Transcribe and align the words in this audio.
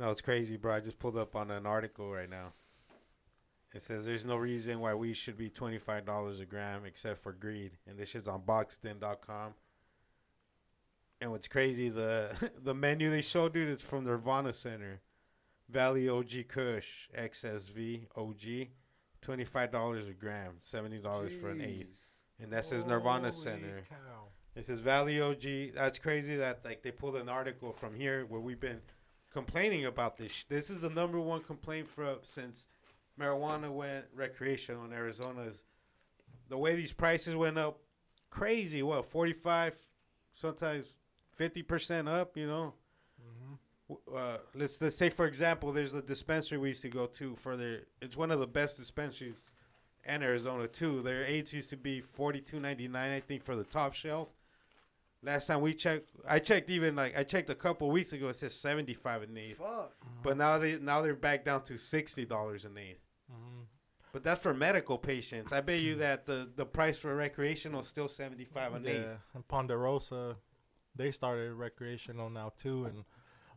No, 0.00 0.10
it's 0.10 0.22
crazy, 0.22 0.56
bro. 0.56 0.76
I 0.76 0.80
just 0.80 0.98
pulled 0.98 1.18
up 1.18 1.36
on 1.36 1.50
an 1.50 1.66
article 1.66 2.10
right 2.10 2.30
now. 2.30 2.54
It 3.74 3.82
says 3.82 4.06
there's 4.06 4.24
no 4.24 4.36
reason 4.36 4.80
why 4.80 4.94
we 4.94 5.12
should 5.12 5.36
be 5.36 5.50
twenty 5.50 5.78
five 5.78 6.06
dollars 6.06 6.40
a 6.40 6.46
gram 6.46 6.86
except 6.86 7.22
for 7.22 7.34
greed, 7.34 7.72
and 7.86 7.98
this 7.98 8.08
shit's 8.08 8.26
on 8.26 8.40
Boxton.com. 8.40 9.52
And 11.20 11.30
what's 11.30 11.48
crazy, 11.48 11.90
the 11.90 12.32
the 12.64 12.72
menu 12.72 13.10
they 13.10 13.20
showed, 13.20 13.52
dude, 13.52 13.68
it's 13.68 13.82
from 13.82 14.06
Nirvana 14.06 14.54
Center, 14.54 15.02
Valley 15.68 16.08
OG 16.08 16.48
Kush 16.48 17.10
XSV 17.16 18.06
OG, 18.16 18.68
twenty 19.20 19.44
five 19.44 19.70
dollars 19.70 20.08
a 20.08 20.12
gram, 20.12 20.54
seventy 20.62 20.98
dollars 20.98 21.32
for 21.38 21.50
an 21.50 21.60
eighth, 21.60 22.00
and 22.42 22.50
that 22.54 22.64
says 22.64 22.86
Nirvana 22.86 23.30
Holy 23.30 23.42
Center. 23.42 23.82
cow. 23.86 24.28
It 24.56 24.64
says 24.64 24.80
Valley 24.80 25.20
OG. 25.20 25.74
That's 25.74 25.98
crazy 25.98 26.36
that 26.36 26.64
like 26.64 26.82
they 26.82 26.90
pulled 26.90 27.16
an 27.16 27.28
article 27.28 27.74
from 27.74 27.94
here 27.94 28.24
where 28.24 28.40
we've 28.40 28.58
been 28.58 28.80
complaining 29.32 29.84
about 29.86 30.16
this. 30.16 30.32
sh- 30.32 30.44
This 30.48 30.70
is 30.70 30.80
the 30.80 30.90
number 30.90 31.20
one 31.20 31.40
complaint 31.42 31.88
for 31.88 32.16
since 32.22 32.66
marijuana 33.18 33.70
went 33.70 34.04
recreational 34.14 34.84
in 34.84 34.92
Arizona. 34.92 35.42
Is 35.42 35.62
the 36.48 36.58
way 36.58 36.74
these 36.76 36.92
prices 36.92 37.34
went 37.36 37.58
up 37.58 37.78
crazy? 38.30 38.82
What 38.82 39.06
forty 39.06 39.32
five, 39.32 39.74
sometimes 40.34 40.86
fifty 41.34 41.62
percent 41.62 42.08
up? 42.08 42.36
You 42.36 42.46
know. 42.46 42.74
Mhm. 43.22 43.96
Uh, 44.14 44.38
let's 44.54 44.80
let's 44.80 44.96
say 44.96 45.10
for 45.10 45.26
example, 45.26 45.72
there's 45.72 45.94
a 45.94 46.02
dispensary 46.02 46.58
we 46.58 46.68
used 46.68 46.82
to 46.82 46.88
go 46.88 47.06
to 47.06 47.34
for 47.36 47.56
their. 47.56 47.80
It's 48.00 48.16
one 48.16 48.30
of 48.30 48.38
the 48.40 48.46
best 48.46 48.76
dispensaries 48.76 49.50
in 50.04 50.22
Arizona 50.22 50.66
too. 50.68 51.02
Their 51.02 51.24
eights 51.24 51.52
used 51.52 51.70
to 51.70 51.76
be 51.76 52.00
forty 52.00 52.40
two 52.40 52.60
ninety 52.60 52.88
nine, 52.88 53.10
I 53.12 53.20
think, 53.20 53.42
for 53.42 53.56
the 53.56 53.64
top 53.64 53.94
shelf. 53.94 54.28
Last 55.22 55.46
time 55.46 55.60
we 55.60 55.74
checked, 55.74 56.10
I 56.26 56.38
checked 56.38 56.70
even 56.70 56.96
like 56.96 57.16
I 57.16 57.24
checked 57.24 57.50
a 57.50 57.54
couple 57.54 57.90
weeks 57.90 58.12
ago. 58.14 58.28
It 58.30 58.36
says 58.36 58.54
seventy 58.54 58.94
five 58.94 59.22
an 59.22 59.36
eighth, 59.36 59.58
Fuck. 59.58 59.92
but 60.22 60.36
now 60.38 60.58
they 60.58 60.78
now 60.78 61.02
they're 61.02 61.14
back 61.14 61.44
down 61.44 61.62
to 61.64 61.76
sixty 61.76 62.24
dollars 62.24 62.64
an 62.64 62.78
eighth. 62.78 63.04
Mhm. 63.30 63.66
But 64.12 64.24
that's 64.24 64.40
for 64.40 64.54
medical 64.54 64.96
patients. 64.96 65.52
I 65.52 65.60
bet 65.60 65.80
you 65.80 65.96
that 65.96 66.24
the, 66.24 66.50
the 66.56 66.64
price 66.64 66.98
for 66.98 67.14
recreational 67.14 67.80
is 67.80 67.86
still 67.88 68.08
seventy 68.08 68.44
five 68.46 68.72
an 68.74 68.86
eighth. 68.86 69.02
Yeah, 69.04 69.16
and 69.34 69.46
Ponderosa, 69.46 70.36
they 70.96 71.12
started 71.12 71.52
recreational 71.52 72.30
now 72.30 72.52
too, 72.56 72.86
and 72.86 73.04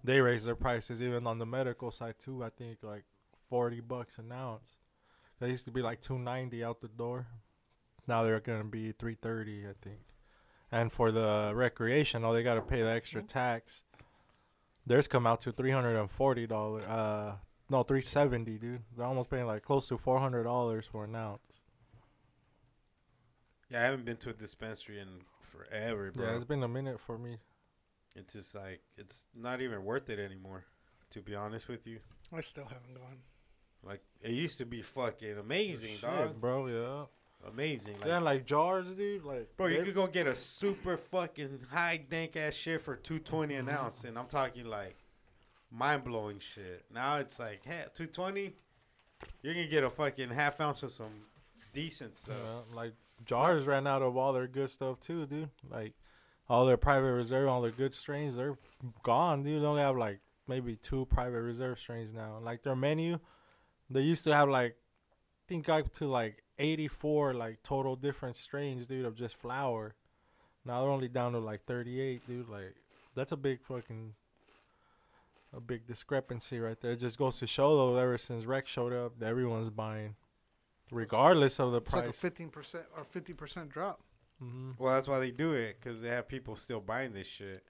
they 0.04 0.20
raised 0.20 0.46
their 0.46 0.56
prices 0.58 1.02
even 1.02 1.26
on 1.26 1.40
the 1.40 1.46
medical 1.46 1.92
side 1.92 2.16
too. 2.20 2.44
I 2.44 2.50
think 2.50 2.80
like 2.84 3.06
forty 3.50 3.80
bucks 3.80 4.18
an 4.18 4.34
ounce. 4.34 4.70
They 5.40 5.50
used 5.50 5.66
to 5.66 5.72
be 5.72 5.82
like 5.82 6.02
two 6.02 6.20
ninety 6.20 6.62
out 6.62 6.82
the 6.82 6.90
door. 6.90 7.26
Now 8.06 8.24
they're 8.24 8.42
gonna 8.42 8.66
be 8.66 8.92
three 8.92 9.16
thirty, 9.16 9.64
I 9.66 9.74
think. 9.82 10.02
And 10.74 10.92
for 10.92 11.12
the 11.12 11.52
recreation, 11.54 12.24
recreational, 12.24 12.34
they 12.34 12.42
got 12.42 12.56
to 12.56 12.62
pay 12.62 12.82
the 12.82 12.90
extra 12.90 13.22
tax. 13.22 13.84
Theirs 14.88 15.08
come 15.08 15.28
out 15.28 15.40
to 15.42 15.52
three 15.52 15.70
hundred 15.70 16.00
and 16.00 16.10
forty 16.10 16.48
dollars. 16.48 16.84
Uh, 16.86 17.36
no, 17.70 17.84
three 17.84 18.02
seventy, 18.02 18.58
dude. 18.58 18.82
They're 18.98 19.06
almost 19.06 19.30
paying 19.30 19.46
like 19.46 19.62
close 19.62 19.88
to 19.90 20.00
four 20.00 20.20
hundred 20.20 20.46
dollars 20.46 20.88
for 20.92 21.04
an 21.06 21.16
ounce. 21.16 21.42
Yeah, 23.70 23.82
I 23.82 23.86
haven't 23.86 24.04
been 24.04 24.18
to 24.18 24.32
a 24.32 24.34
dispensary 24.34 25.00
in 25.00 25.08
forever, 25.52 26.12
bro. 26.12 26.26
Yeah, 26.26 26.36
it's 26.36 26.44
been 26.44 26.64
a 26.64 26.68
minute 26.68 27.00
for 27.00 27.20
me. 27.20 27.38
It's 28.16 28.34
just 28.34 28.56
like 28.56 28.82
it's 28.98 29.26
not 29.36 29.62
even 29.62 29.86
worth 29.86 30.10
it 30.10 30.18
anymore. 30.18 30.66
To 31.12 31.22
be 31.22 31.36
honest 31.36 31.68
with 31.68 31.86
you, 31.86 32.00
I 32.36 32.42
still 32.42 32.66
haven't 32.66 32.96
gone. 32.96 33.20
like 33.84 34.02
it 34.22 34.32
used 34.32 34.58
to 34.58 34.66
be 34.66 34.82
fucking 34.82 35.38
amazing, 35.38 35.98
Shit, 35.98 36.02
dog. 36.02 36.42
bro. 36.42 36.66
Yeah. 36.66 37.06
Amazing. 37.48 38.00
Like, 38.00 38.08
yeah, 38.08 38.20
like 38.20 38.46
jars, 38.46 38.88
dude. 38.94 39.24
Like, 39.24 39.56
bro, 39.58 39.68
you 39.68 39.84
could 39.84 39.96
go 39.96 40.08
get 40.08 40.28
a 40.28 40.36
super 40.36 40.96
fucking 40.98 41.60
high 41.72 41.98
dank 41.98 42.36
ass 42.38 42.54
shit 42.54 42.82
for 42.82 42.96
two 42.96 43.20
twenty 43.20 43.56
an 43.56 43.66
Mhm. 43.68 43.74
ounce, 43.74 44.04
and 44.06 44.18
I'm 44.18 44.28
talking 44.28 44.66
like 44.66 44.96
mind 45.70 46.04
blowing 46.04 46.40
shit. 46.40 46.86
Now 46.92 47.18
it's 47.18 47.40
like, 47.40 47.64
hey, 47.66 47.86
two 47.94 48.08
twenty, 48.08 48.56
you're 49.42 49.54
gonna 49.54 49.68
get 49.68 49.84
a 49.84 49.90
fucking 49.90 50.30
half 50.30 50.62
ounce 50.62 50.84
of 50.84 50.92
some 50.92 51.26
decent 51.74 52.16
stuff. 52.16 52.38
yeah, 52.42 52.76
like 52.76 52.94
jars 53.26 53.66
ran 53.66 53.88
out 53.88 54.02
of 54.02 54.16
all 54.16 54.32
their 54.34 54.48
good 54.48 54.70
stuff 54.70 55.00
too, 55.00 55.26
dude. 55.26 55.50
Like 55.70 55.94
all 56.50 56.66
their 56.66 56.78
private 56.78 57.12
reserve, 57.14 57.48
all 57.50 57.62
their 57.62 57.72
good 57.72 57.96
strains, 57.96 58.36
they're 58.36 58.58
gone, 59.02 59.44
dude. 59.44 59.62
They 59.62 59.66
only 59.66 59.82
have 59.82 59.98
like 59.98 60.20
maybe 60.48 60.76
two 60.78 61.06
private 61.08 61.42
reserve 61.42 61.80
strains 61.80 62.14
now. 62.14 62.38
Like 62.40 62.64
their 62.64 62.76
menu, 62.76 63.20
they 63.90 64.02
used 64.02 64.24
to 64.26 64.34
have 64.34 64.50
like, 64.50 64.74
I 64.74 65.44
think 65.48 65.68
up 65.70 65.92
to 65.96 66.06
like 66.08 66.43
eighty 66.60 66.88
four 66.88 67.34
like 67.34 67.62
total 67.64 67.96
different 67.96 68.36
strains, 68.36 68.86
dude, 68.86 69.06
of 69.06 69.16
just 69.16 69.36
flour. 69.36 69.96
Now 70.66 70.82
they're 70.82 70.92
only 70.92 71.08
down 71.08 71.34
to 71.34 71.40
like 71.40 71.66
thirty 71.66 72.00
eight, 72.02 72.26
dude. 72.28 72.50
Like 72.50 72.76
that's 73.16 73.32
a 73.32 73.38
big 73.38 73.62
fucking. 73.62 74.14
A 75.56 75.60
big 75.62 75.86
discrepancy 75.86 76.60
right 76.60 76.80
there. 76.82 76.94
It 76.94 77.00
just 77.00 77.20
goes 77.20 77.38
to 77.38 77.46
show 77.46 77.76
though, 77.78 77.96
ever 77.98 78.18
since 78.18 78.44
Rex 78.46 78.72
showed 78.72 78.92
up, 78.92 79.20
that 79.20 79.28
everyone's 79.28 79.70
buying, 79.70 80.16
regardless 80.92 81.60
of 81.60 81.72
the 81.74 81.78
It's 81.78 81.94
like 81.94 82.02
a 82.06 82.08
price. 82.08 82.18
fifteen 82.20 82.50
percent 82.50 82.86
or 82.98 83.04
fifty 83.04 83.34
percent 83.34 83.70
drop. 83.70 84.02
hmm 84.40 84.72
Well, 84.80 84.96
that's 84.96 85.08
why 85.08 85.20
they 85.20 85.30
do 85.30 85.54
it 85.54 85.78
because 85.80 86.02
they 86.02 86.10
have 86.10 86.28
people 86.28 86.56
still 86.56 86.80
buying 86.80 87.14
this 87.14 87.28
shit. 87.28 87.64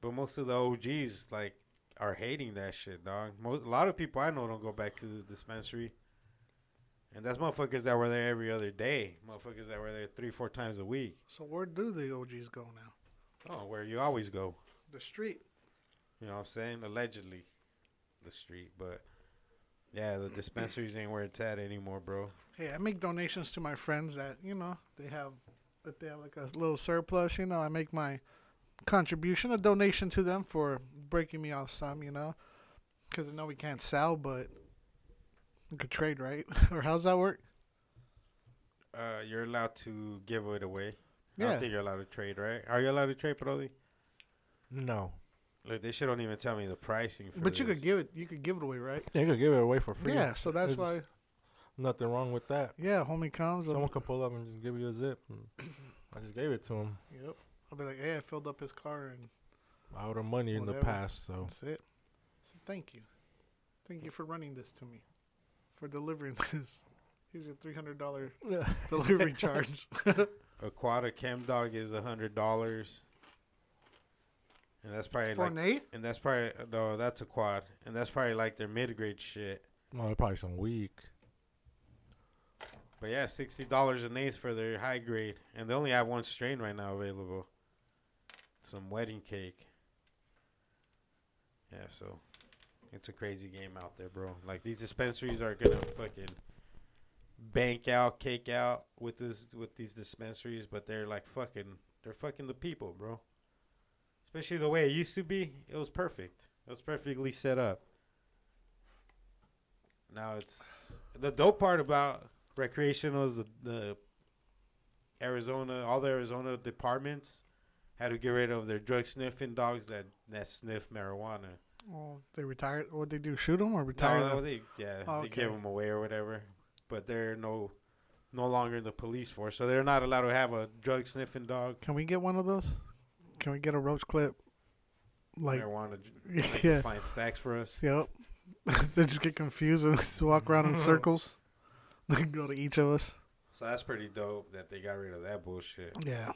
But 0.00 0.14
most 0.14 0.36
of 0.36 0.48
the 0.48 0.54
OGs 0.54 1.26
like 1.30 1.54
are 2.00 2.14
hating 2.14 2.54
that 2.54 2.74
shit, 2.74 3.04
dog. 3.04 3.32
Most, 3.40 3.64
a 3.64 3.68
lot 3.68 3.86
of 3.86 3.96
people 3.96 4.20
I 4.20 4.30
know 4.30 4.48
don't 4.48 4.60
go 4.62 4.72
back 4.72 4.96
to 4.96 5.06
the 5.06 5.22
dispensary, 5.22 5.92
and 7.14 7.24
that's 7.24 7.38
motherfuckers 7.38 7.82
that 7.84 7.96
were 7.96 8.08
there 8.08 8.28
every 8.30 8.50
other 8.50 8.70
day. 8.70 9.16
Motherfuckers 9.28 9.68
that 9.68 9.80
were 9.80 9.92
there 9.92 10.06
three, 10.06 10.30
four 10.30 10.48
times 10.48 10.78
a 10.78 10.84
week. 10.84 11.16
So 11.26 11.44
where 11.44 11.66
do 11.66 11.90
the 11.92 12.14
OGs 12.14 12.48
go 12.48 12.66
now? 12.74 12.92
Oh, 13.50 13.66
where 13.66 13.82
you 13.82 14.00
always 14.00 14.28
go. 14.28 14.54
The 14.92 15.00
street. 15.00 15.40
You 16.20 16.26
know 16.26 16.34
what 16.34 16.40
I'm 16.40 16.46
saying? 16.46 16.82
Allegedly, 16.84 17.44
the 18.24 18.30
street, 18.30 18.72
but 18.78 19.00
yeah, 19.92 20.18
the 20.18 20.28
dispensaries 20.28 20.96
ain't 20.96 21.10
where 21.10 21.22
it's 21.22 21.40
at 21.40 21.58
anymore, 21.58 22.00
bro. 22.00 22.30
Hey, 22.56 22.72
I 22.72 22.78
make 22.78 23.00
donations 23.00 23.50
to 23.52 23.60
my 23.60 23.74
friends 23.74 24.16
that 24.16 24.36
you 24.42 24.54
know 24.54 24.76
they 24.98 25.08
have 25.08 25.32
that 25.84 26.00
they 26.00 26.08
have 26.08 26.18
like 26.18 26.36
a 26.36 26.48
little 26.58 26.76
surplus. 26.76 27.38
You 27.38 27.46
know, 27.46 27.60
I 27.60 27.68
make 27.68 27.92
my 27.92 28.20
contribution, 28.84 29.52
a 29.52 29.58
donation 29.58 30.10
to 30.10 30.22
them 30.22 30.44
for 30.44 30.80
breaking 31.08 31.40
me 31.40 31.52
off 31.52 31.70
some. 31.70 32.02
You 32.02 32.10
know, 32.10 32.34
because 33.08 33.28
I 33.28 33.32
know 33.32 33.46
we 33.46 33.54
can't 33.54 33.80
sell, 33.80 34.16
but 34.16 34.48
we 35.70 35.76
could 35.76 35.90
trade, 35.90 36.20
right? 36.20 36.46
or 36.70 36.80
how's 36.82 37.04
that 37.04 37.18
work? 37.18 37.40
Uh, 38.96 39.20
you're 39.26 39.44
allowed 39.44 39.74
to 39.76 40.20
give 40.26 40.46
it 40.46 40.62
away. 40.62 40.88
I 40.88 41.42
Yeah. 41.42 41.48
don't 41.50 41.60
think 41.60 41.70
you're 41.72 41.80
allowed 41.80 41.96
to 41.98 42.04
trade, 42.04 42.38
right? 42.38 42.62
Are 42.68 42.80
you 42.80 42.90
allowed 42.90 43.06
to 43.06 43.14
trade, 43.14 43.36
Brody? 43.38 43.70
No. 44.70 45.12
Look, 45.64 45.82
they 45.82 45.92
should 45.92 46.06
don't 46.06 46.20
even 46.20 46.36
tell 46.38 46.56
me 46.56 46.66
the 46.66 46.76
pricing 46.76 47.30
for 47.30 47.40
But 47.40 47.58
you 47.58 47.64
this. 47.66 47.76
could 47.76 47.82
give 47.84 47.98
it. 47.98 48.10
You 48.14 48.26
could 48.26 48.42
give 48.42 48.56
it 48.56 48.62
away, 48.62 48.78
right? 48.78 49.02
You 49.12 49.26
could 49.26 49.38
give 49.38 49.52
it 49.52 49.60
away 49.62 49.78
for 49.78 49.94
free. 49.94 50.14
Yeah. 50.14 50.34
So 50.34 50.50
that's 50.50 50.72
It's- 50.72 50.78
why. 51.02 51.02
Nothing 51.80 52.08
wrong 52.08 52.32
with 52.32 52.48
that. 52.48 52.74
Yeah, 52.76 53.04
homie 53.04 53.32
comes. 53.32 53.68
I'll, 53.68 53.74
Someone 53.74 53.88
can 53.90 54.00
pull 54.02 54.24
up 54.24 54.32
and 54.32 54.48
just 54.48 54.60
give 54.60 54.76
you 54.80 54.88
a 54.88 54.92
zip. 54.92 55.20
I 56.12 56.18
just 56.18 56.34
gave 56.34 56.50
it 56.50 56.64
to 56.66 56.74
him. 56.74 56.98
yep. 57.12 57.36
I'll 57.70 57.78
be 57.78 57.84
like, 57.84 58.00
hey, 58.00 58.16
I 58.16 58.20
filled 58.20 58.48
up 58.48 58.58
his 58.58 58.72
car 58.72 59.08
and 59.08 59.28
I 59.96 60.06
owed 60.06 60.16
him 60.16 60.26
money 60.26 60.56
in 60.56 60.66
the 60.66 60.72
past, 60.72 61.24
so 61.24 61.46
that's 61.48 61.62
it. 61.62 61.80
So 62.50 62.58
thank 62.66 62.94
you, 62.94 63.02
thank 63.86 64.02
you 64.04 64.10
for 64.10 64.24
running 64.24 64.54
this 64.54 64.70
to 64.72 64.84
me, 64.86 65.02
for 65.78 65.88
delivering 65.88 66.36
this. 66.52 66.80
Here's 67.32 67.46
your 67.46 67.54
three 67.56 67.74
hundred 67.74 67.98
dollar 67.98 68.32
delivery 68.90 69.32
charge. 69.34 69.86
A 70.60 70.70
quad 70.70 71.04
of 71.04 71.14
Chem 71.14 71.44
Dog 71.46 71.74
is 71.74 71.92
a 71.92 72.02
hundred 72.02 72.34
dollars, 72.34 73.02
and 74.82 74.92
that's 74.92 75.06
probably 75.06 75.34
For 75.34 75.42
like, 75.42 75.50
an 75.52 75.58
eighth? 75.58 75.86
and 75.92 76.04
that's 76.04 76.18
probably 76.18 76.50
no, 76.72 76.96
that's 76.96 77.20
a 77.20 77.24
quad, 77.24 77.62
and 77.86 77.94
that's 77.94 78.10
probably 78.10 78.34
like 78.34 78.56
their 78.56 78.66
mid 78.66 78.96
grade 78.96 79.20
shit. 79.20 79.62
well, 79.94 80.08
it's 80.08 80.16
probably 80.16 80.36
some 80.36 80.56
weak. 80.56 80.98
But 83.00 83.10
yeah, 83.10 83.26
sixty 83.26 83.62
dollars 83.64 84.02
an 84.02 84.16
eighth 84.16 84.36
for 84.38 84.52
their 84.52 84.78
high 84.78 84.98
grade, 84.98 85.36
and 85.54 85.70
they 85.70 85.74
only 85.74 85.92
have 85.92 86.08
one 86.08 86.24
strain 86.24 86.58
right 86.58 86.74
now 86.74 86.94
available. 86.94 87.46
Some 88.64 88.90
wedding 88.90 89.20
cake. 89.20 89.66
Yeah, 91.72 91.86
so 91.88 92.18
it's 92.92 93.08
a 93.08 93.12
crazy 93.12 93.48
game 93.48 93.76
out 93.76 93.96
there, 93.96 94.08
bro. 94.08 94.36
Like 94.46 94.62
these 94.62 94.78
dispensaries 94.78 95.42
are 95.42 95.54
gonna 95.54 95.76
fucking 95.96 96.28
bank 97.52 97.88
out, 97.88 98.20
cake 98.20 98.48
out 98.48 98.84
with 98.98 99.18
this 99.18 99.46
with 99.54 99.76
these 99.76 99.92
dispensaries, 99.92 100.66
but 100.66 100.86
they're 100.86 101.06
like 101.06 101.26
fucking 101.26 101.76
they're 102.02 102.14
fucking 102.14 102.46
the 102.46 102.54
people, 102.54 102.94
bro. 102.98 103.20
Especially 104.24 104.58
the 104.58 104.68
way 104.68 104.86
it 104.86 104.92
used 104.92 105.14
to 105.14 105.22
be, 105.22 105.52
it 105.68 105.76
was 105.76 105.88
perfect. 105.88 106.48
It 106.66 106.70
was 106.70 106.82
perfectly 106.82 107.32
set 107.32 107.58
up. 107.58 107.82
Now 110.14 110.36
it's 110.36 110.92
the 111.18 111.30
dope 111.30 111.58
part 111.58 111.80
about 111.80 112.28
recreational 112.56 113.26
is 113.26 113.36
the, 113.36 113.46
the 113.62 113.96
Arizona, 115.22 115.84
all 115.86 116.00
the 116.00 116.08
Arizona 116.08 116.56
departments 116.56 117.44
had 117.98 118.10
to 118.10 118.18
get 118.18 118.30
rid 118.30 118.50
of 118.50 118.66
their 118.66 118.78
drug 118.78 119.06
sniffing 119.06 119.54
dogs 119.54 119.86
that 119.86 120.06
that 120.28 120.48
sniff 120.48 120.88
marijuana. 120.90 121.58
Oh, 121.92 122.18
they 122.34 122.44
retired. 122.44 122.86
What 122.92 123.10
they 123.10 123.18
do? 123.18 123.36
Shoot 123.36 123.58
them 123.58 123.74
or 123.74 123.84
retire 123.84 124.20
no, 124.20 124.36
them? 124.36 124.44
they 124.44 124.62
yeah, 124.78 125.02
Oh, 125.06 125.20
they 125.20 125.28
okay. 125.28 125.42
give 125.42 125.52
them 125.52 125.64
away 125.64 125.88
or 125.88 126.00
whatever, 126.00 126.42
but 126.88 127.06
they're 127.06 127.36
no 127.36 127.70
no 128.32 128.46
longer 128.46 128.76
in 128.76 128.84
the 128.84 128.92
police 128.92 129.30
force, 129.30 129.56
so 129.56 129.66
they're 129.66 129.82
not 129.84 130.02
allowed 130.02 130.22
to 130.22 130.34
have 130.34 130.52
a 130.52 130.68
drug 130.82 131.06
sniffing 131.06 131.46
dog. 131.46 131.80
Can 131.80 131.94
we 131.94 132.04
get 132.04 132.20
one 132.20 132.36
of 132.36 132.44
those? 132.46 132.64
Can 133.38 133.52
we 133.52 133.58
get 133.58 133.74
a 133.74 133.78
roach 133.78 134.02
clip 134.06 134.34
like 135.40 135.60
marijuana. 135.60 135.98
Like 136.34 136.62
yeah, 136.62 136.82
Find 136.82 137.02
stacks 137.02 137.38
for 137.38 137.56
us. 137.58 137.76
yep. 137.80 138.08
they 138.94 139.04
just 139.06 139.22
get 139.22 139.36
confused 139.36 139.84
and 139.84 140.02
walk 140.20 140.50
around 140.50 140.66
in 140.66 140.76
circles. 140.78 141.36
They 142.08 142.22
go 142.24 142.46
to 142.46 142.52
each 142.52 142.78
of 142.78 142.88
us. 142.88 143.12
So 143.58 143.64
that's 143.64 143.82
pretty 143.82 144.08
dope 144.08 144.52
that 144.52 144.70
they 144.70 144.80
got 144.80 144.92
rid 144.92 145.14
of 145.14 145.22
that 145.22 145.44
bullshit. 145.44 145.96
Yeah, 146.04 146.32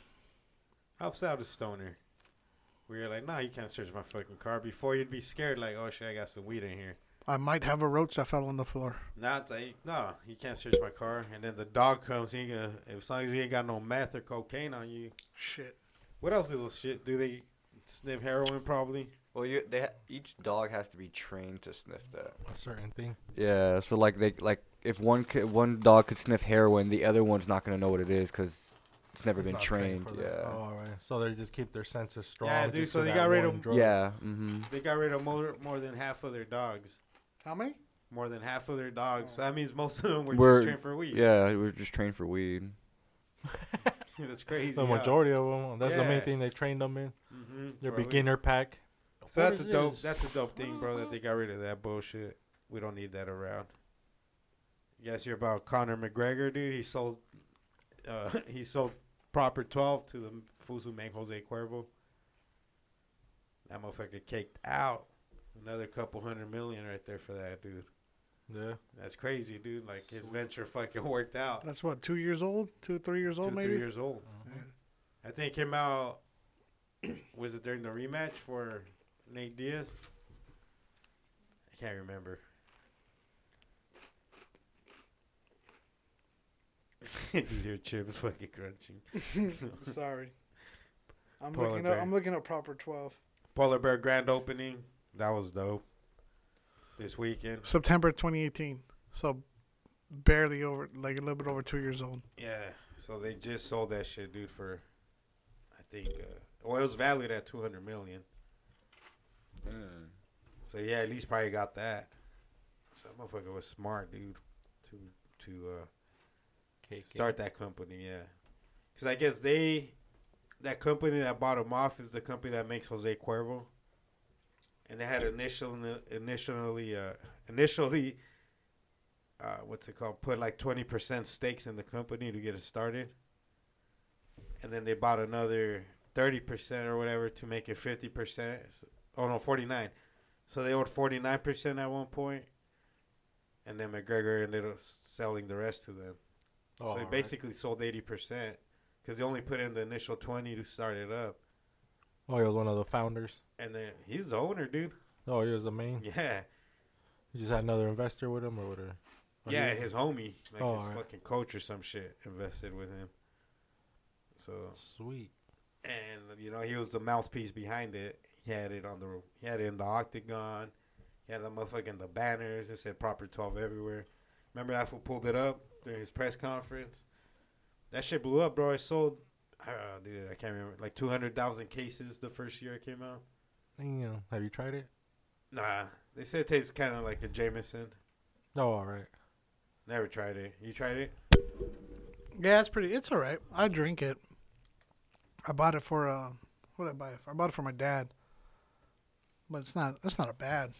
Helps 0.99 1.23
out 1.23 1.41
a 1.41 1.45
stoner. 1.45 1.99
Where 2.87 2.99
you're 2.99 3.09
like, 3.09 3.27
nah, 3.27 3.39
you 3.39 3.49
can't 3.49 3.71
search 3.71 3.89
my 3.95 4.03
fucking 4.03 4.37
car. 4.39 4.61
Before 4.61 4.95
you'd 4.95 5.11
be 5.11 5.21
scared, 5.21 5.59
like, 5.59 5.77
oh 5.77 5.89
shit, 5.91 6.09
I 6.09 6.15
got 6.15 6.29
some 6.29 6.45
weed 6.45 6.63
in 6.63 6.77
here. 6.77 6.97
I 7.27 7.37
might 7.37 7.63
have 7.65 7.83
a 7.83 7.89
roach 7.89 8.17
that 8.17 8.27
fell 8.27 8.47
on 8.49 8.57
the 8.57 8.65
floor. 8.65 8.97
Now 9.17 9.39
it's 9.39 9.51
like, 9.51 9.77
no, 9.85 10.11
you 10.27 10.35
can't 10.35 10.59
search 10.59 10.75
my 10.83 10.91
car. 10.91 11.25
And 11.33 11.45
then 11.45 11.55
the 11.57 11.65
dog 11.65 12.05
comes, 12.05 12.33
he 12.33 12.41
ain't 12.41 12.51
gonna, 12.51 12.73
as 12.89 13.09
long 13.09 13.25
as 13.25 13.31
he 13.33 13.41
ain't 13.41 13.51
got 13.51 13.67
no 13.67 13.79
meth 13.79 14.15
or 14.15 14.21
cocaine 14.21 14.75
on 14.75 14.89
you. 14.89 15.11
Shit. 15.35 15.77
What 16.21 16.33
else 16.33 16.51
little 16.51 16.69
shit? 16.71 17.05
Do 17.05 17.17
they 17.17 17.43
sniff 17.87 18.23
heroin 18.23 18.61
probably? 18.61 19.09
Well, 19.35 19.47
you 19.47 19.63
they 19.69 19.81
ha- 19.81 19.89
each 20.09 20.37
dog 20.43 20.71
has 20.71 20.89
to 20.89 20.97
be 20.97 21.09
trained 21.09 21.63
to 21.63 21.73
sniff 21.73 22.03
that. 22.13 22.33
A 22.53 22.59
certain 22.59 22.91
thing. 22.91 23.17
Yeah, 23.37 23.81
so 23.81 23.97
like 23.97 24.19
they 24.19 24.35
like 24.41 24.63
if 24.83 25.01
one 25.01 25.27
c- 25.29 25.45
one 25.45 25.81
dog 25.81 26.09
could 26.09 26.19
sniff 26.19 26.43
heroin, 26.43 26.91
the 26.91 27.05
other 27.05 27.25
one's 27.25 27.49
not 27.49 27.65
gonna 27.65 27.79
know 27.79 27.89
what 27.89 28.01
it 28.01 28.11
is 28.11 28.31
because 28.31 28.59
it's 29.13 29.27
never 29.27 29.41
It's 29.41 29.47
been 29.47 29.53
not 29.55 29.63
trained. 29.63 30.07
yeah. 30.17 30.23
that. 30.23 30.45
Oh, 30.47 30.59
all 30.59 30.75
right. 30.79 30.89
So 31.01 31.19
they 31.21 31.33
just 31.35 31.53
keep 31.53 31.73
their 31.73 31.85
senses 31.85 32.27
strong. 32.27 32.51
Yeah, 32.51 32.67
dude, 32.69 32.89
so 32.89 33.03
they 33.03 33.13
got 33.13 33.29
rid 33.29 33.45
of- 33.45 33.61
drug. 33.61 33.77
Yeah. 33.77 34.13
Mm-hmm. 34.25 34.59
They 34.71 34.81
got 34.81 34.97
rid 34.97 35.13
of 35.13 35.23
more, 35.23 35.55
more 35.63 35.81
than 35.81 35.95
half 35.95 36.25
of 36.25 36.33
their 36.33 36.45
dogs. 36.45 36.99
How 37.45 37.55
many? 37.55 37.75
More 38.11 38.29
than 38.29 38.41
half 38.43 38.69
of 38.69 38.77
their 38.77 38.91
dogs. 38.91 39.33
So 39.33 39.43
that 39.43 39.55
means 39.55 39.75
most 39.75 39.99
of 39.99 40.11
them 40.11 40.25
were 40.27 40.35
We're- 40.35 40.55
just 40.59 40.65
trained 40.67 40.81
for 40.81 40.97
weed. 40.97 41.17
Yeah, 41.17 41.55
we're 41.57 41.73
just 41.73 41.93
trained 41.93 42.17
for 42.17 42.27
weed. 42.27 42.71
That's 44.19 44.45
crazy. 44.45 44.73
The 44.73 44.83
yeah. 44.85 44.89
majority 44.97 45.33
of 45.33 45.45
them. 45.47 45.79
That's 45.79 45.95
the 45.97 46.05
main 46.05 46.21
thing 46.21 46.39
they 46.39 46.51
trained 46.51 46.81
them 46.81 46.97
in. 46.97 47.13
Mm-hmm. 47.35 47.71
Their 47.81 47.93
beginner 47.93 48.37
pack. 48.37 48.79
So 49.35 49.41
What 49.43 49.51
that's 49.51 49.61
a 49.63 49.65
dope. 49.65 49.93
this? 49.95 50.03
That's 50.03 50.23
a 50.25 50.29
dope 50.29 50.55
thing, 50.57 50.79
bro. 50.79 50.99
That 50.99 51.11
they 51.11 51.19
got 51.19 51.33
rid 51.33 51.51
of 51.51 51.61
that 51.61 51.81
bullshit. 51.83 52.37
We 52.69 52.79
don't 52.81 52.95
need 52.95 53.13
that 53.13 53.29
around. 53.29 53.67
Yes, 55.03 55.27
you're 55.27 55.35
about 55.37 55.65
Conor 55.65 55.97
McGregor, 55.97 56.53
dude? 56.53 56.75
He 56.75 56.83
sold, 56.83 57.17
uh, 58.09 58.31
he 58.49 58.65
sold 58.65 58.93
proper 59.33 59.65
twelve 59.65 60.07
to 60.09 60.19
the 60.19 60.31
fools 60.61 60.85
who 60.85 60.93
make 60.93 61.13
Jose 61.15 61.43
Cuervo. 61.51 61.87
That 63.69 63.83
motherfucker 63.83 64.25
caked 64.27 64.59
out. 64.65 65.05
Another 65.65 65.87
couple 65.87 66.21
hundred 66.21 66.51
million 66.51 66.87
right 66.87 67.05
there 67.07 67.19
for 67.19 67.33
that 67.33 67.63
dude. 67.63 67.85
Yeah. 68.55 68.75
That's 69.01 69.17
crazy, 69.17 69.59
dude. 69.59 69.87
Like 69.87 70.09
his 70.11 70.25
venture 70.25 70.67
fucking 70.67 71.05
worked 71.05 71.37
out. 71.37 71.65
That's 71.65 71.83
what, 71.83 72.03
two 72.03 72.17
years 72.17 72.43
old? 72.43 72.69
Two, 72.83 72.99
three 72.99 73.21
years 73.21 73.39
old, 73.39 73.51
Two, 73.51 73.59
old, 73.59 73.65
three 73.65 73.79
years 73.79 73.99
old. 73.99 74.17
Uh-huh. 74.17 74.61
I 75.25 75.31
think 75.31 75.53
it 75.53 75.55
came 75.57 75.75
out. 75.75 76.19
Was 77.37 77.55
it 77.55 77.63
during 77.63 77.83
the 77.83 77.89
rematch 77.89 78.33
for 78.47 78.83
Nate 79.33 79.57
Diaz? 79.57 79.87
I 81.73 81.77
can't 81.81 81.97
remember. 81.97 82.41
Just 87.33 87.65
your 87.65 87.77
chips 87.79 88.19
fucking 88.19 88.49
crunching. 88.55 89.73
Sorry. 89.93 90.31
I'm 91.41 91.53
Polar 91.53 91.69
looking 91.71 91.83
bear. 91.85 91.97
up. 91.97 92.03
I'm 92.03 92.13
looking 92.13 92.35
up 92.35 92.45
proper 92.45 92.75
twelve. 92.75 93.15
Polar 93.55 93.79
Bear 93.79 93.97
grand 93.97 94.31
opening. 94.31 94.79
That 95.15 95.31
was 95.31 95.51
dope. 95.53 95.85
This 96.99 97.19
weekend. 97.19 97.61
September 97.65 98.13
2018. 98.13 98.81
So 99.13 99.43
barely 100.11 100.63
over, 100.63 100.89
like 100.95 101.17
a 101.19 101.21
little 101.21 101.35
bit 101.35 101.47
over 101.47 101.63
two 101.63 101.79
years 101.79 102.01
old. 102.03 102.23
Yeah. 102.39 102.61
So 102.99 103.19
they 103.19 103.35
just 103.35 103.69
sold 103.69 103.91
that 103.91 104.07
shit, 104.07 104.33
dude, 104.33 104.51
for 104.51 104.81
I 105.79 105.83
think 105.91 106.09
uh, 106.09 106.39
well 106.63 106.81
it 106.83 106.87
was 106.87 106.95
valued 106.95 107.31
at 107.31 107.47
two 107.47 107.61
hundred 107.61 107.85
million. 107.85 108.21
So 110.71 110.79
yeah, 110.79 110.99
at 110.99 111.11
least 111.11 111.29
probably 111.29 111.51
got 111.51 111.75
that. 111.75 112.09
So 112.95 113.09
that 113.09 113.19
motherfucker 113.19 113.53
was 113.53 113.67
smart, 113.69 114.11
dude, 114.11 114.37
to 114.91 114.97
to 115.47 115.69
uh, 115.69 115.85
Start 117.01 117.37
that 117.39 117.59
company. 117.59 118.07
Yeah, 118.07 118.23
because 118.95 119.09
I 119.09 119.15
guess 119.15 119.39
they 119.39 119.95
that 120.61 120.81
company 120.81 121.21
that 121.21 121.41
bought 121.41 121.59
him 121.59 121.73
off 121.73 121.99
is 121.99 122.11
the 122.11 122.21
company 122.21 122.53
that 122.53 122.69
makes 122.69 122.87
Jose 122.89 123.17
Cuervo, 123.17 123.65
and 124.91 125.01
they 125.01 125.07
had 125.07 125.23
initially 125.23 125.97
initially 126.11 126.97
uh, 126.97 127.13
initially 127.49 128.17
uh, 129.43 129.59
what's 129.67 129.89
it 129.89 129.99
called? 129.99 130.21
Put 130.23 130.39
like 130.39 130.57
twenty 130.59 130.85
percent 130.85 131.27
stakes 131.27 131.67
in 131.67 131.77
the 131.77 131.83
company 131.83 132.31
to 132.31 132.39
get 132.41 132.55
it 132.55 132.63
started, 132.63 133.09
and 134.63 134.73
then 134.73 134.85
they 134.85 134.95
bought 134.95 135.19
another 135.19 135.85
thirty 136.15 136.39
percent 136.39 136.87
or 136.87 136.97
whatever 136.97 137.29
to 137.29 137.47
make 137.47 137.69
it 137.69 137.77
fifty 137.77 138.09
percent. 138.09 138.61
Oh 139.17 139.27
no, 139.27 139.39
forty 139.39 139.65
nine. 139.65 139.89
So 140.47 140.63
they 140.63 140.73
owed 140.73 140.89
forty 140.89 141.19
nine 141.19 141.41
percent 141.41 141.79
at 141.81 141.91
one 141.91 142.07
point, 142.07 142.45
and 143.67 143.81
then 143.81 143.91
McGregor 143.91 144.45
ended 144.45 144.65
up 144.65 144.79
selling 144.81 145.49
the 145.49 145.57
rest 145.57 145.85
to 145.85 145.93
them. 145.93 146.15
Oh, 146.81 146.95
so 146.95 147.01
he 147.01 147.07
basically 147.07 147.53
sold 147.53 147.83
eighty 147.83 148.01
percent 148.01 148.57
because 149.03 149.19
he 149.19 149.25
only 149.25 149.41
put 149.41 149.61
in 149.61 149.75
the 149.75 149.81
initial 149.83 150.17
twenty 150.17 150.55
to 150.57 150.65
start 150.65 150.97
it 150.97 151.11
up, 151.13 151.37
Oh, 152.29 152.37
he 152.39 152.43
was 152.45 152.55
one 152.55 152.69
of 152.69 152.77
the 152.77 152.85
founders. 152.85 153.41
and 153.59 153.75
then 153.75 153.91
he's 154.07 154.29
the 154.31 154.37
owner, 154.37 154.67
dude. 154.67 154.93
Oh, 155.29 155.43
he 155.43 155.51
was 155.53 155.65
the 155.65 155.71
main. 155.73 156.01
Yeah, 156.03 156.41
He 157.33 157.39
just 157.39 157.51
had 157.51 157.63
another 157.63 157.89
investor 157.89 158.29
with 158.31 158.45
him 158.45 158.59
or 158.59 158.69
whatever. 158.69 158.97
Or 159.47 159.53
yeah, 159.53 159.75
he- 159.75 159.81
his 159.81 159.93
homie, 159.93 160.35
like 160.53 160.63
Oh, 160.63 160.75
his 160.75 160.83
alright. 160.83 160.97
fucking 160.97 161.21
coach 161.21 161.55
or 161.55 161.61
some 161.61 161.83
shit, 161.83 162.17
invested 162.25 162.75
with 162.77 162.89
him. 162.91 163.09
So 164.37 164.53
Sweet. 164.75 165.31
and 165.85 166.39
you 166.39 166.51
know 166.51 166.61
he 166.63 166.75
was 166.77 166.91
the 166.91 167.01
mouthpiece 167.01 167.51
behind 167.53 167.95
it. 167.95 168.19
He 168.45 168.51
had 168.53 168.73
it 168.73 168.85
on 168.85 168.99
the 169.01 169.23
he 169.41 169.47
had 169.47 169.61
it 169.61 169.67
in 169.67 169.77
the 169.77 169.85
octagon. 169.85 170.69
He 171.27 171.33
had 171.33 171.43
the 171.43 171.51
motherfucking 171.51 171.99
the 171.99 172.09
banners. 172.09 172.71
It 172.71 172.79
said 172.79 172.99
proper 172.99 173.27
twelve 173.27 173.57
everywhere. 173.57 174.07
Remember 174.55 174.73
that 174.73 174.89
fool 174.89 174.99
pulled 174.99 175.27
it 175.27 175.37
up 175.37 175.61
during 175.85 176.01
his 176.01 176.11
press 176.11 176.37
conference. 176.37 177.05
That 177.91 178.05
shit 178.05 178.23
blew 178.23 178.41
up, 178.41 178.57
bro. 178.57 178.71
It 178.71 178.79
sold, 178.79 179.19
uh, 179.67 179.73
dude, 180.03 180.31
I 180.31 180.35
can't 180.35 180.53
remember, 180.55 180.77
like 180.81 180.95
two 180.95 181.09
hundred 181.09 181.35
thousand 181.35 181.71
cases 181.71 182.19
the 182.19 182.31
first 182.31 182.63
year 182.63 182.75
it 182.75 182.85
came 182.85 183.03
out. 183.03 183.21
Know, 183.79 184.23
have 184.31 184.43
you 184.43 184.49
tried 184.49 184.75
it? 184.75 184.87
Nah, 185.51 185.85
they 186.15 186.25
said 186.25 186.43
it 186.43 186.49
tastes 186.49 186.71
kind 186.71 186.95
of 186.95 187.05
like 187.05 187.23
a 187.23 187.29
Jameson. 187.29 187.87
Oh, 188.57 188.73
all 188.73 188.85
right. 188.85 189.07
Never 189.89 190.07
tried 190.07 190.37
it. 190.37 190.55
You 190.63 190.73
tried 190.73 190.97
it? 190.97 191.13
Yeah, 192.41 192.61
it's 192.61 192.69
pretty. 192.69 192.95
It's 192.95 193.11
all 193.11 193.19
right. 193.19 193.39
I 193.53 193.69
drink 193.69 194.03
it. 194.03 194.19
I 195.47 195.53
bought 195.53 195.75
it 195.75 195.83
for 195.83 196.09
uh, 196.09 196.29
what 196.77 196.85
did 196.85 196.93
I 196.93 196.95
buy 196.95 197.09
it 197.11 197.19
for? 197.25 197.31
I 197.31 197.35
bought 197.35 197.51
it 197.51 197.55
for 197.55 197.63
my 197.63 197.73
dad. 197.73 198.09
But 199.51 199.59
it's 199.59 199.75
not. 199.75 199.97
It's 200.05 200.19
not 200.19 200.31
a 200.31 200.35
bad. 200.35 200.73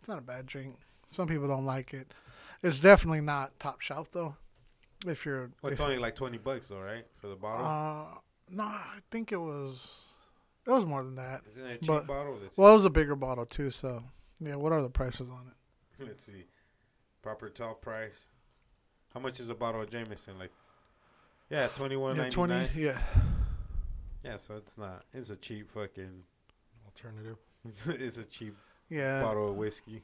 It's 0.00 0.08
not 0.08 0.18
a 0.18 0.22
bad 0.22 0.46
drink. 0.46 0.76
Some 1.08 1.28
people 1.28 1.48
don't 1.48 1.64
like 1.64 1.94
it. 1.94 2.12
It's 2.62 2.80
definitely 2.80 3.20
not 3.20 3.58
top 3.60 3.80
shelf 3.80 4.10
though. 4.12 4.36
If 5.06 5.24
you're, 5.24 5.50
Well, 5.62 5.72
it's 5.72 5.80
if- 5.80 5.84
only 5.84 5.98
like 5.98 6.14
twenty 6.16 6.38
bucks 6.38 6.68
though, 6.68 6.80
right, 6.80 7.06
for 7.20 7.28
the 7.28 7.36
bottle? 7.36 7.66
uh, 7.66 8.18
no, 8.50 8.64
I 8.64 8.98
think 9.10 9.30
it 9.32 9.36
was. 9.36 9.90
It 10.66 10.70
was 10.70 10.84
more 10.84 11.02
than 11.02 11.14
that. 11.14 11.42
Isn't 11.48 11.66
it 11.66 11.74
a 11.74 11.78
cheap 11.78 11.86
but- 11.88 12.06
bottle? 12.06 12.38
Let's, 12.42 12.56
Well, 12.58 12.70
it 12.72 12.74
was 12.74 12.84
a 12.84 12.90
bigger 12.90 13.14
bottle 13.16 13.46
too. 13.46 13.70
So, 13.70 14.02
yeah. 14.40 14.56
What 14.56 14.72
are 14.72 14.82
the 14.82 14.90
prices 14.90 15.28
on 15.30 15.50
it? 16.00 16.04
let's 16.06 16.24
see. 16.26 16.44
Proper 17.22 17.48
top 17.48 17.80
price. 17.80 18.24
How 19.14 19.20
much 19.20 19.40
is 19.40 19.48
a 19.48 19.54
bottle 19.54 19.80
of 19.82 19.90
Jameson? 19.90 20.38
Like, 20.38 20.52
yeah, 21.50 21.68
twenty 21.68 21.96
one 21.96 22.16
Yeah, 22.16 22.22
ninety 22.22 22.34
twenty. 22.34 22.68
Yeah. 22.76 22.98
Yeah, 24.24 24.36
so 24.36 24.56
it's 24.56 24.76
not. 24.76 25.04
It's 25.14 25.30
a 25.30 25.36
cheap 25.36 25.70
fucking. 25.70 26.22
Alternative. 26.86 27.36
it's 28.00 28.18
a 28.18 28.24
cheap 28.24 28.56
Yeah. 28.90 29.22
bottle 29.22 29.50
of 29.50 29.56
whiskey. 29.56 30.02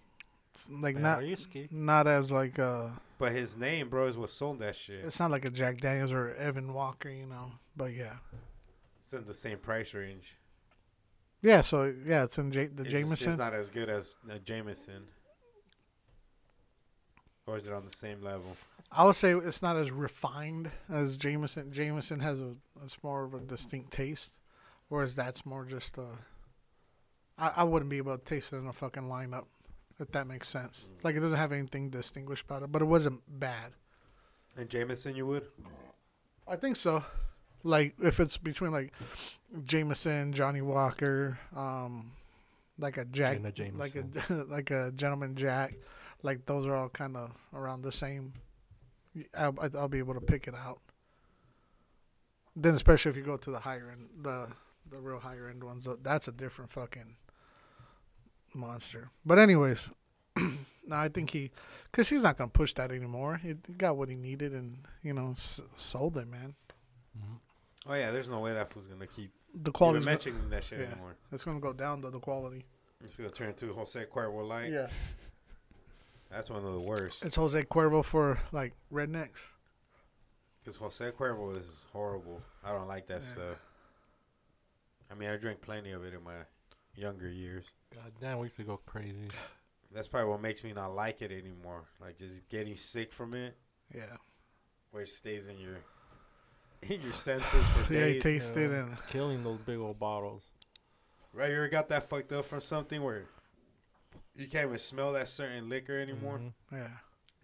Like 0.71 0.97
not 0.97 1.23
not 1.71 2.07
as 2.07 2.31
like 2.31 2.59
uh 2.59 2.89
But 3.19 3.33
his 3.33 3.57
name, 3.57 3.89
bro, 3.89 4.07
is 4.07 4.17
what 4.17 4.31
sold 4.31 4.61
that 4.61 4.77
shit. 4.77 5.05
it's 5.05 5.19
not 5.19 5.31
like 5.31 5.45
a 5.45 5.51
Jack 5.51 5.79
Daniels 5.79 6.13
or 6.13 6.35
Evan 6.35 6.73
Walker, 6.73 7.09
you 7.09 7.27
know. 7.27 7.53
But 7.77 7.93
yeah. 7.95 8.15
It's 9.05 9.13
in 9.13 9.27
the 9.27 9.35
same 9.35 9.59
price 9.59 9.95
range. 9.95 10.37
Yeah, 11.43 11.61
so 11.61 11.93
yeah, 12.07 12.25
it's 12.25 12.39
in 12.39 12.53
J- 12.53 12.67
the 12.69 12.85
it's 12.85 12.93
Jameson. 12.93 13.29
It's 13.31 13.39
not 13.39 13.53
as 13.53 13.69
good 13.69 13.91
as 13.91 14.15
uh, 14.31 14.39
Jameson. 14.45 15.03
Or 17.47 17.57
is 17.59 17.67
it 17.67 17.73
on 17.73 17.85
the 17.85 17.95
same 17.95 18.23
level? 18.23 18.57
I 18.91 19.05
would 19.05 19.17
say 19.17 19.35
it's 19.35 19.61
not 19.61 19.77
as 19.77 19.91
refined 19.91 20.71
as 20.89 21.17
Jameson. 21.17 21.73
Jameson 21.73 22.21
has 22.21 22.41
a 22.41 22.53
it's 22.83 22.97
more 23.03 23.25
of 23.25 23.35
a 23.35 23.41
distinct 23.41 23.91
taste, 23.93 24.39
whereas 24.89 25.15
that's 25.15 25.45
more 25.45 25.65
just 25.65 25.99
uh 25.99 26.17
I, 27.37 27.49
I 27.57 27.65
wouldn't 27.65 27.91
be 27.91 27.97
able 27.99 28.17
to 28.17 28.25
taste 28.25 28.53
it 28.53 28.57
in 28.57 28.67
a 28.67 28.73
fucking 28.73 29.03
lineup, 29.03 29.45
if 30.01 30.11
that 30.13 30.27
makes 30.27 30.49
sense. 30.49 30.91
Like 31.03 31.17
it 31.17 31.21
doesn't 31.21 31.39
have 31.39 31.53
anything 31.53 31.91
distinguished 31.91 32.45
about 32.45 32.63
it, 32.63 32.73
but 32.73 32.83
it 32.83 32.87
wasn't 32.87 33.21
bad. 33.29 33.73
And 34.57 34.69
Jameson, 34.69 35.17
you 35.17 35.27
would? 35.27 35.47
I 36.47 36.57
think 36.57 36.77
so. 36.77 37.05
Like 37.63 37.95
if 38.03 38.21
it's 38.21 38.37
between 38.37 38.73
like 38.73 38.93
Jameson, 39.65 40.33
Johnny 40.33 40.61
Walker, 40.61 41.39
um, 41.57 42.13
like 42.79 42.97
a 42.97 43.05
Jack, 43.05 43.37
And 43.37 43.47
a 43.47 43.79
like 43.79 43.95
a 43.97 44.35
like 44.49 44.71
a 44.71 44.93
Gentleman 44.95 45.35
Jack, 45.37 45.75
like 46.23 46.47
those 46.47 46.67
are 46.67 46.75
all 46.75 46.89
kind 46.89 47.17
of 47.17 47.31
around 47.55 47.83
the 47.83 47.93
same. 47.93 48.35
I'll, 49.37 49.55
I'll 49.79 49.89
be 49.89 49.99
able 49.99 50.15
to 50.15 50.21
pick 50.21 50.49
it 50.49 50.55
out. 50.55 50.81
Then, 52.57 52.75
especially 52.75 53.11
if 53.11 53.17
you 53.17 53.23
go 53.23 53.37
to 53.37 53.51
the 53.51 53.61
higher 53.61 53.91
end, 53.91 54.09
the 54.23 54.49
the 54.91 54.99
real 54.99 55.19
higher 55.19 55.49
end 55.49 55.65
ones, 55.65 55.89
uh, 55.89 55.97
that's 56.03 56.29
a 56.29 56.33
different 56.33 56.73
fucking. 56.73 57.17
Monster. 58.55 59.11
But 59.25 59.39
anyways, 59.39 59.91
no, 60.37 60.57
I 60.97 61.09
think 61.09 61.31
he, 61.31 61.51
cause 61.93 62.09
he's 62.09 62.23
not 62.23 62.37
gonna 62.39 62.49
push 62.49 62.75
that 62.75 62.91
anymore. 62.91 63.37
He 63.43 63.55
got 63.77 63.97
what 63.97 64.09
he 64.09 64.15
needed, 64.15 64.53
and 64.53 64.79
you 65.03 65.13
know, 65.13 65.33
s- 65.33 65.61
sold 65.77 66.17
it, 66.17 66.29
man. 66.29 66.55
Mhm. 67.19 67.39
Oh 67.87 67.95
yeah, 67.95 68.11
there's 68.11 68.29
no 68.29 68.41
way 68.41 68.53
that 68.53 68.73
fool's 68.73 68.87
gonna 68.87 69.07
keep 69.07 69.31
The 69.55 69.71
quality 69.71 70.01
go- 70.01 70.05
mentioning 70.07 70.49
that 70.51 70.65
shit 70.65 70.81
yeah. 70.81 70.87
anymore. 70.87 71.17
it's 71.33 71.45
gonna 71.45 71.61
go 71.61 71.73
down 71.73 72.01
though. 72.01 72.11
The 72.11 72.21
quality. 72.21 72.65
It's 73.05 73.17
gonna 73.17 73.31
turn 73.31 73.49
into 73.51 73.73
Jose 73.75 74.05
Cuervo 74.07 74.47
light. 74.49 74.73
Yeah, 74.73 74.89
That's 76.31 76.49
one 76.51 76.65
of 76.65 76.73
the 76.73 76.81
worst. 76.81 77.25
it's 77.25 77.37
Jose 77.37 77.63
Cuervo 77.65 78.05
for 78.05 78.39
like 78.53 78.73
rednecks. 78.93 79.41
Because 80.65 80.77
Jose 80.79 81.11
Cuervo 81.13 81.55
is 81.61 81.85
horrible. 81.93 82.41
I 82.65 82.71
don't 82.73 82.89
like 82.89 83.07
that 83.09 83.21
Yeah. 83.23 83.29
stuff. 83.29 83.59
I 85.11 85.15
mean, 85.15 85.29
I 85.29 85.37
drank 85.37 85.61
plenty 85.61 85.93
of 85.93 86.03
it 86.05 86.15
in 86.15 86.25
my 86.25 86.39
younger 86.97 87.29
years. 87.31 87.67
God 87.95 88.13
damn, 88.21 88.39
we 88.39 88.47
used 88.47 88.57
to 88.57 88.65
go 88.65 88.79
crazy. 88.87 89.29
That's 89.93 90.09
probably 90.09 90.31
what 90.31 90.41
makes 90.43 90.65
me 90.65 90.73
not 90.73 90.95
like 90.95 91.23
it 91.23 91.31
anymore. 91.31 91.85
Like 92.01 92.19
just 92.19 92.49
getting 92.49 92.77
sick 92.77 93.13
from 93.13 93.35
it, 93.35 93.57
Yeah, 93.95 94.17
where 94.91 95.05
it 95.05 95.09
stays 95.09 95.49
in 95.49 95.59
your 95.59 95.77
in 96.83 97.01
your 97.01 97.13
senses 97.13 97.67
for 97.69 97.93
yeah, 97.95 98.07
he 98.07 98.13
days. 98.15 98.23
tasted 98.23 98.71
Yeah. 98.71 98.79
and 98.81 98.97
Killing 99.09 99.43
those 99.45 99.59
big 99.61 99.79
old 99.79 99.99
bottles. 99.99 100.43
Right, 101.33 101.51
you 101.51 101.57
ever 101.57 101.69
got 101.69 101.89
that 101.89 102.09
fucked 102.09 102.33
up 102.33 102.45
from 102.47 102.61
something 102.61 103.03
where 103.03 103.25
you 104.37 104.47
can't 104.47 104.67
even 104.67 104.79
smell 104.79 105.13
that 105.13 105.29
certain 105.29 105.69
liquor 105.69 105.99
anymore? 105.99 106.39
Mhm. 106.39 106.53
yeah. 106.73 106.89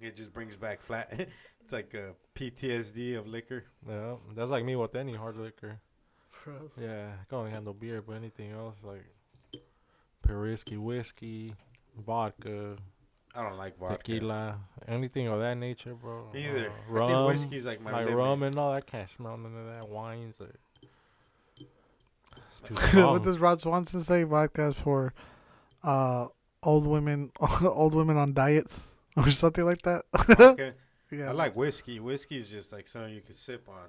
It 0.00 0.16
just 0.16 0.32
brings 0.32 0.56
back 0.56 0.80
flat. 0.80 1.12
it's 1.62 1.72
like 1.72 1.92
a 1.94 2.14
PTSD 2.34 3.18
of 3.18 3.26
liquor. 3.26 3.64
Yeah, 3.88 4.14
that's 4.34 4.50
like 4.50 4.64
me 4.64 4.74
with 4.76 4.96
any 4.96 5.14
hard 5.14 5.36
liquor. 5.36 5.78
For 6.30 6.52
us. 6.52 6.70
Yeah, 6.80 7.10
I 7.20 7.24
can 7.28 7.38
only 7.38 7.50
handle 7.50 7.74
beer, 7.74 8.00
but 8.00 8.14
anything 8.14 8.50
else 8.52 8.76
like 8.82 9.04
Perisky 10.30 10.78
whiskey, 10.78 11.54
vodka, 12.06 12.76
I 13.34 13.42
don't 13.42 13.56
like 13.58 13.78
vodka. 13.78 13.96
tequila, 13.98 14.58
anything 14.88 15.26
of 15.28 15.40
that 15.40 15.56
nature, 15.56 15.94
bro. 15.94 16.28
Either 16.34 16.56
Uh, 16.56 16.60
I 16.60 16.62
think 16.62 16.88
rum, 16.88 17.26
whiskey's 17.26 17.66
like 17.66 17.80
my 17.80 17.90
like 17.90 18.04
limit. 18.06 18.16
rum 18.16 18.42
and 18.44 18.58
all 18.58 18.72
that. 18.72 18.86
Can't 18.86 19.10
smell 19.10 19.36
none 19.36 19.56
of 19.56 19.66
that. 19.66 19.88
Wines, 19.88 20.36
like, 20.38 20.50
it's 21.58 22.60
too 22.92 23.06
what 23.06 23.22
does 23.24 23.38
Ron 23.38 23.58
Swanson 23.58 24.02
say? 24.04 24.22
Vodka's 24.22 24.74
for 24.76 25.12
uh, 25.82 26.26
old 26.62 26.86
women, 26.86 27.30
old 27.62 27.94
women 27.94 28.16
on 28.16 28.32
diets 28.34 28.88
or 29.16 29.30
something 29.30 29.64
like 29.64 29.82
that. 29.82 30.04
Vodka. 30.12 30.74
yeah, 31.10 31.28
I 31.28 31.32
like 31.32 31.56
whiskey. 31.56 31.98
Whiskey 32.00 32.36
is 32.38 32.48
just 32.48 32.70
like 32.72 32.86
something 32.86 33.12
you 33.14 33.20
can 33.22 33.34
sip 33.34 33.68
on. 33.68 33.88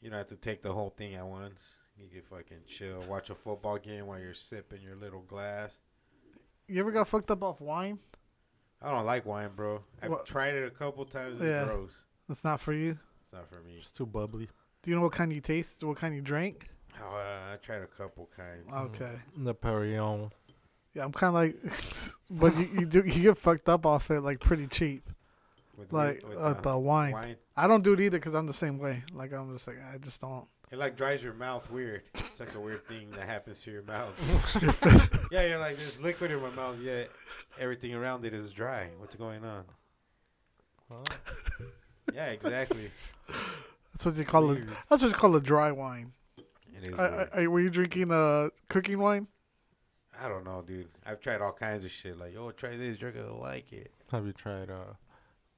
You 0.00 0.10
don't 0.10 0.18
have 0.18 0.28
to 0.28 0.36
take 0.36 0.62
the 0.62 0.72
whole 0.72 0.90
thing 0.90 1.14
at 1.14 1.24
once. 1.24 1.60
You 1.98 2.08
can 2.08 2.22
fucking 2.22 2.58
chill, 2.66 3.00
watch 3.08 3.30
a 3.30 3.34
football 3.34 3.78
game 3.78 4.06
while 4.06 4.18
you're 4.18 4.34
sipping 4.34 4.82
your 4.82 4.96
little 4.96 5.20
glass. 5.22 5.78
You 6.66 6.80
ever 6.80 6.90
got 6.90 7.08
fucked 7.08 7.30
up 7.30 7.42
off 7.42 7.60
wine? 7.60 7.98
I 8.80 8.90
don't 8.90 9.04
like 9.04 9.24
wine, 9.26 9.50
bro. 9.54 9.82
I've 10.00 10.10
What- 10.10 10.26
tried 10.26 10.54
it 10.54 10.66
a 10.66 10.70
couple 10.70 11.04
times. 11.04 11.36
It's 11.40 11.44
Yeah. 11.44 11.64
gross. 11.64 12.04
That's 12.28 12.42
not 12.42 12.60
for 12.60 12.72
you. 12.72 12.98
It's 13.22 13.32
not 13.32 13.48
for 13.48 13.60
me. 13.62 13.76
It's 13.76 13.92
too 13.92 14.06
bubbly. 14.06 14.48
Do 14.82 14.90
you 14.90 14.96
know 14.96 15.02
what 15.02 15.12
kind 15.12 15.32
you 15.32 15.40
taste? 15.40 15.84
What 15.84 15.98
kind 15.98 16.14
you 16.14 16.20
drink? 16.22 16.68
Oh, 17.00 17.14
uh, 17.14 17.52
I 17.54 17.56
tried 17.62 17.82
a 17.82 17.86
couple 17.86 18.28
kinds. 18.36 18.68
Okay. 18.72 19.20
The 19.36 19.54
Perrion. 19.54 20.30
Yeah, 20.94 21.04
I'm 21.04 21.12
kind 21.12 21.28
of 21.28 21.34
like, 21.34 21.56
but 22.30 22.56
you 22.56 22.80
you, 22.80 22.86
do, 22.86 23.02
you 23.06 23.22
get 23.22 23.38
fucked 23.38 23.68
up 23.68 23.86
off 23.86 24.10
it 24.10 24.20
like 24.20 24.40
pretty 24.40 24.66
cheap, 24.66 25.08
With, 25.76 25.92
like 25.92 26.22
with, 26.26 26.36
uh, 26.36 26.54
the 26.54 26.76
wine. 26.78 27.12
wine. 27.12 27.36
I 27.56 27.66
don't 27.66 27.82
do 27.82 27.92
it 27.94 28.00
either 28.00 28.18
because 28.18 28.34
I'm 28.34 28.46
the 28.46 28.52
same 28.54 28.78
way. 28.78 29.04
Like 29.12 29.32
I'm 29.32 29.54
just 29.54 29.66
like 29.66 29.78
I 29.82 29.98
just 29.98 30.20
don't. 30.20 30.46
It 30.72 30.78
like 30.78 30.96
dries 30.96 31.22
your 31.22 31.34
mouth 31.34 31.70
weird. 31.70 32.00
It's 32.14 32.40
like 32.40 32.54
a 32.54 32.60
weird 32.60 32.88
thing 32.88 33.10
that 33.10 33.28
happens 33.28 33.60
to 33.60 33.70
your 33.70 33.82
mouth. 33.82 34.14
yeah, 35.30 35.46
you're 35.46 35.58
like 35.58 35.76
there's 35.76 36.00
liquid 36.00 36.30
in 36.30 36.40
my 36.40 36.48
mouth, 36.48 36.78
yet 36.80 37.10
everything 37.60 37.92
around 37.92 38.24
it 38.24 38.32
is 38.32 38.50
dry. 38.52 38.88
What's 38.98 39.14
going 39.14 39.44
on? 39.44 39.64
Yeah, 42.14 42.26
exactly. 42.28 42.90
That's 43.92 44.06
what 44.06 44.16
you 44.16 44.24
call 44.24 44.50
it. 44.52 44.64
That's 44.88 45.02
what 45.02 45.08
you 45.10 45.14
call 45.14 45.36
a 45.36 45.42
dry 45.42 45.72
wine. 45.72 46.12
It 46.38 46.88
is. 46.88 46.98
I. 46.98 47.04
I, 47.04 47.42
I, 47.42 47.46
were 47.48 47.60
you 47.60 47.68
drinking 47.68 48.10
uh 48.10 48.48
cooking 48.70 48.98
wine? 48.98 49.26
I 50.18 50.28
don't 50.28 50.44
know, 50.44 50.62
dude. 50.66 50.88
I've 51.04 51.20
tried 51.20 51.42
all 51.42 51.52
kinds 51.52 51.84
of 51.84 51.90
shit. 51.90 52.18
Like, 52.18 52.34
oh, 52.38 52.50
try 52.50 52.78
this. 52.78 52.98
You're 52.98 53.12
gonna 53.12 53.36
like 53.36 53.74
it. 53.74 53.90
Have 54.10 54.24
you 54.24 54.32
tried 54.32 54.70
uh, 54.70 54.94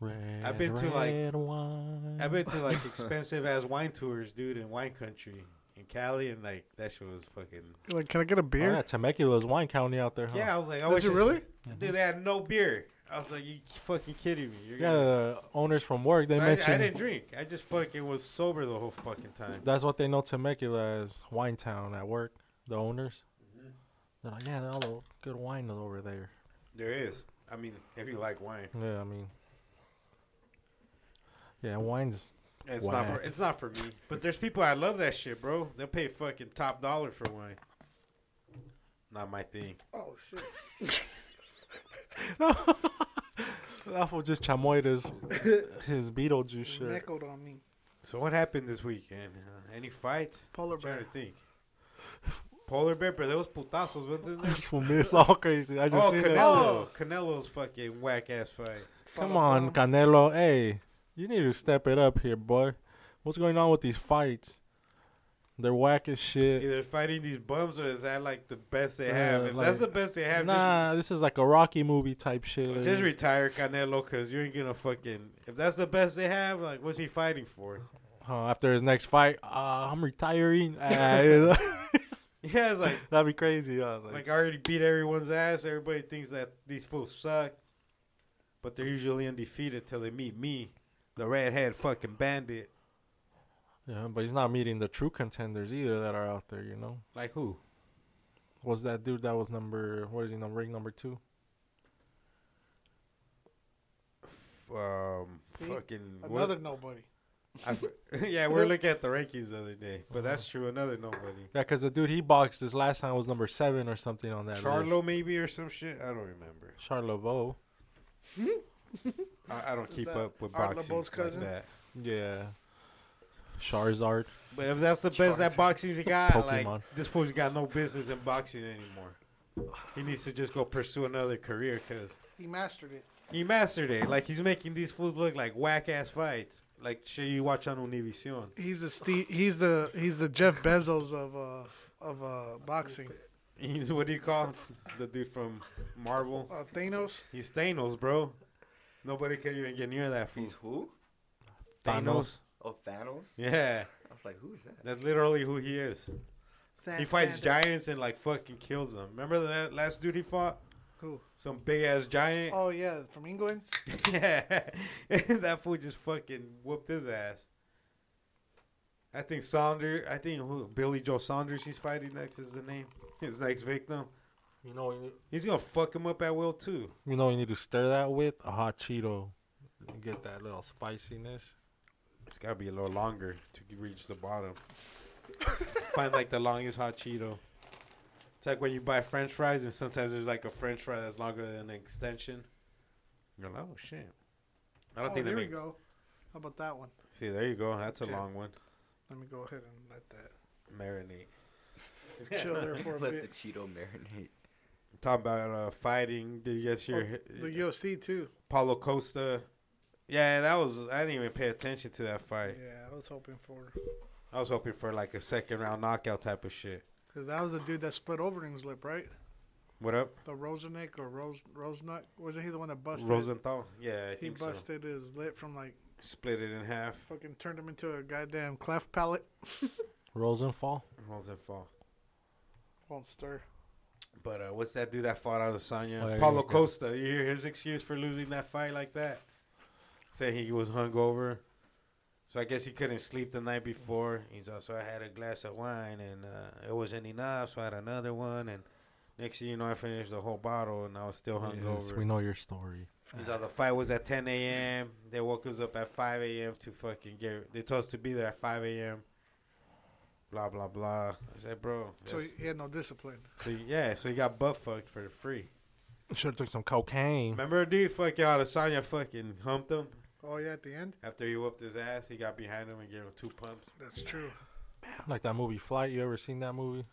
red? 0.01 0.43
I've 0.45 0.59
been 0.59 0.75
to, 0.77 0.89
like- 0.91 1.33
wine. 1.35 2.19
I've 2.21 2.33
been 2.33 2.47
to 2.47 2.59
like 2.59 2.85
expensive 2.87 3.47
ass 3.47 3.65
wine 3.65 3.93
tours, 3.93 4.33
dude, 4.33 4.57
in 4.57 4.69
wine 4.71 4.93
country 4.99 5.45
in 5.77 5.85
Cali, 5.85 6.31
and 6.31 6.43
like 6.43 6.65
that 6.77 6.93
shit 6.93 7.09
was 7.09 7.23
fucking. 7.35 7.63
Like, 7.91 8.09
can 8.09 8.21
I 8.21 8.25
get 8.25 8.39
a 8.39 8.43
Oh, 8.43 8.45
beer? 8.45 8.73
yeah, 8.73 8.83
Temecula's 8.83 9.45
wine 9.45 9.69
county 9.69 9.99
out 9.99 10.15
there, 10.15 10.27
huh? 10.29 10.39
Yeah, 10.39 10.55
I 10.55 10.59
was 10.59 10.69
like, 10.69 10.83
oh, 10.83 10.91
Is 10.91 10.95
wish 10.95 11.05
it 11.05 11.11
I- 11.11 11.15
really? 11.15 11.41
Dude, 11.79 11.93
they 11.93 11.99
had 12.01 12.25
no 12.25 12.41
beer. 12.41 12.87
I 13.11 13.19
was 13.19 13.31
like, 13.31 13.45
you 13.45 13.59
fucking 13.85 14.15
kidding 14.15 14.51
me? 14.51 14.57
You're 14.67 14.79
Yeah, 14.79 14.93
gonna- 14.93 15.05
the 15.05 15.41
owners 15.55 15.83
from 15.83 16.05
work 16.05 16.27
they 16.29 16.37
I, 16.41 16.47
mentioned 16.47 16.75
I 16.75 16.79
didn't 16.79 16.97
drink. 16.97 17.25
I 17.39 17.45
just 17.45 17.65
fucking 17.65 18.07
was 18.07 18.25
sober 18.25 18.65
the 18.67 18.79
whole 18.79 18.91
fucking 18.93 19.33
time. 19.39 19.61
that's 19.63 19.85
what 19.85 19.99
they 19.99 20.09
know 20.09 20.21
Temecula 20.23 21.03
as 21.03 21.21
wine 21.31 21.57
town 21.57 21.95
at 21.95 22.07
work. 22.07 22.33
The 22.67 22.77
owners. 22.77 23.23
Mm-hmm. 23.59 23.69
They're 24.23 24.33
like, 24.33 24.47
yeah, 24.47 24.61
they're 24.61 24.71
all 24.71 24.81
the 24.81 25.01
good 25.21 25.37
wine 25.37 25.67
is 25.67 25.71
over 25.73 26.01
there. 26.01 26.31
There 26.75 26.93
is. 26.93 27.25
I 27.53 27.57
mean, 27.57 27.73
if 27.97 28.09
you 28.09 28.19
like 28.19 28.41
wine, 28.41 28.69
Yeah, 28.81 29.01
I 29.01 29.05
mean, 29.05 29.27
yeah, 31.65 31.77
wine's 31.77 32.31
it's 32.67 32.85
not 32.87 33.07
for 33.07 33.17
it's 33.21 33.39
not 33.39 33.59
for 33.61 33.71
me. 33.71 33.91
But 34.09 34.23
there's 34.23 34.37
people 34.37 34.63
I 34.63 34.73
love 34.75 34.99
that 34.99 35.15
shit, 35.15 35.41
bro. 35.41 35.69
They'll 35.77 35.87
pay 35.87 36.09
fucking 36.09 36.51
top 36.55 36.81
dollar 36.81 37.11
for 37.11 37.31
wine. 37.33 37.57
Not 39.13 39.31
my 39.31 39.43
thing. 39.43 39.77
Oh 39.93 40.15
shit! 40.31 41.01
that 42.39 44.09
fool 44.09 44.23
just 44.23 44.43
chamoyed 44.43 44.85
his 44.85 45.03
his 45.87 46.11
Beetlejuice 46.11 46.67
shit. 46.67 46.91
Echoed 46.93 47.23
on 47.23 47.45
me. 47.45 47.57
So 48.05 48.19
what 48.19 48.33
happened 48.33 48.69
this 48.69 48.85
weekend? 48.85 49.33
Uh, 49.37 49.75
any 49.77 49.89
fights? 49.91 50.49
Polar 50.53 50.75
I'm 50.77 50.81
trying 50.81 50.95
bear. 50.97 51.05
to 51.05 51.11
think. 51.11 51.35
Polar 52.67 52.95
bear, 52.95 53.13
but 53.13 53.29
those 53.29 53.47
putazos. 53.47 54.09
What's 54.09 54.27
his 54.27 54.37
name? 54.39 54.47
This 54.47 54.59
fool 54.61 54.81
miss 54.81 55.13
all 55.15 55.35
crazy. 55.37 55.79
I 55.79 55.89
just 55.89 56.03
Oh, 56.03 56.11
seen 56.11 56.21
it. 56.21 56.27
Canelo. 56.37 56.89
Canelo's 56.97 57.49
fucking 57.49 58.01
whack 58.01 58.31
ass 58.31 58.49
fight. 58.49 58.85
Come 59.17 59.37
on, 59.37 59.71
Canelo. 59.71 60.33
Hey, 60.33 60.81
you 61.17 61.29
need 61.29 61.41
to 61.41 61.53
step 61.53 61.87
it 61.87 61.99
up 61.99 62.21
here, 62.21 62.37
boy. 62.37 62.73
What's 63.23 63.39
going 63.39 63.57
on 63.57 63.71
with 63.71 63.81
these 63.81 63.97
fights? 63.97 64.59
They're 65.59 65.73
whack 65.73 66.09
as 66.09 66.19
shit. 66.19 66.65
Either 66.65 66.83
fighting 66.83 67.23
these 67.23 67.39
bums 67.39 67.79
or 67.79 67.85
is 67.87 68.03
that 68.03 68.23
like 68.25 68.49
the 68.49 68.57
best 68.57 68.99
they 68.99 69.07
Yeah, 69.07 69.15
have? 69.33 69.47
If 69.47 69.57
that's 69.57 69.79
the 69.79 69.87
best 69.87 70.15
they 70.15 70.25
have, 70.25 70.47
Nah, 70.47 70.97
this 70.97 71.13
is 71.13 71.21
like 71.21 71.39
a 71.39 71.47
Rocky 71.47 71.85
movie 71.85 72.17
type 72.17 72.43
shit. 72.43 72.75
just, 72.75 72.85
just 72.85 73.03
retire 73.03 73.51
Canelo 73.51 74.05
because 74.05 74.33
you 74.33 74.41
ain't 74.43 74.55
gonna 74.55 74.75
fucking. 74.75 75.31
If 75.47 75.55
that's 75.55 75.77
the 75.77 75.87
best 75.87 76.17
they 76.17 76.27
have, 76.29 76.61
like, 76.61 76.83
what's 76.83 76.99
he 76.99 77.07
fighting 77.07 77.45
for? 77.45 77.83
Uh, 78.29 78.49
after 78.49 78.73
his 78.73 78.83
next 78.83 79.05
fight, 79.05 79.39
uh, 79.45 79.89
I'm 79.93 80.03
retiring. 80.05 80.77
Uh, 80.77 81.57
Yeah, 82.43 82.73
it's 82.73 82.81
like, 82.81 82.99
that'd 83.09 83.27
be 83.27 83.33
crazy. 83.33 83.81
Uh, 83.81 84.01
like, 84.01 84.13
like 84.13 84.29
I 84.29 84.33
already 84.33 84.59
beat 84.59 84.83
everyone's 84.83 85.31
ass. 85.31 85.65
Everybody 85.65 86.03
thinks 86.03 86.29
that 86.31 86.53
these 86.67 86.85
fools 86.85 87.15
suck, 87.15 87.53
but 88.61 88.77
they're 88.77 88.87
usually 88.87 89.27
undefeated 89.27 89.87
till 89.87 90.01
they 90.01 90.11
meet 90.11 90.37
me, 90.37 90.71
the 91.17 91.27
redhead 91.27 91.77
fucking 91.77 92.15
bandit. 92.15 92.71
yeah, 93.87 94.09
but 94.09 94.23
he's 94.23 94.33
not 94.33 94.51
meeting 94.51 94.79
the 94.79 94.89
true 94.89 95.11
contenders 95.11 95.73
either 95.73 96.01
that 96.01 96.15
are 96.15 96.27
out 96.29 96.45
there. 96.49 96.63
You 96.63 96.77
know, 96.77 96.99
Like 97.15 97.33
who? 97.33 97.57
was 98.63 98.83
that 98.83 99.05
dude 99.05 99.23
that 99.23 99.35
was 99.37 99.51
number? 99.51 100.07
What 100.11 100.25
is 100.25 100.31
he 100.31 100.37
number? 100.37 100.57
Ring 100.61 100.73
number 100.73 100.91
two. 100.91 101.19
Um, 104.75 105.41
See? 105.59 105.67
fucking 105.67 106.19
what- 106.23 106.39
Another 106.39 106.59
nobody. 106.59 107.01
I 107.67 107.71
f- 107.71 107.85
yeah, 108.27 108.49
we're 108.49 108.65
looking 108.67 108.91
at 108.91 109.01
the 109.01 109.07
rankings 109.09 109.51
the 109.51 109.59
other 109.61 109.75
day, 109.75 110.03
but 110.13 110.25
that's 110.25 110.45
true. 110.49 110.67
Another 110.69 110.97
nobody. 110.97 111.43
Yeah, 111.55 111.61
because 111.63 111.83
the 111.83 111.91
dude 111.91 112.11
he 112.11 112.21
boxed 112.21 112.59
this 112.61 112.75
last 112.75 113.01
time 113.01 113.15
was 113.15 113.29
number 113.29 113.47
seven 113.47 113.89
or 113.89 113.95
something 113.95 114.33
on 114.33 114.47
that 114.47 114.59
Charlo 114.59 114.89
list. 114.91 115.05
maybe 115.05 115.37
or 115.39 115.47
some 115.47 115.69
shit. 115.69 116.01
I 116.03 116.07
don't 116.07 116.17
remember. 116.17 116.75
Charlavo. 116.85 117.55
I, 119.51 119.73
I 119.73 119.75
don't 119.75 119.89
Is 119.91 119.97
keep 119.97 120.07
that 120.07 120.17
up 120.17 120.41
with 120.41 120.55
Art 120.55 120.77
boxing 120.77 120.97
LeBeau's 120.97 121.07
like 121.09 121.13
cousin? 121.13 121.41
that. 121.41 121.65
Yeah. 122.03 122.43
Charizard. 123.63 124.25
But 124.57 124.67
if 124.67 124.79
that's 124.81 125.01
the 125.01 125.11
best 125.11 125.39
that 125.39 125.53
Charizard. 125.53 125.57
boxing's 125.57 125.99
got, 125.99 126.47
like 126.47 126.67
this 126.95 127.09
fool's 127.09 127.33
got 127.33 127.55
no 127.55 127.67
business 127.67 128.09
in 128.09 128.19
boxing 128.21 128.65
anymore. 128.65 129.15
He 129.95 130.03
needs 130.03 130.25
to 130.25 130.33
just 130.33 130.53
go 130.53 130.65
pursue 130.65 131.05
another 131.05 131.37
career 131.37 131.81
because 131.87 132.11
He 132.37 132.47
mastered 132.47 132.93
it. 132.93 133.05
he 133.31 133.45
mastered 133.45 133.91
it. 133.91 134.09
Like 134.09 134.27
he's 134.27 134.43
making 134.43 134.75
these 134.75 134.91
fools 134.93 135.15
look 135.17 135.35
like 135.37 135.53
whack 135.55 135.89
ass 135.89 136.11
fights, 136.11 136.63
like 136.83 137.03
shit 137.05 137.29
you 137.29 137.45
watch 137.45 137.69
on 137.69 137.77
Univision. 137.77 138.47
He's 138.57 138.81
the 138.81 138.91
Steve, 138.91 139.27
he's 139.29 139.59
the 139.59 139.91
he's 139.97 140.19
the 140.19 140.29
Jeff 140.29 140.61
Bezos 140.63 141.13
of 141.13 141.37
uh 141.37 141.69
of 142.05 142.23
uh 142.23 142.59
boxing. 142.67 143.09
He's 143.57 143.93
what 143.93 144.09
do 144.09 144.13
you 144.13 144.21
call 144.21 144.47
him? 144.47 144.55
the 144.99 145.07
dude 145.07 145.31
from 145.31 145.61
Marvel? 145.97 146.49
Uh, 146.53 146.65
Thanos. 146.75 147.13
He's 147.31 147.51
Thanos, 147.51 147.99
bro. 147.99 148.33
Nobody 149.05 149.37
can 149.37 149.55
even 149.57 149.77
get 149.77 149.89
near 149.89 150.11
that 150.11 150.31
fool. 150.31 150.43
He's 150.45 150.53
who? 150.55 150.89
Thanos. 151.85 152.39
Oh, 152.65 152.77
Thanos. 152.87 153.27
Yeah, 153.37 153.85
I 154.11 154.15
was 154.15 154.25
like, 154.25 154.39
who 154.41 154.55
is 154.55 154.61
that? 154.65 154.83
that's 154.83 155.03
literally 155.03 155.45
who 155.45 155.57
he 155.59 155.79
is. 155.79 156.07
He 156.07 156.91
Than- 156.91 157.07
fights 157.07 157.39
giants 157.41 157.89
and 157.89 158.01
like 158.01 158.19
fucking 158.19 158.57
kills 158.57 158.95
them. 158.95 159.09
Remember 159.11 159.41
that 159.41 159.75
last 159.75 160.01
dude 160.03 160.17
he 160.17 160.23
fought? 160.23 160.59
Who? 160.99 161.21
Some 161.37 161.59
big 161.65 161.85
ass 161.85 162.07
giant. 162.07 162.55
Oh 162.57 162.71
yeah, 162.71 163.01
from 163.13 163.27
England. 163.27 163.61
yeah, 164.13 164.63
that 165.09 165.61
fool 165.63 165.77
just 165.77 165.99
fucking 165.99 166.43
whooped 166.63 166.89
his 166.89 167.07
ass. 167.07 167.45
I 169.13 169.23
think 169.23 169.43
Saunders. 169.43 170.07
I 170.11 170.19
think 170.19 170.41
who, 170.41 170.67
Billy 170.75 171.01
Joe 171.01 171.19
Saunders. 171.19 171.65
He's 171.65 171.79
fighting 171.79 172.15
next 172.15 172.39
is 172.39 172.53
the 172.53 172.63
name. 172.63 172.87
His 173.21 173.39
next 173.39 173.63
victim. 173.63 174.07
You 174.65 174.73
know, 174.75 174.93
you, 174.93 175.13
He's 175.31 175.45
gonna 175.45 175.59
fuck 175.59 175.95
him 175.95 176.07
up 176.07 176.23
at 176.23 176.35
will 176.35 176.53
too. 176.53 176.91
you 177.07 177.17
know, 177.17 177.31
you 177.31 177.37
need 177.37 177.49
to 177.49 177.57
stir 177.57 177.89
that 177.89 178.11
with 178.11 178.35
a 178.45 178.51
hot 178.51 178.79
Cheeto. 178.79 179.29
and 179.89 180.03
Get 180.03 180.23
that 180.25 180.43
little 180.43 180.63
spiciness. 180.63 181.53
It's 182.27 182.39
gotta 182.39 182.55
be 182.55 182.69
a 182.69 182.73
little 182.73 182.93
longer 182.93 183.37
to 183.53 183.77
reach 183.77 184.07
the 184.07 184.15
bottom. 184.15 184.55
Find 185.95 186.13
like 186.13 186.31
the 186.31 186.41
longest 186.41 186.79
hot 186.79 186.97
Cheeto. 186.97 187.39
It's 188.39 188.47
like 188.47 188.61
when 188.61 188.73
you 188.73 188.81
buy 188.81 189.03
French 189.03 189.33
fries 189.33 189.65
and 189.65 189.73
sometimes 189.73 190.13
there's 190.13 190.27
like 190.27 190.45
a 190.45 190.51
French 190.51 190.83
fry 190.83 191.01
that's 191.01 191.19
longer 191.19 191.45
than 191.45 191.57
an 191.57 191.71
extension. 191.71 192.45
You're 193.39 193.51
like, 193.51 193.63
oh 193.63 193.77
shit. 193.77 194.09
I 194.97 195.03
don't 195.03 195.11
oh, 195.11 195.15
think 195.15 195.27
they 195.27 195.31
there 195.31 195.41
we 195.41 195.47
go. 195.47 195.77
How 196.33 196.39
about 196.39 196.57
that 196.59 196.77
one? 196.77 196.89
See, 197.13 197.29
there 197.29 197.47
you 197.47 197.55
go. 197.55 197.77
That's 197.77 198.01
a 198.01 198.07
long 198.07 198.35
one. 198.35 198.51
Let 199.11 199.19
me 199.19 199.27
go 199.31 199.43
ahead 199.43 199.61
and 199.63 199.91
let 199.91 200.09
that 200.11 200.33
Marinate. 200.79 202.43
chill 202.43 202.55
there 202.55 202.77
for 202.83 202.97
a 202.97 202.99
Let 202.99 203.23
the. 203.23 203.29
Cheeto 203.29 203.69
marinate. 203.69 204.29
Talk 205.05 205.21
about 205.21 205.51
uh, 205.51 205.71
fighting. 205.71 206.41
Did 206.43 206.55
you 206.57 206.71
guys 206.71 206.83
hear 206.83 207.21
Oh, 207.31 207.43
The 207.43 207.49
UFC 207.59 208.01
too. 208.01 208.29
Paulo 208.49 208.75
Costa? 208.75 209.43
Yeah, 210.09 210.41
that 210.41 210.55
was. 210.55 210.79
I 210.91 211.01
didn't 211.01 211.17
even 211.17 211.31
pay 211.31 211.49
attention 211.49 211.91
to 211.93 212.05
that 212.05 212.23
fight. 212.23 212.57
Yeah, 212.59 212.87
I 212.91 212.95
was 212.97 213.07
hoping 213.07 213.37
for 213.43 213.71
I 214.33 214.41
was 214.41 214.49
hoping 214.49 214.73
for 214.73 214.95
like 214.95 215.13
a 215.13 215.21
second 215.21 215.61
round 215.61 215.83
knockout 215.83 216.23
type 216.23 216.47
of 216.47 216.53
shit. 216.55 216.83
because 217.07 217.27
that 217.29 217.43
was 217.43 217.53
the 217.53 217.61
dude 217.61 217.83
that 217.83 217.93
split 217.93 218.19
over 218.19 218.47
in 218.47 218.55
his 218.55 218.65
lip, 218.65 218.83
right? 218.83 219.07
What 219.81 219.95
up, 219.95 220.17
The 220.25 220.33
Roseneck 220.33 220.99
or 220.99 221.11
Rose 221.11 221.43
Rosenut? 221.55 222.03
Wasn't 222.19 222.43
he 222.43 222.51
the 222.51 222.59
one 222.59 222.69
that 222.71 222.83
busted? 222.83 223.07
Rosenthal? 223.09 223.67
Yeah, 223.79 224.07
I 224.07 224.11
He 224.13 224.17
think 224.17 224.39
so. 224.39 224.47
busted 224.47 224.85
his 224.85 225.15
lip 225.15 225.37
from 225.37 225.55
like 225.55 225.75
Split 226.01 226.41
it 226.41 226.51
in 226.51 226.65
half. 226.65 226.95
fucking 227.11 227.35
turned 227.39 227.59
him 227.59 227.69
into 227.69 227.95
a 227.95 228.03
goddamn 228.03 228.57
cleft 228.57 228.91
palate. 228.91 229.27
Rosenfall. 230.17 230.81
Rosenthal. 231.07 231.69
Won't 232.89 233.07
stir. 233.07 233.43
But 234.23 234.41
uh, 234.41 234.49
what's 234.53 234.73
that 234.75 234.91
dude 234.91 235.05
that 235.05 235.19
fought 235.19 235.41
out 235.41 235.55
of 235.55 235.61
Adesanya? 235.61 236.03
Oh, 236.03 236.09
yeah, 236.09 236.19
Paulo 236.19 236.37
yeah, 236.37 236.43
yeah. 236.47 236.53
Costa. 236.53 236.97
You 236.97 237.07
hear 237.07 237.25
his 237.27 237.45
excuse 237.45 237.83
for 237.83 237.97
losing 237.97 238.31
that 238.31 238.47
fight 238.47 238.73
like 238.73 238.93
that? 238.95 239.19
Say 240.13 240.33
he 240.33 240.53
was 240.53 240.69
hungover. 240.69 241.39
So 242.27 242.41
I 242.41 242.45
guess 242.45 242.65
he 242.65 242.73
couldn't 242.73 243.01
sleep 243.01 243.33
the 243.33 243.41
night 243.41 243.65
before. 243.65 244.23
He's 244.31 244.49
also 244.49 244.75
I 244.75 244.83
had 244.83 245.03
a 245.03 245.09
glass 245.09 245.45
of 245.45 245.55
wine 245.55 246.01
and 246.01 246.25
uh, 246.25 246.69
it 246.69 246.75
wasn't 246.75 247.07
enough, 247.07 247.55
so 247.55 247.61
I 247.61 247.65
had 247.65 247.75
another 247.75 248.15
one. 248.15 248.49
And 248.49 248.63
next 249.19 249.39
thing 249.39 249.49
you 249.49 249.57
know, 249.57 249.67
I 249.67 249.75
finished 249.75 250.11
the 250.11 250.21
whole 250.21 250.39
bottle 250.39 250.87
and 250.87 250.97
I 250.97 251.07
was 251.07 251.17
still 251.17 251.39
hungover. 251.39 251.81
Yes, 251.81 251.93
we 251.97 252.05
know 252.05 252.19
your 252.19 252.35
story. 252.35 252.87
He's 253.17 253.29
all, 253.29 253.39
the 253.39 253.49
fight 253.49 253.73
was 253.73 253.91
at 253.91 254.05
10 254.05 254.27
a.m. 254.27 254.91
They 255.11 255.21
woke 255.21 255.47
us 255.47 255.61
up 255.61 255.77
at 255.77 255.89
5 255.89 256.23
a.m. 256.23 256.55
to 256.61 256.71
fucking 256.73 257.19
get. 257.21 257.53
They 257.53 257.63
told 257.63 257.81
us 257.85 257.91
to 257.91 257.99
be 257.99 258.13
there 258.13 258.27
at 258.27 258.41
5 258.41 258.65
a.m. 258.65 259.03
Blah 260.35 260.49
blah 260.49 260.67
blah. 260.67 261.11
I 261.11 261.39
said, 261.41 261.63
bro. 261.63 261.93
So 262.07 262.17
that's- 262.17 262.33
he, 262.37 262.43
he 262.43 262.49
had 262.49 262.59
no 262.59 262.67
discipline. 262.67 263.19
so 263.45 263.51
yeah, 263.51 263.95
so 263.95 264.09
he 264.09 264.17
got 264.17 264.37
butt 264.37 264.57
fucked 264.57 264.89
for 264.89 265.09
free. 265.09 265.47
Should 266.13 266.29
have 266.31 266.37
took 266.37 266.51
some 266.51 266.65
cocaine. 266.65 267.31
Remember, 267.31 267.65
dude, 267.65 267.93
fucking 267.93 268.25
Adesanya 268.25 268.83
fucking 268.85 269.35
humped 269.45 269.71
him 269.71 269.87
Oh 270.27 270.39
yeah, 270.39 270.55
at 270.55 270.63
the 270.65 270.75
end. 270.75 270.97
after 271.05 271.25
he 271.25 271.37
whooped 271.37 271.63
his 271.63 271.77
ass. 271.77 272.09
He 272.09 272.17
got 272.17 272.37
behind 272.37 272.69
him 272.69 272.81
and 272.81 272.91
gave 272.91 273.01
him 273.03 273.13
two 273.17 273.29
pumps. 273.31 273.67
That's 273.81 274.03
true. 274.03 274.31
Like 275.07 275.23
that 275.23 275.35
movie 275.35 275.57
Flight. 275.59 275.93
You 275.93 276.03
ever 276.03 276.17
seen 276.17 276.41
that 276.41 276.53
movie? 276.55 276.85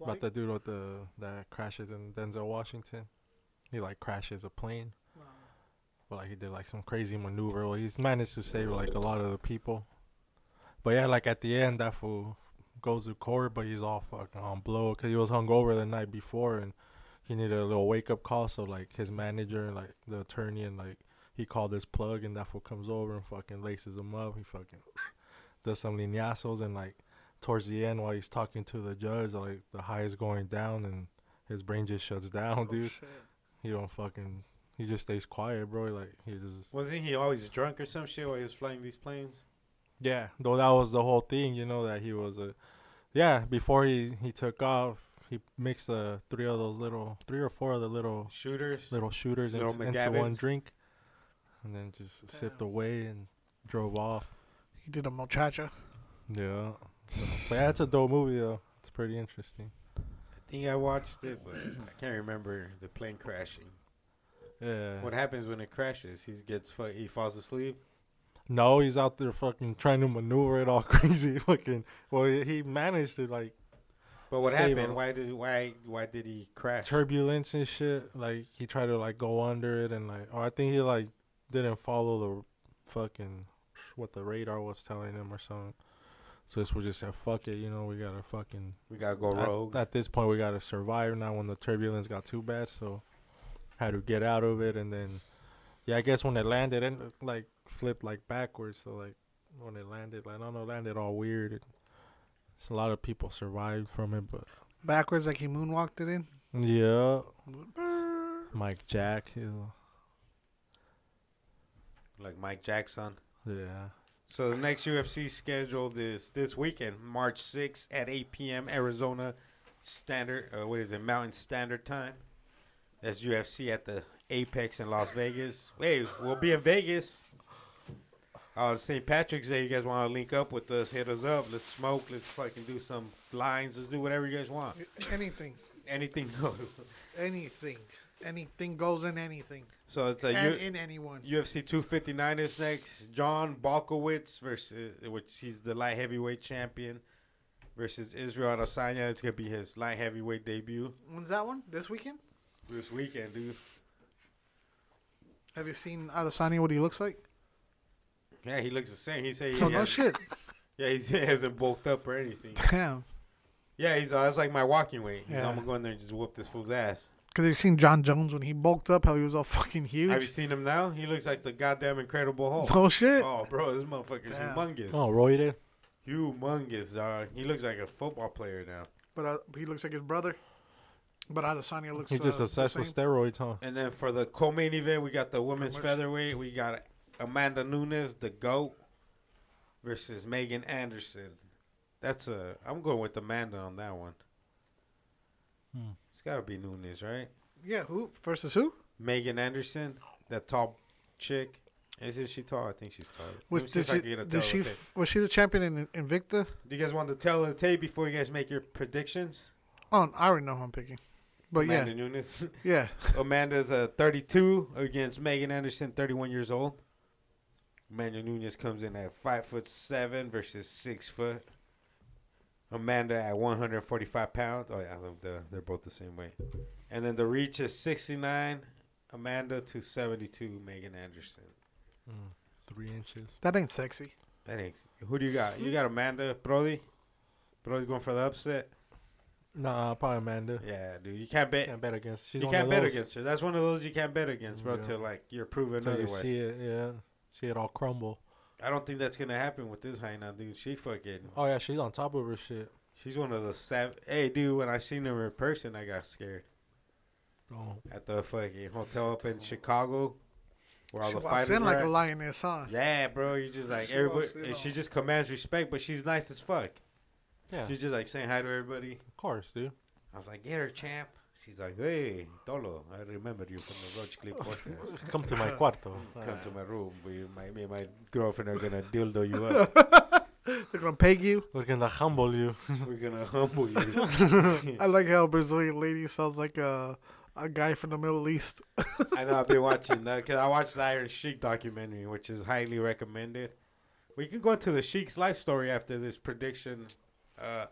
About 0.00 0.18
Flight? 0.18 0.20
the 0.20 0.30
dude 0.30 0.48
with 0.50 0.64
the 0.64 0.98
that 1.18 1.50
crashes 1.50 1.90
in 1.90 2.12
Denzel 2.12 2.46
Washington. 2.46 3.06
He 3.70 3.80
like 3.80 3.98
crashes 4.00 4.44
a 4.44 4.50
plane, 4.50 4.92
No. 5.16 5.22
but 6.08 6.16
like 6.16 6.28
he 6.28 6.34
did 6.36 6.50
like 6.50 6.68
some 6.68 6.82
crazy 6.82 7.16
maneuver. 7.16 7.64
Well, 7.68 7.74
he's 7.78 7.98
managed 7.98 8.34
to 8.34 8.42
save 8.42 8.70
like 8.70 8.94
a 8.94 8.98
lot 9.00 9.18
of 9.20 9.32
the 9.32 9.38
people. 9.38 9.84
But 10.82 10.94
yeah, 10.94 11.06
like 11.06 11.26
at 11.26 11.40
the 11.40 11.56
end, 11.56 11.80
that 11.80 11.94
fool 11.94 12.36
goes 12.80 13.06
to 13.06 13.14
court, 13.14 13.54
but 13.54 13.66
he's 13.66 13.82
all 13.82 14.04
fucking 14.10 14.40
um, 14.40 14.44
on 14.46 14.60
blow 14.60 14.94
because 14.94 15.10
he 15.10 15.16
was 15.16 15.30
hungover 15.30 15.74
the 15.76 15.86
night 15.86 16.10
before 16.10 16.58
and 16.58 16.72
he 17.24 17.34
needed 17.36 17.56
a 17.56 17.64
little 17.64 17.86
wake 17.86 18.10
up 18.10 18.22
call. 18.22 18.48
So 18.48 18.64
like 18.64 18.96
his 18.96 19.10
manager, 19.10 19.66
and, 19.66 19.76
like 19.76 19.94
the 20.08 20.20
attorney, 20.20 20.64
and 20.64 20.76
like 20.76 20.98
he 21.36 21.44
called 21.46 21.72
his 21.72 21.84
plug, 21.84 22.24
and 22.24 22.36
that 22.36 22.48
fool 22.48 22.60
comes 22.60 22.88
over 22.88 23.14
and 23.14 23.24
fucking 23.26 23.62
laces 23.62 23.96
him 23.96 24.14
up. 24.14 24.36
He 24.36 24.42
fucking 24.42 24.80
does 25.64 25.78
some 25.78 25.96
lineazos 25.96 26.60
and 26.60 26.74
like 26.74 26.96
towards 27.40 27.66
the 27.68 27.84
end 27.84 28.02
while 28.02 28.12
he's 28.12 28.28
talking 28.28 28.64
to 28.64 28.78
the 28.78 28.94
judge, 28.94 29.32
like 29.32 29.60
the 29.72 29.82
high 29.82 30.02
is 30.02 30.14
going 30.16 30.46
down 30.46 30.84
and 30.84 31.06
his 31.48 31.62
brain 31.62 31.86
just 31.86 32.04
shuts 32.04 32.30
down, 32.30 32.58
Oh, 32.60 32.64
dude. 32.72 32.90
shit. 32.90 33.08
He 33.62 33.70
don't 33.70 33.90
fucking. 33.90 34.42
He 34.76 34.86
just 34.86 35.02
stays 35.02 35.26
quiet, 35.26 35.70
bro. 35.70 35.84
Like 35.92 36.12
he 36.24 36.32
just. 36.32 36.72
Wasn't 36.72 37.04
he 37.04 37.14
always 37.14 37.48
drunk 37.48 37.78
or 37.80 37.86
some 37.86 38.06
shit 38.06 38.26
while 38.26 38.36
he 38.36 38.42
was 38.42 38.52
flying 38.52 38.82
these 38.82 38.96
planes? 38.96 39.42
Yeah, 40.02 40.28
though 40.40 40.56
that 40.56 40.68
was 40.70 40.90
the 40.92 41.02
whole 41.02 41.20
thing, 41.20 41.54
you 41.54 41.64
know, 41.64 41.86
that 41.86 42.02
he 42.02 42.12
was 42.12 42.38
a. 42.38 42.54
Yeah, 43.14 43.40
before 43.48 43.84
he 43.84 44.14
he 44.22 44.32
took 44.32 44.62
off, 44.62 44.98
he 45.30 45.40
mixed 45.56 45.88
uh 45.88 46.18
three 46.30 46.46
of 46.46 46.58
those 46.58 46.76
little, 46.76 47.18
three 47.26 47.40
or 47.40 47.50
four 47.50 47.72
of 47.72 47.80
the 47.80 47.88
little 47.88 48.28
Shooters. 48.32 48.82
little 48.90 49.10
shooters 49.10 49.52
Little 49.52 49.70
into, 49.82 49.86
into 49.86 50.18
one 50.18 50.34
drink, 50.34 50.72
and 51.64 51.74
then 51.74 51.92
just 51.96 52.30
sipped 52.30 52.60
away 52.60 53.06
and 53.06 53.26
drove 53.66 53.96
off. 53.96 54.26
He 54.84 54.90
did 54.90 55.06
a 55.06 55.10
muchacha. 55.10 55.70
Yeah, 56.28 56.72
so, 57.08 57.20
but 57.48 57.54
yeah, 57.56 57.68
it's 57.68 57.80
a 57.80 57.86
dope 57.86 58.10
movie 58.10 58.38
though. 58.38 58.60
It's 58.80 58.90
pretty 58.90 59.18
interesting. 59.18 59.70
I 59.98 60.50
think 60.50 60.66
I 60.66 60.74
watched 60.74 61.22
it, 61.22 61.40
but 61.44 61.54
I 61.54 62.00
can't 62.00 62.16
remember 62.16 62.72
the 62.80 62.88
plane 62.88 63.16
crashing. 63.16 63.64
Yeah. 64.60 65.00
What 65.00 65.12
happens 65.12 65.46
when 65.46 65.60
it 65.60 65.70
crashes? 65.70 66.22
He 66.24 66.34
gets 66.46 66.70
fu- 66.70 66.92
he 66.92 67.08
falls 67.08 67.36
asleep. 67.36 67.76
No, 68.48 68.80
he's 68.80 68.96
out 68.96 69.18
there 69.18 69.32
fucking 69.32 69.76
trying 69.76 70.00
to 70.00 70.08
maneuver 70.08 70.60
it 70.60 70.68
all 70.68 70.82
crazy. 70.94 71.38
Fucking. 71.38 71.84
Well, 72.10 72.24
he 72.24 72.62
managed 72.62 73.16
to 73.16 73.26
like 73.26 73.54
But 74.30 74.40
what 74.40 74.52
happened? 74.52 74.78
him. 74.78 74.94
Why 74.94 75.12
did 75.12 75.32
why 75.32 75.74
why 75.86 76.06
did 76.06 76.26
he 76.26 76.48
crash? 76.54 76.86
turbulence 76.86 77.54
and 77.54 77.66
shit. 77.66 78.14
Like 78.14 78.46
he 78.52 78.66
tried 78.66 78.86
to 78.86 78.98
like 78.98 79.16
go 79.18 79.42
under 79.42 79.84
it 79.84 79.92
and 79.92 80.08
like, 80.08 80.28
oh, 80.32 80.40
I 80.40 80.50
think 80.50 80.72
he 80.74 80.80
like 80.80 81.08
didn't 81.50 81.78
follow 81.78 82.18
the 82.86 82.90
fucking 82.92 83.46
what 83.96 84.12
the 84.12 84.22
radar 84.22 84.60
was 84.60 84.82
telling 84.82 85.12
him 85.14 85.32
or 85.32 85.38
something. 85.38 85.74
So 86.48 86.60
this 86.60 86.72
was 86.74 86.84
just 86.84 87.00
said, 87.00 87.14
fuck 87.14 87.48
it, 87.48 87.56
you 87.56 87.70
know, 87.70 87.84
we 87.84 87.96
gotta 87.96 88.22
fucking. 88.22 88.74
we 88.90 88.96
gotta 88.98 89.16
go 89.16 89.30
at- 89.30 89.46
rogue. 89.48 89.76
At, 89.76 89.92
this 89.92 90.08
point, 90.08 90.28
we 90.28 90.36
gotta 90.36 90.60
survive 90.60 91.16
now. 91.16 91.32
When 91.34 91.46
the 91.46 91.54
turbulence 91.56 92.08
got 92.08 92.24
too 92.26 92.42
bad, 92.42 92.68
so 92.68 93.00
had 93.78 93.92
to 93.92 94.00
get 94.00 94.22
out 94.22 94.44
of 94.44 94.60
it, 94.60 94.76
and 94.76 94.92
then 94.92 95.20
yeah, 95.86 95.96
I 95.96 96.02
guess 96.02 96.24
when 96.24 96.36
it 96.36 96.44
landed, 96.44 96.82
and 96.82 97.12
like 97.22 97.46
flipped 97.78 98.04
like 98.04 98.20
backwards. 98.28 98.80
So 98.82 98.90
like 98.92 99.14
when 99.58 99.76
it 99.76 99.86
landed, 99.88 100.26
like 100.26 100.36
I 100.36 100.38
don't 100.38 100.54
know, 100.54 100.64
landed 100.64 100.96
all 100.96 101.14
weird. 101.16 101.52
It, 101.52 101.62
it's 102.58 102.70
a 102.70 102.74
lot 102.74 102.90
of 102.92 103.02
people 103.02 103.30
survived 103.30 103.88
from 103.90 104.14
it, 104.14 104.24
but 104.30 104.44
Backwards, 104.84 105.26
like 105.26 105.38
he 105.38 105.46
moonwalked 105.46 106.00
it 106.00 106.08
in. 106.08 106.26
yeah, 106.60 107.20
Mike 108.52 108.86
Jack, 108.86 109.30
you 109.36 109.44
know, 109.46 109.72
like 112.18 112.38
Mike 112.38 112.62
Jackson. 112.62 113.14
yeah. 113.46 113.88
So 114.28 114.50
the 114.50 114.56
next 114.56 114.86
UFC 114.86 115.30
scheduled 115.30 115.98
is 115.98 116.30
this 116.32 116.56
weekend, 116.56 116.96
March 117.04 117.42
6th 117.42 117.86
at 117.90 118.08
8 118.08 118.32
p.m. 118.32 118.68
Arizona 118.70 119.34
Standard. 119.82 120.48
Uh, 120.58 120.66
what 120.66 120.80
is 120.80 120.90
it? 120.92 121.02
Mountain 121.02 121.32
Standard 121.32 121.84
Time. 121.84 122.14
That's 123.02 123.22
UFC 123.22 123.70
at 123.70 123.84
the 123.84 124.04
Apex 124.30 124.80
in 124.80 124.88
Las 124.88 125.10
Vegas. 125.10 125.72
Hey, 125.78 126.06
we'll 126.22 126.36
be 126.36 126.52
in 126.52 126.62
Vegas. 126.62 127.24
Uh, 128.56 128.64
On 128.66 128.78
St. 128.78 129.04
Patrick's 129.06 129.48
Day, 129.48 129.62
you 129.62 129.68
guys 129.68 129.84
want 129.84 130.08
to 130.08 130.12
link 130.12 130.32
up 130.32 130.52
with 130.52 130.70
us? 130.70 130.90
Hit 130.90 131.08
us 131.08 131.24
up. 131.24 131.50
Let's 131.50 131.64
smoke. 131.64 132.06
Let's 132.10 132.26
fucking 132.26 132.64
do 132.64 132.78
some 132.78 133.10
lines. 133.32 133.78
Let's 133.78 133.88
do 133.88 134.00
whatever 134.00 134.26
you 134.26 134.36
guys 134.36 134.50
want. 134.50 134.76
Anything, 135.10 135.54
Anything 135.88 136.30
goes. 136.40 136.80
anything, 137.18 137.78
anything 138.24 138.76
goes 138.76 139.04
in 139.04 139.16
anything, 139.18 139.64
So 139.88 140.08
it's 140.08 140.22
a 140.24 140.28
and 140.28 140.52
U- 140.60 140.66
in 140.66 140.76
anyone. 140.76 141.20
UFC 141.22 141.54
259 141.66 142.38
is 142.38 142.58
next. 142.58 142.90
John 143.14 143.56
Balkowitz 143.60 144.38
versus, 144.40 144.92
which 145.08 145.38
he's 145.38 145.60
the 145.60 145.74
light 145.74 145.96
heavyweight 145.96 146.40
champion, 146.42 147.00
versus 147.76 148.12
Israel 148.14 148.56
Adesanya. 148.56 149.10
It's 149.10 149.22
gonna 149.22 149.32
be 149.32 149.48
his 149.48 149.76
light 149.78 149.96
heavyweight 149.98 150.44
debut 150.44 150.92
When's 151.10 151.30
that 151.30 151.46
one? 151.46 151.62
This 151.70 151.88
weekend? 151.88 152.18
this 152.70 152.92
weekend, 152.92 153.34
dude. 153.34 153.56
Have 155.56 155.66
you 155.66 155.74
seen 155.74 156.10
Adesanya? 156.14 156.60
What 156.60 156.70
he 156.70 156.78
looks 156.78 157.00
like? 157.00 157.22
Yeah, 158.44 158.60
he 158.60 158.70
looks 158.70 158.90
the 158.90 158.96
same. 158.96 159.24
He 159.24 159.32
said 159.32 159.52
he 159.52 159.58
So 159.58 159.68
no 159.68 159.80
has- 159.80 159.88
shit. 159.88 160.16
yeah, 160.76 160.88
he's, 160.88 161.08
he 161.08 161.18
hasn't 161.18 161.56
bulked 161.58 161.86
up 161.86 162.06
or 162.06 162.16
anything. 162.16 162.54
Damn. 162.70 163.04
Yeah, 163.76 163.96
he's 163.96 164.12
uh, 164.12 164.22
that's 164.24 164.36
like 164.36 164.52
my 164.52 164.64
walking 164.64 165.02
weight. 165.02 165.24
He's, 165.26 165.36
Yeah. 165.36 165.48
I'm 165.48 165.54
gonna 165.56 165.66
go 165.66 165.74
in 165.74 165.82
there 165.82 165.92
and 165.92 166.00
just 166.00 166.12
whoop 166.12 166.34
this 166.34 166.46
fool's 166.46 166.70
ass. 166.70 167.08
Cause 167.34 167.46
you've 167.46 167.58
seen 167.58 167.78
Jon 167.78 168.02
Jones 168.02 168.34
when 168.34 168.42
he 168.42 168.52
bulked 168.52 168.90
up, 168.90 169.06
how 169.06 169.16
he 169.16 169.22
was 169.22 169.34
all 169.34 169.42
fucking 169.58 169.86
huge. 169.86 170.10
Have 170.10 170.20
you 170.20 170.28
seen 170.28 170.52
him 170.52 170.64
now? 170.64 170.90
He 170.90 171.06
looks 171.06 171.24
like 171.24 171.42
the 171.42 171.52
goddamn 171.52 171.98
Incredible 171.98 172.50
Hulk. 172.50 172.76
Oh 172.76 172.88
shit. 172.90 173.22
Oh, 173.24 173.46
bro, 173.48 173.74
this 173.74 173.84
motherfucker's 173.84 174.32
Damn. 174.32 174.54
humongous. 174.54 174.90
Oh, 174.92 175.08
roided. 175.08 175.54
Humongous, 176.06 176.94
dog. 176.94 177.28
He 177.34 177.44
looks 177.44 177.62
like 177.62 177.78
a 177.78 177.86
football 177.86 178.28
player 178.28 178.64
now. 178.66 178.82
But 179.14 179.24
uh, 179.24 179.38
he 179.56 179.64
looks 179.66 179.82
like 179.84 179.92
his 179.92 180.02
brother. 180.02 180.36
But 181.30 181.44
Adesanya 181.44 181.96
looks. 181.96 182.10
He's 182.10 182.20
just 182.20 182.40
uh, 182.40 182.44
obsessed 182.44 182.74
the 182.74 182.80
with 182.80 182.94
steroids, 182.94 183.38
huh? 183.38 183.54
And 183.62 183.76
then 183.76 183.92
for 183.92 184.12
the 184.12 184.26
co-main 184.26 184.74
event, 184.74 185.02
we 185.02 185.10
got 185.10 185.30
the 185.30 185.40
women's 185.40 185.74
much? 185.74 185.82
featherweight. 185.82 186.36
We 186.36 186.50
got 186.50 186.82
Amanda 187.22 187.62
Nunes, 187.64 188.14
the 188.14 188.30
GOAT, 188.30 188.74
versus 189.84 190.26
Megan 190.26 190.64
Anderson. 190.64 191.30
That's 192.00 192.28
a. 192.28 192.56
I'm 192.66 192.82
going 192.82 192.98
with 192.98 193.16
Amanda 193.16 193.58
on 193.58 193.76
that 193.76 193.94
one. 193.96 194.14
Hmm. 195.74 195.90
It's 196.12 196.20
got 196.22 196.36
to 196.36 196.42
be 196.42 196.58
Nunes, 196.58 197.02
right? 197.02 197.28
Yeah, 197.64 197.84
who 197.84 198.10
versus 198.24 198.54
who? 198.54 198.74
Megan 198.98 199.38
Anderson, 199.38 199.98
that 200.28 200.48
tall 200.48 200.76
chick. 201.18 201.58
Isn't 202.00 202.28
she 202.28 202.42
tall? 202.42 202.66
I 202.66 202.72
think 202.72 202.92
she's 202.92 203.06
tall. 203.16 203.26
Let 203.50 203.62
Was, 203.62 203.72
did 203.72 203.86
she, 203.86 203.92
can 203.92 204.00
get 204.00 204.18
a 204.18 204.24
did 204.24 204.42
she 204.42 204.58
the 204.58 204.70
f- 204.70 204.90
was 204.96 205.08
she 205.08 205.20
the 205.20 205.28
champion 205.28 205.62
in 205.62 205.86
Invicta? 205.88 206.46
Do 206.66 206.76
you 206.76 206.78
guys 206.78 206.92
want 206.92 207.08
to 207.08 207.14
tell 207.14 207.44
the 207.44 207.54
tape 207.54 207.80
before 207.80 208.08
you 208.08 208.18
guys 208.18 208.30
make 208.30 208.50
your 208.50 208.60
predictions? 208.60 209.50
Oh, 209.92 210.10
I 210.16 210.26
already 210.26 210.46
know 210.46 210.56
who 210.56 210.64
I'm 210.64 210.72
picking. 210.72 210.98
But 211.52 211.60
Amanda 211.60 211.94
Nunes. 211.94 212.48
yeah, 212.64 212.88
yeah. 213.14 213.20
Amanda's 213.20 213.70
uh, 213.70 213.88
32 213.96 214.72
against 214.74 215.20
Megan 215.20 215.52
Anderson, 215.52 215.92
31 215.92 216.30
years 216.30 216.50
old. 216.50 216.81
Amanda 217.92 218.22
Nunes 218.22 218.56
comes 218.56 218.82
in 218.82 218.96
at 218.96 219.12
five 219.12 219.46
foot 219.46 219.68
seven 219.68 220.30
versus 220.30 220.68
six 220.68 221.08
foot. 221.08 221.42
Amanda 222.70 223.14
at 223.22 223.36
145 223.36 224.32
pounds. 224.32 224.68
Oh 224.70 224.80
yeah, 224.80 224.96
they're, 225.20 225.42
they're 225.50 225.60
both 225.60 225.82
the 225.82 225.90
same 225.90 226.16
weight. 226.16 226.32
And 226.90 227.04
then 227.04 227.16
the 227.16 227.26
reach 227.26 227.60
is 227.60 227.78
69. 227.78 228.60
Amanda 229.12 229.60
to 229.60 229.82
72. 229.82 230.60
Megan 230.64 230.94
Anderson. 230.94 231.44
Mm, 232.08 232.14
three 232.66 232.90
inches. 232.90 233.28
That 233.42 233.56
ain't 233.56 233.70
sexy. 233.70 234.14
That 234.46 234.58
ain't. 234.58 234.74
Who 235.06 235.18
do 235.18 235.26
you 235.26 235.32
got? 235.32 235.60
You 235.60 235.70
got 235.70 235.84
Amanda 235.84 236.34
Brody. 236.42 236.80
Brody 237.62 237.84
going 237.84 238.00
for 238.00 238.14
the 238.14 238.20
upset. 238.20 238.70
Nah, 239.54 239.94
probably 239.94 240.18
Amanda. 240.18 240.60
Yeah, 240.66 240.96
dude. 241.02 241.18
You 241.18 241.26
can't 241.26 241.50
bet. 241.50 241.66
Can't 241.66 241.80
bet 241.80 241.92
against. 241.92 242.30
She's 242.30 242.42
you 242.42 242.48
can't 242.48 242.70
bet 242.70 242.82
those 242.82 242.92
against 242.92 243.14
her. 243.14 243.22
That's 243.22 243.42
one 243.42 243.54
of 243.54 243.60
those 243.60 243.84
you 243.84 243.90
can't 243.90 244.14
bet 244.14 244.30
against, 244.30 244.64
bro. 244.64 244.76
Yeah. 244.76 244.82
Till 244.82 244.98
like 244.98 245.24
you're 245.28 245.44
proven 245.44 245.86
Until 245.86 246.00
you 246.00 246.08
see 246.08 246.38
it, 246.38 246.56
yeah, 246.58 246.92
see 247.32 247.48
it 247.48 247.56
all 247.56 247.66
crumble. 247.68 248.20
I 248.62 248.70
don't 248.70 248.86
think 248.86 249.00
that's 249.00 249.16
gonna 249.16 249.36
happen 249.38 249.68
with 249.68 249.80
this 249.82 249.98
high 249.98 250.14
now, 250.16 250.30
dude. 250.30 250.56
She 250.56 250.76
fucking. 250.76 251.30
Oh 251.36 251.46
yeah, 251.46 251.58
she's 251.58 251.78
on 251.80 251.90
top 251.90 252.14
of 252.14 252.24
her 252.24 252.36
shit. 252.36 252.70
She's 252.94 253.18
one 253.18 253.32
of 253.32 253.42
the 253.42 253.54
sav. 253.54 253.96
Hey, 254.06 254.28
dude. 254.28 254.56
When 254.58 254.68
I 254.68 254.78
seen 254.78 255.04
her 255.06 255.24
in 255.24 255.32
person, 255.32 255.74
I 255.74 255.84
got 255.84 256.06
scared 256.06 256.44
Oh, 257.52 257.76
at 257.90 258.06
the 258.06 258.22
fucking 258.22 258.70
hotel 258.72 259.12
up 259.12 259.24
in 259.24 259.40
Chicago, 259.40 260.14
where 260.92 261.02
all 261.02 261.08
She 261.10 261.14
the 261.16 261.20
walks 261.24 261.30
fighters 261.34 261.50
in 261.56 261.64
like 261.64 261.78
were 261.78 261.84
a 261.86 261.90
lioness, 261.90 262.40
huh? 262.42 262.66
Yeah, 262.70 263.08
bro. 263.08 263.34
You 263.34 263.50
just 263.50 263.68
like 263.68 263.88
She 263.88 263.94
everybody, 263.94 264.26
walks 264.26 264.36
in 264.36 264.44
and 264.44 264.56
she 264.56 264.70
just 264.72 264.90
commands 264.90 265.28
respect, 265.30 265.70
but 265.70 265.80
she's 265.80 266.04
nice 266.06 266.30
as 266.30 266.38
fuck. 266.40 266.70
yeah, 267.50 267.66
She's 267.66 267.80
just 267.80 267.92
like 267.92 268.08
saying 268.08 268.28
hi 268.28 268.40
to 268.42 268.48
everybody. 268.48 268.92
of 269.06 269.16
course, 269.16 269.50
dude. 269.52 269.72
I 270.14 270.18
was 270.18 270.28
like, 270.28 270.44
get 270.44 270.52
her, 270.52 270.68
champ. 270.70 271.08
She's 271.44 271.58
like, 271.58 271.76
hey, 271.76 272.28
Tolo, 272.46 272.82
I 272.94 273.02
remember 273.02 273.44
you 273.50 273.58
from 273.58 273.74
the 273.82 274.00
Roach 274.00 274.18
Clip 274.20 274.38
podcast. 274.38 275.08
Come 275.10 275.24
to 275.24 275.36
my 275.36 275.50
cuarto. 275.50 275.92
Come 276.24 276.38
to 276.40 276.50
my 276.54 276.62
room. 276.62 276.92
We, 277.04 277.24
my, 277.34 277.50
me 277.50 277.62
and 277.62 277.70
my 277.70 277.86
girlfriend 278.12 278.50
are 278.50 278.56
gonna 278.56 278.82
dildo 278.92 279.28
you 279.28 279.44
up. 279.46 280.28
They're 280.46 280.80
gonna 280.80 280.92
peg 280.92 281.20
you. 281.20 281.42
We're 281.52 281.64
gonna 281.64 281.88
humble 281.88 282.32
you. 282.34 282.54
We're 282.86 282.94
gonna 282.94 283.24
humble 283.24 283.68
you. 283.68 284.76
I 284.78 284.86
like 284.86 285.08
how 285.08 285.26
Brazilian 285.26 285.80
lady 285.80 286.06
sounds 286.06 286.36
like 286.36 286.58
a 286.58 286.96
a 287.36 287.48
guy 287.48 287.74
from 287.74 287.90
the 287.90 287.98
Middle 287.98 288.28
East. 288.28 288.60
I 289.16 289.24
know 289.24 289.40
I've 289.40 289.48
been 289.48 289.62
watching 289.62 290.04
that 290.04 290.16
because 290.16 290.36
I 290.36 290.46
watched 290.46 290.74
the 290.74 290.82
Iron 290.82 291.08
Sheik 291.08 291.40
documentary, 291.40 292.06
which 292.06 292.28
is 292.30 292.44
highly 292.44 292.78
recommended. 292.78 293.50
We 294.16 294.26
can 294.26 294.40
go 294.40 294.52
into 294.52 294.70
the 294.70 294.82
Sheik's 294.82 295.16
life 295.16 295.38
story 295.38 295.70
after 295.70 295.98
this 295.98 296.18
prediction. 296.18 296.86
Uh, 297.40 297.66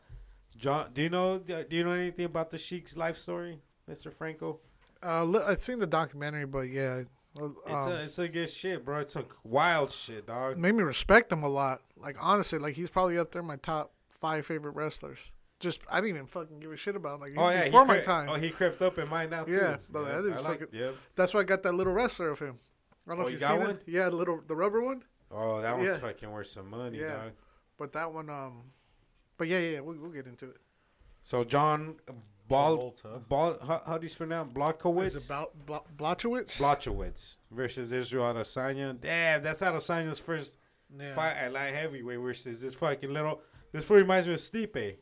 John, 0.60 0.90
do 0.92 1.00
you 1.02 1.08
know 1.08 1.38
do 1.38 1.64
you 1.70 1.84
know 1.84 1.92
anything 1.92 2.26
about 2.26 2.50
the 2.50 2.58
Sheik's 2.58 2.96
life 2.96 3.16
story, 3.16 3.58
Mister 3.88 4.10
Franco? 4.10 4.60
Uh, 5.02 5.24
li- 5.24 5.42
I've 5.46 5.60
seen 5.62 5.78
the 5.78 5.86
documentary, 5.86 6.44
but 6.44 6.68
yeah, 6.68 7.02
uh, 7.40 7.48
It's 7.66 7.86
um, 7.86 7.92
a 7.92 7.94
it's 8.04 8.18
a 8.18 8.28
good 8.28 8.50
shit, 8.50 8.84
bro. 8.84 9.00
It's 9.00 9.16
a 9.16 9.24
wild 9.44 9.90
shit, 9.92 10.26
dog. 10.26 10.58
made 10.58 10.74
me 10.74 10.82
respect 10.82 11.32
him 11.32 11.42
a 11.42 11.48
lot. 11.48 11.80
Like 11.96 12.16
honestly, 12.20 12.58
like 12.58 12.74
he's 12.74 12.90
probably 12.90 13.16
up 13.18 13.32
there 13.32 13.40
in 13.40 13.48
my 13.48 13.56
top 13.56 13.92
five 14.20 14.44
favorite 14.44 14.72
wrestlers. 14.72 15.18
Just 15.60 15.80
I 15.90 16.00
didn't 16.02 16.16
even 16.16 16.26
fucking 16.26 16.60
give 16.60 16.72
a 16.72 16.76
shit 16.76 16.96
about 16.96 17.14
him. 17.14 17.20
Like 17.20 17.32
Oh 17.38 17.48
yeah, 17.48 17.64
before 17.64 17.86
my 17.86 17.94
crept, 17.94 18.06
time. 18.06 18.28
oh 18.28 18.34
he 18.34 18.50
crept 18.50 18.82
up 18.82 18.98
in 18.98 19.08
mine 19.08 19.30
now 19.30 19.44
too. 19.44 19.52
Yeah, 19.56 19.76
but 19.90 20.04
that 20.04 20.18
is 20.26 20.40
like, 20.42 20.60
fucking- 20.60 20.78
yeah. 20.78 20.90
That's 21.16 21.32
why 21.32 21.40
I 21.40 21.44
got 21.44 21.62
that 21.62 21.74
little 21.74 21.92
wrestler 21.94 22.28
of 22.28 22.38
him. 22.38 22.58
I 23.06 23.10
don't 23.12 23.18
know 23.18 23.24
Oh, 23.24 23.26
if 23.28 23.30
you 23.30 23.32
you've 23.32 23.40
got 23.40 23.50
seen 23.52 23.60
one? 23.60 23.70
it. 23.70 23.82
Yeah, 23.86 24.08
the 24.10 24.16
little 24.16 24.40
the 24.46 24.54
rubber 24.56 24.82
one. 24.82 25.02
Oh, 25.30 25.60
that 25.62 25.74
one's 25.76 25.88
Yeah. 25.88 25.98
fucking 25.98 26.30
worth 26.30 26.48
some 26.48 26.68
money, 26.68 26.98
Yeah. 26.98 27.14
dog. 27.16 27.32
But 27.78 27.92
that 27.94 28.12
one, 28.12 28.28
um, 28.28 28.64
but 29.40 29.48
yeah, 29.48 29.58
yeah, 29.58 29.70
yeah 29.70 29.80
we'll, 29.80 29.96
we'll 29.96 30.10
get 30.10 30.26
into 30.26 30.50
it. 30.50 30.58
So 31.22 31.42
John 31.44 31.94
Bal, 32.46 32.94
Travolta. 33.02 33.26
Bal 33.26 33.58
how, 33.66 33.82
how 33.86 33.96
do 33.96 34.04
you 34.04 34.10
spell 34.10 34.26
that? 34.28 34.52
Blachowicz? 34.52 35.16
It's 35.16 35.24
about 35.24 35.54
Bla- 35.64 35.80
Blachowicz. 35.96 36.58
Blachowicz 36.58 37.36
versus 37.50 37.90
Israel 37.90 38.34
Adesanya. 38.34 39.00
Damn, 39.00 39.42
that's 39.42 39.60
Adesanya's 39.60 40.18
first 40.18 40.58
yeah. 40.94 41.14
fight 41.14 41.38
at 41.38 41.54
light 41.54 41.74
heavyweight 41.74 42.18
versus 42.18 42.60
this 42.60 42.74
fucking 42.74 43.10
little. 43.10 43.40
This 43.72 43.88
reminds 43.88 44.26
me 44.26 44.34
of 44.34 44.40
Stipe. 44.40 44.96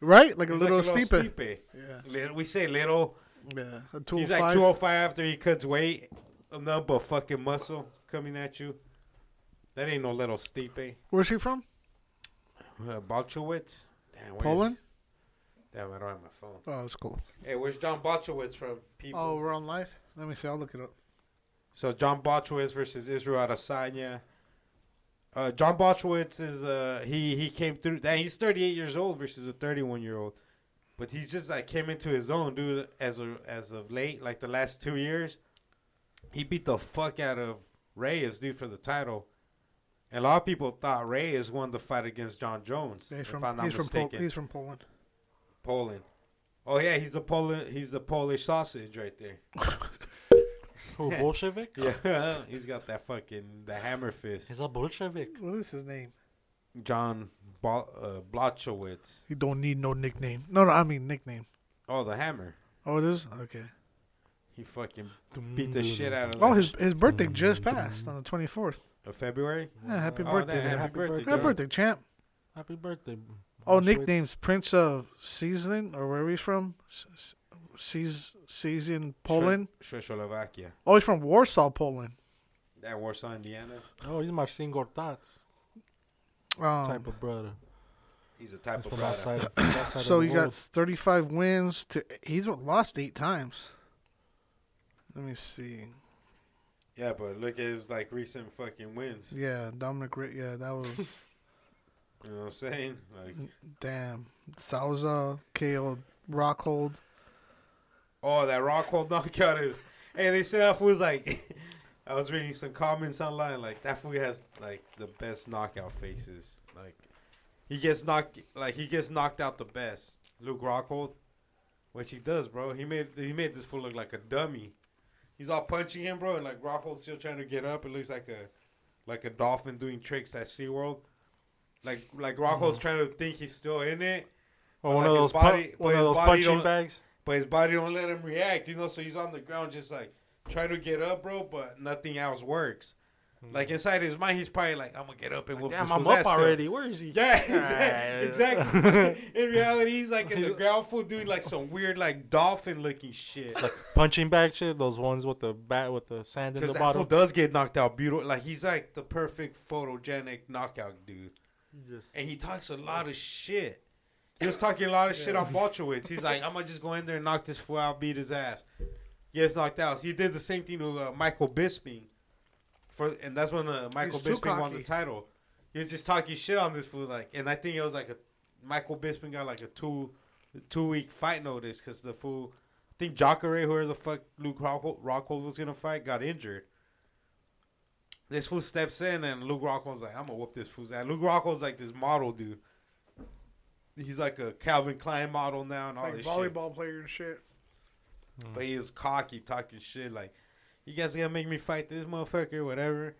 Right, 0.00 0.36
like 0.36 0.50
a 0.50 0.54
He's 0.54 0.62
little 0.62 0.78
like 0.78 0.86
a 0.86 0.90
Stipe. 0.90 1.34
Stipe. 1.36 1.58
Yeah, 1.72 2.00
Little, 2.08 2.34
we 2.34 2.44
say 2.44 2.66
little. 2.66 3.16
yeah. 3.56 3.82
A 3.92 4.00
two 4.00 4.16
oh 4.16 4.18
He's 4.18 4.30
oh 4.30 4.34
like 4.34 4.40
five. 4.40 4.54
205 4.54 4.90
after 5.10 5.22
he 5.22 5.36
cuts 5.36 5.64
weight. 5.64 6.10
Nothing 6.50 6.84
but 6.88 7.02
fucking 7.02 7.40
muscle 7.40 7.86
coming 8.10 8.36
at 8.36 8.58
you. 8.58 8.74
That 9.76 9.88
ain't 9.88 10.02
no 10.02 10.10
little 10.10 10.38
Stipe. 10.38 10.96
Where's 11.10 11.28
he 11.28 11.38
from? 11.38 11.62
Uh, 12.80 13.00
Blachowicz? 13.00 13.82
Damn, 14.12 14.24
where 14.30 14.36
is- 14.36 14.42
Poland. 14.42 14.76
Damn, 15.74 15.92
I 15.92 15.98
don't 15.98 16.08
have 16.08 16.22
my 16.22 16.28
phone. 16.40 16.56
Oh, 16.66 16.82
that's 16.82 16.96
cool. 16.96 17.20
Hey, 17.44 17.54
where's 17.54 17.76
John 17.76 18.00
Blachowicz 18.00 18.54
from? 18.54 18.78
People. 18.98 19.20
Oh, 19.20 19.36
we're 19.36 19.52
on 19.52 19.66
live. 19.66 19.90
Let 20.16 20.26
me 20.28 20.34
see. 20.34 20.48
I'll 20.48 20.56
look 20.56 20.74
it 20.74 20.80
up. 20.80 20.92
So 21.74 21.92
John 21.92 22.22
Blachowicz 22.22 22.72
versus 22.72 23.08
Israel 23.08 23.46
Adesanya. 23.46 24.20
Uh, 25.34 25.52
John 25.52 25.76
Blachowicz 25.76 26.40
is 26.40 26.64
uh 26.64 27.02
he 27.04 27.36
he 27.36 27.50
came 27.50 27.76
through. 27.76 28.00
That 28.00 28.18
he's 28.18 28.36
38 28.36 28.74
years 28.74 28.96
old 28.96 29.18
versus 29.18 29.46
a 29.46 29.52
31 29.52 30.00
year 30.00 30.16
old, 30.16 30.32
but 30.96 31.10
he's 31.10 31.30
just 31.30 31.50
like 31.50 31.66
came 31.66 31.90
into 31.90 32.08
his 32.08 32.30
own, 32.30 32.54
dude. 32.54 32.88
As 32.98 33.18
of 33.18 33.38
as 33.46 33.70
of 33.72 33.90
late, 33.90 34.22
like 34.22 34.40
the 34.40 34.48
last 34.48 34.80
two 34.80 34.96
years, 34.96 35.36
he 36.32 36.42
beat 36.42 36.64
the 36.64 36.78
fuck 36.78 37.20
out 37.20 37.38
of 37.38 37.56
Reyes, 37.94 38.38
dude, 38.38 38.56
for 38.56 38.66
the 38.66 38.78
title. 38.78 39.26
And 40.12 40.24
a 40.24 40.28
lot 40.28 40.36
of 40.36 40.46
people 40.46 40.70
thought 40.70 41.08
Reyes 41.08 41.50
won 41.50 41.72
the 41.72 41.78
fight 41.78 42.06
against 42.06 42.40
Jon 42.40 42.62
Jones. 42.64 43.06
Yeah, 43.10 43.18
he's 43.18 43.26
if 43.26 43.30
from 43.30 43.44
I'm 43.44 43.56
not 43.56 43.66
he's 43.66 43.74
from 43.74 43.88
Pol- 43.88 44.10
he's 44.18 44.32
from 44.32 44.48
Poland. 44.48 44.84
Poland. 45.62 46.02
Oh 46.66 46.78
yeah, 46.78 46.96
he's 46.98 47.14
a 47.14 47.20
Poland. 47.20 47.72
He's 47.72 47.90
the 47.90 48.00
Polish 48.00 48.44
sausage 48.44 48.96
right 48.96 49.14
there. 49.18 49.38
Who 50.96 51.10
Bolshevik? 51.18 51.76
Yeah, 51.76 52.38
he's 52.48 52.64
got 52.64 52.86
that 52.86 53.06
fucking 53.06 53.64
the 53.66 53.74
hammer 53.74 54.10
fist. 54.12 54.48
He's 54.48 54.60
a 54.60 54.68
Bolshevik. 54.68 55.36
What 55.40 55.58
is 55.58 55.70
his 55.70 55.84
name? 55.84 56.12
John 56.84 57.30
Bo- 57.62 57.88
uh, 58.00 58.20
Blachowicz. 58.36 59.24
He 59.28 59.34
don't 59.34 59.60
need 59.60 59.78
no 59.78 59.92
nickname. 59.92 60.44
No, 60.48 60.64
no, 60.64 60.70
I 60.70 60.84
mean 60.84 61.06
nickname. 61.06 61.46
Oh, 61.88 62.04
the 62.04 62.16
hammer. 62.16 62.54
Oh, 62.84 62.98
it 62.98 63.04
is 63.04 63.26
okay. 63.42 63.64
He 64.56 64.64
fucking 64.64 65.10
beat 65.54 65.72
the 65.72 65.82
shit 65.82 66.12
out 66.12 66.34
of. 66.34 66.42
Oh, 66.42 66.52
his 66.52 66.72
his 66.78 66.94
birthday 66.94 67.26
just 67.26 67.62
passed 67.62 68.08
on 68.08 68.16
the 68.16 68.22
twenty 68.22 68.46
fourth. 68.46 68.80
Of 69.06 69.16
February. 69.16 69.70
Yeah, 69.86 70.00
happy 70.02 70.22
Oh, 70.24 70.32
birthday, 70.32 70.60
happy 70.60 70.76
Happy 70.78 70.92
birthday, 70.94 71.16
birthday. 71.16 71.30
Happy 71.30 71.42
birthday, 71.42 71.66
champ. 71.66 72.00
Happy 72.54 72.74
birthday. 72.76 73.16
Oh, 73.66 73.80
nicknames 73.80 74.34
Prince 74.34 74.72
of 74.74 75.06
Season 75.18 75.94
or 75.94 76.08
where 76.08 76.28
he's 76.28 76.40
from? 76.40 76.74
Seas 77.76 78.36
Season 78.46 79.14
Poland. 79.24 79.68
Czechoslovakia. 79.80 80.72
Oh, 80.86 80.94
he's 80.94 81.04
from 81.04 81.20
Warsaw, 81.20 81.70
Poland. 81.70 82.12
That 82.82 82.98
Warsaw, 82.98 83.34
Indiana. 83.34 83.80
Oh, 84.06 84.20
he's 84.20 84.30
Marcin 84.32 84.72
Gortats 84.72 85.38
Um, 86.58 86.86
type 86.86 87.06
of 87.06 87.18
brother. 87.20 87.50
He's 88.38 88.52
a 88.52 88.58
type 88.58 88.84
He's 88.84 88.92
of 88.92 88.98
brother. 88.98 89.16
outside. 89.16 89.48
outside 89.56 90.02
so 90.04 90.18
of 90.18 90.24
he 90.24 90.28
got 90.30 90.52
35 90.52 91.26
wins. 91.32 91.84
To 91.86 92.04
he's 92.22 92.46
lost 92.46 92.98
eight 92.98 93.14
times. 93.14 93.68
Let 95.14 95.24
me 95.24 95.34
see. 95.34 95.86
Yeah, 96.96 97.12
but 97.12 97.38
look 97.40 97.58
at 97.58 97.64
his 97.64 97.88
like 97.88 98.08
recent 98.10 98.50
fucking 98.52 98.94
wins. 98.94 99.32
Yeah, 99.34 99.70
Dominic. 99.76 100.12
Yeah, 100.34 100.56
that 100.56 100.70
was 100.70 100.88
You 102.24 102.30
know 102.32 102.44
what 102.44 102.46
I'm 102.46 102.52
saying? 102.52 102.96
Like, 103.14 103.36
damn. 103.80 104.26
Souza, 104.58 105.38
KO, 105.54 105.98
Rockhold. 106.30 106.94
oh, 108.22 108.46
that 108.46 108.60
Rockhold 108.60 109.10
knockout 109.10 109.62
is. 109.62 109.78
Hey, 110.16 110.30
they 110.30 110.42
said 110.42 110.60
that 110.60 110.80
was 110.80 111.00
like. 111.00 111.54
I 112.08 112.14
was 112.14 112.30
reading 112.30 112.52
some 112.52 112.72
comments 112.72 113.20
online. 113.20 113.60
Like 113.60 113.82
that 113.82 113.98
fool 113.98 114.12
has 114.12 114.44
like 114.60 114.82
the 114.96 115.08
best 115.18 115.48
knockout 115.48 115.92
faces. 115.92 116.54
Like 116.74 116.96
he 117.68 117.78
gets 117.78 118.04
knocked. 118.04 118.38
Like 118.54 118.76
he 118.76 118.86
gets 118.86 119.10
knocked 119.10 119.40
out 119.40 119.58
the 119.58 119.64
best. 119.64 120.18
Luke 120.40 120.62
Rockhold, 120.62 121.12
which 121.92 122.12
he 122.12 122.18
does, 122.18 122.46
bro. 122.46 122.72
He 122.74 122.84
made 122.84 123.08
he 123.16 123.32
made 123.32 123.54
this 123.54 123.64
fool 123.64 123.82
look 123.82 123.94
like 123.94 124.12
a 124.12 124.18
dummy. 124.18 124.72
He's 125.36 125.50
all 125.50 125.62
punching 125.62 126.02
him, 126.02 126.18
bro, 126.18 126.36
and 126.36 126.44
like 126.44 126.62
Rockhold's 126.62 127.02
still 127.02 127.16
trying 127.16 127.38
to 127.38 127.44
get 127.44 127.64
up. 127.64 127.84
It 127.84 127.92
looks 127.92 128.08
like 128.08 128.28
a 128.28 128.46
like 129.06 129.24
a 129.24 129.30
dolphin 129.30 129.78
doing 129.78 130.00
tricks 130.00 130.34
at 130.34 130.46
SeaWorld. 130.46 130.98
Like 131.84 132.08
like 132.14 132.38
Rocco's 132.38 132.74
mm-hmm. 132.74 132.82
trying 132.82 132.98
to 133.06 133.12
think 133.12 133.36
he's 133.36 133.54
still 133.54 133.82
in 133.82 134.02
it, 134.02 134.26
Or 134.82 134.94
one 134.94 135.04
like 135.04 135.10
of 135.10 135.16
those 135.16 135.32
pu- 135.32 135.38
body- 135.38 135.70
but 135.78 135.80
one 135.80 135.94
of 135.94 136.04
those 136.04 136.16
punching 136.16 136.62
bags. 136.62 137.00
but 137.24 137.36
his 137.36 137.46
body 137.46 137.74
don't 137.74 137.94
let 137.94 138.08
him 138.08 138.22
react. 138.22 138.68
You 138.68 138.76
know, 138.76 138.88
so 138.88 139.02
he's 139.02 139.16
on 139.16 139.32
the 139.32 139.40
ground 139.40 139.72
just 139.72 139.90
like 139.90 140.12
trying 140.48 140.70
to 140.70 140.78
get 140.78 141.02
up, 141.02 141.22
bro. 141.22 141.44
But 141.44 141.80
nothing 141.80 142.18
else 142.18 142.42
works. 142.42 142.94
Like 143.52 143.70
inside 143.70 144.02
his 144.02 144.18
mind, 144.18 144.38
he's 144.38 144.48
probably 144.48 144.74
like, 144.74 144.96
"I'm 144.96 145.06
gonna 145.06 145.18
get 145.18 145.32
up 145.32 145.48
and 145.48 145.60
whoop 145.60 145.70
Damn, 145.70 145.84
this 145.86 145.92
I'm 145.92 146.06
up 146.06 146.18
ass 146.18 146.20
still." 146.20 146.32
already. 146.32 146.68
Where 146.68 146.84
is 146.86 146.98
he? 146.98 147.10
Yeah, 147.14 147.36
exactly. 147.48 148.26
exactly. 148.26 149.30
in 149.42 149.50
reality, 149.50 149.90
he's 149.92 150.10
like 150.10 150.30
in 150.32 150.40
the 150.40 150.50
ground 150.50 150.86
fool 150.88 151.02
doing 151.02 151.26
like 151.26 151.42
some 151.42 151.70
weird 151.70 151.96
like 151.96 152.28
dolphin 152.28 152.82
looking 152.82 153.12
shit. 153.12 153.54
Like 153.62 153.74
punching 153.94 154.30
bag 154.30 154.54
shit. 154.54 154.78
Those 154.78 154.98
ones 154.98 155.24
with 155.24 155.40
the 155.40 155.52
bat 155.52 155.92
with 155.92 156.08
the 156.08 156.24
sand 156.24 156.56
in 156.56 156.62
the 156.62 156.68
that 156.68 156.76
fool 156.76 156.86
bottom. 157.04 157.06
does 157.06 157.30
get 157.32 157.52
knocked 157.52 157.76
out 157.76 157.96
beautiful. 157.96 158.26
Like 158.26 158.42
he's 158.42 158.64
like 158.64 158.94
the 158.94 159.02
perfect 159.02 159.56
photogenic 159.68 160.40
knockout 160.48 161.06
dude. 161.06 161.30
Just- 161.88 162.08
And 162.14 162.28
he 162.28 162.36
talks 162.36 162.70
a 162.70 162.76
lot 162.76 163.06
of 163.06 163.14
shit. 163.14 163.82
He 164.40 164.46
was 164.46 164.56
talking 164.56 164.86
a 164.88 164.90
lot 164.90 165.10
of 165.10 165.16
shit 165.16 165.34
on 165.36 165.52
Blachowicz. 165.52 166.08
He's 166.08 166.22
like, 166.22 166.42
I'm 166.42 166.52
gonna 166.52 166.66
just 166.66 166.82
go 166.82 166.92
in 166.94 167.06
there 167.06 167.16
and 167.16 167.24
knock 167.24 167.44
this 167.44 167.58
fool 167.58 167.78
out, 167.78 168.00
beat 168.00 168.16
his 168.16 168.32
ass. 168.32 168.64
Gets 169.32 169.54
knocked 169.56 169.78
out. 169.80 170.00
So 170.00 170.06
he 170.08 170.12
did 170.12 170.32
the 170.32 170.40
same 170.40 170.62
thing 170.62 170.78
to 170.78 170.98
uh, 170.98 171.12
Michael 171.16 171.48
Bisping. 171.48 172.02
For 172.96 173.08
and 173.22 173.36
that's 173.36 173.52
when 173.52 173.68
uh, 173.68 173.90
Michael 173.94 174.18
He's 174.18 174.38
too 174.38 174.48
Bisping 174.48 174.60
won 174.60 174.72
the 174.72 174.82
title. 174.82 175.26
He 175.72 175.78
was 175.78 175.90
just 175.90 176.06
talking 176.06 176.34
shit 176.36 176.56
on 176.56 176.72
this 176.72 176.86
fool, 176.86 177.06
like, 177.06 177.28
and 177.34 177.48
I 177.48 177.54
think 177.54 177.76
it 177.76 177.82
was 177.82 177.92
like 177.92 178.08
a 178.08 178.16
Michael 178.64 178.96
Bisping 178.96 179.32
got 179.32 179.46
like 179.46 179.60
a 179.60 179.66
two 179.66 180.10
two 180.70 180.88
week 180.88 181.10
fight 181.10 181.44
notice 181.44 181.78
because 181.78 182.00
the 182.00 182.14
fool, 182.14 182.54
I 182.54 182.94
think 182.98 183.14
Jacare, 183.14 183.66
whoever 183.66 183.86
the 183.86 183.94
fuck 183.94 184.20
Luke 184.38 184.58
Rockhold, 184.58 185.02
Rockhold 185.02 185.44
was 185.44 185.58
gonna 185.58 185.74
fight, 185.74 186.04
got 186.06 186.22
injured. 186.22 186.64
This 188.28 188.46
fool 188.46 188.62
steps 188.62 189.00
in 189.02 189.22
and 189.22 189.44
Luke 189.44 189.62
Rockhold's 189.62 190.00
like, 190.02 190.16
I'm 190.16 190.26
gonna 190.26 190.38
whoop 190.38 190.54
this 190.54 190.68
fool's 190.68 190.90
ass. 190.90 191.06
Luke 191.06 191.20
Rockhold's 191.20 191.62
like 191.62 191.78
this 191.78 191.94
model 191.94 192.32
dude. 192.32 192.58
He's 193.96 194.18
like 194.18 194.38
a 194.38 194.52
Calvin 194.52 194.98
Klein 194.98 195.30
model 195.30 195.64
now 195.64 195.90
and 195.90 195.98
all 195.98 196.04
like 196.04 196.16
this 196.16 196.24
shit. 196.24 196.32
volleyball 196.32 196.74
player 196.74 197.00
and 197.00 197.10
shit. 197.10 197.40
But 198.52 198.64
he 198.64 198.74
is 198.74 198.90
cocky, 198.90 199.40
talking 199.40 199.78
shit 199.78 200.12
like, 200.12 200.34
"You 200.86 200.94
guys 200.94 201.14
gonna 201.14 201.28
make 201.28 201.46
me 201.48 201.58
fight 201.58 201.90
this 201.90 202.06
motherfucker, 202.06 202.64
whatever." 202.64 203.14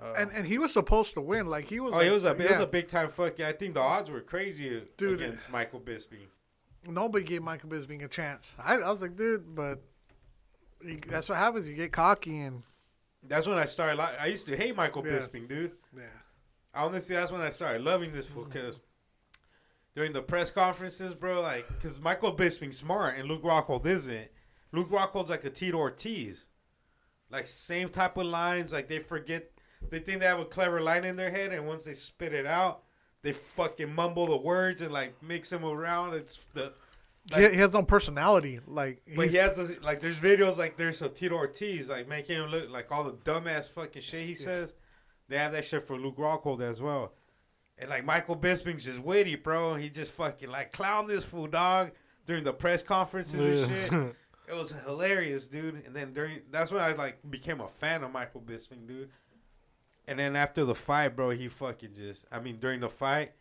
Uh, 0.00 0.14
And 0.16 0.30
and 0.32 0.46
he 0.46 0.58
was 0.58 0.72
supposed 0.72 1.14
to 1.14 1.20
win. 1.20 1.46
Like 1.46 1.66
he 1.66 1.80
was. 1.80 1.92
oh, 1.92 1.98
he 1.98 2.06
like- 2.06 2.14
was 2.14 2.24
a 2.24 2.30
it 2.30 2.38
yeah. 2.40 2.56
was 2.56 2.64
a 2.64 2.68
big 2.68 2.88
time 2.88 3.10
fuck. 3.10 3.38
Yeah, 3.38 3.48
I 3.48 3.52
think 3.52 3.74
the 3.74 3.80
odds 3.80 4.10
were 4.10 4.20
crazy 4.20 4.82
Dude. 4.96 5.20
against 5.20 5.50
Michael 5.50 5.80
Bisping. 5.80 6.28
Nobody 6.86 7.24
gave 7.24 7.42
Michael 7.42 7.68
Bisping 7.68 8.04
a 8.04 8.08
chance. 8.08 8.54
I, 8.58 8.76
I 8.76 8.88
was 8.88 9.02
like, 9.02 9.16
dude, 9.16 9.54
but 9.54 9.82
you, 10.82 10.98
that's 11.06 11.28
what 11.28 11.36
happens. 11.36 11.68
You 11.68 11.74
get 11.74 11.92
cocky 11.92 12.38
and 12.38 12.62
That's 13.24 13.46
when 13.48 13.58
I 13.58 13.64
started. 13.64 13.98
Li- 13.98 14.16
I 14.20 14.26
used 14.26 14.46
to 14.46 14.56
hate 14.56 14.76
Michael 14.76 15.04
Yeah. 15.04 15.14
Bisping, 15.18 15.48
dude. 15.48 15.72
yeah. 15.94 16.02
Honestly, 16.72 17.16
that's 17.16 17.32
when 17.32 17.40
I 17.40 17.50
started 17.50 17.82
loving 17.82 18.12
this 18.12 18.26
fool 18.26 18.44
because 18.44 18.78
during 19.96 20.12
the 20.12 20.22
press 20.22 20.52
conferences, 20.52 21.12
bro, 21.14 21.40
like, 21.40 21.66
because 21.68 21.98
Michael 21.98 22.34
Bisping's 22.34 22.76
smart 22.78 23.18
and 23.18 23.28
Luke 23.28 23.42
Rockhold 23.42 23.84
isn't. 23.84 24.28
Luke 24.72 24.90
Rockhold's 24.90 25.30
like 25.30 25.44
a 25.44 25.50
Tito 25.50 25.78
Ortiz, 25.78 26.46
like 27.30 27.46
same 27.46 27.88
type 27.88 28.16
of 28.16 28.26
lines. 28.26 28.72
Like 28.72 28.88
they 28.88 28.98
forget, 28.98 29.50
they 29.90 29.98
think 29.98 30.20
they 30.20 30.26
have 30.26 30.40
a 30.40 30.44
clever 30.44 30.80
line 30.80 31.04
in 31.04 31.16
their 31.16 31.30
head, 31.30 31.52
and 31.52 31.66
once 31.66 31.84
they 31.84 31.94
spit 31.94 32.32
it 32.32 32.46
out, 32.46 32.82
they 33.22 33.32
fucking 33.32 33.94
mumble 33.94 34.26
the 34.26 34.36
words 34.36 34.80
and 34.80 34.92
like 34.92 35.14
mix 35.22 35.50
them 35.50 35.64
around. 35.64 36.14
It's 36.14 36.46
the. 36.54 36.72
he, 37.34 37.48
he 37.48 37.56
has 37.56 37.72
no 37.72 37.82
personality. 37.82 38.60
Like 38.66 39.02
But 39.16 39.28
he 39.28 39.36
has 39.36 39.56
this, 39.56 39.82
like 39.82 40.00
there's 40.00 40.18
videos 40.18 40.56
like 40.56 40.76
there's 40.76 41.02
a 41.02 41.08
Tito 41.08 41.34
Ortiz 41.34 41.88
like 41.88 42.08
making 42.08 42.36
him 42.36 42.50
look 42.50 42.70
like 42.70 42.90
all 42.92 43.04
the 43.04 43.12
dumbass 43.12 43.68
fucking 43.68 44.02
shit 44.02 44.26
he 44.26 44.34
says. 44.34 44.74
They 45.28 45.36
have 45.36 45.52
that 45.52 45.64
shit 45.64 45.86
for 45.86 45.98
Luke 45.98 46.16
Rockhold 46.16 46.62
as 46.62 46.80
well. 46.80 47.12
And 47.76 47.90
like 47.90 48.04
Michael 48.04 48.36
Bisping's 48.36 48.84
just 48.84 48.98
witty, 48.98 49.36
bro. 49.36 49.76
He 49.76 49.88
just 49.88 50.12
fucking 50.12 50.50
like 50.50 50.72
clown 50.72 51.06
this 51.06 51.24
fool 51.24 51.46
dog 51.46 51.92
during 52.26 52.44
the 52.44 52.52
press 52.52 52.82
conferences 52.82 53.68
and 53.68 53.90
shit. 53.90 54.16
It 54.50 54.54
was 54.54 54.72
hilarious, 54.84 55.46
dude. 55.46 55.82
And 55.86 55.94
then 55.94 56.12
during 56.12 56.40
that's 56.50 56.70
when 56.70 56.80
I 56.82 56.92
like 56.92 57.18
became 57.28 57.60
a 57.60 57.68
fan 57.68 58.02
of 58.02 58.12
Michael 58.12 58.40
Bisping, 58.40 58.86
dude. 58.86 59.10
And 60.06 60.18
then 60.18 60.36
after 60.36 60.64
the 60.64 60.74
fight, 60.74 61.14
bro, 61.16 61.30
he 61.30 61.48
fucking 61.48 61.94
just 61.94 62.24
I 62.32 62.40
mean 62.40 62.58
during 62.58 62.80
the 62.80 62.88
fight, 62.88 63.32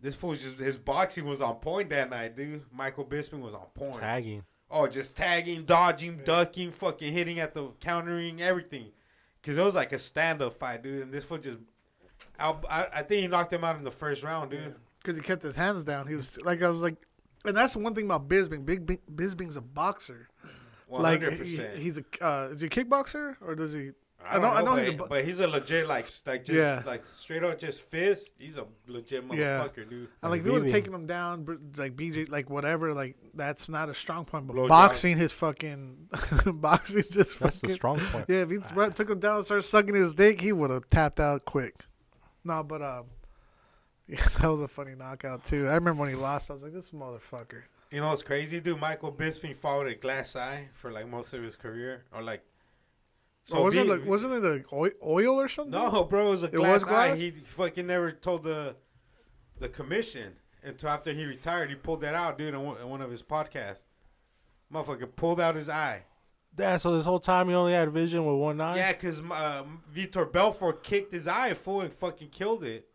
this 0.00 0.14
fool 0.14 0.30
was 0.30 0.40
just 0.42 0.58
his 0.58 0.76
boxing 0.78 1.24
was 1.24 1.40
on 1.40 1.56
point 1.56 1.90
that 1.90 2.10
night, 2.10 2.36
dude. 2.36 2.62
Michael 2.72 3.04
Bisping 3.04 3.40
was 3.40 3.54
on 3.54 3.66
point. 3.74 4.00
Tagging. 4.00 4.44
Oh, 4.70 4.86
just 4.86 5.16
tagging, 5.16 5.64
dodging, 5.64 6.20
ducking, 6.24 6.70
fucking 6.72 7.12
hitting 7.12 7.38
at 7.38 7.52
the 7.54 7.68
countering, 7.80 8.40
everything. 8.40 8.86
Cause 9.42 9.56
it 9.56 9.62
was 9.62 9.74
like 9.74 9.92
a 9.92 9.98
stand-up 9.98 10.52
fight, 10.54 10.82
dude. 10.82 11.02
And 11.02 11.12
this 11.12 11.24
fool 11.24 11.36
just, 11.38 11.58
I, 12.38 12.54
I, 12.70 12.86
I 12.94 13.02
think 13.02 13.22
he 13.22 13.28
knocked 13.28 13.52
him 13.52 13.64
out 13.64 13.76
in 13.76 13.84
the 13.84 13.90
first 13.90 14.22
round, 14.22 14.50
dude. 14.50 14.74
because 15.02 15.16
he 15.16 15.22
kept 15.22 15.42
his 15.42 15.56
hands 15.56 15.84
down. 15.84 16.06
He 16.06 16.14
was 16.14 16.38
like 16.42 16.62
I 16.62 16.70
was 16.70 16.80
like, 16.80 16.96
and 17.44 17.56
that's 17.56 17.72
the 17.74 17.78
one 17.80 17.94
thing 17.94 18.04
about 18.06 18.28
Bisping. 18.28 18.64
Big 18.64 18.86
Big- 18.86 19.06
Bisping's 19.14 19.56
a 19.56 19.60
boxer. 19.60 20.28
One 20.86 21.02
Like 21.02 21.22
he, 21.22 21.56
he's 21.76 21.98
a 21.98 22.04
uh, 22.20 22.48
is 22.52 22.60
he 22.60 22.66
a 22.66 22.70
kickboxer 22.70 23.36
or 23.40 23.54
does 23.54 23.72
he? 23.72 23.90
I 24.24 24.34
don't 24.34 24.42
know, 24.42 24.50
I 24.50 24.62
know 24.62 24.70
but, 24.76 24.84
he's 24.84 24.88
a 24.94 24.96
bu- 24.96 25.06
but 25.08 25.24
he's 25.24 25.40
a 25.40 25.48
legit 25.48 25.88
like, 25.88 26.06
like 26.26 26.44
just 26.44 26.56
Yeah. 26.56 26.82
like 26.86 27.02
straight 27.12 27.42
up 27.42 27.58
just 27.58 27.80
fist. 27.80 28.34
He's 28.38 28.56
a 28.56 28.66
legit 28.86 29.24
Yeah. 29.32 29.58
motherfucker, 29.66 29.90
dude. 29.90 30.08
And 30.22 30.30
like 30.30 30.40
if 30.40 30.46
you 30.46 30.52
would 30.52 30.62
have 30.62 30.70
taken 30.72 30.94
him 30.94 31.06
down, 31.08 31.44
like 31.76 31.96
BJ, 31.96 32.30
like 32.30 32.48
whatever, 32.48 32.94
like 32.94 33.16
that's 33.34 33.68
not 33.68 33.88
a 33.88 33.94
strong 33.94 34.24
point. 34.24 34.46
But 34.46 34.52
Blow 34.54 34.68
boxing, 34.68 35.16
his 35.18 35.32
fucking 35.32 36.08
boxing 36.54 37.02
just 37.10 37.36
That's 37.40 37.60
the 37.60 37.70
strong 37.70 37.98
point. 37.98 38.26
Yeah, 38.28 38.42
if 38.42 38.50
he 38.50 38.58
th- 38.58 38.94
took 38.94 39.10
him 39.10 39.18
down 39.18 39.38
and 39.38 39.44
started 39.44 39.62
sucking 39.64 39.94
his 39.94 40.14
dick, 40.14 40.40
he 40.40 40.52
would 40.52 40.70
have 40.70 40.86
tapped 40.88 41.18
out 41.18 41.44
quick. 41.44 41.86
No, 42.44 42.62
but 42.62 42.80
um, 42.80 43.06
yeah, 44.08 44.26
that 44.40 44.48
was 44.48 44.60
a 44.60 44.68
funny 44.68 44.94
knockout 44.94 45.46
too. 45.46 45.68
I 45.68 45.74
remember 45.74 46.00
when 46.02 46.08
he 46.10 46.16
lost, 46.16 46.50
I 46.50 46.54
was 46.54 46.62
like, 46.62 46.72
this 46.72 46.90
motherfucker. 46.90 47.62
You 47.90 48.00
know 48.00 48.08
what's 48.08 48.22
crazy, 48.22 48.58
dude? 48.60 48.80
Michael 48.80 49.12
Bisping 49.12 49.54
fought 49.54 49.84
with 49.84 49.92
a 49.92 49.94
glass 49.96 50.34
eye 50.34 50.68
for 50.74 50.90
like 50.90 51.08
most 51.08 51.32
of 51.34 51.42
his 51.42 51.56
career, 51.56 52.04
or 52.12 52.22
like. 52.22 52.42
So 53.44 53.60
wasn't 53.62 53.88
V- 53.88 53.92
it, 53.94 54.06
wasn't 54.06 54.32
it 54.34 54.44
a 54.44 54.64
oil, 54.74 54.90
oil 55.04 55.40
or 55.40 55.48
something? 55.48 55.72
No, 55.72 56.04
bro, 56.04 56.28
it 56.28 56.30
was 56.30 56.42
a 56.44 56.46
It 56.46 56.52
glass, 56.54 56.74
was 56.74 56.84
glass? 56.84 57.10
eye. 57.12 57.16
He 57.16 57.30
fucking 57.32 57.86
never 57.86 58.12
told 58.12 58.44
the 58.44 58.76
the 59.58 59.68
commission 59.68 60.34
until 60.62 60.88
after 60.90 61.12
he 61.12 61.24
retired. 61.24 61.68
He 61.70 61.76
pulled 61.76 62.00
that 62.02 62.14
out, 62.14 62.38
dude, 62.38 62.54
in 62.54 62.62
one, 62.62 63.02
of 63.02 63.10
his 63.10 63.22
podcasts. 63.22 63.82
Motherfucker 64.72 65.14
pulled 65.14 65.40
out 65.40 65.54
his 65.56 65.68
eye. 65.68 66.04
Damn, 66.54 66.78
so 66.78 66.94
this 66.96 67.04
whole 67.04 67.20
time 67.20 67.48
he 67.48 67.54
only 67.54 67.72
had 67.72 67.90
vision 67.92 68.24
with 68.26 68.36
one 68.36 68.60
eye? 68.60 68.76
Yeah, 68.76 68.92
because 68.92 69.20
uh, 69.20 69.64
Vitor 69.94 70.30
Belfort 70.30 70.82
kicked 70.84 71.12
his 71.12 71.26
eye 71.26 71.54
full 71.54 71.80
and 71.80 71.92
fucking 71.92 72.28
killed 72.28 72.62
it. 72.64 72.88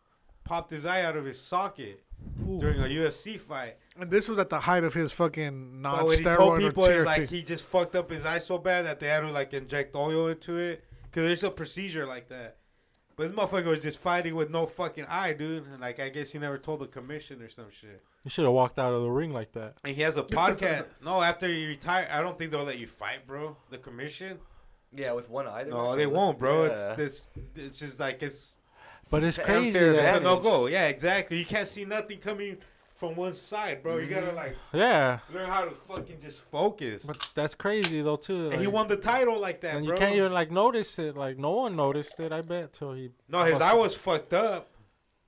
Popped 0.47 0.71
his 0.71 0.85
eye 0.85 1.03
out 1.03 1.17
of 1.17 1.25
his 1.25 1.39
socket 1.39 2.03
Ooh. 2.47 2.57
during 2.59 2.79
a 2.79 2.85
UFC 2.85 3.39
fight. 3.39 3.77
And 3.99 4.09
this 4.09 4.27
was 4.27 4.39
at 4.39 4.49
the 4.49 4.59
height 4.59 4.83
of 4.83 4.93
his 4.93 5.11
fucking 5.11 5.81
But 5.81 6.05
what 6.05 6.17
he 6.17 6.23
told 6.23 6.37
non-steroid 6.37 6.49
or 6.49 6.59
people 6.59 6.85
is 6.85 7.05
like 7.05 7.29
he 7.29 7.41
just 7.41 7.63
fucked 7.63 7.95
up 7.95 8.09
his 8.09 8.25
eye 8.25 8.39
so 8.39 8.57
bad 8.57 8.85
that 8.85 8.99
they 8.99 9.07
had 9.07 9.21
to 9.21 9.31
like 9.31 9.53
inject 9.53 9.95
oil 9.95 10.27
into 10.27 10.57
it. 10.57 10.83
Cause 11.11 11.23
there's 11.23 11.43
a 11.43 11.49
procedure 11.49 12.05
like 12.05 12.29
that. 12.29 12.57
But 13.15 13.29
this 13.29 13.35
motherfucker 13.35 13.65
was 13.65 13.79
just 13.79 13.97
fighting 13.97 14.35
with 14.35 14.51
no 14.51 14.67
fucking 14.67 15.05
eye, 15.05 15.33
dude. 15.33 15.65
And 15.65 15.81
like 15.81 15.99
I 15.99 16.09
guess 16.09 16.31
he 16.31 16.39
never 16.39 16.57
told 16.57 16.81
the 16.81 16.87
commission 16.87 17.41
or 17.41 17.49
some 17.49 17.71
shit. 17.71 18.03
You 18.23 18.29
should 18.29 18.45
have 18.45 18.53
walked 18.53 18.77
out 18.77 18.93
of 18.93 19.01
the 19.01 19.09
ring 19.09 19.33
like 19.33 19.53
that. 19.53 19.75
And 19.83 19.95
he 19.95 20.01
has 20.03 20.17
a 20.17 20.23
podcast. 20.23 20.85
no, 21.03 21.21
after 21.21 21.47
he 21.47 21.65
retired, 21.65 22.09
I 22.11 22.21
don't 22.21 22.37
think 22.37 22.51
they'll 22.51 22.63
let 22.63 22.77
you 22.77 22.85
fight, 22.85 23.25
bro. 23.25 23.57
The 23.69 23.77
commission. 23.77 24.37
Yeah, 24.93 25.13
with 25.13 25.29
one 25.29 25.47
eye. 25.47 25.63
No, 25.63 25.95
they 25.95 26.07
won't, 26.07 26.37
bro. 26.37 26.65
Yeah. 26.65 26.71
It's 26.71 26.97
this. 26.97 27.29
It's 27.55 27.79
just 27.79 27.99
like 27.99 28.21
it's, 28.21 28.53
But 29.09 29.23
it's 29.23 29.37
The 29.37 29.43
crazy 29.43 29.67
unfair 29.67 29.93
that 29.93 30.15
it's 30.15 30.17
a 30.19 30.23
no 30.23 30.39
go. 30.39 30.67
Yeah, 30.67 30.87
exactly. 30.87 31.37
You 31.37 31.45
can't 31.45 31.67
see 31.67 31.85
nothing 31.85 32.19
coming 32.19 32.57
from 32.97 33.15
one 33.15 33.33
side, 33.33 33.83
bro. 33.83 33.97
You 33.97 34.07
gotta 34.07 34.27
mm-hmm. 34.27 34.35
like 34.35 34.55
yeah. 34.73 35.19
learn 35.33 35.47
how 35.47 35.65
to 35.65 35.71
fucking 35.87 36.19
just 36.21 36.41
focus. 36.41 37.03
But 37.03 37.17
that's 37.35 37.55
crazy 37.55 38.01
though 38.01 38.17
too. 38.17 38.49
and 38.49 38.59
he 38.59 38.67
won 38.67 38.87
the 38.87 38.97
title 38.97 39.39
like 39.39 39.61
that, 39.61 39.75
and 39.75 39.85
bro. 39.85 39.93
you 39.93 39.99
can't 39.99 40.15
even 40.15 40.33
like 40.33 40.51
notice 40.51 40.97
it. 40.99 41.15
Like 41.15 41.37
no 41.37 41.51
one 41.51 41.75
noticed 41.75 42.19
it. 42.19 42.33
I 42.33 42.41
bet 42.41 42.73
till 42.73 42.93
he. 42.93 43.11
no, 43.29 43.43
his 43.45 43.61
eye 43.61 43.73
was 43.73 43.95
fucked 43.95 44.33
up. 44.33 44.71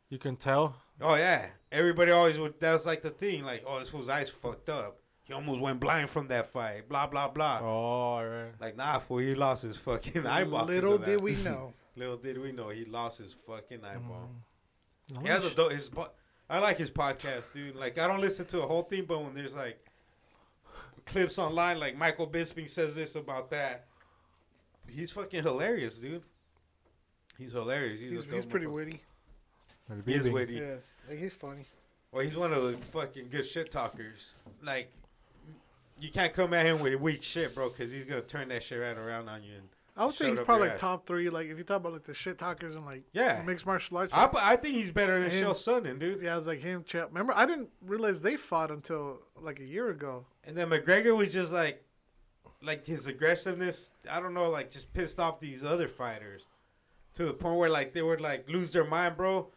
You 0.09 0.17
can 0.17 0.35
tell. 0.35 0.75
Oh 0.99 1.15
yeah, 1.15 1.47
everybody 1.71 2.11
always 2.11 2.39
would. 2.39 2.59
That 2.59 2.73
was 2.73 2.85
like 2.85 3.01
the 3.01 3.11
thing. 3.11 3.43
Like, 3.43 3.63
oh, 3.65 3.79
this 3.79 3.89
fool's 3.89 4.09
eyes 4.09 4.29
fucked 4.29 4.69
up. 4.69 4.97
He 5.23 5.33
almost 5.33 5.61
went 5.61 5.79
blind 5.79 6.09
from 6.09 6.27
that 6.29 6.47
fight. 6.47 6.89
Blah 6.89 7.07
blah 7.07 7.27
blah. 7.27 7.59
Oh, 7.61 7.65
all 7.65 8.25
right. 8.25 8.51
Like, 8.59 8.75
nah, 8.75 8.97
fool, 8.97 9.19
he 9.19 9.35
lost 9.35 9.61
his 9.61 9.77
fucking 9.77 10.25
eyeball. 10.25 10.61
'cause 10.61 10.69
Little 10.69 10.97
did 10.97 11.17
that. 11.17 11.21
we 11.21 11.35
know. 11.35 11.73
Little 11.99 12.17
did 12.17 12.39
we 12.39 12.51
know 12.51 12.69
he 12.69 12.85
lost 12.85 13.17
his 13.19 13.33
fucking 13.33 13.83
eyeball. 13.83 14.29
Mm. 15.13 15.21
He 15.21 15.27
has 15.27 15.43
a 15.43 15.53
dope. 15.53 15.71
His 15.73 15.89
po- 15.89 16.12
I 16.49 16.59
like 16.59 16.77
his 16.77 16.89
podcast, 16.89 17.53
dude. 17.53 17.75
Like, 17.75 17.97
I 17.99 18.07
don't 18.07 18.21
listen 18.21 18.45
to 18.47 18.62
a 18.62 18.67
whole 18.67 18.83
thing, 18.83 19.05
but 19.07 19.21
when 19.23 19.33
there's 19.35 19.53
like 19.53 19.77
clips 21.05 21.38
online, 21.38 21.79
like 21.79 21.97
Michael 21.97 22.27
Bisping 22.27 22.69
says 22.69 22.95
this 22.95 23.15
about 23.15 23.49
that, 23.51 23.85
he's 24.89 25.12
fucking 25.12 25.43
hilarious, 25.43 25.95
dude. 25.97 26.23
He's 27.38 27.51
hilarious. 27.51 27.99
He's, 27.99 28.12
He's, 28.12 28.25
a 28.25 28.35
he's 28.35 28.45
pretty 28.45 28.65
motherfucker. 28.65 28.73
witty. 28.73 29.03
He 30.05 30.13
is 30.13 30.29
witty. 30.29 30.53
Yeah, 30.55 30.75
like 31.09 31.19
he's 31.19 31.33
funny. 31.33 31.65
Well, 32.12 32.23
he's 32.23 32.35
one 32.35 32.53
of 32.53 32.63
the 32.63 32.77
fucking 32.88 33.29
good 33.29 33.45
shit 33.45 33.71
talkers. 33.71 34.33
Like, 34.63 34.91
you 35.99 36.12
can't 36.12 36.33
come 36.33 36.53
at 36.53 36.65
him 36.65 36.79
with 36.79 36.95
weak 36.95 37.23
shit, 37.23 37.53
bro, 37.55 37.69
because 37.69 37.91
he's 37.91 38.05
gonna 38.05 38.21
turn 38.21 38.49
that 38.49 38.63
shit 38.63 38.79
right 38.79 38.97
around 38.97 39.29
on 39.29 39.43
you. 39.43 39.53
And 39.55 39.69
I 39.99 40.05
would 40.05 40.13
say 40.15 40.29
he's 40.29 40.39
probably 40.39 40.67
like 40.69 40.75
ass. 40.75 40.79
top 40.79 41.05
three. 41.05 41.29
Like 41.29 41.47
if 41.47 41.57
you 41.57 41.63
talk 41.65 41.77
about 41.77 41.91
like 41.91 42.05
the 42.05 42.13
shit 42.13 42.39
talkers 42.39 42.75
and 42.77 42.85
like 42.85 43.03
Yeah. 43.12 43.43
mixed 43.45 43.65
martial 43.65 43.97
arts. 43.97 44.13
I, 44.13 44.29
I 44.33 44.55
think 44.55 44.75
he's 44.75 44.91
better 44.91 45.19
than 45.21 45.29
Him. 45.29 45.43
Chael 45.45 45.51
Sonnen, 45.51 45.99
dude. 45.99 46.21
yeah, 46.21 46.38
it's 46.38 46.47
like 46.47 46.62
him. 46.62 46.83
Chael. 46.85 47.07
Remember, 47.09 47.33
I 47.35 47.45
didn't 47.45 47.67
realize 47.81 48.21
they 48.21 48.38
fought 48.38 48.71
until 48.71 49.19
like 49.41 49.59
a 49.59 49.65
year 49.65 49.89
ago. 49.89 50.25
And 50.45 50.55
then 50.55 50.69
McGregor 50.69 51.17
was 51.17 51.33
just 51.33 51.51
like, 51.51 51.83
like 52.63 52.85
his 52.85 53.07
aggressiveness. 53.07 53.89
I 54.09 54.21
don't 54.21 54.33
know, 54.33 54.49
like 54.49 54.71
just 54.71 54.93
pissed 54.93 55.19
off 55.19 55.41
these 55.41 55.65
other 55.65 55.89
fighters 55.89 56.47
to 57.15 57.25
the 57.25 57.33
point 57.33 57.57
where 57.57 57.69
like 57.69 57.91
they 57.93 58.01
would 58.01 58.21
like 58.21 58.47
lose 58.49 58.71
their 58.71 58.85
mind, 58.85 59.17
bro. 59.17 59.49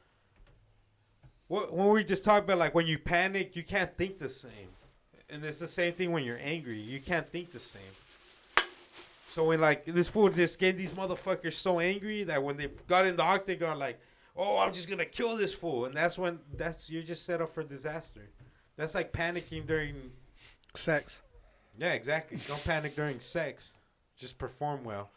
What 1.46 1.72
when 1.72 1.88
we 1.90 2.02
just 2.02 2.24
talk 2.24 2.42
about 2.44 2.58
like 2.58 2.74
when 2.74 2.86
you 2.86 2.98
panic, 2.98 3.54
you 3.54 3.62
can't 3.62 3.96
think 3.96 4.18
the 4.18 4.28
same, 4.28 4.70
and 5.30 5.44
it's 5.44 5.58
the 5.58 5.68
same 5.68 5.92
thing 5.92 6.10
when 6.10 6.24
you're 6.24 6.40
angry. 6.42 6.80
You 6.80 7.00
can't 7.00 7.30
think 7.30 7.52
the 7.52 7.60
same. 7.60 7.82
So 9.32 9.44
when 9.44 9.62
like 9.62 9.86
this 9.86 10.08
fool 10.08 10.28
just 10.28 10.58
get 10.58 10.76
these 10.76 10.90
motherfuckers 10.90 11.54
so 11.54 11.80
angry 11.80 12.22
that 12.24 12.42
when 12.42 12.58
they 12.58 12.68
got 12.86 13.06
in 13.06 13.16
the 13.16 13.22
octagon, 13.22 13.78
like, 13.78 13.98
oh, 14.36 14.58
I'm 14.58 14.74
just 14.74 14.90
gonna 14.90 15.06
kill 15.06 15.38
this 15.38 15.54
fool, 15.54 15.86
and 15.86 15.96
that's 15.96 16.18
when 16.18 16.38
that's 16.54 16.90
you're 16.90 17.02
just 17.02 17.24
set 17.24 17.40
up 17.40 17.48
for 17.48 17.62
disaster. 17.62 18.28
That's 18.76 18.94
like 18.94 19.10
panicking 19.10 19.66
during 19.66 19.94
Sex. 20.74 21.22
yeah, 21.78 21.92
exactly. 21.94 22.38
Don't 22.46 22.62
panic 22.62 22.94
during 22.94 23.20
sex. 23.20 23.72
Just 24.18 24.36
perform 24.36 24.84
well. 24.84 25.08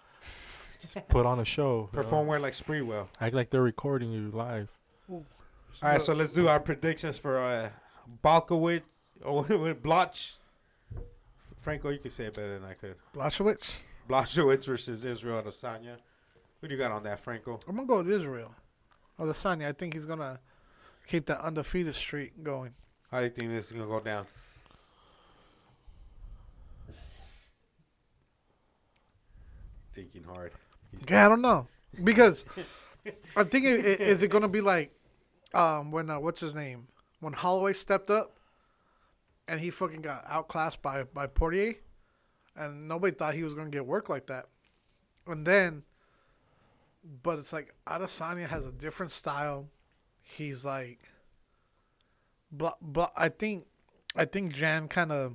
Just 0.82 1.10
Put 1.10 1.25
on 1.25 1.41
a 1.41 1.45
show. 1.45 1.89
you 1.91 1.97
know? 1.97 2.04
Perform 2.04 2.28
well 2.28 2.39
like 2.39 2.54
spree 2.54 2.82
well. 2.82 3.10
Act 3.19 3.36
like 3.36 3.49
they're 3.49 3.62
recording 3.62 4.13
you 4.13 4.32
live. 4.32 4.69
All 5.10 5.25
right, 5.82 6.01
so 6.01 6.13
let's 6.13 6.32
do 6.32 6.47
our 6.47 6.62
predictions 6.62 7.17
for 7.17 7.38
uh 7.38 7.69
Balkowitz 8.23 8.84
or 9.25 9.73
Bloch. 9.73 10.15
Franco, 11.60 11.89
you 11.89 11.99
can 11.99 12.12
say 12.12 12.28
it 12.28 12.34
better 12.34 12.60
than 12.60 12.69
I 12.69 12.75
could. 12.75 12.95
Blachowicz. 13.13 13.71
Blachowicz 14.09 14.65
versus 14.65 15.05
Israel 15.05 15.41
Adesanya. 15.41 15.97
Who 16.61 16.67
do 16.67 16.73
you 16.73 16.79
got 16.79 16.91
on 16.91 17.03
that, 17.03 17.19
Franco? 17.19 17.59
I'm 17.67 17.75
gonna 17.75 17.87
go 17.87 17.97
with 17.97 18.09
Israel. 18.11 18.53
Adesanya. 19.19 19.67
I 19.67 19.73
think 19.73 19.93
he's 19.93 20.05
gonna 20.05 20.39
keep 21.07 21.25
that 21.27 21.41
undefeated 21.41 21.95
streak 21.95 22.43
going. 22.43 22.73
How 23.11 23.19
do 23.19 23.25
you 23.25 23.31
think 23.31 23.49
this 23.51 23.67
is 23.67 23.71
gonna 23.73 23.85
go 23.87 23.99
down? 23.99 24.25
Thinking 29.93 30.23
hard. 30.23 30.51
He's 30.91 31.01
Yeah, 31.09 31.25
I 31.25 31.29
don't 31.29 31.41
know 31.41 31.67
because 32.03 32.45
I'm 33.35 33.47
thinking, 33.47 33.73
i- 33.73 33.77
is 33.77 34.21
it 34.21 34.27
gonna 34.29 34.47
be 34.49 34.61
like 34.61 34.91
um, 35.53 35.91
when 35.91 36.09
uh, 36.09 36.19
what's 36.19 36.41
his 36.41 36.53
name 36.53 36.87
when 37.21 37.33
Holloway 37.33 37.73
stepped 37.73 38.09
up 38.09 38.37
and 39.47 39.59
he 39.61 39.69
fucking 39.71 40.01
got 40.01 40.25
outclassed 40.27 40.81
by 40.81 41.03
by 41.03 41.27
Poirier, 41.27 41.75
and 42.55 42.87
nobody 42.87 43.15
thought 43.15 43.33
he 43.33 43.43
was 43.43 43.53
gonna 43.53 43.69
get 43.69 43.85
work 43.85 44.09
like 44.09 44.27
that, 44.27 44.47
and 45.27 45.45
then, 45.45 45.83
but 47.23 47.39
it's 47.39 47.53
like 47.53 47.73
Adesanya 47.87 48.47
has 48.47 48.65
a 48.65 48.71
different 48.71 49.11
style. 49.11 49.67
He's 50.21 50.65
like, 50.65 50.99
but 52.51 52.77
but 52.81 53.11
I 53.15 53.29
think 53.29 53.65
I 54.15 54.25
think 54.25 54.53
Jan 54.53 54.87
kind 54.87 55.11
of 55.11 55.33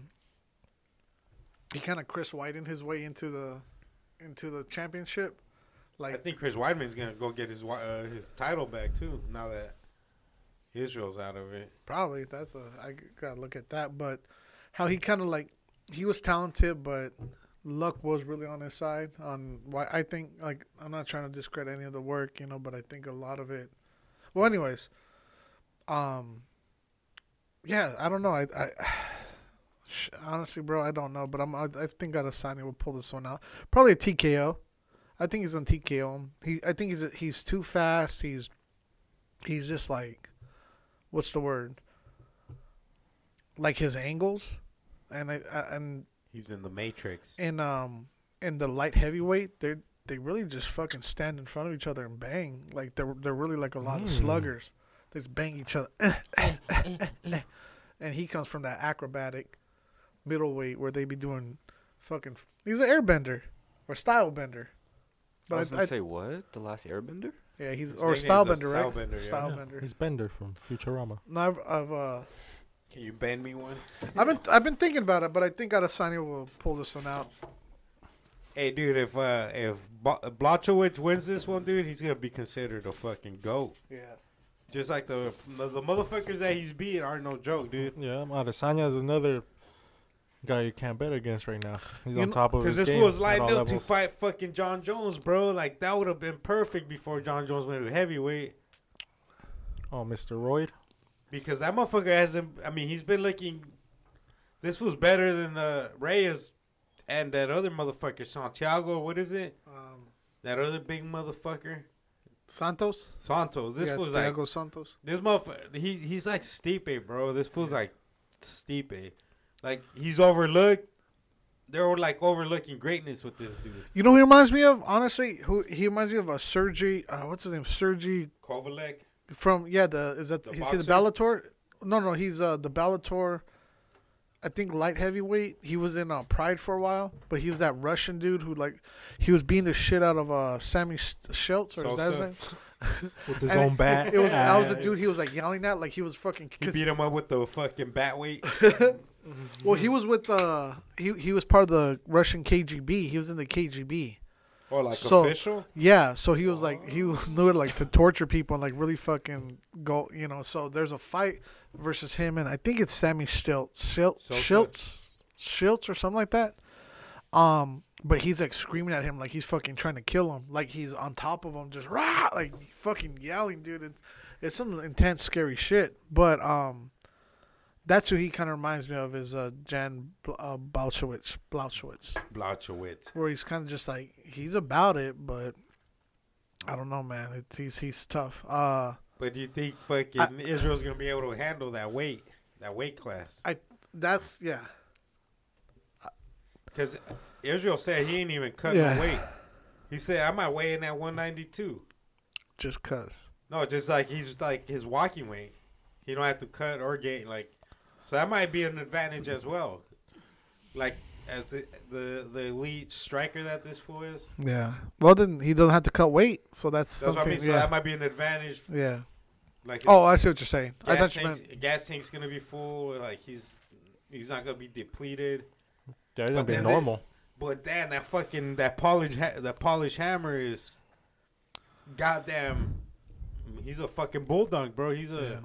he 1.72 1.80
kind 1.80 2.00
of 2.00 2.08
Chris 2.08 2.34
White 2.34 2.54
his 2.66 2.82
way 2.82 3.04
into 3.04 3.30
the 3.30 3.60
into 4.18 4.50
the 4.50 4.64
championship. 4.64 5.40
Like 5.98 6.14
I 6.14 6.16
think 6.16 6.38
Chris 6.38 6.54
Weidman's 6.54 6.94
gonna 6.94 7.12
go 7.12 7.30
get 7.30 7.50
his 7.50 7.62
uh, 7.62 8.08
his 8.12 8.26
title 8.36 8.66
back 8.66 8.98
too. 8.98 9.20
Now 9.30 9.48
that 9.48 9.76
Israel's 10.72 11.18
out 11.18 11.36
of 11.36 11.52
it. 11.52 11.70
probably 11.84 12.24
that's 12.24 12.54
a 12.54 12.62
I 12.82 12.94
gotta 13.20 13.40
look 13.40 13.54
at 13.54 13.68
that. 13.70 13.98
But 13.98 14.20
how 14.72 14.86
he 14.86 14.96
kind 14.96 15.20
of 15.20 15.26
like 15.26 15.52
he 15.92 16.04
was 16.04 16.20
talented, 16.20 16.82
but 16.82 17.12
luck 17.64 18.02
was 18.02 18.24
really 18.24 18.46
on 18.46 18.60
his 18.60 18.74
side. 18.74 19.10
On 19.22 19.58
why 19.66 19.86
I 19.90 20.02
think 20.02 20.30
like 20.40 20.66
I'm 20.80 20.90
not 20.90 21.06
trying 21.06 21.30
to 21.30 21.34
discredit 21.34 21.74
any 21.74 21.84
of 21.84 21.92
the 21.92 22.00
work, 22.00 22.40
you 22.40 22.46
know, 22.46 22.58
but 22.58 22.74
I 22.74 22.82
think 22.82 23.06
a 23.06 23.12
lot 23.12 23.38
of 23.38 23.50
it. 23.50 23.70
Well, 24.34 24.46
anyways, 24.46 24.88
um, 25.88 26.42
yeah, 27.64 27.94
I 27.98 28.08
don't 28.08 28.22
know. 28.22 28.34
I, 28.34 28.46
I 28.56 28.70
honestly, 30.24 30.62
bro, 30.62 30.82
I 30.82 30.90
don't 30.90 31.12
know, 31.12 31.26
but 31.26 31.40
I'm 31.40 31.54
I, 31.54 31.64
I 31.64 31.86
think 31.86 32.14
Adesanya 32.14 32.62
will 32.62 32.72
pull 32.72 32.94
this 32.94 33.12
one 33.12 33.26
out. 33.26 33.40
Probably 33.70 33.92
a 33.92 33.96
TKO. 33.96 34.56
I 35.18 35.26
think 35.26 35.44
he's 35.44 35.54
on 35.54 35.64
TKO. 35.64 36.28
He 36.44 36.60
I 36.66 36.72
think 36.72 36.92
he's 36.92 37.04
he's 37.14 37.44
too 37.44 37.62
fast. 37.62 38.22
He's 38.22 38.48
he's 39.44 39.68
just 39.68 39.90
like 39.90 40.30
what's 41.10 41.32
the 41.32 41.40
word? 41.40 41.80
Like 43.58 43.78
his 43.78 43.94
angles, 43.94 44.56
and 45.10 45.30
I, 45.30 45.40
I 45.52 45.60
and 45.76 46.04
He's 46.32 46.50
in 46.50 46.62
the 46.62 46.70
Matrix. 46.70 47.34
in 47.38 47.58
um 47.60 48.06
in 48.42 48.58
the 48.58 48.68
light 48.68 48.94
heavyweight, 48.94 49.60
they 49.60 49.74
they 50.06 50.18
really 50.18 50.44
just 50.44 50.68
fucking 50.68 51.02
stand 51.02 51.38
in 51.38 51.46
front 51.46 51.68
of 51.68 51.74
each 51.74 51.86
other 51.86 52.04
and 52.04 52.18
bang. 52.18 52.70
Like 52.72 52.94
they're 52.94 53.14
they're 53.20 53.34
really 53.34 53.56
like 53.56 53.74
a 53.74 53.80
lot 53.80 54.00
of 54.00 54.06
Mm. 54.08 54.10
sluggers. 54.10 54.70
They 55.10 55.20
just 55.20 55.34
bang 55.34 55.58
each 55.58 55.74
other. 55.76 55.88
and 58.00 58.14
he 58.14 58.26
comes 58.26 58.48
from 58.48 58.62
that 58.62 58.78
acrobatic 58.80 59.58
middleweight 60.24 60.78
where 60.78 60.90
they 60.90 61.04
be 61.04 61.16
doing 61.16 61.58
fucking. 61.98 62.36
He's 62.64 62.80
an 62.80 62.88
airbender 62.88 63.42
or 63.88 63.94
style 63.94 64.30
bender. 64.30 64.70
I 65.50 65.56
was 65.56 65.68
gonna 65.68 65.82
I, 65.82 65.84
I, 65.84 65.88
say 65.88 66.00
what? 66.00 66.52
The 66.52 66.60
last 66.60 66.84
Airbender? 66.84 67.32
yeah, 67.58 67.72
he's 67.72 67.88
His 67.88 67.96
or 67.96 68.10
nickname's 68.12 68.20
style 68.22 68.44
bender, 68.44 68.68
right? 68.68 68.84
Stylebender, 68.86 69.12
yeah. 69.14 69.18
Style 69.26 69.50
Yeah, 69.50 69.56
bender. 69.56 69.80
He's 69.80 69.92
Bender 69.92 70.28
from 70.28 70.54
Futurama. 70.68 71.18
No, 71.26 71.40
I've, 71.40 71.58
I've 71.66 71.92
uh 71.92 72.20
Can 72.92 73.02
you 73.02 73.12
bend 73.12 73.42
me 73.42 73.54
one? 73.54 73.76
I've 74.16 74.26
been 74.26 74.38
I've 74.48 74.64
been 74.64 74.76
thinking 74.76 75.02
about 75.02 75.22
it, 75.22 75.32
but 75.32 75.42
I 75.42 75.48
think 75.50 75.72
Adesanya 75.72 76.24
will 76.24 76.48
pull 76.58 76.76
this 76.76 76.94
one 76.94 77.06
out. 77.06 77.30
Hey, 78.54 78.72
dude, 78.72 78.96
if 78.96 79.16
uh, 79.16 79.48
if 79.54 79.76
Bo- 80.02 80.18
Blachowicz 80.24 80.98
wins 80.98 81.26
this 81.26 81.46
one, 81.46 81.62
dude, 81.64 81.86
he's 81.86 82.00
gonna 82.02 82.14
be 82.16 82.30
considered 82.30 82.86
a 82.86 82.92
fucking 82.92 83.38
goat. 83.42 83.76
Yeah. 83.88 83.98
Just 84.72 84.90
like 84.90 85.06
the 85.06 85.32
the, 85.56 85.68
the 85.68 85.82
motherfuckers 85.82 86.38
that 86.38 86.54
he's 86.56 86.72
beat 86.72 87.00
are 87.00 87.18
no 87.20 87.36
joke, 87.36 87.70
dude. 87.70 87.94
Yeah, 87.96 88.24
Adesanya 88.28 88.88
is 88.88 88.96
another 88.96 89.42
guy 90.46 90.62
you 90.62 90.72
can't 90.72 90.98
bet 90.98 91.12
against 91.12 91.46
right 91.46 91.62
now. 91.62 91.78
He's 92.04 92.16
You 92.16 92.22
on 92.22 92.28
know- 92.30 92.34
top 92.34 92.54
of 92.54 92.62
Because 92.62 92.76
his 92.76 92.86
this 92.88 93.00
was 93.02 93.18
lined 93.18 93.42
all 93.42 93.56
up 93.58 93.66
to 93.68 93.78
fight 93.78 94.14
fucking 94.14 94.52
Jon 94.52 94.82
Jones, 94.82 95.16
bro. 95.16 95.52
Like 95.52 95.78
that 95.80 95.96
would 95.96 96.08
have 96.08 96.18
been 96.18 96.38
perfect 96.38 96.88
before 96.88 97.20
Jon 97.20 97.46
Jones 97.46 97.66
went 97.66 97.86
to 97.86 97.92
heavyweight. 97.92 98.54
Oh, 99.92 100.04
Mr. 100.04 100.40
Royd. 100.40 100.72
Because 101.30 101.60
that 101.60 101.74
motherfucker 101.74 102.06
hasn't. 102.06 102.58
I 102.64 102.70
mean, 102.70 102.88
he's 102.88 103.02
been 103.02 103.22
looking. 103.22 103.64
This 104.62 104.80
was 104.80 104.96
better 104.96 105.32
than 105.32 105.54
the 105.54 105.92
Reyes 105.98 106.52
and 107.08 107.32
that 107.32 107.50
other 107.50 107.70
motherfucker 107.70 108.26
Santiago. 108.26 108.98
What 108.98 109.18
is 109.18 109.32
it? 109.32 109.56
Um, 109.66 110.08
That 110.42 110.58
other 110.58 110.78
big 110.78 111.04
motherfucker 111.04 111.82
Santos. 112.56 113.06
Santos. 113.18 113.76
This 113.76 113.88
yeah, 113.88 113.96
was 113.96 114.14
like 114.14 114.34
Thiago 114.34 114.46
Santos. 114.46 114.96
This 115.04 115.20
motherfucker, 115.20 115.74
he 115.74 115.96
he's 115.96 116.26
like 116.26 116.42
Stipe, 116.42 117.06
bro. 117.06 117.32
This 117.32 117.48
fool's 117.48 117.72
like 117.72 117.92
Stipe. 118.42 119.12
Like 119.62 119.82
he's 119.94 120.18
overlooked. 120.20 120.86
They're 121.68 121.96
like 121.96 122.20
overlooking 122.20 122.78
greatness 122.78 123.22
with 123.22 123.38
this 123.38 123.54
dude. 123.62 123.84
You 123.94 124.02
know 124.02 124.10
who 124.10 124.16
he 124.16 124.22
reminds 124.22 124.50
me 124.52 124.64
of? 124.64 124.82
Honestly, 124.84 125.36
who 125.36 125.62
he 125.62 125.86
reminds 125.86 126.12
me 126.12 126.18
of 126.18 126.28
a 126.28 126.38
Sergi. 126.38 127.08
Uh, 127.08 127.26
what's 127.26 127.44
his 127.44 127.52
name? 127.52 127.64
Sergi 127.64 128.28
Kovalek. 128.42 129.02
From 129.34 129.66
yeah. 129.68 129.86
The 129.86 130.16
is 130.18 130.28
that 130.30 130.44
The 130.44 130.50
is 130.50 130.56
he 130.70 130.76
the 130.76 130.84
boxer? 130.84 130.92
Bellator? 130.92 131.42
No, 131.82 132.00
no, 132.00 132.12
he's 132.12 132.40
uh 132.40 132.56
the 132.56 132.70
Bellator. 132.70 133.40
I 134.42 134.48
think 134.48 134.72
light 134.72 134.96
heavyweight. 134.96 135.58
He 135.60 135.76
was 135.76 135.94
in 135.96 136.10
uh, 136.10 136.22
Pride 136.22 136.58
for 136.60 136.74
a 136.74 136.80
while, 136.80 137.12
but 137.28 137.40
he 137.40 137.50
was 137.50 137.58
that 137.58 137.72
Russian 137.74 138.18
dude 138.18 138.42
who 138.42 138.54
like 138.54 138.80
he 139.18 139.32
was 139.32 139.42
beating 139.42 139.64
the 139.64 139.74
shit 139.74 140.02
out 140.02 140.16
of 140.16 140.30
uh 140.30 140.58
Sammy 140.58 140.96
Schultz 141.30 141.76
or 141.76 141.86
is 141.86 141.96
that 141.96 142.10
his 142.10 142.20
name? 142.20 142.36
With 143.28 143.42
his 143.42 143.50
And 143.50 143.60
own 143.60 143.72
it, 143.72 143.76
bat. 143.76 144.14
It 144.14 144.18
was 144.18 144.32
I 144.32 144.56
was 144.58 144.70
a 144.70 144.82
dude 144.82 144.98
he 144.98 145.06
was 145.06 145.18
like 145.18 145.34
yelling 145.34 145.64
at 145.66 145.78
like 145.78 145.92
he 145.92 146.00
was 146.00 146.14
fucking. 146.14 146.50
He 146.58 146.64
'cause- 146.64 146.72
beat 146.74 146.88
him 146.88 146.98
up 147.00 147.12
with 147.12 147.28
the 147.28 147.46
fucking 147.46 147.90
bat 147.90 148.16
weight. 148.18 148.42
well, 149.64 149.74
he 149.74 149.88
was 149.88 150.06
with 150.06 150.30
uh 150.30 150.72
he 150.96 151.12
he 151.12 151.32
was 151.34 151.44
part 151.44 151.62
of 151.64 151.68
the 151.68 152.00
Russian 152.06 152.42
KGB. 152.42 153.10
He 153.10 153.18
was 153.18 153.28
in 153.28 153.36
the 153.36 153.44
KGB. 153.46 154.16
Or 154.70 154.82
like 154.84 154.96
So- 154.96 155.24
official. 155.24 155.66
Yeah, 155.74 156.14
so 156.14 156.34
he 156.34 156.46
was 156.46 156.62
like 156.62 156.88
he 156.88 157.02
was 157.02 157.26
knew 157.36 157.48
it 157.48 157.56
like 157.56 157.76
to 157.76 157.86
torture 157.86 158.26
people 158.26 158.54
and 158.54 158.62
like 158.62 158.72
really 158.76 158.96
fucking 158.96 159.58
go, 159.82 160.08
you 160.14 160.28
know. 160.28 160.42
So 160.42 160.68
there's 160.68 160.92
a 160.92 160.98
fight 160.98 161.40
versus 161.76 162.14
him 162.14 162.38
and 162.38 162.48
I 162.48 162.56
think 162.56 162.78
it's 162.80 162.92
Sammy 162.92 163.26
Stilt 163.26 163.74
Schiltz, 163.74 164.22
Sosa. 164.22 164.40
Schiltz, 164.40 164.98
Schiltz 165.38 165.88
or 165.88 165.94
something 165.94 166.16
like 166.16 166.30
that. 166.30 166.54
Um, 167.32 167.82
but 168.02 168.22
he's 168.22 168.40
like 168.40 168.52
screaming 168.54 168.94
at 168.94 169.04
him 169.04 169.18
like 169.18 169.30
he's 169.30 169.44
fucking 169.44 169.76
trying 169.76 169.94
to 169.96 170.00
kill 170.02 170.32
him, 170.34 170.44
like 170.48 170.70
he's 170.70 170.92
on 170.92 171.14
top 171.14 171.44
of 171.44 171.54
him, 171.54 171.70
just 171.70 171.88
rah, 171.88 172.28
like 172.34 172.54
fucking 172.80 173.18
yelling, 173.20 173.62
dude. 173.62 173.82
It, 173.82 173.92
it's 174.40 174.56
some 174.56 174.80
intense, 174.80 175.22
scary 175.22 175.54
shit. 175.56 175.98
But 176.10 176.40
um, 176.40 176.90
that's 177.86 178.08
who 178.10 178.16
he 178.16 178.28
kind 178.28 178.48
of 178.50 178.56
reminds 178.56 178.88
me 178.88 178.96
of 178.96 179.14
is 179.16 179.34
uh 179.34 179.50
Jan 179.64 180.10
Bl- 180.22 180.32
uh, 180.38 180.56
Blachowicz, 180.56 181.36
Blachowicz 181.50 182.14
Blachowicz. 182.32 183.08
where 183.14 183.28
he's 183.28 183.42
kind 183.44 183.62
of 183.64 183.68
just 183.70 183.88
like 183.88 184.12
he's 184.22 184.54
about 184.54 184.96
it, 184.96 185.16
but 185.26 185.54
I 186.66 186.76
don't 186.76 186.88
know, 186.90 187.02
man. 187.02 187.44
He's 187.56 187.78
he's 187.78 188.04
tough. 188.06 188.44
Uh, 188.48 188.94
But 189.18 189.34
do 189.34 189.40
you 189.40 189.48
think 189.48 189.76
fucking 189.88 190.40
Israel's 190.40 190.82
gonna 190.82 190.94
be 190.94 191.08
able 191.08 191.30
to 191.30 191.36
handle 191.36 191.70
that 191.72 191.92
weight, 191.92 192.22
that 192.60 192.74
weight 192.74 193.00
class? 193.00 193.38
I 193.44 193.56
that's 193.94 194.24
yeah, 194.40 194.60
Because 196.66 196.96
Israel 197.42 197.76
said 197.78 198.06
he 198.06 198.18
ain't 198.18 198.30
even 198.30 198.52
cutting 198.52 198.80
Yeah. 198.80 199.00
weight. 199.00 199.20
He 199.88 199.98
said 199.98 200.20
I 200.20 200.30
might 200.32 200.50
weigh 200.50 200.74
in 200.74 200.84
at 200.84 200.96
192. 200.96 201.82
Just 202.58 202.82
cause. 202.82 203.10
No, 203.50 203.64
just 203.64 203.88
like 203.88 204.08
he's 204.08 204.40
like 204.40 204.68
his 204.68 204.86
walking 204.86 205.28
weight. 205.28 205.54
He 206.06 206.14
don't 206.14 206.24
have 206.24 206.38
to 206.40 206.46
cut 206.46 206.80
or 206.80 206.96
gain 206.96 207.26
like, 207.26 207.50
so 208.04 208.16
that 208.16 208.28
might 208.28 208.52
be 208.52 208.64
an 208.64 208.78
advantage 208.78 209.28
as 209.28 209.44
well. 209.46 209.82
Like 210.74 210.96
as 211.28 211.44
the 211.46 211.66
the, 211.90 212.26
the 212.32 212.40
elite 212.46 212.90
striker 212.92 213.42
that 213.44 213.62
this 213.62 213.78
fool 213.78 214.02
is. 214.02 214.22
Yeah. 214.38 214.74
Well, 215.00 215.14
then 215.14 215.40
he 215.40 215.54
doesn't 215.54 215.72
have 215.72 215.82
to 215.84 215.90
cut 215.90 216.08
weight, 216.08 216.42
so 216.52 216.70
that's, 216.70 217.00
That's 217.00 217.08
what 217.08 217.18
I 217.18 217.22
something. 217.22 217.30
mean. 217.30 217.40
So 217.40 217.46
yeah. 217.54 217.60
that 217.60 217.70
might 217.70 217.84
be 217.84 217.92
an 217.92 218.02
advantage. 218.02 218.62
yeah. 218.72 219.00
Like 219.64 219.82
Oh, 219.86 220.04
I 220.04 220.16
see 220.16 220.28
what 220.28 220.40
you're 220.40 220.46
saying. 220.46 220.74
I 220.86 220.96
thought 220.96 221.14
you 221.14 221.22
tank's, 221.22 221.40
meant. 221.40 221.60
gas 221.60 221.86
tank's 221.86 222.08
gonna 222.10 222.28
be 222.28 222.38
full. 222.40 222.98
Like 222.98 223.20
he's 223.22 223.46
he's 224.10 224.28
not 224.28 224.44
gonna 224.44 224.56
be 224.56 224.68
depleted. 224.68 225.44
Yeah, 226.16 226.24
it's 226.24 226.30
gonna 226.30 226.34
But 226.36 226.46
be 226.46 226.52
then 226.54 226.64
they- 226.64 226.70
normal. 226.70 227.02
But 227.38 227.64
damn, 227.64 227.88
that 227.90 228.06
fucking 228.06 228.56
that 228.56 228.76
polish 228.76 229.16
ha- 229.16 229.38
that 229.38 229.58
polish 229.60 229.96
hammer 229.96 230.38
is 230.38 230.78
goddamn. 231.96 232.74
He's 233.64 233.78
a 233.80 233.88
fucking 233.88 234.24
bulldog, 234.24 234.74
bro. 234.76 234.90
He's 234.94 235.12
a 235.12 235.14
Yeah. 235.22 235.36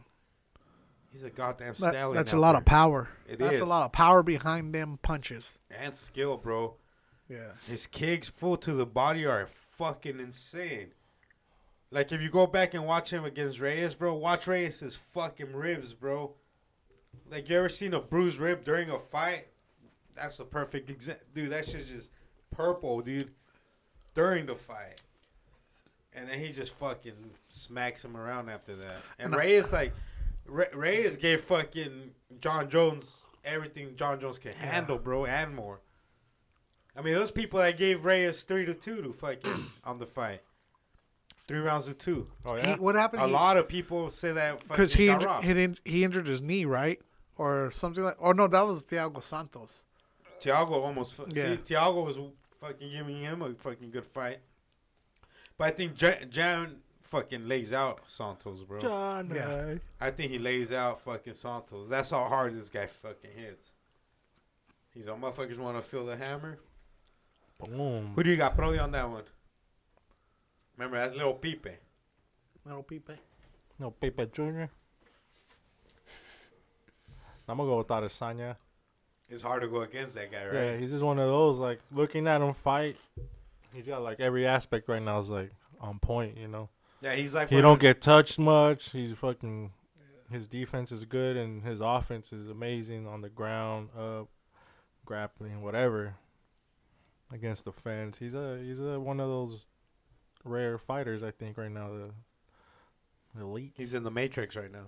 He's 1.16 1.24
a 1.24 1.30
goddamn 1.30 1.74
That, 1.80 1.92
stallion. 1.94 2.14
that's 2.16 2.34
a 2.34 2.38
lot 2.38 2.52
there. 2.54 2.60
of 2.60 2.66
power. 2.66 3.08
It 3.28 3.40
that's 3.40 3.56
is. 3.56 3.60
a 3.62 3.66
lot 3.66 3.84
of 3.86 3.94
power 3.94 4.22
behind 4.22 4.76
them 4.76 5.00
punches. 5.02 5.58
and 5.72 5.96
skill, 5.96 6.36
bro. 6.38 6.76
Yeah. 7.30 7.52
His 7.66 7.88
kicks 7.88 8.28
full 8.28 8.58
to 8.58 8.74
the 8.74 8.86
body 8.86 9.26
are 9.26 9.48
fucking 9.78 10.20
insane. 10.20 10.92
Like 11.90 12.12
if 12.12 12.20
you 12.22 12.30
go 12.30 12.46
back 12.48 12.74
and 12.74 12.86
watch 12.86 13.12
him 13.12 13.24
against 13.24 13.60
Reyes, 13.62 13.96
bro, 13.96 14.14
watch 14.16 14.46
Reyes' 14.48 14.98
fucking 15.14 15.54
ribs, 15.54 15.94
bro. 15.94 16.34
Like 17.32 17.48
you 17.50 17.58
ever 17.58 17.70
seen 17.70 17.94
a 17.94 18.00
bruised 18.02 18.38
rib 18.40 18.66
during 18.66 18.90
a 18.90 19.00
fight? 19.00 19.48
That's 20.16 20.40
a 20.40 20.46
perfect 20.46 20.90
example, 20.90 21.26
dude. 21.34 21.52
That 21.52 21.66
shit's 21.68 21.90
just 21.90 22.10
purple, 22.52 23.00
dude. 23.02 23.32
During 24.14 24.46
the 24.46 24.56
fight, 24.56 25.02
and 26.14 26.30
then 26.30 26.40
he 26.40 26.52
just 26.54 26.74
fucking 26.76 27.32
smacks 27.50 28.04
him 28.06 28.16
around 28.16 28.50
after 28.50 28.76
that. 28.78 28.98
And 29.20 29.36
Reyes 29.36 29.74
like, 29.74 29.94
Re- 30.46 30.68
Reyes 30.74 31.18
gave 31.18 31.42
fucking 31.42 32.12
Jon 32.40 32.70
Jones 32.70 33.18
everything 33.44 33.96
Jon 33.96 34.20
Jones 34.20 34.38
can 34.40 34.52
Yeah. 34.52 34.66
handle, 34.66 34.98
bro, 34.98 35.26
and 35.26 35.56
more. 35.56 35.82
I 36.96 37.02
mean, 37.02 37.14
those 37.14 37.32
people 37.32 37.60
that 37.60 37.78
gave 37.78 38.06
Reyes 38.06 38.44
three 38.44 38.66
to 38.66 38.74
two 38.74 39.02
to 39.02 39.14
fucking 39.14 39.68
on 39.84 40.00
the 40.00 40.06
fight, 40.06 40.42
three 41.48 41.60
rounds 41.60 41.86
to 41.86 41.94
two. 41.94 42.28
Oh 42.46 42.56
He, 42.56 42.62
yeah. 42.62 42.76
what 42.78 42.96
happened? 42.96 43.22
A 43.24 43.28
lot 43.28 43.58
of 43.58 43.68
people 43.68 44.10
say 44.10 44.32
that 44.32 44.66
because 44.68 44.94
he 44.94 45.08
got 45.08 45.14
injured, 45.16 45.30
robbed. 45.30 45.46
he, 45.46 45.52
in- 45.64 45.78
he 45.84 46.04
injured 46.04 46.28
his 46.28 46.42
knee, 46.42 46.66
right, 46.66 47.02
or 47.38 47.72
something 47.72 48.04
like. 48.04 48.16
Or 48.20 48.34
no, 48.34 48.48
that 48.48 48.62
was 48.62 48.84
Thiago 48.84 49.22
Santos. 49.22 49.82
Thiago 50.42 50.72
almost. 50.72 51.14
Fu- 51.16 51.26
Yeah. 51.32 51.56
See, 51.56 51.74
Thiago 51.74 52.06
was 52.06 52.18
fucking 52.62 52.92
giving 52.92 53.20
him 53.22 53.42
a 53.42 53.54
fucking 53.56 53.92
good 53.92 54.06
fight, 54.06 54.40
but 55.58 55.66
I 55.66 55.72
think 55.72 55.96
Jan, 55.96 56.30
Jan 56.30 56.78
fucking 57.06 57.48
lays 57.48 57.72
out 57.72 58.00
Santos, 58.08 58.64
bro. 58.64 58.80
John. 58.80 59.32
Yeah. 59.34 59.76
I 60.00 60.12
think 60.12 60.32
he 60.32 60.40
lays 60.40 60.72
out 60.72 61.02
fucking 61.02 61.36
Santos. 61.36 61.90
That's 61.90 62.10
how 62.10 62.26
hard 62.26 62.54
this 62.54 62.70
guy 62.70 62.88
fucking 62.88 63.32
hits. 63.36 63.74
He's 64.94 65.08
all 65.08 65.18
motherfuckers 65.18 65.58
want 65.58 65.78
to 65.78 65.84
feel 65.84 66.06
the 66.06 66.16
hammer. 66.16 66.58
Boom. 67.60 68.14
Who 68.16 68.24
do 68.24 68.30
you 68.30 68.38
got, 68.38 68.56
Brody, 68.56 68.80
on 68.80 68.92
that 68.92 69.10
one? 69.10 69.24
Remember, 70.78 70.98
that's 70.98 71.14
Little 71.14 71.34
Pipe. 71.34 71.68
Little 72.66 72.84
Pipe. 72.84 73.18
No, 73.80 73.92
Pepe 73.92 74.28
Jr. 74.34 74.66
I'm 77.48 77.58
gonna 77.58 77.70
go 77.70 77.78
with 77.78 77.88
Adesanya. 77.88 78.56
It's 79.30 79.42
hard 79.42 79.62
to 79.62 79.68
go 79.68 79.82
against 79.82 80.16
that 80.16 80.32
guy, 80.32 80.46
right? 80.46 80.54
Yeah, 80.54 80.78
he's 80.78 80.92
just 80.92 81.04
one 81.04 81.20
of 81.20 81.28
those 81.28 81.58
like 81.58 81.80
looking 81.92 82.28
at 82.28 82.42
him 82.42 82.54
fight. 82.54 82.98
He's 83.74 83.86
got 83.86 84.02
like 84.02 84.20
every 84.20 84.48
aspect 84.48 84.88
right 84.88 85.02
now 85.02 85.20
is 85.20 85.30
like 85.30 85.52
on 85.80 86.00
point, 86.00 86.38
you 86.38 86.48
know. 86.48 86.70
Yeah, 87.02 87.16
he's 87.16 87.34
like 87.34 87.50
He 87.50 87.62
don't 87.62 87.80
get 87.80 88.02
touched 88.02 88.40
much. 88.40 88.92
He's 88.92 89.12
fucking. 89.14 89.72
His 90.32 90.48
defense 90.48 90.92
is 90.92 91.06
good 91.06 91.38
and 91.38 91.64
his 91.64 91.82
offense 91.82 92.34
is 92.34 92.50
amazing 92.50 93.06
on 93.06 93.22
the 93.22 93.30
ground, 93.30 93.90
up, 93.98 94.28
grappling, 95.06 95.62
whatever. 95.62 96.16
Against 97.32 97.66
the 97.66 97.72
fence, 97.72 98.18
he's 98.20 98.34
a 98.34 98.60
he's 98.64 98.80
a 98.80 99.00
one 99.00 99.20
of 99.20 99.28
those 99.30 99.68
rare 100.44 100.78
fighters 100.78 101.22
I 101.24 101.32
think 101.32 101.58
right 101.58 101.72
now. 101.72 101.90
The 103.36 103.42
elite. 103.42 103.74
He's 103.76 103.94
in 103.94 104.04
the 104.04 104.12
Matrix 104.12 104.56
right 104.56 104.72
now. 104.72 104.86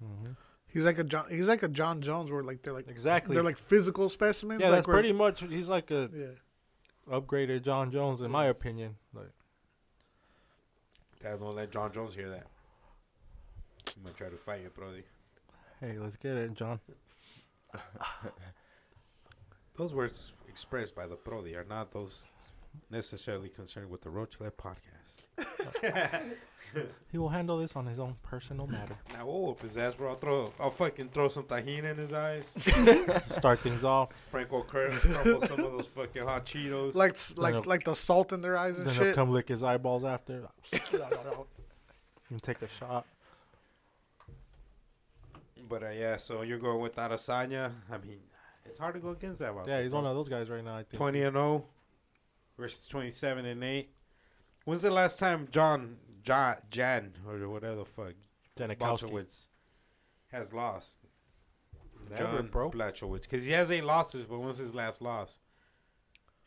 hmm 0.00 0.32
He's 0.68 0.84
like 0.86 0.98
a 0.98 1.04
John. 1.04 1.26
He's 1.28 1.48
like 1.48 1.62
a 1.62 1.68
Jon 1.68 2.00
Jones, 2.02 2.30
where 2.30 2.42
like 2.42 2.62
they're 2.62 2.72
like 2.72 2.88
Exactly. 2.88 3.34
they're 3.34 3.44
like 3.44 3.58
physical 3.58 4.08
specimens. 4.08 4.60
yeah, 4.60 4.68
like 4.68 4.78
that's 4.78 4.86
where- 4.88 4.96
pretty 4.96 5.12
much. 5.12 5.40
He's 5.42 5.68
like 5.68 5.90
a 5.90 6.08
Yeah. 6.14 7.16
upgraded 7.18 7.62
Jon 7.62 7.90
Jones 7.90 8.20
in 8.22 8.30
my 8.30 8.46
opinion. 8.46 8.96
Like 9.12 9.30
Dad, 11.22 11.38
don't 11.38 11.54
let 11.54 11.70
Jon 11.70 11.92
Jones 11.92 12.14
hear 12.14 12.28
that. 12.30 12.46
I'm 13.96 14.02
gonna 14.02 14.14
try 14.14 14.28
to 14.28 14.36
fight 14.36 14.62
you, 14.62 14.70
Brody. 14.70 15.04
Hey, 15.80 15.98
let's 15.98 16.16
get 16.16 16.36
it, 16.36 16.54
John. 16.54 16.80
Those 19.76 19.94
words 19.94 20.32
expressed 20.48 20.94
by 20.94 21.06
the 21.06 21.16
Brody 21.16 21.54
are 21.56 21.64
not 21.64 21.92
those 21.92 22.26
necessarily 22.90 23.48
concerned 23.48 23.90
with 23.90 24.02
the 24.02 24.10
Roachlet 24.10 24.52
podcast. 24.52 25.01
He 27.10 27.18
will 27.18 27.28
handle 27.28 27.58
this 27.58 27.76
on 27.76 27.84
his 27.84 27.98
own 27.98 28.16
personal 28.22 28.66
matter. 28.66 28.96
Now 29.12 29.26
we'll 29.26 29.42
whoop 29.42 29.60
his 29.60 29.76
ass, 29.76 29.94
bro. 29.94 30.08
I'll 30.10 30.14
throw, 30.16 30.50
I'll 30.58 30.70
fucking 30.70 31.10
throw 31.10 31.28
some 31.28 31.42
tahini 31.42 31.84
in 31.90 31.98
his 31.98 32.14
eyes. 32.14 32.46
Start 33.36 33.60
things 33.60 33.84
off. 33.84 34.08
Franco 34.24 34.62
cur- 34.62 34.88
crumble 34.90 35.42
some 35.46 35.60
of 35.60 35.72
those 35.72 35.86
fucking 35.88 36.22
hot 36.22 36.46
Cheetos. 36.46 36.94
Like 36.94 37.18
like 37.36 37.54
he'll- 37.56 37.64
like 37.66 37.84
the 37.84 37.92
salt 37.94 38.32
in 38.32 38.40
their 38.40 38.56
eyes 38.56 38.78
and 38.78 38.88
shit. 38.88 38.96
Then 38.96 39.06
he'll 39.08 39.14
come 39.14 39.30
lick 39.32 39.48
his 39.48 39.62
eyeballs 39.62 40.02
after. 40.02 40.48
and 42.30 42.42
take 42.42 42.62
a 42.62 42.68
shot. 42.68 43.04
But 45.68 45.82
uh, 45.82 45.90
yeah, 45.90 46.16
so 46.16 46.40
you're 46.40 46.58
going 46.58 46.80
with 46.80 46.96
Adesanya. 46.96 47.72
I 47.90 47.98
mean, 47.98 48.18
it's 48.64 48.78
hard 48.78 48.94
to 48.94 49.00
go 49.00 49.10
against 49.10 49.40
that. 49.40 49.54
One. 49.54 49.68
Yeah, 49.68 49.82
he's 49.82 49.92
one 49.92 50.06
of 50.06 50.14
those 50.16 50.28
guys 50.30 50.48
right 50.48 50.64
now. 50.64 50.76
I 50.76 50.84
think. 50.84 50.94
Twenty 50.98 51.22
and 51.22 51.34
zero 51.34 51.64
versus 52.58 52.86
twenty 52.86 53.10
seven 53.10 53.44
and 53.44 53.62
eight. 53.62 53.90
When's 54.64 54.82
the 54.82 54.90
last 54.90 55.18
time 55.18 55.48
John 55.50 55.96
John 56.22 56.56
Jan 56.70 57.12
or 57.26 57.48
whatever 57.48 57.76
the 57.76 57.84
fuck 57.84 58.12
Janikowski. 58.58 58.78
Blachowicz 59.10 59.46
has 60.30 60.52
lost? 60.52 60.94
Never, 62.10 62.22
John 62.22 62.46
bro. 62.48 62.70
Blachowicz, 62.70 63.22
because 63.22 63.44
he 63.44 63.50
has 63.52 63.70
eight 63.70 63.84
losses, 63.84 64.26
but 64.28 64.38
when's 64.38 64.58
his 64.58 64.74
last 64.74 65.00
loss? 65.02 65.38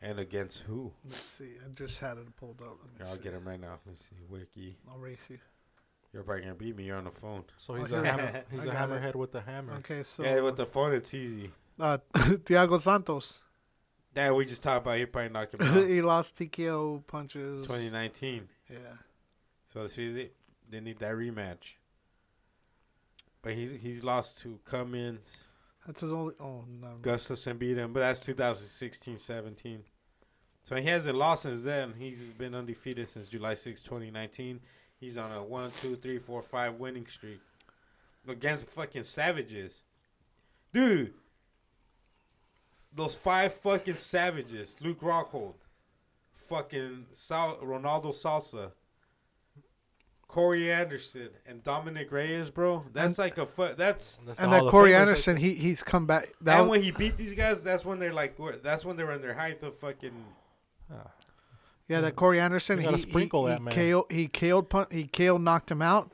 And 0.02 0.20
against 0.20 0.60
who? 0.60 0.92
Let's 1.10 1.22
see. 1.38 1.52
I 1.66 1.74
just 1.74 2.00
had 2.00 2.18
it 2.18 2.36
pulled 2.38 2.62
up. 2.62 2.78
Let 2.84 2.92
me 2.92 2.98
Here, 2.98 3.08
I'll 3.08 3.18
see. 3.18 3.24
get 3.24 3.34
him 3.34 3.48
right 3.48 3.60
now. 3.60 3.80
Let's 3.88 4.02
see, 4.02 4.18
Wiki. 4.30 4.78
I'll 4.92 4.98
race 5.00 5.20
you. 5.30 5.40
You're 6.14 6.24
probably 6.24 6.44
gonna 6.44 6.56
beat 6.56 6.76
me. 6.78 6.84
You're 6.84 6.98
on 6.98 7.06
the 7.06 7.12
phone. 7.12 7.44
So 7.58 7.74
he's 7.76 7.92
Okay. 7.92 8.08
a 8.08 8.12
hammer, 8.12 8.44
he's 8.52 8.60
I 8.62 8.64
a 8.64 8.66
got 8.68 8.90
it. 8.92 9.02
hammerhead 9.02 9.16
with 9.16 9.32
the 9.32 9.42
hammer. 9.42 9.74
Okay, 9.76 10.04
so 10.04 10.24
yeah, 10.24 10.40
with 10.42 10.56
the 10.58 10.66
phone, 10.66 10.94
it's 10.94 11.14
easy. 11.14 11.52
uh, 11.80 11.98
Thiago 12.14 12.80
Santos. 12.80 13.42
That 14.16 14.34
we 14.36 14.46
just 14.46 14.64
talked 14.64 14.86
about. 14.86 14.98
He 14.98 15.06
probably 15.06 15.30
knocked 15.32 15.54
him 15.54 15.62
out. 15.68 15.88
he 15.88 16.02
lost 16.02 16.38
TKO 16.38 17.06
punches. 17.06 17.68
2019. 17.68 18.48
Yeah. 18.70 18.78
So 19.74 19.88
see, 19.88 20.12
they, 20.14 20.30
they 20.70 20.80
need 20.80 21.00
that 21.00 21.14
rematch. 21.14 21.76
But 23.42 23.54
he 23.54 23.78
he's 23.78 24.04
lost 24.04 24.40
to 24.42 24.58
Cummins, 24.66 25.44
That's 25.86 26.02
his 26.02 26.12
only. 26.12 26.34
Oh 26.40 26.64
no. 26.82 26.96
Gustafsson 27.02 27.60
beat 27.60 27.78
him, 27.78 27.94
but 27.94 28.00
that's 28.00 28.20
2016, 28.22 29.20
17. 29.20 29.84
So 30.64 30.76
he 30.78 30.84
hasn't 30.88 31.16
lost 31.16 31.44
since 31.44 31.62
then. 31.62 31.94
He's 32.00 32.24
been 32.24 32.56
undefeated 32.56 33.08
since 33.08 33.28
July 33.28 33.54
6, 33.54 33.84
2019. 33.84 34.60
He's 35.00 35.16
on 35.18 35.32
a 35.32 35.44
one, 35.44 35.72
two, 35.80 35.96
three, 35.98 36.18
four, 36.18 36.42
five 36.42 36.76
winning 36.76 37.06
streak 37.06 37.40
against 38.28 38.66
fucking 38.66 39.04
savages, 39.04 39.84
dude. 40.74 41.14
Those 42.96 43.14
five 43.16 43.54
fucking 43.54 43.98
savages: 43.98 44.76
Luke 44.80 45.02
Rockhold, 45.02 45.56
fucking 46.38 47.08
Sal- 47.12 47.58
Ronaldo 47.58 48.14
Souza, 48.14 48.72
Corey 50.28 50.72
Anderson, 50.72 51.30
and 51.46 51.64
Dominick 51.64 52.12
Reyes, 52.12 52.50
bro. 52.50 52.84
That's 52.94 53.18
like 53.18 53.38
a 53.38 53.46
fu- 53.46 53.74
That's 53.76 54.18
That's 54.26 54.40
And 54.40 54.52
that 54.52 54.64
Corey 54.70 54.92
Famers 54.92 54.94
right 54.94 55.02
Anderson, 55.02 55.38
he 55.38 55.54
he's 55.56 55.84
come 55.84 56.06
back. 56.06 56.30
That 56.42 56.60
and 56.60 56.70
was, 56.70 56.78
when 56.78 56.84
he 56.84 56.92
beat 56.92 57.16
these 57.18 57.34
guys, 57.34 57.64
that's 57.64 57.86
when 57.86 58.00
they're 58.00 58.14
like, 58.14 58.38
were- 58.40 58.58
that's 58.58 58.84
when 58.84 58.98
they 58.98 59.04
were 59.04 59.14
in 59.14 59.22
their 59.22 59.34
height 59.36 59.62
of 59.64 59.78
fucking. 59.78 60.12
there. 60.90 61.00
Ah. 61.06 61.12
yeah, 61.88 62.02
that 62.02 62.16
Corey 62.16 62.40
Anderson, 62.40 62.80
he 62.80 62.86
gotta 62.86 62.98
sprinkle 63.00 63.46
he, 63.48 63.52
that 63.54 63.60
he 63.60 63.64
man. 63.66 63.74
KO, 63.76 64.08
he 64.10 64.28
KO'd 64.28 64.70
pun- 64.70 64.88
he 64.92 65.06
KO'd 65.08 65.42
knocked 65.42 65.70
him 65.72 65.82
out, 65.82 66.12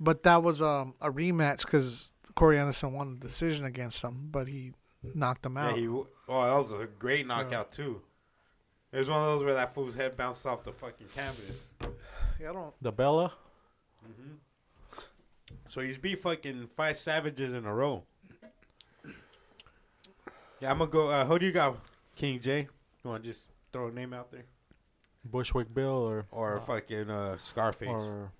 but 0.00 0.22
that 0.24 0.42
was 0.42 0.60
um 0.62 0.94
a 1.00 1.10
rematch 1.10 1.64
because 1.64 2.12
Corey 2.34 2.58
Anderson 2.58 2.92
won 2.92 3.14
the 3.14 3.20
decision 3.20 3.64
against 3.64 4.02
him, 4.02 4.28
but 4.30 4.48
he 4.48 4.72
knocked 5.14 5.44
him 5.46 5.56
Yeah, 5.56 5.66
out. 5.68 5.76
he. 5.76 5.88
W- 6.26 6.42
Oh, 6.42 6.44
that 6.46 6.56
was 6.56 6.72
a 6.72 6.86
great 6.86 7.26
knockout 7.26 7.72
too. 7.72 8.02
It 8.92 8.98
was 8.98 9.08
one 9.10 9.20
of 9.20 9.26
those 9.26 9.44
where 9.44 9.54
that 9.54 9.74
fool's 9.74 9.94
head 9.94 10.16
bounced 10.16 10.46
off 10.46 10.62
the 10.64 10.72
fucking 10.72 11.08
canvas. 11.14 11.56
yeah, 12.40 12.50
I 12.50 12.52
don't. 12.52 12.74
The 12.80 12.92
Bella. 12.92 13.32
hmm 14.04 14.34
So 15.68 15.80
he's 15.80 15.98
beat 15.98 16.20
fucking 16.20 16.68
five 16.76 16.96
savages 16.96 17.52
in 17.52 17.64
a 17.64 17.74
row. 17.74 18.04
Yeah, 20.60 20.70
I'm 20.70 20.78
gonna 20.78 20.90
go. 20.90 21.08
Uh, 21.08 21.24
who 21.24 21.38
do 21.38 21.46
you 21.46 21.52
got, 21.52 21.76
King 22.16 22.40
J? 22.40 22.68
You 23.02 23.10
want 23.10 23.24
to 23.24 23.30
just 23.30 23.48
throw 23.72 23.88
a 23.88 23.90
name 23.90 24.12
out 24.14 24.30
there? 24.30 24.44
Bushwick 25.24 25.72
Bill 25.74 25.88
or 25.90 26.26
or 26.30 26.56
Uh, 26.58 26.60
fucking 26.60 27.10
uh, 27.10 27.36
Scarface. 27.38 27.88
or 27.88 28.30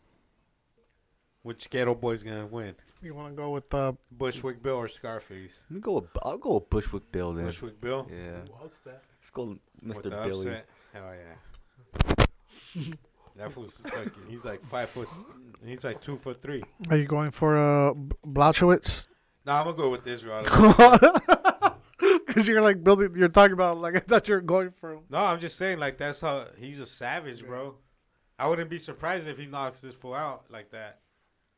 Which 1.45 1.69
ghetto 1.69 1.95
boy's 1.95 2.23
gonna 2.23 2.47
win? 2.47 2.75
You 3.03 3.15
want 3.15 3.29
to 3.29 3.37
go 3.37 3.51
with 3.51 3.73
uh, 3.75 3.93
Bushwick 4.11 4.63
Bill 4.63 4.77
or 4.77 4.89
Scarface? 4.89 5.53
Let 5.69 5.75
me 5.75 5.81
go. 5.83 5.93
With, 5.97 6.05
I'll 6.23 6.39
go 6.39 6.55
with 6.55 6.71
Bushwick 6.71 7.13
Bill 7.13 7.35
then. 7.35 7.45
Bushwick 7.45 7.79
Bill. 7.83 8.09
Yeah. 8.11 8.39
Let's 8.63 9.31
go, 9.31 9.59
With 9.83 9.99
Mr. 9.99 10.03
the 10.05 10.11
Billy. 10.11 10.47
upset. 10.49 10.67
Hell 10.95 11.13
yeah. 12.75 12.95
that 13.37 13.53
fool's 13.53 13.77
fucking. 13.77 14.11
He's 14.31 14.43
like 14.43 14.65
five 14.65 14.89
foot. 14.89 15.07
He's 15.63 15.85
like 15.85 16.01
two 16.01 16.17
foot 16.17 16.41
three. 16.41 16.65
are 16.89 16.97
you 16.97 17.05
going 17.05 17.31
for 17.31 17.59
uh 17.59 17.93
B- 17.93 18.17
Blachowicz? 18.27 19.03
Nah, 19.45 19.59
I'm 19.59 19.65
gonna 19.67 19.77
go 19.77 19.91
with 19.91 20.07
Israel. 20.07 20.45
Because 22.27 22.49
you're 22.49 22.63
like 22.63 22.83
building. 22.83 23.15
You're 23.15 23.29
talking 23.29 23.53
about 23.53 23.77
like 23.79 23.97
I 23.97 24.01
thought 24.01 24.27
you 24.29 24.35
were 24.35 24.41
going 24.41 24.71
for. 24.81 24.99
no, 25.11 25.19
I'm 25.19 25.41
just 25.41 25.59
saying 25.59 25.79
like 25.79 25.99
that's 25.99 26.23
how 26.23 26.47
he's 26.57 26.81
a 26.81 26.87
savage, 26.87 27.45
bro. 27.47 27.75
I 28.39 28.49
wouldn't 28.49 28.71
be 28.71 28.79
surprised 28.79 29.29
if 29.29 29.37
he 29.37 29.45
knocks 29.45 29.81
this 29.81 29.95
fool 29.95 30.15
out 30.15 30.45
like 30.51 30.71
that. 30.71 31.01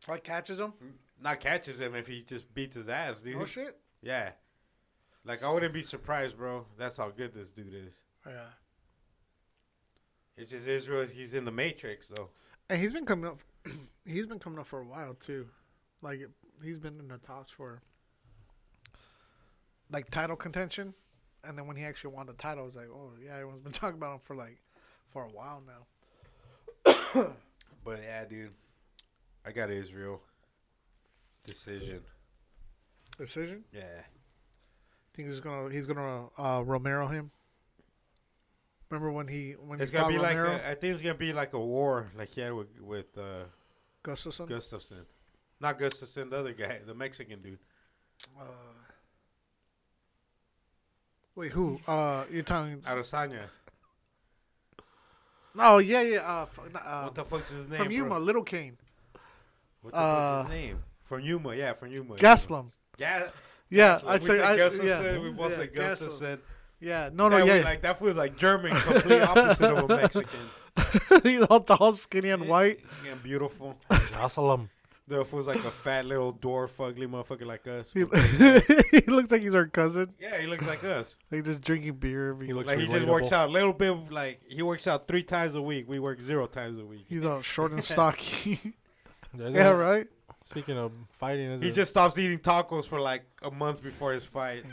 Like 0.08 0.24
catches 0.24 0.58
him. 0.58 0.72
Mm. 0.82 0.92
Not 1.22 1.40
catches 1.40 1.80
him 1.80 1.94
if 1.94 2.06
he 2.06 2.22
just 2.22 2.52
beats 2.54 2.76
his 2.76 2.88
ass, 2.88 3.22
dude. 3.22 3.36
Oh 3.40 3.46
shit. 3.46 3.78
Yeah. 4.02 4.30
Like 5.24 5.42
I 5.42 5.50
wouldn't 5.50 5.74
be 5.74 5.82
surprised, 5.82 6.36
bro. 6.36 6.66
That's 6.78 6.96
how 6.96 7.10
good 7.10 7.34
this 7.34 7.50
dude 7.50 7.74
is. 7.74 8.02
Yeah. 8.26 8.50
It's 10.36 10.50
just 10.50 10.66
Israel. 10.66 11.06
He's 11.06 11.34
in 11.34 11.44
the 11.44 11.50
Matrix, 11.50 12.08
though. 12.08 12.28
And 12.68 12.80
he's 12.80 12.92
been 12.92 13.06
coming 13.06 13.26
up. 13.26 13.40
he's 14.04 14.26
been 14.26 14.38
coming 14.38 14.58
up 14.58 14.66
for 14.66 14.80
a 14.80 14.84
while 14.84 15.14
too. 15.14 15.46
Like 16.02 16.20
he's 16.62 16.78
been 16.78 16.98
in 17.00 17.08
the 17.08 17.18
talks 17.18 17.50
for 17.50 17.80
like 19.90 20.10
title 20.10 20.36
contention, 20.36 20.94
and 21.44 21.56
then 21.56 21.66
when 21.66 21.76
he 21.76 21.84
actually 21.84 22.14
won 22.14 22.26
the 22.26 22.32
title, 22.34 22.64
it 22.64 22.66
was 22.66 22.76
like, 22.76 22.88
oh 22.92 23.10
yeah, 23.24 23.34
everyone's 23.34 23.60
been 23.60 23.72
talking 23.72 23.96
about 23.96 24.14
him 24.14 24.20
for 24.24 24.36
like 24.36 24.58
for 25.12 25.24
a 25.24 25.28
while 25.28 25.62
now. 25.66 25.86
But 27.84 28.00
yeah, 28.02 28.24
dude, 28.24 28.50
I 29.46 29.52
got 29.52 29.70
Israel. 29.70 30.20
Decision. 31.44 32.00
Decision. 33.18 33.64
Yeah. 33.72 33.82
Think 35.14 35.28
he's 35.28 35.40
gonna 35.40 35.70
he's 35.72 35.86
gonna 35.86 36.26
uh, 36.36 36.62
Romero 36.64 37.06
him. 37.06 37.30
Remember 38.90 39.10
when 39.10 39.28
he 39.28 39.52
when 39.52 39.80
It's 39.80 39.90
he 39.90 39.96
gonna 39.96 40.12
be 40.12 40.18
like 40.18 40.36
Romero? 40.36 40.56
a, 40.56 40.70
I 40.70 40.74
think 40.74 40.92
it's 40.94 41.02
gonna 41.02 41.14
be 41.14 41.32
like 41.32 41.52
a 41.54 41.58
war, 41.60 42.10
like 42.16 42.28
he 42.30 42.40
had 42.40 42.52
with 42.52 42.68
with 42.80 43.16
uh, 43.16 43.44
Gustafsson. 44.04 44.48
Gustafsson. 44.48 45.04
Not 45.60 45.78
Gustafsson, 45.78 46.30
the 46.30 46.36
other 46.38 46.52
guy, 46.52 46.80
the 46.86 46.94
Mexican 46.94 47.40
dude. 47.40 47.58
Uh, 48.38 48.42
wait, 51.34 51.52
who? 51.52 51.80
Uh, 51.86 52.24
you're 52.30 52.42
talking? 52.42 52.78
Arasanya. 52.78 53.44
Oh 55.58 55.78
yeah, 55.78 56.02
yeah. 56.02 56.18
Uh, 56.18 56.42
f- 56.42 56.60
uh, 56.74 57.02
what 57.04 57.14
the 57.14 57.24
fuck's 57.24 57.50
his 57.50 57.66
name? 57.68 57.78
from 57.78 57.86
bro? 57.86 57.96
Yuma, 57.96 58.18
Little 58.18 58.42
Cain, 58.42 58.76
What 59.86 59.92
the 59.94 59.98
uh, 60.00 60.42
fuck's 60.42 60.52
his 60.52 60.60
name? 60.62 60.78
From 61.04 61.20
Yuma, 61.20 61.54
yeah, 61.54 61.72
from 61.74 61.88
Yuma. 61.92 62.16
Gastelum. 62.16 62.70
Yeah. 62.98 63.28
Yeah, 63.70 63.98
Gastelum. 64.00 64.08
I'd 64.08 64.20
we 64.20 64.26
say 64.26 64.36
said 64.36 64.44
I, 64.44 64.58
Gustafsson. 64.58 64.84
yeah, 64.84 65.18
We 65.18 65.30
both 65.30 65.50
yeah, 65.52 65.56
said 65.58 65.72
Gastelum. 65.74 66.08
Gustafsson. 66.08 66.38
Yeah, 66.80 67.10
no, 67.12 67.28
no, 67.28 67.36
Yeah, 67.38 67.54
yeah. 67.54 67.64
like 67.64 67.82
that 67.82 67.98
feels 67.98 68.16
like 68.16 68.36
German, 68.36 68.78
complete 68.80 69.22
opposite 69.22 69.72
of 69.72 69.88
a 69.90 69.96
Mexican. 69.96 70.40
He's 71.22 71.40
all 71.42 71.60
tall, 71.60 71.96
skinny, 71.96 72.30
and 72.30 72.48
white. 72.48 72.80
Yeah, 73.04 73.14
beautiful. 73.14 73.76
Assalam. 73.90 74.68
The 75.08 75.24
was 75.30 75.46
like 75.46 75.64
a 75.64 75.70
fat 75.70 76.04
little 76.04 76.32
dwarf, 76.34 76.84
ugly 76.84 77.06
motherfucker 77.06 77.46
like 77.46 77.64
us. 77.68 77.92
He, 77.94 78.00
he 79.00 79.06
looks 79.06 79.30
like 79.30 79.40
he's 79.40 79.54
our 79.54 79.66
cousin. 79.66 80.12
Yeah, 80.18 80.36
he 80.40 80.48
looks 80.48 80.64
like 80.66 80.82
us. 80.82 81.16
Like 81.30 81.44
just 81.44 81.60
drinking 81.60 81.94
beer. 81.94 82.30
every- 82.30 82.48
He 82.48 82.52
looks 82.52 82.66
Like 82.66 82.80
he 82.80 82.88
just 82.88 83.06
works 83.06 83.30
out 83.30 83.48
a 83.48 83.52
little 83.52 83.72
bit. 83.72 84.10
Like 84.10 84.40
he 84.48 84.62
works 84.62 84.88
out 84.88 85.06
three 85.06 85.22
times 85.22 85.54
a 85.54 85.62
week. 85.62 85.88
We 85.88 86.00
work 86.00 86.20
zero 86.20 86.48
times 86.48 86.78
a 86.78 86.84
week. 86.84 87.04
He's 87.08 87.24
all 87.24 87.40
short 87.40 87.70
and 87.70 87.84
stocky. 87.92 88.74
Yeah, 89.38 89.48
yeah, 89.48 89.68
right. 89.70 90.06
Speaking 90.44 90.78
of 90.78 90.92
fighting, 91.18 91.60
He 91.60 91.72
just 91.72 91.90
stops 91.90 92.16
eating 92.18 92.38
tacos 92.38 92.86
for 92.86 93.00
like 93.00 93.24
a 93.42 93.50
month 93.50 93.82
before 93.82 94.12
his 94.12 94.24
fight. 94.24 94.64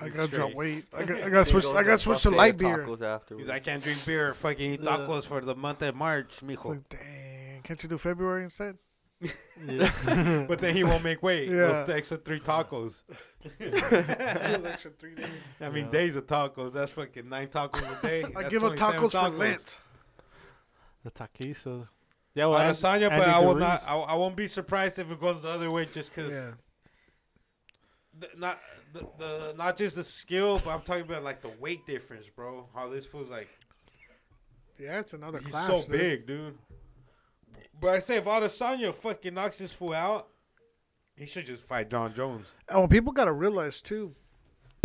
I 0.00 0.08
gotta 0.10 0.28
drop 0.28 0.50
straight. 0.50 0.56
weight. 0.56 0.84
I 0.92 1.04
got, 1.04 1.22
I 1.22 1.28
got 1.36 1.46
switch. 1.46 1.64
I 1.64 1.82
gotta 1.82 1.98
switch 1.98 2.22
to 2.22 2.30
light 2.30 2.58
beer. 2.58 2.84
tacos. 2.86 3.38
He's 3.38 3.48
like, 3.48 3.56
I 3.56 3.60
can't 3.60 3.82
drink 3.82 4.04
beer. 4.04 4.28
or 4.30 4.34
Fucking 4.34 4.72
eat 4.74 4.80
Yeah. 4.82 4.90
tacos 4.98 5.24
for 5.24 5.40
the 5.40 5.54
month 5.54 5.80
of 5.82 5.94
March, 5.94 6.40
mijo. 6.44 6.64
like, 6.66 6.88
dang, 6.90 7.62
can't 7.62 7.82
you 7.82 7.88
do 7.88 7.96
February 7.98 8.44
instead? 8.44 8.76
Yeah. 9.66 10.44
But 10.48 10.58
then 10.58 10.76
he 10.76 10.84
won't 10.84 11.02
make 11.04 11.22
weight. 11.22 11.48
Yeah. 11.48 11.54
Those 11.84 11.88
extra 11.88 12.18
three 12.18 12.40
tacos. 12.40 13.02
extra 13.60 14.90
three 14.98 15.14
days. 15.14 15.26
I 15.60 15.68
mean, 15.70 15.84
Yeah. 15.86 15.90
days 15.90 16.16
of 16.16 16.26
tacos. 16.26 16.72
That's 16.72 16.92
fucking 16.92 17.28
nine 17.28 17.48
tacos 17.48 17.98
a 17.98 18.02
day. 18.06 18.24
I 18.24 18.28
That's 18.42 18.48
give 18.50 18.64
up 18.64 18.76
27 18.76 19.08
tacos 19.10 19.30
for. 19.30 19.38
Lent. 19.38 19.78
the 21.04 21.10
taquistas. 21.10 21.88
Yeah, 22.34 22.46
well, 22.46 22.58
An- 22.58 22.70
Adesanya, 22.70 23.08
but 23.10 23.28
Andy 23.28 23.30
I 23.30 23.38
will 23.40 23.54
not. 23.56 23.82
I, 23.86 23.94
I 23.96 24.14
won't 24.14 24.36
be 24.36 24.46
surprised 24.46 24.98
if 24.98 25.10
it 25.10 25.20
goes 25.20 25.42
the 25.42 25.48
other 25.48 25.70
way, 25.70 25.84
just 25.86 26.14
because. 26.14 26.32
Yeah. 26.32 26.52
not 28.36 28.58
the, 28.92 29.06
the 29.18 29.54
not 29.56 29.76
just 29.76 29.96
the 29.96 30.04
skill, 30.04 30.60
but 30.64 30.70
I'm 30.70 30.82
talking 30.82 31.02
about 31.02 31.22
like 31.24 31.42
the 31.42 31.50
weight 31.60 31.86
difference, 31.86 32.28
bro. 32.28 32.68
How 32.74 32.88
this 32.88 33.06
feels 33.06 33.30
like 33.30 33.48
Yeah, 34.78 35.00
it's 35.00 35.12
another 35.14 35.38
he's 35.38 35.50
class. 35.50 35.66
so 35.66 35.82
dude. 35.82 35.90
big, 35.90 36.26
dude. 36.26 36.58
But 37.80 37.90
I 37.90 37.98
say 37.98 38.16
if 38.16 38.24
Adesanya 38.24 38.94
fucking 38.94 39.34
knocks 39.34 39.58
this 39.58 39.72
fool 39.72 39.92
out, 39.94 40.28
he 41.16 41.26
should 41.26 41.46
just 41.46 41.66
fight 41.66 41.90
Jon 41.90 42.14
Jones. 42.14 42.46
And 42.68 42.80
what 42.80 42.90
people 42.90 43.12
gotta 43.12 43.32
realize 43.32 43.80
too 43.80 44.14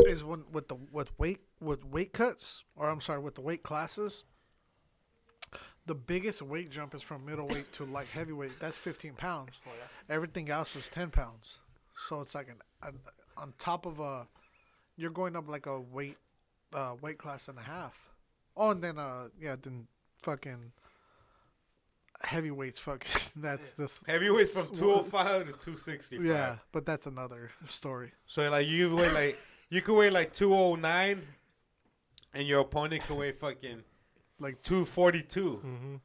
is 0.05 0.23
when 0.23 0.43
with 0.51 0.67
the 0.67 0.75
with 0.91 1.17
weight 1.19 1.41
with 1.61 1.85
weight 1.85 2.13
cuts, 2.13 2.63
or 2.75 2.89
I'm 2.89 3.01
sorry, 3.01 3.19
with 3.19 3.35
the 3.35 3.41
weight 3.41 3.63
classes, 3.63 4.23
the 5.88 5.95
biggest 5.95 6.41
weight 6.41 6.69
jump 6.69 6.93
is 6.93 7.01
from 7.01 7.25
middleweight 7.25 7.71
to 7.73 7.85
light 7.85 8.07
heavyweight. 8.13 8.59
That's 8.59 8.77
15 8.77 9.13
pounds. 9.13 9.53
Everything 10.09 10.49
else 10.49 10.75
is 10.75 10.89
10 10.89 11.09
pounds. 11.09 11.55
So 12.07 12.21
it's 12.21 12.35
like 12.35 12.49
an, 12.49 12.61
an 12.83 12.99
on 13.38 13.53
top 13.57 13.85
of 13.85 13.99
a, 13.99 14.27
you're 14.97 15.11
going 15.11 15.35
up 15.35 15.47
like 15.47 15.65
a 15.65 15.79
weight, 15.79 16.17
uh, 16.73 16.95
weight 17.01 17.17
class 17.17 17.47
and 17.47 17.57
a 17.57 17.61
half. 17.61 17.97
Oh, 18.55 18.71
and 18.71 18.83
then 18.83 18.99
uh, 18.99 19.29
yeah, 19.39 19.55
then 19.61 19.88
fucking 20.21 20.71
heavyweights. 22.21 22.79
Fucking 22.79 23.21
that's 23.38 23.73
this. 23.73 24.01
Heavyweights 24.07 24.53
from 24.53 24.75
205 24.75 25.45
to 25.45 25.51
265. 25.53 26.25
Yeah, 26.25 26.55
but 26.71 26.85
that's 26.85 27.05
another 27.05 27.51
story. 27.67 28.11
So 28.25 28.49
like 28.49 28.67
you 28.67 28.95
weigh 28.95 29.11
like 29.11 29.39
you 29.69 29.81
could 29.81 29.95
weigh 29.95 30.09
like 30.09 30.33
209, 30.33 31.21
and 32.33 32.47
your 32.47 32.61
opponent 32.61 33.03
could 33.05 33.17
weigh 33.17 33.31
fucking 33.31 33.83
Like 34.39 34.61
242. 34.61 35.61
Mhm. 35.65 35.99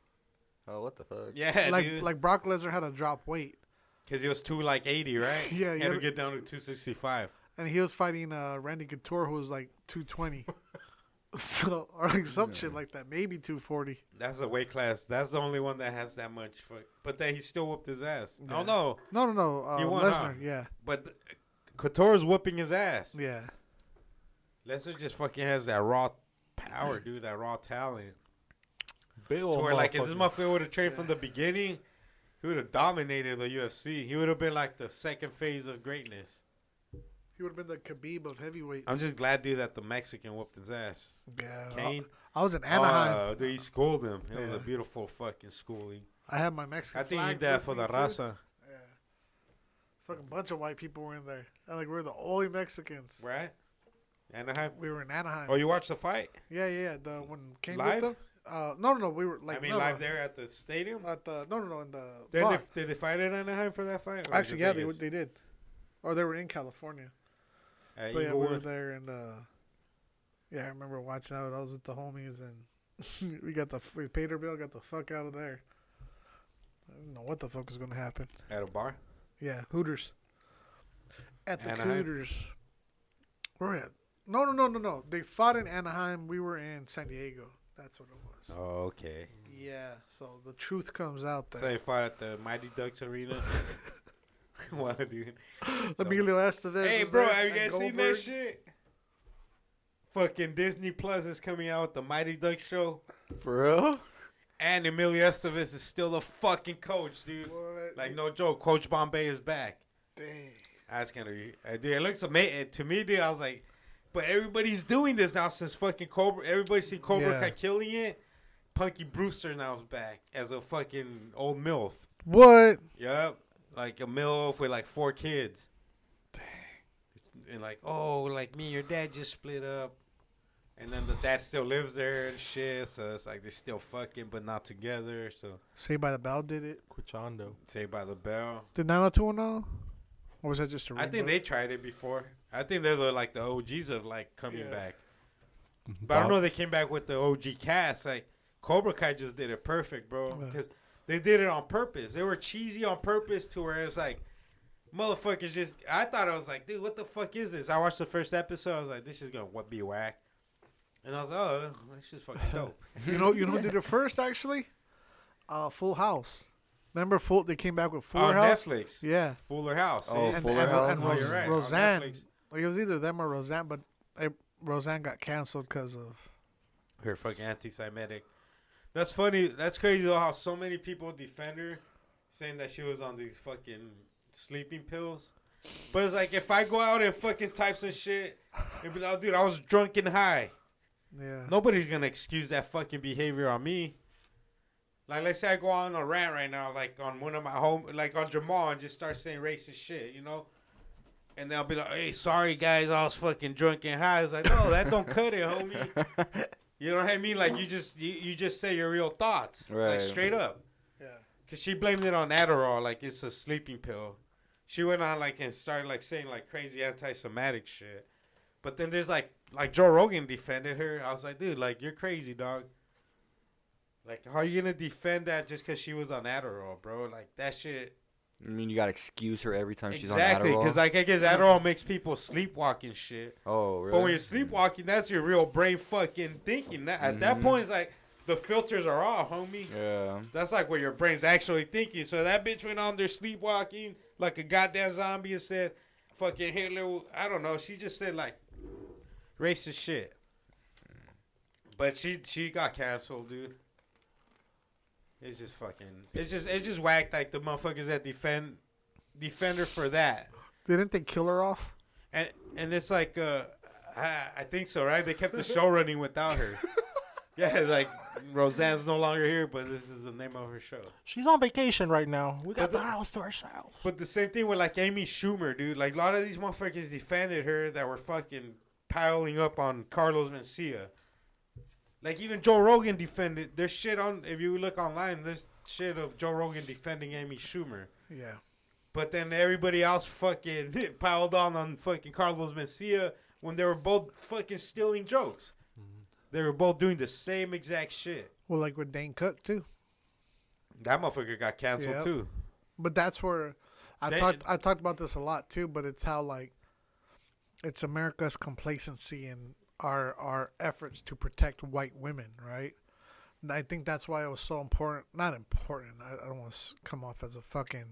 oh, 0.68 0.82
what 0.82 0.96
the 0.96 1.04
fuck? 1.04 1.32
Yeah, 1.34 1.68
like 1.70 1.84
dude. 1.84 2.02
like 2.02 2.20
Brock 2.20 2.44
Lesnar 2.44 2.70
had 2.70 2.80
to 2.80 2.90
drop 2.90 3.26
weight, 3.26 3.56
Because 4.04 4.22
he 4.22 4.28
was 4.28 4.40
two 4.42 4.60
like 4.62 4.86
80, 4.86 5.18
right? 5.18 5.52
Yeah, 5.52 5.74
he 5.74 5.80
had 5.80 5.92
to 5.92 6.00
get 6.00 6.16
down 6.16 6.32
to 6.32 6.38
265. 6.38 7.30
and 7.58 7.68
he 7.68 7.80
was 7.80 7.92
fighting 7.92 8.32
uh, 8.32 8.58
Randy 8.58 8.86
Couture, 8.86 9.26
who 9.26 9.34
was 9.34 9.50
like 9.50 9.68
220, 9.88 10.46
so 11.38 11.88
or 11.98 12.08
like 12.08 12.26
some 12.26 12.52
shit 12.54 12.72
like 12.72 12.92
that, 12.92 13.08
maybe 13.10 13.36
240. 13.38 13.98
That's 14.18 14.40
a 14.40 14.48
weight 14.48 14.70
class. 14.70 15.04
That's 15.04 15.30
the 15.30 15.38
only 15.38 15.60
one 15.60 15.78
that 15.78 15.92
has 15.92 16.14
that 16.14 16.32
much. 16.32 16.52
For, 16.66 16.78
but 17.02 17.18
then 17.18 17.34
he 17.34 17.40
still 17.40 17.66
whooped 17.66 17.86
his 17.86 18.02
ass. 18.02 18.40
Yeah. 18.48 18.56
Oh 18.58 18.62
no! 18.62 18.96
No, 19.12 19.26
no, 19.26 19.32
no, 19.32 19.62
uh, 19.62 19.78
He 19.78 19.84
won, 19.84 20.02
Lesnar. 20.04 20.18
huh? 20.18 20.32
Yeah, 20.40 20.64
But 20.84 21.04
th- 21.04 21.16
Couture's 21.76 22.24
whooping 22.24 22.56
his 22.58 22.72
ass. 22.72 23.14
yeah. 23.18 23.40
Lesnar 24.66 24.98
just 24.98 25.16
fucking 25.16 25.44
has 25.44 25.66
that 25.66 25.82
raw 25.82 26.10
power, 26.56 27.00
dude. 27.00 27.22
That 27.22 27.36
raw 27.38 27.56
talent. 27.56 28.14
Big 29.34 29.40
To 29.40 29.58
where 29.58 29.74
like 29.74 29.94
if 29.94 30.04
this 30.06 30.14
motherfucker. 30.14 30.30
motherfucker 30.30 30.52
would 30.52 30.60
have 30.62 30.70
trained 30.70 30.94
from 30.94 31.06
the 31.06 31.16
beginning, 31.16 31.78
he 32.40 32.46
would 32.46 32.56
have 32.56 32.72
dominated 32.72 33.38
the 33.38 33.48
UFC. 33.48 34.06
He 34.06 34.16
would 34.16 34.28
have 34.28 34.38
been 34.38 34.54
like 34.54 34.78
the 34.78 34.88
second 34.88 35.32
phase 35.34 35.66
of 35.66 35.82
greatness. 35.82 36.42
He 37.36 37.42
would 37.42 37.50
have 37.50 37.56
been 37.56 37.66
the 37.66 37.76
Khabib 37.78 38.26
of 38.30 38.38
heavyweights. 38.38 38.84
I'm 38.86 38.98
just 38.98 39.16
glad, 39.16 39.42
dude, 39.42 39.58
that 39.58 39.74
the 39.74 39.82
Mexican 39.82 40.34
whooped 40.36 40.56
his 40.56 40.70
ass. 40.70 41.02
yeah, 41.40 41.68
Cain. 41.74 42.04
I, 42.34 42.40
I 42.40 42.42
was 42.42 42.54
in 42.54 42.62
Anaheim. 42.64 43.14
Oh, 43.30 43.34
dude, 43.34 43.50
he 43.52 43.58
schooled 43.58 44.04
him. 44.04 44.22
It 44.30 44.38
was 44.38 44.52
a 44.52 44.58
beautiful 44.58 45.06
fucking 45.08 45.50
schooling. 45.50 46.02
I 46.28 46.38
had 46.38 46.54
my 46.54 46.66
Mexican. 46.66 47.00
I 47.00 47.04
think 47.04 47.22
he 47.22 47.28
did 47.30 47.40
that 47.40 47.62
for 47.62 47.74
the 47.74 47.86
too. 47.86 47.92
raza. 47.92 48.36
Yeah, 48.68 48.76
fucking 50.06 50.26
bunch 50.30 50.50
of 50.50 50.58
white 50.58 50.76
people 50.76 51.02
were 51.04 51.16
in 51.16 51.24
there, 51.26 51.46
and 51.66 51.76
like 51.78 51.88
we 51.88 51.94
are 51.94 52.02
the 52.02 52.14
only 52.18 52.48
Mexicans. 52.48 53.20
Right? 53.22 53.50
Anaheim. 54.32 54.72
We 54.78 54.90
were 54.90 55.02
in 55.02 55.10
Anaheim. 55.10 55.48
Oh, 55.50 55.56
you 55.56 55.68
watched 55.68 55.88
the 55.88 55.96
fight? 55.96 56.30
Yeah, 56.48 56.66
yeah, 56.66 56.80
yeah. 56.82 56.96
The 57.02 57.10
when 57.26 57.40
Cain 57.60 57.76
Live? 57.76 57.94
with 57.94 58.02
them. 58.02 58.16
Uh, 58.48 58.74
no, 58.78 58.92
no, 58.92 58.98
no. 58.98 59.10
We 59.10 59.24
were 59.24 59.38
like 59.42 59.58
I 59.58 59.60
mean, 59.60 59.70
no, 59.72 59.78
live 59.78 60.00
no, 60.00 60.06
there 60.06 60.18
at 60.18 60.36
the 60.36 60.48
stadium. 60.48 61.02
At 61.06 61.24
the 61.24 61.46
no, 61.48 61.58
no, 61.58 61.66
no. 61.66 61.80
In 61.80 61.90
the 61.92 62.04
Did 62.32 62.42
bar. 62.42 62.58
they, 62.74 62.80
did 62.80 62.90
they 62.90 62.94
fight 62.94 63.20
in 63.20 63.32
Anaheim 63.32 63.72
for 63.72 63.84
that 63.84 64.04
fight? 64.04 64.28
Actually, 64.32 64.60
yeah, 64.60 64.72
they 64.72 64.84
they 64.84 65.10
did, 65.10 65.30
or 66.02 66.14
they 66.14 66.24
were 66.24 66.34
in 66.34 66.48
California. 66.48 67.10
At 67.96 68.14
But 68.14 68.22
yeah, 68.24 68.32
we 68.32 68.46
were 68.46 68.58
there, 68.58 68.92
and 68.92 69.08
uh, 69.08 69.32
yeah, 70.50 70.64
I 70.64 70.68
remember 70.68 71.00
watching 71.00 71.36
that. 71.36 71.52
I 71.54 71.60
was 71.60 71.70
with 71.70 71.84
the 71.84 71.94
homies, 71.94 72.38
and 72.40 73.40
we 73.42 73.52
got 73.52 73.70
the 73.70 73.80
we 73.94 74.08
paid 74.08 74.32
our 74.32 74.38
bill, 74.38 74.56
got 74.56 74.72
the 74.72 74.80
fuck 74.80 75.10
out 75.10 75.26
of 75.26 75.34
there. 75.34 75.60
I 76.90 76.96
don't 76.96 77.14
know 77.14 77.22
what 77.22 77.38
the 77.40 77.48
fuck 77.48 77.68
was 77.68 77.78
gonna 77.78 77.94
happen. 77.94 78.26
at 78.50 78.62
a 78.62 78.66
bar. 78.66 78.96
Yeah, 79.40 79.62
Hooters. 79.70 80.12
At 81.46 81.62
the 81.62 81.70
Anaheim? 81.70 81.96
Hooters. 81.96 82.44
Where 83.58 83.76
at? 83.76 83.90
No, 84.26 84.44
no, 84.44 84.52
no, 84.52 84.68
no, 84.68 84.78
no. 84.78 85.04
They 85.08 85.22
fought 85.22 85.56
in 85.56 85.66
Anaheim. 85.66 86.28
We 86.28 86.38
were 86.38 86.56
in 86.56 86.86
San 86.86 87.08
Diego. 87.08 87.50
That's 87.76 87.98
what 87.98 88.08
it 88.10 88.16
was. 88.24 88.56
Oh, 88.56 88.84
okay. 88.86 89.26
Yeah. 89.50 89.92
So 90.08 90.40
the 90.44 90.52
truth 90.52 90.92
comes 90.92 91.24
out 91.24 91.46
So 91.52 91.58
they 91.60 91.78
fought 91.78 92.02
at 92.02 92.18
the 92.18 92.38
Mighty 92.38 92.70
Ducks 92.76 93.02
arena. 93.02 93.42
what, 94.70 95.10
dude? 95.10 95.34
Emilio 95.98 96.36
Estevez. 96.36 96.86
Hey, 96.86 97.04
bro, 97.04 97.26
there, 97.26 97.34
have 97.34 97.44
you 97.44 97.50
and 97.50 97.70
guys 97.70 97.74
seen 97.78 97.96
that 97.96 98.16
shit? 98.16 98.66
Fucking 100.14 100.54
Disney 100.54 100.90
Plus 100.90 101.24
is 101.24 101.40
coming 101.40 101.68
out 101.70 101.82
with 101.82 101.94
the 101.94 102.02
Mighty 102.02 102.36
Ducks 102.36 102.66
show, 102.66 103.00
For 103.40 103.62
real? 103.64 103.96
and 104.60 104.86
Emilio 104.86 105.28
Estevez 105.28 105.74
is 105.74 105.82
still 105.82 106.10
the 106.10 106.20
fucking 106.20 106.76
coach, 106.76 107.24
dude. 107.24 107.50
What? 107.50 107.96
Like 107.96 108.14
no 108.14 108.30
joke, 108.30 108.60
Coach 108.60 108.88
Bombay 108.90 109.26
is 109.26 109.40
back. 109.40 109.78
Dang. 110.16 110.50
That's 110.90 111.10
gonna 111.10 111.30
be, 111.30 111.54
uh, 111.66 111.78
dude. 111.78 111.92
It 111.96 112.02
looks 112.02 112.22
amazing 112.22 112.70
to 112.72 112.84
me, 112.84 113.02
dude. 113.02 113.20
I 113.20 113.30
was 113.30 113.40
like, 113.40 113.64
but 114.12 114.24
everybody's 114.24 114.84
doing 114.84 115.16
this 115.16 115.34
now 115.34 115.48
since 115.48 115.74
fucking 115.74 116.08
Cobra. 116.08 116.46
Everybody 116.46 116.80
seen 116.82 116.98
Cobra 117.00 117.30
Yeah. 117.30 117.40
Kai 117.40 117.50
killing 117.50 117.90
it. 117.92 118.20
Punky 118.74 119.04
Brewster 119.04 119.54
now 119.54 119.76
is 119.76 119.82
back 119.82 120.20
as 120.34 120.50
a 120.50 120.60
fucking 120.60 121.32
old 121.36 121.62
milf. 121.62 121.92
What? 122.24 122.78
Yep, 122.98 123.36
like 123.76 124.00
a 124.00 124.06
milf 124.06 124.58
with 124.58 124.70
like 124.70 124.86
four 124.86 125.12
kids. 125.12 125.68
Dang. 126.32 126.42
And 127.52 127.60
like, 127.62 127.78
oh, 127.84 128.22
like 128.24 128.56
me 128.56 128.64
and 128.64 128.72
your 128.72 128.82
dad 128.82 129.12
just 129.12 129.32
split 129.32 129.62
up, 129.62 129.92
and 130.78 130.90
then 130.92 131.06
the 131.06 131.14
dad 131.22 131.42
still 131.42 131.64
lives 131.64 131.92
there 131.92 132.28
and 132.28 132.38
shit. 132.38 132.88
So 132.88 133.14
it's 133.14 133.26
like 133.26 133.42
they're 133.42 133.50
still 133.50 133.78
fucking, 133.78 134.26
but 134.30 134.44
not 134.44 134.64
together. 134.64 135.30
So 135.40 135.58
Say 135.76 135.96
by 135.96 136.12
the 136.12 136.18
Bell 136.18 136.40
did 136.42 136.64
it. 136.64 136.80
Cuchando. 136.88 137.52
say 137.66 137.84
by 137.84 138.04
the 138.06 138.14
bell. 138.14 138.64
Did 138.74 138.86
90210? 138.86 139.64
Or 140.42 140.50
was 140.50 140.58
that 140.58 140.70
just 140.70 140.90
a 140.90 140.94
I 140.96 141.06
think 141.06 141.26
they 141.26 141.38
tried 141.38 141.70
it 141.70 141.82
before. 141.82 142.24
I 142.52 142.62
think 142.64 142.82
they're 142.82 142.96
the 142.96 143.12
like 143.12 143.32
the 143.32 143.42
OGs 143.42 143.90
of 143.90 144.04
like 144.04 144.34
coming 144.36 144.60
Yeah. 144.60 144.70
back. 144.70 144.94
But 146.02 146.16
I 146.16 146.20
don't 146.20 146.28
know. 146.30 146.36
if 146.36 146.42
They 146.42 146.50
came 146.50 146.70
back 146.70 146.90
with 146.90 147.06
the 147.06 147.16
OG 147.18 147.58
cast. 147.58 148.04
Like 148.04 148.26
Cobra 148.60 148.92
Kai 148.92 149.14
just 149.14 149.36
did 149.36 149.50
it 149.50 149.64
perfect, 149.64 150.08
bro. 150.08 150.28
Yeah. 150.28 150.46
Because 150.46 150.66
they 151.06 151.18
did 151.18 151.40
it 151.40 151.48
on 151.48 151.66
purpose. 151.66 152.12
They 152.12 152.22
were 152.22 152.36
cheesy 152.36 152.84
on 152.84 152.98
purpose 153.00 153.46
to 153.48 153.62
where 153.62 153.76
it's 153.84 153.96
like, 153.96 154.20
motherfuckers 154.96 155.52
just. 155.52 155.74
I 155.90 156.04
thought 156.04 156.28
I 156.28 156.36
was 156.36 156.48
like, 156.48 156.66
dude, 156.66 156.82
what 156.82 156.96
the 156.96 157.04
fuck 157.04 157.34
is 157.36 157.50
this? 157.52 157.70
I 157.70 157.78
watched 157.78 157.98
the 157.98 158.06
first 158.06 158.34
episode. 158.34 158.76
I 158.76 158.80
was 158.80 158.88
like, 158.88 159.04
this 159.04 159.22
is 159.22 159.30
gonna 159.30 159.46
what 159.46 159.70
be 159.70 159.82
whack. 159.82 160.18
And 161.04 161.16
I 161.16 161.20
was 161.20 161.30
like, 161.30 161.38
oh, 161.38 161.70
this 161.96 162.04
shit's 162.08 162.24
fucking 162.24 162.40
dope. 162.52 162.80
You 163.06 163.18
know, 163.18 163.32
you 163.32 163.44
know 163.46 163.52
who 163.52 163.62
did 163.62 163.74
it 163.74 163.82
first 163.84 164.18
actually? 164.20 164.66
Uh, 165.48 165.68
Full 165.68 165.94
House. 165.96 166.44
Remember 166.94 167.18
Full? 167.18 167.44
They 167.44 167.56
came 167.56 167.74
back 167.74 167.92
with 167.92 168.04
Fuller 168.04 168.24
on 168.24 168.34
House. 168.34 168.64
Netflix, 168.64 169.02
Yeah. 169.02 169.34
Fuller 169.46 169.74
House. 169.74 170.08
Oh, 170.10 170.30
and, 170.32 170.42
Fuller 170.42 170.60
and, 170.60 170.70
House? 170.70 170.90
and 170.92 171.02
Oh, 171.04 171.08
Ros- 171.08 171.20
you're 171.20 171.30
right, 171.32 171.48
Roseanne. 171.48 172.00
Netflix. 172.02 172.22
It 172.56 172.66
was 172.66 172.78
either 172.78 172.98
them 172.98 173.20
or 173.20 173.28
Roseanne, 173.28 173.66
but 173.66 173.80
eh, 174.18 174.28
Roseanne 174.60 175.00
got 175.02 175.20
canceled 175.20 175.68
because 175.68 175.96
of. 175.96 176.30
her 177.02 177.16
fucking 177.16 177.44
anti-Semitic. 177.44 178.24
That's 178.92 179.10
funny. 179.10 179.48
That's 179.48 179.78
crazy 179.78 180.04
though. 180.04 180.18
How 180.18 180.32
so 180.32 180.54
many 180.54 180.76
people 180.76 181.10
defend 181.12 181.58
her, 181.58 181.80
saying 182.28 182.58
that 182.58 182.70
she 182.70 182.82
was 182.82 183.00
on 183.00 183.16
these 183.16 183.38
fucking 183.38 183.88
sleeping 184.32 184.82
pills. 184.82 185.30
But 185.92 186.04
it's 186.04 186.14
like 186.14 186.34
if 186.34 186.50
I 186.50 186.64
go 186.64 186.78
out 186.80 187.00
and 187.00 187.14
fucking 187.14 187.52
type 187.52 187.78
some 187.78 187.90
shit, 187.92 188.38
it'd 188.82 188.92
be 188.92 189.00
like, 189.00 189.16
oh, 189.16 189.20
dude, 189.20 189.34
I 189.34 189.42
was 189.42 189.58
drunk 189.60 189.96
and 189.96 190.08
high. 190.08 190.50
Yeah. 191.18 191.44
Nobody's 191.50 191.86
gonna 191.86 192.06
excuse 192.06 192.50
that 192.50 192.70
fucking 192.70 193.00
behavior 193.00 193.48
on 193.48 193.62
me. 193.62 193.94
Like, 195.12 195.24
let's 195.24 195.40
say 195.40 195.48
I 195.48 195.56
go 195.56 195.68
on 195.68 195.94
a 195.94 196.04
rant 196.04 196.32
right 196.32 196.50
now, 196.50 196.72
like 196.74 196.96
on 197.02 197.20
one 197.20 197.34
of 197.34 197.44
my 197.44 197.50
home, 197.50 197.84
like 197.92 198.16
on 198.16 198.30
Jamal, 198.30 198.70
and 198.70 198.80
just 198.80 198.94
start 198.94 199.16
saying 199.16 199.40
racist 199.40 199.74
shit, 199.74 200.14
you 200.14 200.22
know. 200.22 200.46
And 201.36 201.50
they'll 201.50 201.64
be 201.64 201.74
like, 201.74 201.88
"Hey, 201.92 202.12
sorry 202.12 202.54
guys, 202.56 202.88
I 202.90 203.04
was 203.04 203.14
fucking 203.16 203.52
drunk 203.54 203.84
and 203.84 204.00
high." 204.00 204.22
It's 204.22 204.32
like, 204.32 204.46
no, 204.46 204.70
that 204.70 204.90
don't 204.90 205.06
cut 205.06 205.34
it, 205.34 205.42
homie. 205.42 206.46
You 206.78 206.90
know 206.90 206.96
what 206.96 207.10
I 207.12 207.16
mean? 207.16 207.36
Like 207.36 207.56
you 207.56 207.64
just 207.64 207.96
you, 207.96 208.10
you 208.10 208.34
just 208.34 208.60
say 208.60 208.74
your 208.74 208.90
real 208.90 209.08
thoughts, 209.10 209.70
like 209.70 209.78
Right. 209.78 210.02
straight 210.02 210.34
up. 210.34 210.64
Yeah. 211.00 211.06
Cause 211.48 211.60
she 211.60 211.74
blamed 211.74 212.04
it 212.04 212.12
on 212.12 212.30
Adderall, 212.30 212.82
like 212.82 213.04
it's 213.04 213.22
a 213.22 213.30
sleeping 213.30 213.78
pill. 213.78 214.16
She 214.66 214.82
went 214.82 215.00
on 215.00 215.20
like 215.20 215.36
and 215.38 215.54
started 215.54 215.86
like 215.86 216.02
saying 216.02 216.26
like 216.26 216.50
crazy 216.50 216.82
anti-Semitic 216.82 217.68
shit. 217.68 218.08
But 218.62 218.78
then 218.78 218.90
there's 218.90 219.08
like 219.08 219.30
like 219.52 219.72
Joe 219.72 219.90
Rogan 219.90 220.26
defended 220.26 220.76
her. 220.78 221.00
I 221.06 221.12
was 221.12 221.22
like, 221.22 221.38
dude, 221.38 221.56
like 221.56 221.80
you're 221.80 221.92
crazy, 221.92 222.34
dog. 222.34 222.64
Like 224.06 224.24
how 224.26 224.38
are 224.40 224.44
you 224.44 224.60
gonna 224.60 224.72
defend 224.74 225.26
that 225.26 225.46
just 225.46 225.64
cause 225.66 225.78
she 225.78 225.92
was 225.94 226.10
on 226.10 226.24
Adderall, 226.24 226.80
bro? 226.82 227.04
Like 227.10 227.28
that 227.36 227.54
shit. 227.54 227.96
I 228.44 228.48
mean, 228.48 228.68
you 228.68 228.74
gotta 228.74 228.90
excuse 228.90 229.42
her 229.42 229.54
every 229.54 229.76
time 229.76 229.92
exactly, 229.92 230.00
she's 230.00 230.10
on 230.10 230.18
Adderall. 230.58 230.62
because 230.62 230.76
like 230.76 230.96
I 230.96 231.02
guess 231.04 231.22
Adderall 231.22 231.62
makes 231.62 231.82
people 231.84 232.16
sleepwalking 232.16 232.94
shit. 232.94 233.38
oh, 233.46 233.78
really? 233.80 233.92
But 233.92 234.00
when 234.02 234.10
you're 234.10 234.18
sleepwalking, 234.18 234.86
that's 234.86 235.08
your 235.10 235.22
real 235.22 235.46
brain 235.46 235.78
fucking 235.78 236.40
thinking. 236.44 236.86
That, 236.86 237.00
At 237.00 237.20
that 237.20 237.36
Mhm. 237.38 237.42
point, 237.42 237.60
it's 237.62 237.70
like 237.70 237.92
the 238.26 238.36
filters 238.36 238.86
are 238.86 239.02
off, 239.02 239.30
homie. 239.30 239.66
Yeah. 239.72 240.22
That's 240.32 240.50
like 240.50 240.68
what 240.68 240.80
your 240.80 240.90
brain's 240.92 241.22
actually 241.24 241.64
thinking. 241.64 242.04
So 242.04 242.24
that 242.24 242.44
bitch 242.44 242.64
went 242.64 242.80
on 242.80 242.96
there 242.96 243.06
sleepwalking 243.08 243.94
like 244.18 244.38
a 244.38 244.42
goddamn 244.42 244.90
zombie 244.92 245.32
and 245.34 245.42
said, 245.42 245.72
fucking 246.16 246.52
Hitler. 246.52 247.00
I 247.14 247.28
don't 247.28 247.42
know. 247.42 247.58
She 247.58 247.76
just 247.76 247.98
said 247.98 248.16
like 248.16 248.34
racist 249.38 249.78
shit. 249.78 250.12
But 251.76 251.96
she 251.96 252.20
she 252.24 252.50
got 252.50 252.74
canceled, 252.74 253.28
dude. 253.28 253.54
It's 255.22 255.38
just 255.38 255.54
fucking. 255.54 255.86
It's 256.14 256.30
just 256.30 256.48
it's 256.48 256.66
just 256.66 256.78
whacked 256.80 257.12
like 257.12 257.30
the 257.30 257.40
motherfuckers 257.40 257.86
that 257.86 258.04
defend 258.04 258.56
defender 259.18 259.66
for 259.66 259.88
that. 259.90 260.28
Didn't 260.66 260.90
they 260.90 261.00
kill 261.00 261.26
her 261.26 261.42
off? 261.42 261.74
And 262.12 262.28
and 262.56 262.72
it's 262.72 262.90
like 262.90 263.16
uh 263.16 263.44
I, 263.96 264.26
I 264.38 264.44
think 264.44 264.68
so, 264.68 264.84
right? 264.84 265.04
They 265.04 265.14
kept 265.14 265.34
the 265.34 265.42
show 265.54 265.68
running 265.68 265.98
without 265.98 266.38
her. 266.38 266.58
yeah, 267.36 267.56
it's 267.56 267.70
like 267.70 267.88
Roseanne's 268.32 268.86
no 268.86 268.96
longer 268.98 269.24
here, 269.24 269.46
but 269.46 269.68
this 269.68 269.88
is 269.88 270.02
the 270.04 270.12
name 270.12 270.34
of 270.36 270.50
her 270.50 270.60
show. 270.60 270.80
She's 271.04 271.26
on 271.26 271.40
vacation 271.40 271.88
right 271.88 272.08
now. 272.08 272.40
We 272.44 272.54
got 272.54 272.72
the 272.72 272.78
the- 272.78 272.84
house 272.84 273.10
to 273.12 273.20
ourselves. 273.20 273.76
But 273.84 273.98
the 273.98 274.06
same 274.06 274.30
thing 274.30 274.46
with 274.46 274.58
like 274.58 274.76
Amy 274.78 275.04
Schumer, 275.04 275.56
dude. 275.56 275.76
Like 275.76 275.94
a 275.94 275.98
lot 275.98 276.14
of 276.14 276.24
these 276.24 276.38
motherfuckers 276.38 276.90
defended 276.90 277.44
her 277.44 277.70
that 277.70 277.86
were 277.86 277.96
fucking 277.98 278.54
piling 278.88 279.38
up 279.38 279.58
on 279.58 279.84
Carlos 279.90 280.30
Mencia. 280.30 280.86
Like 282.02 282.20
even 282.20 282.40
Joe 282.40 282.58
Rogan 282.58 282.96
defended. 282.96 283.50
There's 283.56 283.70
shit 283.70 283.98
on. 283.98 284.24
If 284.26 284.40
you 284.40 284.58
look 284.58 284.76
online, 284.78 285.22
there's 285.22 285.46
shit 285.66 285.96
of 285.98 286.16
Joe 286.16 286.32
Rogan 286.32 286.66
defending 286.66 287.12
Amy 287.12 287.36
Schumer. 287.36 287.86
Yeah. 288.10 288.34
But 288.92 289.12
then 289.12 289.32
everybody 289.32 289.82
else 289.82 290.04
fucking 290.04 290.72
piled 290.98 291.34
on 291.34 291.56
on 291.56 291.76
fucking 291.76 292.12
Carlos 292.12 292.52
Mencia 292.52 293.12
when 293.40 293.56
they 293.56 293.64
were 293.64 293.74
both 293.74 294.18
fucking 294.18 294.58
stealing 294.58 295.04
jokes. 295.04 295.52
Mm-hmm. 295.78 296.02
They 296.32 296.42
were 296.42 296.52
both 296.52 296.78
doing 296.78 296.96
the 296.96 297.06
same 297.06 297.54
exact 297.54 297.92
shit. 297.92 298.32
Well, 298.48 298.60
like 298.60 298.76
with 298.76 298.92
Dane 298.92 299.14
Cook 299.14 299.42
too. 299.42 299.64
That 300.82 301.00
motherfucker 301.00 301.38
got 301.38 301.56
canceled 301.58 301.94
Yep. 301.96 302.04
too. 302.04 302.28
But 302.78 302.94
that's 302.94 303.22
where 303.22 303.54
I 304.00 304.10
They- 304.10 304.18
talked. 304.18 304.42
I 304.46 304.56
talked 304.56 304.80
about 304.80 304.96
this 304.96 305.14
a 305.14 305.20
lot 305.20 305.48
too. 305.48 305.68
But 305.68 305.84
it's 305.84 306.02
how 306.02 306.20
like 306.22 306.52
it's 307.62 307.84
America's 307.84 308.36
complacency 308.36 309.26
and 309.26 309.54
our 309.80 310.14
our 310.14 310.50
efforts 310.60 311.00
to 311.02 311.16
protect 311.16 311.62
white 311.62 311.96
women, 311.96 312.28
right? 312.44 312.74
And 313.42 313.50
I 313.50 313.62
think 313.62 313.84
that's 313.84 314.06
why 314.06 314.24
it 314.24 314.28
was 314.28 314.40
so 314.40 314.60
important. 314.60 315.06
Not 315.14 315.34
important. 315.34 315.94
I, 316.00 316.24
I 316.24 316.28
don't 316.28 316.40
want 316.40 316.52
to 316.52 316.74
come 316.84 317.02
off 317.04 317.22
as 317.24 317.34
a 317.34 317.42
fucking 317.42 317.84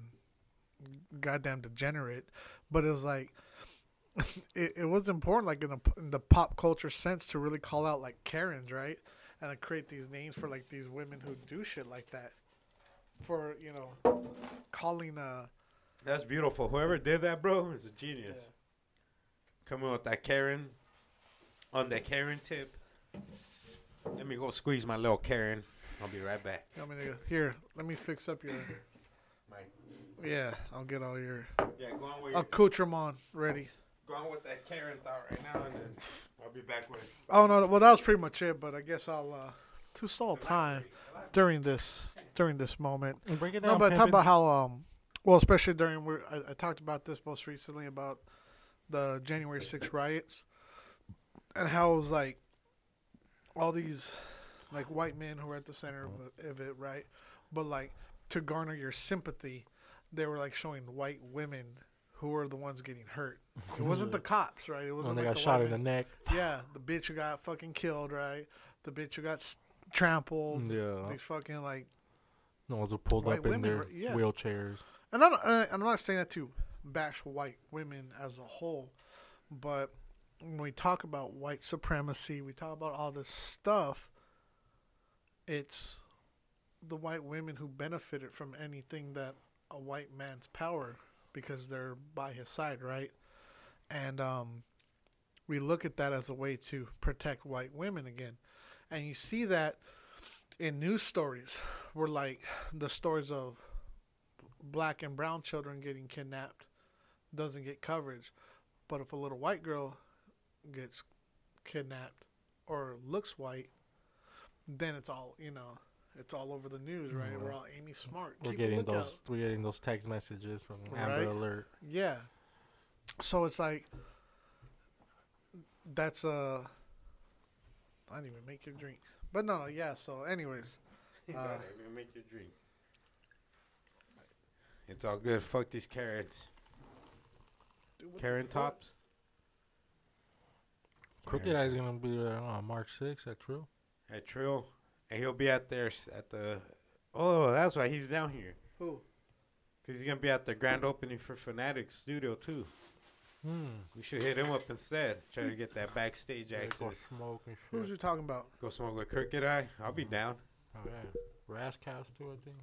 goddamn 1.20 1.60
degenerate, 1.60 2.28
but 2.70 2.84
it 2.84 2.90
was 2.90 3.04
like 3.04 3.32
it, 4.54 4.74
it 4.76 4.84
was 4.84 5.08
important, 5.08 5.46
like 5.46 5.62
in, 5.62 5.72
a, 5.72 5.80
in 5.98 6.10
the 6.10 6.20
pop 6.20 6.56
culture 6.56 6.90
sense, 6.90 7.26
to 7.26 7.38
really 7.38 7.58
call 7.58 7.86
out 7.86 8.00
like 8.00 8.22
Karens, 8.24 8.70
right? 8.70 8.98
And 9.42 9.50
to 9.50 9.56
create 9.56 9.88
these 9.88 10.08
names 10.08 10.34
for 10.34 10.48
like 10.48 10.68
these 10.68 10.88
women 10.88 11.20
who 11.20 11.34
do 11.48 11.64
shit 11.64 11.88
like 11.88 12.10
that. 12.10 12.32
For 13.22 13.56
you 13.62 13.72
know, 13.72 14.22
calling 14.72 15.18
uh 15.18 15.46
That's 16.04 16.24
beautiful. 16.24 16.68
Whoever 16.68 16.96
did 16.96 17.20
that, 17.22 17.42
bro, 17.42 17.70
is 17.72 17.84
a 17.84 17.90
genius. 17.90 18.36
Yeah. 18.36 18.50
Coming 19.66 19.90
with 19.90 20.04
that 20.04 20.22
Karen 20.22 20.70
on 21.72 21.88
that 21.90 22.04
Karen 22.04 22.40
tip. 22.42 22.76
Let 24.16 24.26
me 24.26 24.36
go 24.36 24.50
squeeze 24.50 24.86
my 24.86 24.96
little 24.96 25.16
Karen. 25.16 25.62
I'll 26.02 26.08
be 26.08 26.20
right 26.20 26.42
back. 26.42 26.66
I 26.80 26.86
mean, 26.86 26.98
here, 27.28 27.54
let 27.76 27.86
me 27.86 27.94
fix 27.94 28.28
up 28.28 28.42
your. 28.42 28.54
Mike. 29.50 29.70
Yeah, 30.24 30.54
I'll 30.74 30.84
get 30.84 31.02
all 31.02 31.18
your 31.18 31.46
Yeah, 31.78 31.88
go 31.98 32.06
on 32.06 32.22
with 32.22 32.32
your, 32.32 32.40
accoutrement 32.40 33.16
ready. 33.32 33.68
go 34.06 34.14
on 34.14 34.30
with 34.30 34.42
that 34.44 34.66
Karen 34.66 34.98
thought 35.04 35.22
right 35.30 35.40
now, 35.42 35.62
and 35.64 35.74
then 35.74 35.96
I'll 36.42 36.52
be 36.52 36.60
back 36.62 36.90
with. 36.90 37.00
Oh 37.28 37.46
no, 37.46 37.66
well 37.66 37.80
that 37.80 37.90
was 37.90 38.00
pretty 38.00 38.20
much 38.20 38.40
it. 38.42 38.60
But 38.60 38.74
I 38.74 38.80
guess 38.80 39.08
I'll 39.08 39.32
uh, 39.32 39.52
to 39.94 40.08
stall 40.08 40.36
time 40.36 40.84
during 41.32 41.60
this 41.60 42.16
during 42.34 42.56
this 42.56 42.80
moment. 42.80 43.18
And 43.26 43.38
break 43.38 43.54
it 43.54 43.60
down. 43.60 43.72
No, 43.72 43.78
but 43.78 43.94
talk 43.94 44.08
about 44.08 44.24
how 44.24 44.46
um, 44.46 44.84
well, 45.24 45.36
especially 45.36 45.74
during 45.74 46.04
where 46.04 46.22
I, 46.30 46.50
I 46.50 46.54
talked 46.54 46.80
about 46.80 47.04
this 47.04 47.20
most 47.26 47.46
recently 47.46 47.86
about 47.86 48.18
the 48.88 49.20
January 49.24 49.60
6th 49.60 49.92
riots 49.92 50.44
and 51.56 51.68
how 51.68 51.94
it 51.94 51.98
was 51.98 52.10
like 52.10 52.38
all 53.56 53.72
these 53.72 54.10
like 54.72 54.86
white 54.86 55.18
men 55.18 55.38
who 55.38 55.46
were 55.48 55.56
at 55.56 55.66
the 55.66 55.74
center 55.74 56.04
of 56.06 56.10
it, 56.38 56.46
of 56.50 56.60
it, 56.60 56.74
right? 56.78 57.06
But 57.52 57.66
like 57.66 57.92
to 58.30 58.40
garner 58.40 58.74
your 58.74 58.92
sympathy, 58.92 59.66
they 60.12 60.26
were 60.26 60.38
like 60.38 60.54
showing 60.54 60.82
white 60.84 61.20
women 61.32 61.64
who 62.12 62.28
were 62.28 62.46
the 62.46 62.56
ones 62.56 62.82
getting 62.82 63.06
hurt. 63.06 63.40
It 63.78 63.82
wasn't 63.82 64.12
the 64.12 64.18
cops, 64.34 64.68
right? 64.68 64.84
It 64.86 64.92
wasn't 64.92 65.16
they 65.16 65.22
like 65.22 65.30
got 65.30 65.36
the 65.36 65.42
shot 65.42 65.62
in 65.62 65.70
the 65.70 65.78
neck. 65.78 66.06
Yeah, 66.32 66.60
the 66.74 66.78
bitch 66.80 67.06
who 67.06 67.14
got 67.14 67.42
fucking 67.44 67.72
killed, 67.72 68.12
right? 68.12 68.46
The 68.84 68.90
bitch 68.92 69.14
who 69.14 69.22
got 69.22 69.38
s- 69.38 69.56
trampled. 69.92 70.70
Yeah. 70.70 71.06
These 71.10 71.22
fucking 71.22 71.62
like, 71.62 71.86
The 72.68 72.76
ones 72.76 72.90
who 72.90 72.98
pulled 72.98 73.26
up 73.26 73.36
in 73.36 73.42
women, 73.42 73.62
their 73.62 73.76
right? 73.78 73.86
Yeah. 73.92 74.12
wheelchairs. 74.14 74.78
and 75.12 75.22
uh, 75.22 75.66
I'm 75.72 75.80
not 75.80 75.98
saying 76.00 76.18
that 76.18 76.30
to 76.32 76.50
bash 76.84 77.18
white 77.24 77.56
women 77.70 78.08
as 78.22 78.38
a 78.38 78.42
whole, 78.42 78.90
but 79.50 79.92
when 80.40 80.60
we 80.60 80.72
talk 80.72 81.04
about 81.04 81.34
white 81.34 81.62
supremacy, 81.62 82.40
we 82.40 82.52
talk 82.52 82.72
about 82.72 82.94
all 82.94 83.12
this 83.12 83.28
stuff. 83.28 84.08
It's 85.46 85.98
the 86.86 86.96
white 86.96 87.24
women 87.24 87.56
who 87.56 87.68
benefited 87.68 88.32
from 88.32 88.56
anything 88.62 89.12
that 89.14 89.34
a 89.70 89.78
white 89.78 90.16
man's 90.16 90.46
power 90.48 90.96
because 91.32 91.68
they're 91.68 91.96
by 92.14 92.32
his 92.32 92.48
side, 92.48 92.82
right? 92.82 93.10
And 93.90 94.20
um, 94.20 94.62
we 95.46 95.58
look 95.58 95.84
at 95.84 95.96
that 95.98 96.12
as 96.12 96.28
a 96.28 96.34
way 96.34 96.56
to 96.68 96.88
protect 97.00 97.44
white 97.44 97.74
women 97.74 98.06
again. 98.06 98.36
And 98.90 99.06
you 99.06 99.14
see 99.14 99.44
that 99.44 99.76
in 100.58 100.80
news 100.80 101.02
stories 101.02 101.58
where, 101.92 102.08
like, 102.08 102.42
the 102.72 102.88
stories 102.88 103.30
of 103.30 103.56
black 104.62 105.02
and 105.02 105.16
brown 105.16 105.42
children 105.42 105.80
getting 105.80 106.06
kidnapped 106.06 106.66
doesn't 107.34 107.64
get 107.64 107.82
coverage. 107.82 108.32
But 108.88 109.00
if 109.00 109.12
a 109.12 109.16
little 109.16 109.38
white 109.38 109.62
girl 109.62 109.96
gets 110.72 111.02
kidnapped 111.64 112.24
or 112.66 112.96
looks 113.06 113.38
white, 113.38 113.68
then 114.68 114.94
it's 114.94 115.08
all, 115.08 115.34
you 115.38 115.50
know, 115.50 115.78
it's 116.18 116.34
all 116.34 116.52
over 116.52 116.68
the 116.68 116.78
news, 116.78 117.12
right? 117.12 117.30
Yeah. 117.32 117.38
We're 117.38 117.52
all 117.52 117.66
Amy 117.76 117.92
Smart. 117.92 118.36
We're 118.42 118.50
Keep 118.52 118.58
getting 118.60 118.76
lookout. 118.78 119.04
those. 119.04 119.20
We're 119.28 119.36
getting 119.38 119.62
those 119.62 119.80
text 119.80 120.06
messages 120.08 120.62
from 120.64 120.76
Amber 120.96 121.18
Right. 121.18 121.26
Alert. 121.28 121.68
Yeah. 121.86 122.16
So 123.20 123.44
it's 123.44 123.58
like 123.58 123.86
that's 125.94 126.24
uh 126.24 126.62
I 128.10 128.16
didn't 128.16 128.32
even 128.32 128.46
make 128.46 128.66
your 128.66 128.74
drink. 128.74 128.98
But 129.32 129.44
no, 129.44 129.58
no, 129.58 129.66
yeah, 129.66 129.94
so 129.94 130.22
anyways. 130.24 130.78
Uh, 131.36 131.58
make 131.94 132.08
your 132.12 132.24
drink. 132.28 132.48
It's 134.88 135.04
all 135.04 135.16
good. 135.16 135.40
Fuck 135.44 135.70
these 135.70 135.86
carrots. 135.86 136.48
dude, 138.00 138.08
what 138.08 138.16
the 138.16 138.20
Karen 138.20 138.46
fuck? 138.48 138.52
tops. 138.52 138.90
Crooked 141.30 141.54
I's 141.56 141.72
gonna 141.74 141.98
be 141.98 142.16
there 142.16 142.36
on 142.38 142.64
March 142.64 142.90
6th. 143.00 143.26
at 143.26 143.40
true? 143.40 143.66
At 144.10 144.26
Trill. 144.26 144.66
And 145.10 145.20
he'll 145.20 145.32
be 145.32 145.50
out 145.50 145.68
there 145.68 145.86
s- 145.86 146.08
at 146.12 146.30
the. 146.30 146.60
Oh, 147.14 147.50
that's 147.52 147.74
why 147.76 147.88
he's 147.88 148.08
down 148.08 148.30
here. 148.30 148.54
Who? 148.78 149.00
Because 149.82 149.98
he's 149.98 150.06
going 150.06 150.18
to 150.18 150.22
be 150.22 150.30
at 150.30 150.46
the 150.46 150.54
grand 150.54 150.84
opening 150.84 151.18
for 151.18 151.34
Fanatic 151.36 151.90
Studio, 151.90 152.34
too. 152.36 152.64
Hmm. 153.44 153.66
We 153.96 154.02
should 154.02 154.22
hit 154.22 154.36
him 154.38 154.50
up 154.52 154.68
instead. 154.70 155.22
Try 155.32 155.44
to 155.44 155.56
get 155.56 155.74
that 155.74 155.94
backstage 155.94 156.52
Yeah, 156.52 156.66
go 156.78 156.88
access. 156.88 157.06
smoke 157.08 157.42
and 157.46 157.56
Who's 157.70 157.82
shit. 157.82 157.90
you 157.90 157.96
talking 157.96 158.22
about? 158.24 158.46
Go 158.60 158.68
smoke 158.68 158.94
with 158.96 159.08
Crooked 159.08 159.42
I. 159.42 159.66
I'll 159.82 159.90
be 159.92 160.04
down. 160.04 160.36
Oh 160.76 160.80
yeah. 160.86 161.20
Rascast 161.48 162.16
too, 162.18 162.30
I 162.32 162.36
think. 162.44 162.56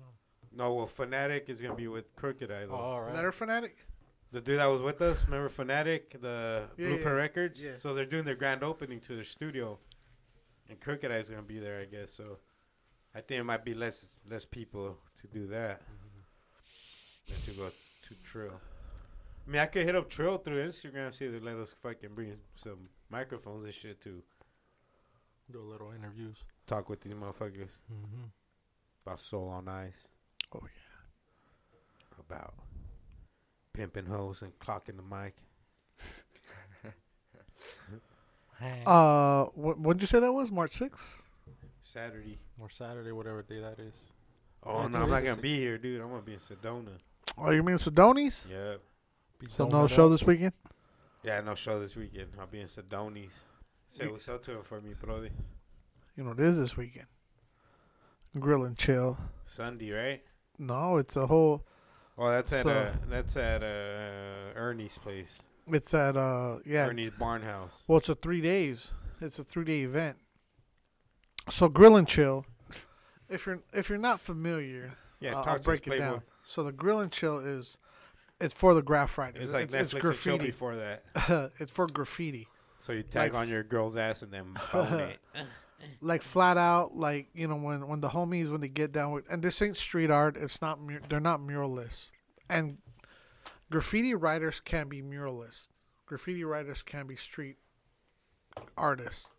No, 0.54 0.74
well, 0.76 0.88
Fanatic 0.88 1.50
is 1.50 1.60
going 1.60 1.72
to 1.74 1.78
be 1.78 1.88
with 1.88 2.16
Crooked 2.16 2.50
I, 2.52 2.64
Oh, 2.64 2.68
though. 2.68 2.74
all 2.76 3.02
right. 3.02 3.14
Letter 3.14 3.32
Fanatic? 3.34 3.78
The 4.32 4.42
dude 4.42 4.60
that 4.60 4.66
was 4.66 4.82
with 4.82 5.02
us, 5.02 5.18
remember 5.26 5.50
Fanatic, 5.50 6.20
the 6.22 6.64
Yeah, 6.78 6.88
Blueprint 6.88 7.06
yeah, 7.06 7.12
Records? 7.12 7.62
yeah. 7.62 7.76
So 7.78 7.94
they're 7.94 8.06
doing 8.06 8.26
their 8.26 8.36
grand 8.36 8.64
opening 8.64 9.00
to 9.02 9.16
their 9.16 9.24
studio. 9.24 9.80
And 10.70 10.80
Crooked 10.82 11.10
I's 11.12 11.30
going 11.30 11.42
to 11.42 11.48
be 11.48 11.60
there, 11.60 11.80
I 11.80 11.86
guess. 11.86 12.12
So 12.12 12.38
I 13.16 13.22
think 13.22 13.40
it 13.40 13.44
might 13.46 13.64
be 13.64 13.74
less 13.74 14.20
less 14.30 14.44
people 14.46 14.98
to 15.22 15.28
do 15.28 15.48
that 15.48 15.82
than 17.30 17.42
to 17.46 17.52
go 17.52 17.70
to 17.70 18.16
Trill. 18.24 18.52
I 19.48 19.50
mean, 19.50 19.62
I 19.62 19.66
could 19.66 19.86
hit 19.86 19.96
up 19.96 20.10
Trill 20.10 20.38
through 20.40 20.62
Instagram, 20.68 21.14
see 21.14 21.26
if 21.26 21.32
they 21.32 21.40
let 21.40 21.56
us 21.56 21.74
fucking 21.82 22.14
bring 22.14 22.34
some 22.58 22.90
microphones 23.10 23.64
and 23.64 23.74
shit 23.74 24.02
to 24.02 24.22
Do 25.52 25.62
little 25.62 25.94
interviews. 25.94 26.36
talk 26.68 26.90
with 26.90 27.00
these 27.00 27.14
motherfuckers 27.14 27.80
Mm-hmm. 27.90 28.26
about 29.06 29.22
Soul 29.22 29.48
on 29.48 29.70
Ice. 29.70 30.10
Oh, 30.54 30.60
yeah. 30.64 32.20
About 32.20 32.54
pimping 33.78 34.08
hoes 34.08 34.42
and 34.42 34.58
clocking 34.60 34.98
the 34.98 35.16
mic. 35.16 35.36
Uh, 38.88 39.46
what 39.54 39.78
what'd 39.80 40.02
you 40.02 40.08
say 40.08 40.20
that 40.20 40.34
was? 40.34 40.50
March 40.50 40.80
6th? 40.80 40.98
Saturday. 41.84 42.40
or 42.60 42.70
Saturday, 42.72 43.12
whatever 43.12 43.44
day 43.44 43.60
that 43.60 43.78
is. 43.80 43.94
Oh, 44.64 44.82
Yeah, 44.82 44.88
no, 44.88 45.04
I'm 45.04 45.10
not 45.12 45.24
gonna 45.24 45.36
be 45.40 45.56
here, 45.58 45.78
dude. 45.78 46.02
I'm 46.02 46.10
going 46.10 46.22
to 46.22 46.26
be 46.26 46.34
in 46.34 46.40
Sedona. 46.40 46.98
Oh, 47.38 47.52
you 47.52 47.62
mean 47.62 47.76
Sedoni's? 47.78 48.44
Yeah. 48.50 48.78
Be 49.40 49.46
So 49.48 49.58
domed 49.66 49.74
no 49.74 49.84
up. 49.84 49.92
show 49.92 50.10
this 50.10 50.24
weekend? 50.24 50.54
Yeah, 51.24 51.40
no 51.42 51.54
show 51.54 51.80
this 51.80 51.96
weekend. 51.96 52.30
I'll 52.40 52.48
be 52.48 52.62
in 52.62 52.68
Sedoni's. 52.68 53.34
Say 53.90 54.06
You- 54.06 54.14
what's 54.14 54.28
up 54.28 54.44
to 54.46 54.54
him 54.54 54.64
for 54.64 54.82
me, 54.82 54.96
brody. 55.00 55.30
You 56.16 56.24
know 56.24 56.32
what 56.32 56.40
it 56.40 56.46
is 56.48 56.58
this 56.58 56.76
weekend? 56.76 57.06
Grill 58.40 58.64
and 58.66 58.76
chill. 58.76 59.18
Sunday, 59.46 59.92
right? 59.92 60.24
No, 60.58 60.98
it's 60.98 61.16
a 61.16 61.28
whole. 61.28 61.64
Oh, 62.18 62.30
that's 62.30 62.52
at 62.54 62.64
So- 62.64 62.70
uh, 62.72 62.94
that's 63.10 63.38
at 63.38 63.62
uh, 63.64 64.54
Ernie's 64.56 64.98
place. 64.98 65.30
It's 65.70 65.94
at 65.94 66.16
uh 66.16 66.58
yeah. 66.66 66.88
Ernie's 66.88 67.12
Barn 67.20 67.42
House. 67.42 67.84
Well, 67.88 67.98
it's 67.98 68.08
a 68.10 68.16
three 68.16 68.40
days. 68.42 68.92
It's 69.22 69.38
a 69.38 69.44
three 69.44 69.66
day 69.66 69.82
event. 69.82 70.16
So 71.50 71.68
grill 71.70 71.96
and 71.98 72.08
chill. 72.08 72.46
If 73.30 73.46
you're 73.46 73.60
if 73.74 73.90
you're 73.90 73.98
not 73.98 74.20
familiar, 74.22 74.94
Yeah, 75.20 75.36
I'll, 75.36 75.44
talk 75.44 75.48
I'll 75.48 75.58
to 75.60 75.64
break 75.64 75.88
it 75.88 75.98
down. 76.00 76.22
So 76.46 76.64
the 76.64 76.72
grill 76.72 77.00
and 77.02 77.12
chill 77.12 77.40
is, 77.40 77.78
it's 78.40 78.54
for 78.54 78.74
the 78.74 78.82
graph 78.82 79.18
writers. 79.18 79.44
It's 79.44 79.54
like 79.54 79.66
it's, 79.66 79.76
Netflix 79.76 79.82
it's 79.84 79.94
and 79.94 80.02
chill 80.20 80.38
graffiti. 80.38 80.46
before 80.52 80.76
that. 80.78 81.52
it's 81.60 81.72
for 81.72 81.88
graffiti, 81.88 82.48
So 82.80 82.94
you 82.94 83.04
tag 83.04 83.34
Like- 83.34 83.42
on 83.42 83.50
your 83.50 83.64
girl's 83.64 83.98
ass 83.98 84.22
and 84.22 84.32
then 84.32 84.56
bone 84.72 85.00
it. 85.02 85.20
Like 86.02 86.22
flat 86.22 86.58
out, 86.58 86.96
like 86.96 87.28
you 87.34 87.48
know 87.48 87.56
when 87.56 87.88
when 87.88 88.02
the 88.02 88.10
homies 88.10 88.50
when 88.50 88.62
they 88.62 88.68
get 88.68 88.92
down 88.92 89.12
with, 89.12 89.26
and 89.30 89.44
this 89.44 89.62
ain't 89.62 89.78
street 89.78 90.10
art. 90.10 90.38
It's 90.38 90.62
not 90.62 90.80
they're 91.10 91.20
not 91.20 91.40
muralists, 91.40 92.12
and 92.50 92.78
graffiti 93.70 94.14
writers 94.14 94.60
can 94.60 94.90
be 94.90 95.02
muralists. 95.02 95.70
Graffiti 96.06 96.44
writers 96.44 96.84
can 96.84 97.06
be 97.08 97.16
street 97.16 97.58
artists, 98.78 99.30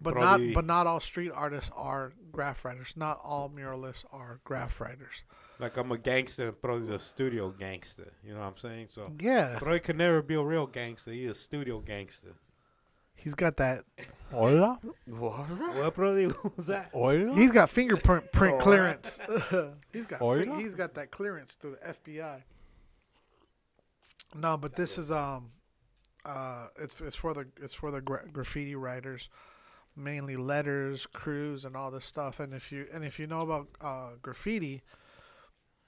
but 0.00 0.14
not 0.16 0.40
but 0.54 0.64
not 0.64 0.86
all 0.86 1.00
street 1.00 1.32
artists 1.34 1.70
are 1.74 2.12
graph 2.32 2.64
writers. 2.64 2.94
Not 2.96 3.20
all 3.22 3.50
muralists 3.50 4.04
are 4.12 4.40
graph 4.44 4.80
writers. 4.80 5.24
Like 5.58 5.76
I'm 5.76 5.90
a 5.90 5.98
gangster, 5.98 6.52
but 6.52 6.72
he's 6.76 6.88
a 6.88 6.98
studio 6.98 7.50
gangster. 7.50 8.12
You 8.24 8.32
know 8.32 8.40
what 8.40 8.46
I'm 8.46 8.56
saying? 8.58 8.88
So, 8.90 9.12
Yeah, 9.18 9.58
bro, 9.58 9.74
he 9.74 9.80
could 9.80 9.96
never 9.96 10.22
be 10.22 10.34
a 10.34 10.42
real 10.42 10.66
gangster. 10.66 11.10
He's 11.12 11.30
a 11.30 11.34
studio 11.34 11.80
gangster. 11.80 12.34
He's 13.18 13.34
got 13.34 13.56
that. 13.58 13.84
Hola? 14.32 14.78
What, 15.06 15.94
brother? 15.94 16.28
What 16.28 16.56
was 16.56 16.66
that? 16.68 16.90
Hola? 16.92 17.34
He's 17.34 17.50
got 17.50 17.70
fingerprint 17.70 18.30
print 18.32 18.60
clearance. 18.60 19.18
he's 19.92 20.06
got 20.06 20.18
fi- 20.20 20.56
he's 20.62 20.74
got 20.74 20.94
that 20.94 21.10
clearance 21.10 21.56
through 21.60 21.76
the 21.82 21.94
FBI. 21.94 22.42
No, 24.34 24.56
but 24.56 24.76
this 24.76 24.98
is 24.98 25.10
um, 25.10 25.50
uh, 26.24 26.66
it's 26.78 26.94
it's 27.00 27.16
for 27.16 27.32
the 27.32 27.46
it's 27.62 27.74
for 27.74 27.90
the 27.90 28.00
gra- 28.02 28.28
graffiti 28.30 28.74
writers, 28.74 29.30
mainly 29.96 30.36
letters, 30.36 31.06
crews, 31.06 31.64
and 31.64 31.74
all 31.74 31.90
this 31.90 32.04
stuff. 32.04 32.38
And 32.38 32.52
if 32.52 32.70
you 32.70 32.86
and 32.92 33.04
if 33.04 33.18
you 33.18 33.26
know 33.26 33.40
about 33.40 33.68
uh, 33.80 34.10
graffiti, 34.20 34.82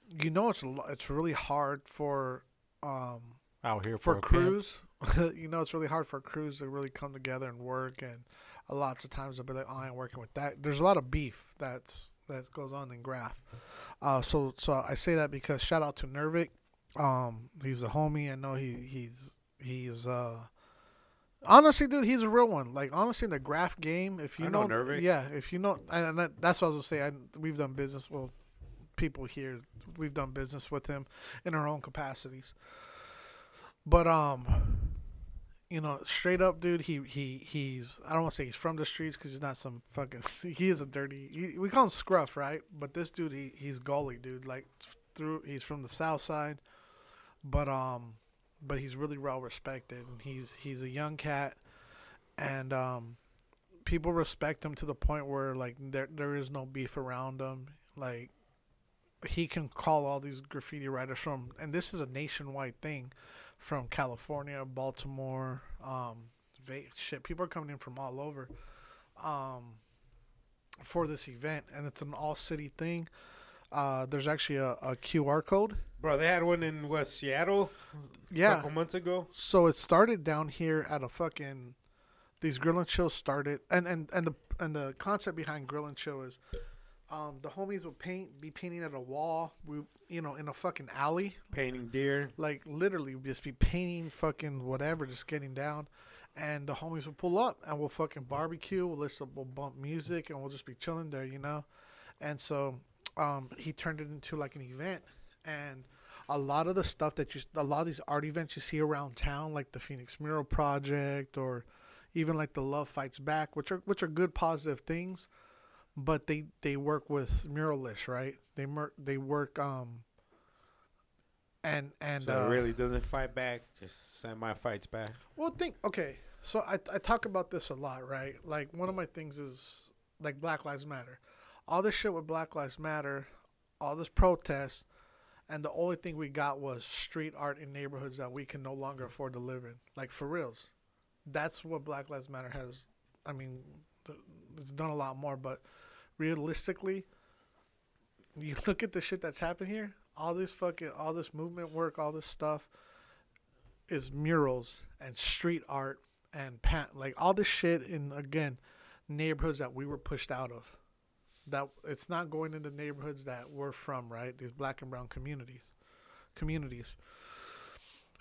you 0.09 0.31
know 0.31 0.49
it's 0.49 0.63
it's 0.89 1.09
really 1.09 1.33
hard 1.33 1.83
for 1.85 2.43
um 2.81 3.21
Out 3.63 3.85
here 3.85 3.99
for 3.99 4.15
for, 4.15 4.21
crews. 4.21 4.77
you 5.35 5.47
know, 5.47 5.61
it's 5.61 5.73
really 5.73 5.87
hard 5.87 6.07
for 6.07 6.19
crews 6.21 6.59
to 6.59 6.67
really 6.67 6.89
come 6.89 7.13
together 7.13 7.47
and 7.47 7.59
work. 7.59 8.01
And 8.01 8.23
a 8.69 8.75
lots 8.75 9.03
of 9.03 9.09
times 9.09 9.39
I'll 9.39 9.45
be 9.45 9.53
like, 9.53 9.65
"Oh, 9.69 9.75
I 9.75 9.87
ain't 9.87 9.95
working 9.95 10.19
with 10.19 10.33
that." 10.35 10.61
There's 10.61 10.79
a 10.79 10.83
lot 10.83 10.97
of 10.97 11.09
beef 11.11 11.53
that's 11.57 12.11
that 12.27 12.51
goes 12.51 12.71
on 12.73 12.91
in 12.91 13.01
Graph. 13.01 13.39
Uh, 14.01 14.21
so 14.21 14.53
so 14.57 14.83
I 14.87 14.93
say 14.93 15.15
that 15.15 15.31
because 15.31 15.61
shout 15.61 15.81
out 15.83 15.95
to 15.97 16.07
Nervik. 16.07 16.49
Um, 16.97 17.49
he's 17.63 17.83
a 17.83 17.87
homie. 17.87 18.31
I 18.31 18.35
know 18.35 18.55
he 18.55 18.73
he's 18.87 19.31
he's 19.59 20.07
uh. 20.07 20.35
Honestly, 21.43 21.87
dude, 21.87 22.03
he's 22.05 22.21
a 22.21 22.29
real 22.29 22.47
one. 22.47 22.73
Like 22.73 22.91
honestly, 22.93 23.25
in 23.25 23.31
the 23.31 23.39
graph 23.39 23.79
game, 23.79 24.19
if 24.19 24.37
you 24.39 24.45
I 24.45 24.49
know 24.49 24.67
know, 24.67 24.67
Nervik. 24.67 25.01
yeah, 25.01 25.25
if 25.33 25.51
you 25.51 25.57
know, 25.57 25.79
and 25.89 26.17
that, 26.19 26.39
that's 26.39 26.61
what 26.61 26.67
I 26.67 26.71
was 26.75 26.89
gonna 26.89 27.01
say. 27.01 27.01
I, 27.07 27.11
we've 27.39 27.57
done 27.57 27.73
business. 27.73 28.11
Well, 28.11 28.31
people 28.95 29.25
here, 29.25 29.59
we've 29.97 30.13
done 30.13 30.29
business 30.31 30.69
with 30.69 30.85
him 30.85 31.07
in 31.43 31.55
our 31.55 31.67
own 31.67 31.81
capacities. 31.81 32.53
But 33.87 34.05
um, 34.05 34.45
you 35.71 35.79
know, 35.79 36.01
straight 36.03 36.41
up, 36.41 36.59
dude, 36.59 36.81
he 36.81 36.99
he 37.07 37.41
he's 37.47 38.01
I 38.05 38.11
don't 38.11 38.23
want 38.23 38.33
to 38.33 38.35
say 38.35 38.45
he's 38.45 38.57
from 38.57 38.75
the 38.75 38.85
streets 38.85 39.15
because 39.15 39.31
he's 39.31 39.41
not 39.41 39.55
some 39.55 39.81
fucking. 39.93 40.23
He 40.41 40.69
is 40.69 40.81
a 40.81 40.85
dirty. 40.85 41.29
He, 41.31 41.57
we 41.57 41.69
call 41.69 41.85
him 41.85 41.89
Scruff, 41.89 42.35
right? 42.35 42.61
But 42.77 42.93
this 42.93 43.09
dude, 43.09 43.31
he 43.31 43.53
he's 43.55 43.79
gully, 43.79 44.17
dude. 44.17 44.45
Like 44.45 44.67
through, 45.15 45.43
he's 45.45 45.63
from 45.63 45.81
the 45.81 45.89
south 45.89 46.21
side, 46.21 46.57
but 47.41 47.69
um, 47.69 48.15
but 48.61 48.79
he's 48.79 48.97
really 48.97 49.17
well 49.17 49.39
respected, 49.39 49.99
and 49.99 50.21
he's 50.21 50.53
he's 50.59 50.81
a 50.81 50.89
young 50.89 51.15
cat, 51.15 51.55
and 52.37 52.73
um, 52.73 53.15
people 53.85 54.11
respect 54.11 54.65
him 54.65 54.75
to 54.75 54.85
the 54.85 54.93
point 54.93 55.25
where 55.25 55.55
like 55.55 55.77
there 55.79 56.09
there 56.13 56.35
is 56.35 56.51
no 56.51 56.65
beef 56.65 56.97
around 56.97 57.39
him, 57.39 57.67
like. 57.95 58.29
He 59.27 59.45
can 59.45 59.69
call 59.69 60.07
all 60.07 60.19
these 60.19 60.39
graffiti 60.39 60.87
writers 60.87 61.19
from, 61.19 61.51
and 61.59 61.71
this 61.71 61.93
is 61.93 62.01
a 62.01 62.07
nationwide 62.07 62.81
thing 62.81 63.11
from 63.61 63.87
California, 63.87 64.65
Baltimore, 64.65 65.61
um, 65.85 66.17
shit. 66.97 67.23
People 67.23 67.45
are 67.45 67.47
coming 67.47 67.69
in 67.69 67.77
from 67.77 67.97
all 67.99 68.19
over. 68.19 68.49
Um, 69.23 69.75
for 70.83 71.05
this 71.05 71.27
event, 71.27 71.65
and 71.75 71.85
it's 71.85 72.01
an 72.01 72.11
all 72.13 72.33
city 72.33 72.71
thing. 72.75 73.07
Uh, 73.71 74.07
there's 74.07 74.27
actually 74.27 74.55
a, 74.55 74.71
a 74.81 74.95
QR 74.95 75.45
code. 75.45 75.77
Bro, 76.01 76.17
they 76.17 76.25
had 76.27 76.41
one 76.41 76.63
in 76.63 76.89
West 76.89 77.19
Seattle 77.19 77.69
a 77.93 78.33
Yeah. 78.35 78.55
couple 78.55 78.71
months 78.71 78.95
ago. 78.95 79.27
So 79.31 79.67
it 79.67 79.75
started 79.75 80.23
down 80.23 80.47
here 80.47 80.87
at 80.89 81.03
a 81.03 81.09
fucking 81.09 81.75
these 82.41 82.57
grill 82.57 82.79
and 82.79 82.87
chill 82.87 83.11
started 83.11 83.59
and 83.69 83.87
and 83.87 84.09
and 84.11 84.25
the 84.25 84.33
and 84.59 84.75
the 84.75 84.95
concept 84.97 85.37
behind 85.37 85.67
grill 85.67 85.85
and 85.85 85.95
chill 85.95 86.23
is 86.23 86.39
um 87.11 87.37
the 87.43 87.49
homies 87.49 87.85
would 87.85 87.99
paint 87.99 88.41
be 88.41 88.49
painting 88.49 88.81
at 88.83 88.95
a 88.95 88.99
wall 88.99 89.53
we 89.63 89.81
you 90.11 90.21
know 90.21 90.35
in 90.35 90.49
a 90.49 90.53
fucking 90.53 90.89
alley. 90.93 91.37
Painting 91.51 91.87
deer. 91.87 92.29
like 92.37 92.61
literally 92.65 93.15
just 93.23 93.43
be 93.43 93.53
painting 93.53 94.09
fucking 94.09 94.65
whatever 94.65 95.05
just 95.05 95.25
getting 95.25 95.53
down. 95.53 95.87
And 96.35 96.67
the 96.67 96.73
homies 96.73 97.05
will 97.05 97.13
pull 97.13 97.39
up 97.39 97.59
and 97.65 97.79
we'll 97.79 97.89
fucking 97.89 98.23
barbecue. 98.23 98.85
We'll 98.85 98.97
listen 98.97 99.29
we'll 99.33 99.45
bump 99.45 99.77
music 99.77 100.29
and 100.29 100.39
we'll 100.39 100.49
just 100.49 100.65
be 100.65 100.75
chilling 100.75 101.09
there 101.09 101.25
you 101.25 101.39
know? 101.39 101.63
And 102.19 102.39
so 102.39 102.75
um 103.17 103.49
he 103.57 103.71
turned 103.71 104.01
it 104.01 104.09
into 104.09 104.35
like 104.35 104.55
an 104.55 104.61
event. 104.61 105.01
And 105.45 105.85
a 106.29 106.37
lot 106.37 106.67
of 106.67 106.75
the 106.75 106.83
stuff 106.83 107.15
that 107.15 107.33
you 107.33 107.41
a 107.55 107.63
lot 107.63 107.81
of 107.81 107.87
these 107.87 108.01
art 108.07 108.25
events 108.25 108.55
you 108.55 108.61
see 108.61 108.79
around 108.79 109.15
town 109.15 109.53
like 109.53 109.71
the 109.71 109.79
phoenix 109.79 110.19
mural 110.19 110.43
project 110.43 111.37
or 111.37 111.65
even 112.13 112.35
like 112.35 112.53
the 112.53 112.61
love 112.61 112.89
fights 112.89 113.19
back 113.19 113.55
which 113.55 113.71
are 113.71 113.81
which 113.85 114.03
are 114.03 114.07
good 114.07 114.33
positive 114.33 114.81
things 114.81 115.27
but 115.97 116.27
they 116.27 116.45
they 116.61 116.77
work 116.77 117.09
with 117.09 117.45
muralists 117.47 118.07
right 118.07 118.35
they 118.55 118.65
mer- 118.65 118.93
they 118.97 119.17
work 119.17 119.59
um 119.59 119.99
and 121.63 121.91
and 122.01 122.23
so 122.23 122.43
uh, 122.43 122.45
it 122.45 122.49
really 122.49 122.73
doesn't 122.73 123.05
fight 123.05 123.35
back. 123.35 123.63
Just 123.79 124.19
semi 124.19 124.53
fights 124.53 124.87
back. 124.87 125.11
well, 125.35 125.51
think 125.51 125.75
okay. 125.85 126.17
So 126.41 126.61
I 126.61 126.79
I 126.91 126.97
talk 126.97 127.25
about 127.25 127.51
this 127.51 127.69
a 127.69 127.75
lot, 127.75 128.07
right? 128.07 128.35
Like 128.43 128.69
one 128.73 128.89
of 128.89 128.95
my 128.95 129.05
things 129.05 129.37
is 129.37 129.69
like 130.19 130.41
Black 130.41 130.65
Lives 130.65 130.85
Matter. 130.85 131.19
All 131.67 131.81
this 131.81 131.95
shit 131.95 132.13
with 132.13 132.25
Black 132.25 132.55
Lives 132.55 132.79
Matter, 132.79 133.27
all 133.79 133.95
this 133.95 134.09
protest, 134.09 134.83
and 135.47 135.63
the 135.63 135.71
only 135.71 135.95
thing 135.95 136.17
we 136.17 136.29
got 136.29 136.59
was 136.59 136.83
street 136.83 137.33
art 137.37 137.59
in 137.59 137.71
neighborhoods 137.71 138.17
that 138.17 138.31
we 138.31 138.45
can 138.45 138.63
no 138.63 138.73
longer 138.73 139.05
afford 139.05 139.33
to 139.33 139.39
live 139.39 139.63
in. 139.63 139.75
Like 139.95 140.09
for 140.09 140.27
reals, 140.27 140.71
that's 141.27 141.63
what 141.63 141.85
Black 141.85 142.09
Lives 142.09 142.27
Matter 142.27 142.49
has. 142.49 142.87
I 143.23 143.33
mean, 143.33 143.59
it's 144.57 144.71
done 144.71 144.89
a 144.89 144.95
lot 144.95 145.17
more, 145.17 145.37
but 145.37 145.61
realistically, 146.17 147.05
you 148.39 148.55
look 148.67 148.83
at 148.83 148.93
the 148.93 149.01
shit 149.01 149.21
that's 149.21 149.39
happened 149.39 149.69
here. 149.69 149.95
All 150.17 150.33
this 150.33 150.51
fucking, 150.51 150.91
all 150.97 151.13
this 151.13 151.33
movement 151.33 151.71
work, 151.71 151.97
all 151.97 152.11
this 152.11 152.25
stuff 152.25 152.67
is 153.89 154.11
murals 154.11 154.77
and 154.99 155.17
street 155.17 155.63
art 155.67 155.99
and 156.33 156.61
pan 156.61 156.85
like 156.93 157.13
all 157.17 157.33
this 157.33 157.47
shit 157.47 157.81
in 157.83 158.13
again 158.13 158.57
neighborhoods 159.09 159.59
that 159.59 159.73
we 159.73 159.85
were 159.85 159.97
pushed 159.97 160.31
out 160.31 160.51
of. 160.51 160.77
That 161.47 161.67
it's 161.87 162.07
not 162.07 162.29
going 162.29 162.53
into 162.53 162.69
neighborhoods 162.69 163.25
that 163.25 163.49
we're 163.49 163.71
from, 163.71 164.11
right? 164.11 164.37
These 164.37 164.53
black 164.53 164.81
and 164.81 164.91
brown 164.91 165.07
communities, 165.07 165.71
communities. 166.35 166.97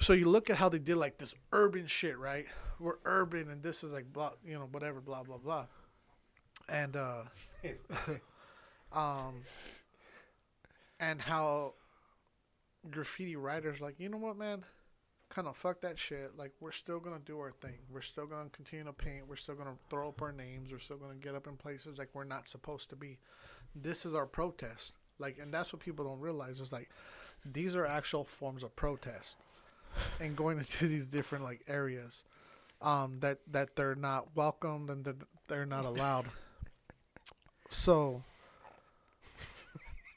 So 0.01 0.14
you 0.14 0.28
look 0.28 0.48
at 0.48 0.57
how 0.57 0.68
they 0.68 0.78
did 0.78 0.96
like 0.96 1.18
this 1.18 1.34
urban 1.53 1.86
shit, 1.86 2.18
right? 2.18 2.46
We're 2.78 2.96
urban 3.05 3.51
and 3.51 3.62
this 3.62 3.84
is 3.84 3.92
like 3.92 4.11
blah, 4.12 4.32
you 4.44 4.55
know, 4.55 4.68
whatever, 4.72 5.01
blah 5.01 5.22
blah 5.22 5.36
blah, 5.36 5.66
and 6.68 6.96
uh, 6.96 7.22
um, 8.92 9.42
and 10.98 11.20
how 11.20 11.74
graffiti 12.90 13.36
writers 13.36 13.80
like, 13.80 13.96
you 13.98 14.09
know 14.09 14.16
what, 14.16 14.38
man, 14.38 14.64
kind 15.28 15.46
of 15.46 15.57
fuck 15.57 15.82
that 15.82 15.98
shit. 15.98 16.32
Like 16.36 16.53
we're 16.61 16.72
still 16.72 16.98
gonna 16.98 17.20
do 17.24 17.38
our 17.38 17.53
thing. 17.53 17.78
We're 17.92 18.01
still 18.01 18.26
gonna 18.26 18.48
continue 18.51 18.86
to 18.86 18.94
paint. 18.94 19.28
We're 19.28 19.36
still 19.36 19.55
gonna 19.55 19.76
throw 19.90 20.09
up 20.09 20.22
our 20.22 20.32
names. 20.32 20.72
We're 20.72 20.78
still 20.78 20.96
gonna 20.96 21.14
get 21.14 21.34
up 21.34 21.46
in 21.46 21.57
places 21.57 21.98
like 21.98 22.09
we're 22.14 22.24
not 22.24 22.48
supposed 22.48 22.88
to 22.90 22.96
be. 22.96 23.18
This 23.74 24.07
is 24.07 24.14
our 24.14 24.26
protest. 24.26 24.92
Like, 25.18 25.38
and 25.38 25.53
that's 25.53 25.72
what 25.72 25.80
people 25.80 26.07
don't 26.07 26.20
realize 26.20 26.59
is 26.61 26.72
like 26.72 26.88
these 27.44 27.74
are 27.74 27.86
actual 27.86 28.24
forms 28.24 28.62
of 28.62 28.74
protest, 28.76 29.36
and 30.20 30.36
going 30.36 30.59
into 30.64 30.88
these 30.88 31.07
different 31.07 31.45
like 31.45 31.62
areas, 31.68 32.24
um, 32.82 33.18
that 33.20 33.38
that 33.51 33.76
they're 33.76 33.95
not 33.95 34.28
welcomed 34.34 34.91
and 34.91 35.05
that 35.05 35.16
they're 35.49 35.66
not 35.66 35.84
allowed. 35.84 36.26
So 37.68 38.22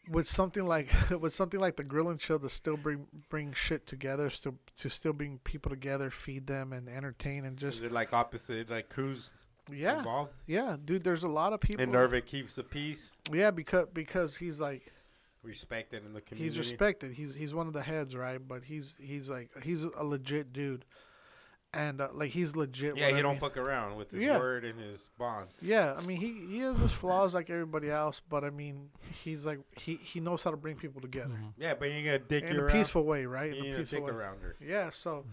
with 0.09 0.27
something 0.27 0.65
like 0.65 0.89
with 1.19 1.33
something 1.33 1.59
like 1.59 1.77
the 1.77 1.83
grill 1.83 2.09
and 2.09 2.19
chill 2.19 2.39
to 2.39 2.49
still 2.49 2.77
bring 2.77 3.07
bring 3.29 3.53
shit 3.53 3.87
together, 3.87 4.29
still 4.29 4.55
to 4.79 4.89
still 4.89 5.13
bring 5.13 5.39
people 5.43 5.69
together, 5.69 6.09
feed 6.09 6.47
them 6.47 6.73
and 6.73 6.89
entertain 6.89 7.45
and 7.45 7.55
Is 7.57 7.75
just 7.75 7.83
it 7.83 7.91
like 7.91 8.13
opposite, 8.13 8.69
like 8.69 8.89
Cruz 8.89 9.29
yeah 9.71 9.99
involved? 9.99 10.33
yeah 10.45 10.75
dude. 10.83 11.03
There's 11.03 11.23
a 11.23 11.27
lot 11.29 11.53
of 11.53 11.61
people. 11.61 11.81
And 11.81 11.91
Nerva 11.91 12.19
keeps 12.21 12.55
the 12.55 12.63
peace, 12.63 13.11
yeah, 13.31 13.51
because 13.51 13.87
because 13.93 14.35
he's 14.35 14.59
like 14.59 14.91
respected 15.43 16.05
in 16.05 16.13
the 16.13 16.21
community. 16.21 16.49
he's 16.49 16.57
respected. 16.57 17.13
He's 17.13 17.35
he's 17.35 17.53
one 17.53 17.67
of 17.67 17.73
the 17.73 17.81
heads, 17.83 18.15
right? 18.15 18.39
But 18.45 18.63
he's 18.63 18.95
he's 18.99 19.29
like 19.29 19.49
he's 19.63 19.83
a 19.83 20.03
legit 20.03 20.53
dude, 20.53 20.85
and 21.73 21.99
uh, 22.01 22.09
like 22.13 22.31
he's 22.31 22.55
legit. 22.55 22.95
Yeah, 22.97 23.09
he 23.09 23.15
I 23.15 23.21
don't 23.21 23.33
mean- 23.33 23.41
fuck 23.41 23.57
around 23.57 23.95
with 23.97 24.11
his 24.11 24.21
Yeah. 24.21 24.37
word 24.37 24.63
and 24.65 24.79
his 24.79 25.01
bond. 25.17 25.49
Yeah, 25.61 25.93
I 25.97 26.01
mean 26.01 26.17
he 26.19 26.45
he 26.55 26.59
has 26.59 26.77
his 26.79 26.91
flaws 26.91 27.33
like 27.33 27.49
everybody 27.49 27.89
else, 27.89 28.21
but 28.29 28.43
I 28.43 28.49
mean 28.49 28.89
he's 29.23 29.45
like 29.45 29.59
he 29.77 29.95
he 30.03 30.19
knows 30.19 30.43
how 30.43 30.51
to 30.51 30.57
bring 30.57 30.75
people 30.77 31.01
together 31.01 31.37
Yeah, 31.57 31.73
but 31.73 31.89
you 31.89 31.95
ain't 31.95 32.05
gonna 32.05 32.19
dick 32.19 32.43
in 32.45 32.53
you 32.55 32.59
a 32.59 32.63
around. 32.65 32.77
peaceful 32.77 33.03
way, 33.03 33.25
right? 33.25 33.51
You 33.53 33.59
In 33.59 33.65
ain't 33.65 33.73
a 33.73 33.77
a 33.77 33.79
peaceful 33.81 33.99
dick 33.99 34.07
way. 34.07 34.13
around 34.13 34.41
her. 34.41 34.55
Yeah, 34.61 34.89
so 34.91 35.25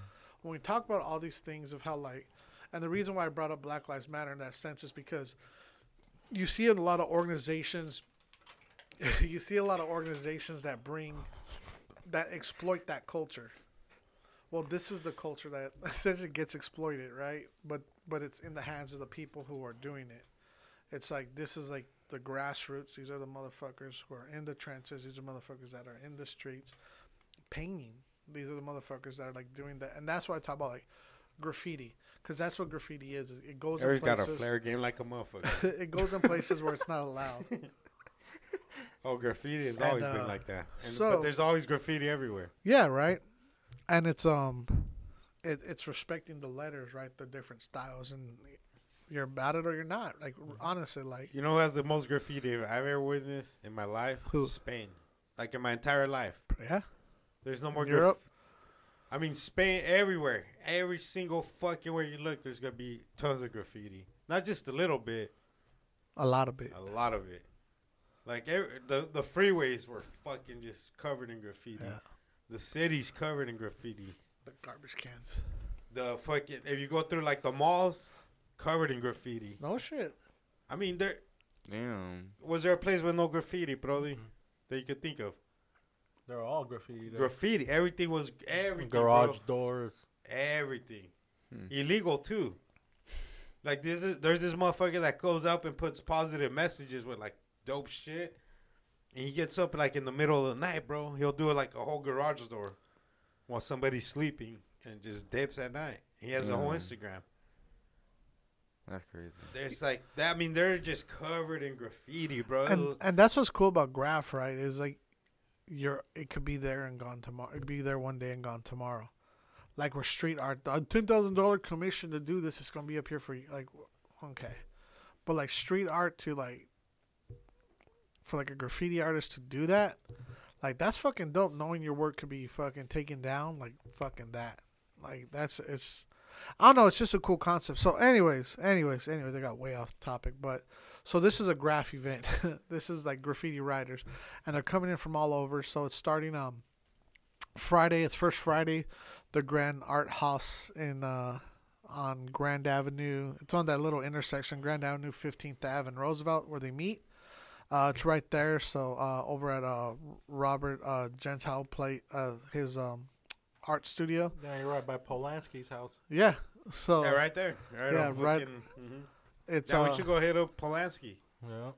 when 0.43 0.53
we 0.53 0.59
talk 0.59 0.85
about 0.87 1.03
all 1.03 1.21
these 1.21 1.41
things 1.41 1.73
of 1.73 1.83
how 1.83 1.97
like, 1.97 2.27
and 2.73 2.83
the 2.83 2.89
reason 2.89 3.15
why 3.15 3.27
I 3.27 3.29
brought 3.29 3.51
up 3.51 3.61
Black 3.63 3.89
Lives 3.89 4.09
Matter 4.09 4.33
in 4.33 4.39
that 4.39 4.55
sense 4.55 4.83
is 4.83 4.91
because 4.93 5.35
you 6.33 6.47
see 6.47 6.67
in 6.67 6.79
a 6.79 6.83
lot 6.83 7.01
of 7.01 7.09
organizations, 7.09 8.03
you 9.21 9.39
see 9.39 9.57
a 9.57 9.65
lot 9.65 9.81
of 9.81 9.89
organizations 9.89 10.63
that 10.63 10.85
bring, 10.85 11.15
that 12.11 12.29
exploit 12.33 12.87
that 12.87 13.07
culture. 13.07 13.51
Well, 14.51 14.63
this 14.63 14.91
is 14.91 15.01
the 15.01 15.13
culture 15.13 15.49
that 15.51 15.73
essentially 15.87 16.29
gets 16.29 16.55
exploited, 16.55 17.13
right? 17.13 17.47
But 17.65 17.83
but 18.09 18.23
it's 18.23 18.41
in 18.41 18.55
the 18.55 18.63
hands 18.63 18.93
of 18.93 18.99
the 18.99 19.07
people 19.07 19.45
who 19.47 19.65
are 19.65 19.73
doing 19.73 20.07
it. 20.11 20.25
It's 20.93 21.11
like 21.11 21.35
this 21.35 21.57
is 21.57 21.71
like 21.71 21.87
the 22.11 22.19
grassroots. 22.19 22.97
These 22.97 23.11
are 23.11 23.19
the 23.19 23.27
motherfuckers 23.27 24.03
who 24.09 24.15
are 24.17 24.29
in 24.37 24.45
the 24.45 24.55
trenches. 24.55 25.05
These 25.05 25.19
are 25.19 25.23
motherfuckers 25.23 25.71
that 25.73 25.87
are 25.87 26.01
in 26.05 26.17
the 26.17 26.27
streets, 26.27 26.73
painting. 27.49 27.93
These 28.33 28.49
are 28.49 28.55
the 28.55 28.61
motherfuckers 28.61 29.17
that 29.17 29.29
are 29.29 29.33
like 29.33 29.55
doing 29.55 29.79
that, 29.79 29.95
and 29.97 30.09
that's 30.09 30.29
why 30.29 30.37
I 30.37 30.39
talk 30.41 30.57
about 30.57 30.71
like 30.71 30.87
graffiti, 31.41 31.95
because 32.23 32.37
that's 32.37 32.59
what 32.59 32.69
graffiti 32.69 33.17
is. 33.17 33.31
is 33.31 33.39
It 33.49 33.59
goes 33.59 33.83
Eric's 33.83 34.01
in 34.01 34.07
got 34.17 34.21
a 34.21 34.37
flare 34.37 34.59
game 34.59 34.81
like 34.81 35.01
a 35.01 35.05
motherfucker. 35.05 35.65
it 35.81 35.91
goes 35.91 36.13
in 36.13 36.21
places 36.21 36.61
where 36.61 36.75
it's 36.75 36.89
not 36.89 37.03
allowed. 37.03 37.45
Oh, 39.05 39.17
graffiti 39.17 39.67
has 39.69 39.77
And, 39.77 39.85
always 39.87 40.03
uh, 40.05 40.13
been 40.13 40.27
like 40.27 40.47
that. 40.47 40.67
And, 40.85 40.95
so- 40.97 41.13
but 41.17 41.23
there's 41.23 41.39
always 41.39 41.67
graffiti 41.67 42.09
everywhere. 42.09 42.51
Yeah, 42.65 42.87
right. 42.87 43.21
And 43.89 44.07
it's 44.07 44.25
um, 44.25 44.67
it, 45.43 45.61
it's 45.67 45.87
respecting 45.87 46.41
the 46.41 46.47
letters, 46.49 46.95
right? 46.95 47.11
The 47.17 47.27
different 47.27 47.63
styles, 47.63 48.13
and 48.13 48.29
you're 49.11 49.25
about 49.25 49.57
it 49.57 49.67
or 49.67 49.75
you're 49.75 49.83
not. 49.85 50.21
Like 50.21 50.37
honestly, 50.61 51.03
like 51.03 51.31
You 51.35 51.43
know 51.43 51.53
who 51.53 51.57
has 51.59 51.75
the 51.75 51.83
most 51.83 52.07
graffiti 52.09 52.55
I've 52.55 52.63
ever 52.87 53.01
witnessed 53.01 53.59
in 53.65 53.75
my 53.75 53.85
life? 53.85 54.19
Who? 54.31 54.47
Spain. 54.47 54.89
Like 55.39 55.55
in 55.55 55.61
my 55.61 55.73
entire 55.73 56.07
life. 56.07 56.35
yeah, 56.63 56.83
There's 57.45 57.63
no 57.63 57.73
more 57.73 57.87
Europe? 57.87 58.21
I 59.11 59.19
mean, 59.19 59.35
Spain, 59.35 59.83
everywhere. 59.87 60.45
Every 60.65 60.99
single 60.99 61.43
fucking 61.43 61.93
where 61.93 62.05
you 62.05 62.19
look, 62.19 62.45
there's 62.45 62.61
going 62.61 62.75
to 62.75 62.79
be 62.79 63.01
tons 63.17 63.43
of 63.43 63.51
graffiti. 63.53 64.07
Not 64.29 64.45
just 64.45 64.69
a 64.69 64.73
little 64.73 64.99
bit, 64.99 65.33
a 66.17 66.27
lot 66.27 66.47
of 66.47 66.61
it. 66.61 66.73
a 66.77 66.81
lot 66.81 67.13
of 67.15 67.29
it. 67.29 67.43
Like, 68.27 68.49
every, 68.49 68.69
the, 68.87 69.09
the 69.13 69.23
freeways 69.23 69.89
were 69.89 70.03
fucking 70.25 70.63
just 70.63 70.97
covered 70.97 71.31
in 71.31 71.41
graffiti. 71.41 71.85
Yeah. 71.85 71.99
The 72.49 72.59
city's 72.59 73.11
covered 73.11 73.49
in 73.49 73.57
graffiti. 73.57 74.15
The 74.45 74.53
garbage 74.63 74.97
cans. 74.97 75.29
The 75.93 76.19
fucking, 76.19 76.61
if 76.65 76.79
you 76.79 76.87
go 76.87 77.01
through 77.03 77.23
like 77.23 77.43
the 77.43 77.53
malls, 77.53 78.09
covered 78.59 78.91
in 78.91 79.01
graffiti. 79.01 79.57
No 79.61 79.79
shit. 79.79 80.15
I 80.69 80.77
mean, 80.77 80.99
there 80.99 81.17
Damn. 81.69 82.31
was 82.41 82.63
there 82.63 82.75
a 82.75 82.77
place 82.77 83.03
with 83.03 83.15
no 83.15 83.27
graffiti, 83.29 83.75
Brody, 83.75 84.17
that 84.69 84.79
you 84.79 84.85
could 84.85 85.03
think 85.03 85.19
of? 85.21 85.35
They're 86.29 86.43
all 86.43 86.65
graffiti. 86.65 87.09
there. 87.09 87.19
Graffiti. 87.19 87.69
Everything 87.69 88.11
was 88.11 88.31
everything. 88.47 88.89
Garage 88.89 89.39
bro. 89.39 89.47
doors. 89.47 89.93
Everything. 90.29 91.09
Hmm. 91.53 91.67
Illegal 91.71 92.19
too. 92.19 92.55
Like 93.65 93.83
this 93.83 94.03
is 94.03 94.19
there's 94.19 94.41
this 94.41 94.55
motherfucker 94.55 95.01
that 95.01 95.19
goes 95.19 95.45
up 95.45 95.65
and 95.65 95.77
puts 95.77 96.01
positive 96.01 96.53
messages 96.53 97.05
with 97.05 97.19
like 97.19 97.35
dope 97.65 97.89
shit. 97.89 98.37
And 99.15 99.25
he 99.25 99.33
gets 99.33 99.59
up 99.59 99.75
like 99.77 99.97
in 99.97 100.05
the 100.05 100.13
middle 100.13 100.47
of 100.47 100.55
the 100.55 100.61
night, 100.67 100.87
bro. 100.87 101.15
He'll 101.15 101.33
do 101.33 101.51
it 101.51 101.55
like 101.55 101.75
a 101.75 101.85
whole 101.85 102.01
garage 102.01 102.43
door 102.43 102.75
while 103.47 103.61
somebody's 103.61 104.07
sleeping 104.07 104.59
and 104.85 105.03
just 105.03 105.31
dips 105.31 105.59
at 105.59 105.73
night. 105.73 106.01
He 106.21 106.31
has 106.33 106.49
a 106.49 106.57
whole 106.57 106.71
Mm. 106.71 106.77
Instagram. 106.77 107.23
That's 108.89 109.05
crazy. 109.13 109.33
There's 109.53 109.83
like 109.83 110.03
that 110.17 110.35
I 110.35 110.39
mean 110.39 110.53
they're 110.53 110.79
just 110.79 111.07
covered 111.07 111.63
in 111.63 111.77
graffiti, 111.77 112.43
bro. 112.43 112.67
And 112.67 112.97
and 113.01 113.17
that's 113.17 113.37
what's 113.37 113.51
cool 113.51 113.69
about 113.69 113.93
graph, 113.93 114.33
right? 114.33 114.55
Is 114.57 114.81
like 114.81 114.99
you're 115.69 116.05
it 116.17 116.31
could 116.31 116.45
be 116.45 116.57
there 116.57 116.87
and 116.87 116.99
gone 116.99 117.21
tomorrow. 117.21 117.51
It 117.51 117.59
could 117.59 117.67
be 117.67 117.83
there 117.83 117.99
one 117.99 118.19
day 118.19 118.33
and 118.33 118.43
gone 118.43 118.63
tomorrow. 118.63 119.09
Like 119.77 119.95
with 119.95 120.07
street 120.07 120.39
art, 120.39 120.61
a 120.67 120.81
ten 120.81 121.07
thousand 121.07 121.35
dollar 121.35 121.59
commission 121.59 122.11
to 122.11 122.21
do 122.21 122.41
this 122.41 122.61
is 122.61 122.71
gonna 122.71 122.87
be 122.87 122.99
up 122.99 123.07
here 123.09 123.21
for 123.21 123.35
you. 123.35 123.45
Like, 123.53 123.69
okay, 124.25 124.55
but 125.25 125.37
like 125.37 125.51
street 125.51 125.89
art 125.89 126.19
to 126.19 126.35
like 126.35 126.67
for 128.31 128.37
like 128.37 128.51
a 128.51 128.55
graffiti 128.55 129.03
artist 129.03 129.33
to 129.33 129.41
do 129.41 129.67
that, 129.67 129.99
like 130.63 130.79
that's 130.79 130.97
fucking 130.97 131.33
dope. 131.33 131.55
Knowing 131.55 131.83
your 131.83 131.95
work 131.95 132.17
could 132.17 132.29
be 132.29 132.47
fucking 132.47 132.89
taken 132.89 133.21
down, 133.21 133.59
like 133.59 133.73
fucking 133.97 134.33
that. 134.33 134.61
Like 135.03 135.29
that's 135.33 135.61
it's. 135.61 136.05
I 136.59 136.69
don't 136.69 136.77
know. 136.77 136.87
It's 136.87 136.97
just 136.97 137.13
a 137.13 137.19
cool 137.19 137.37
concept. 137.37 137.79
So, 137.79 137.97
anyways, 137.97 138.57
anyways, 138.63 139.09
anyways, 139.09 139.35
they 139.35 139.41
got 139.41 139.59
way 139.59 139.75
off 139.75 139.95
topic, 140.01 140.35
but 140.41 140.65
so 141.05 141.21
this 141.21 141.39
is 141.41 141.49
a 141.49 141.55
graph 141.55 141.93
event. 141.93 142.25
this 142.71 142.89
is 142.89 143.05
like 143.05 143.21
graffiti 143.21 143.61
writers, 143.61 144.05
and 144.47 144.55
they're 144.55 144.63
coming 144.63 144.91
in 144.91 144.97
from 144.97 145.17
all 145.17 145.35
over. 145.35 145.63
So 145.63 145.85
it's 145.85 145.97
starting 145.97 146.35
um 146.35 146.63
Friday. 147.57 148.05
It's 148.05 148.15
first 148.15 148.39
Friday, 148.39 148.87
the 149.33 149.43
Grand 149.43 149.83
Art 149.87 150.09
House 150.09 150.71
in 150.77 151.05
uh 151.05 151.41
on 151.89 152.27
Grand 152.27 152.67
Avenue. 152.67 153.35
It's 153.41 153.55
on 153.55 153.67
that 153.67 153.81
little 153.81 154.01
intersection, 154.01 154.61
Grand 154.61 154.85
Avenue, 154.85 155.13
15th 155.13 155.65
Ave, 155.65 155.89
and 155.89 155.99
Roosevelt, 155.99 156.49
where 156.49 156.61
they 156.61 156.71
meet. 156.71 157.03
Uh, 157.71 157.93
it's 157.95 158.05
right 158.05 158.29
there. 158.31 158.59
So 158.61 158.97
uh, 158.99 159.23
over 159.27 159.51
at 159.51 159.63
uh, 159.65 159.93
Robert 160.29 160.81
uh, 160.85 161.09
Gentile 161.19 161.65
plate 161.65 162.03
uh, 162.13 162.33
his 162.53 162.77
um, 162.77 163.07
art 163.67 163.87
studio. 163.87 164.33
Yeah, 164.43 164.59
you're 164.59 164.69
right 164.69 164.85
by 164.87 164.97
Polanski's 164.97 165.69
house. 165.69 165.95
Yeah. 166.09 166.35
So 166.71 167.05
Yeah, 167.05 167.11
right 167.11 167.35
there. 167.35 167.57
Right 167.79 167.93
Yeah, 167.93 168.09
on 168.09 168.17
right- 168.17 168.41
fucking- 168.41 168.63
mhm. 168.81 169.03
it's 169.49 169.73
Now 169.73 169.85
uh, 169.85 169.91
we 169.91 169.97
should 169.97 170.07
go 170.07 170.19
hit 170.21 170.37
up 170.37 170.57
Polanski. 170.61 171.17
Yeah. 171.49 171.71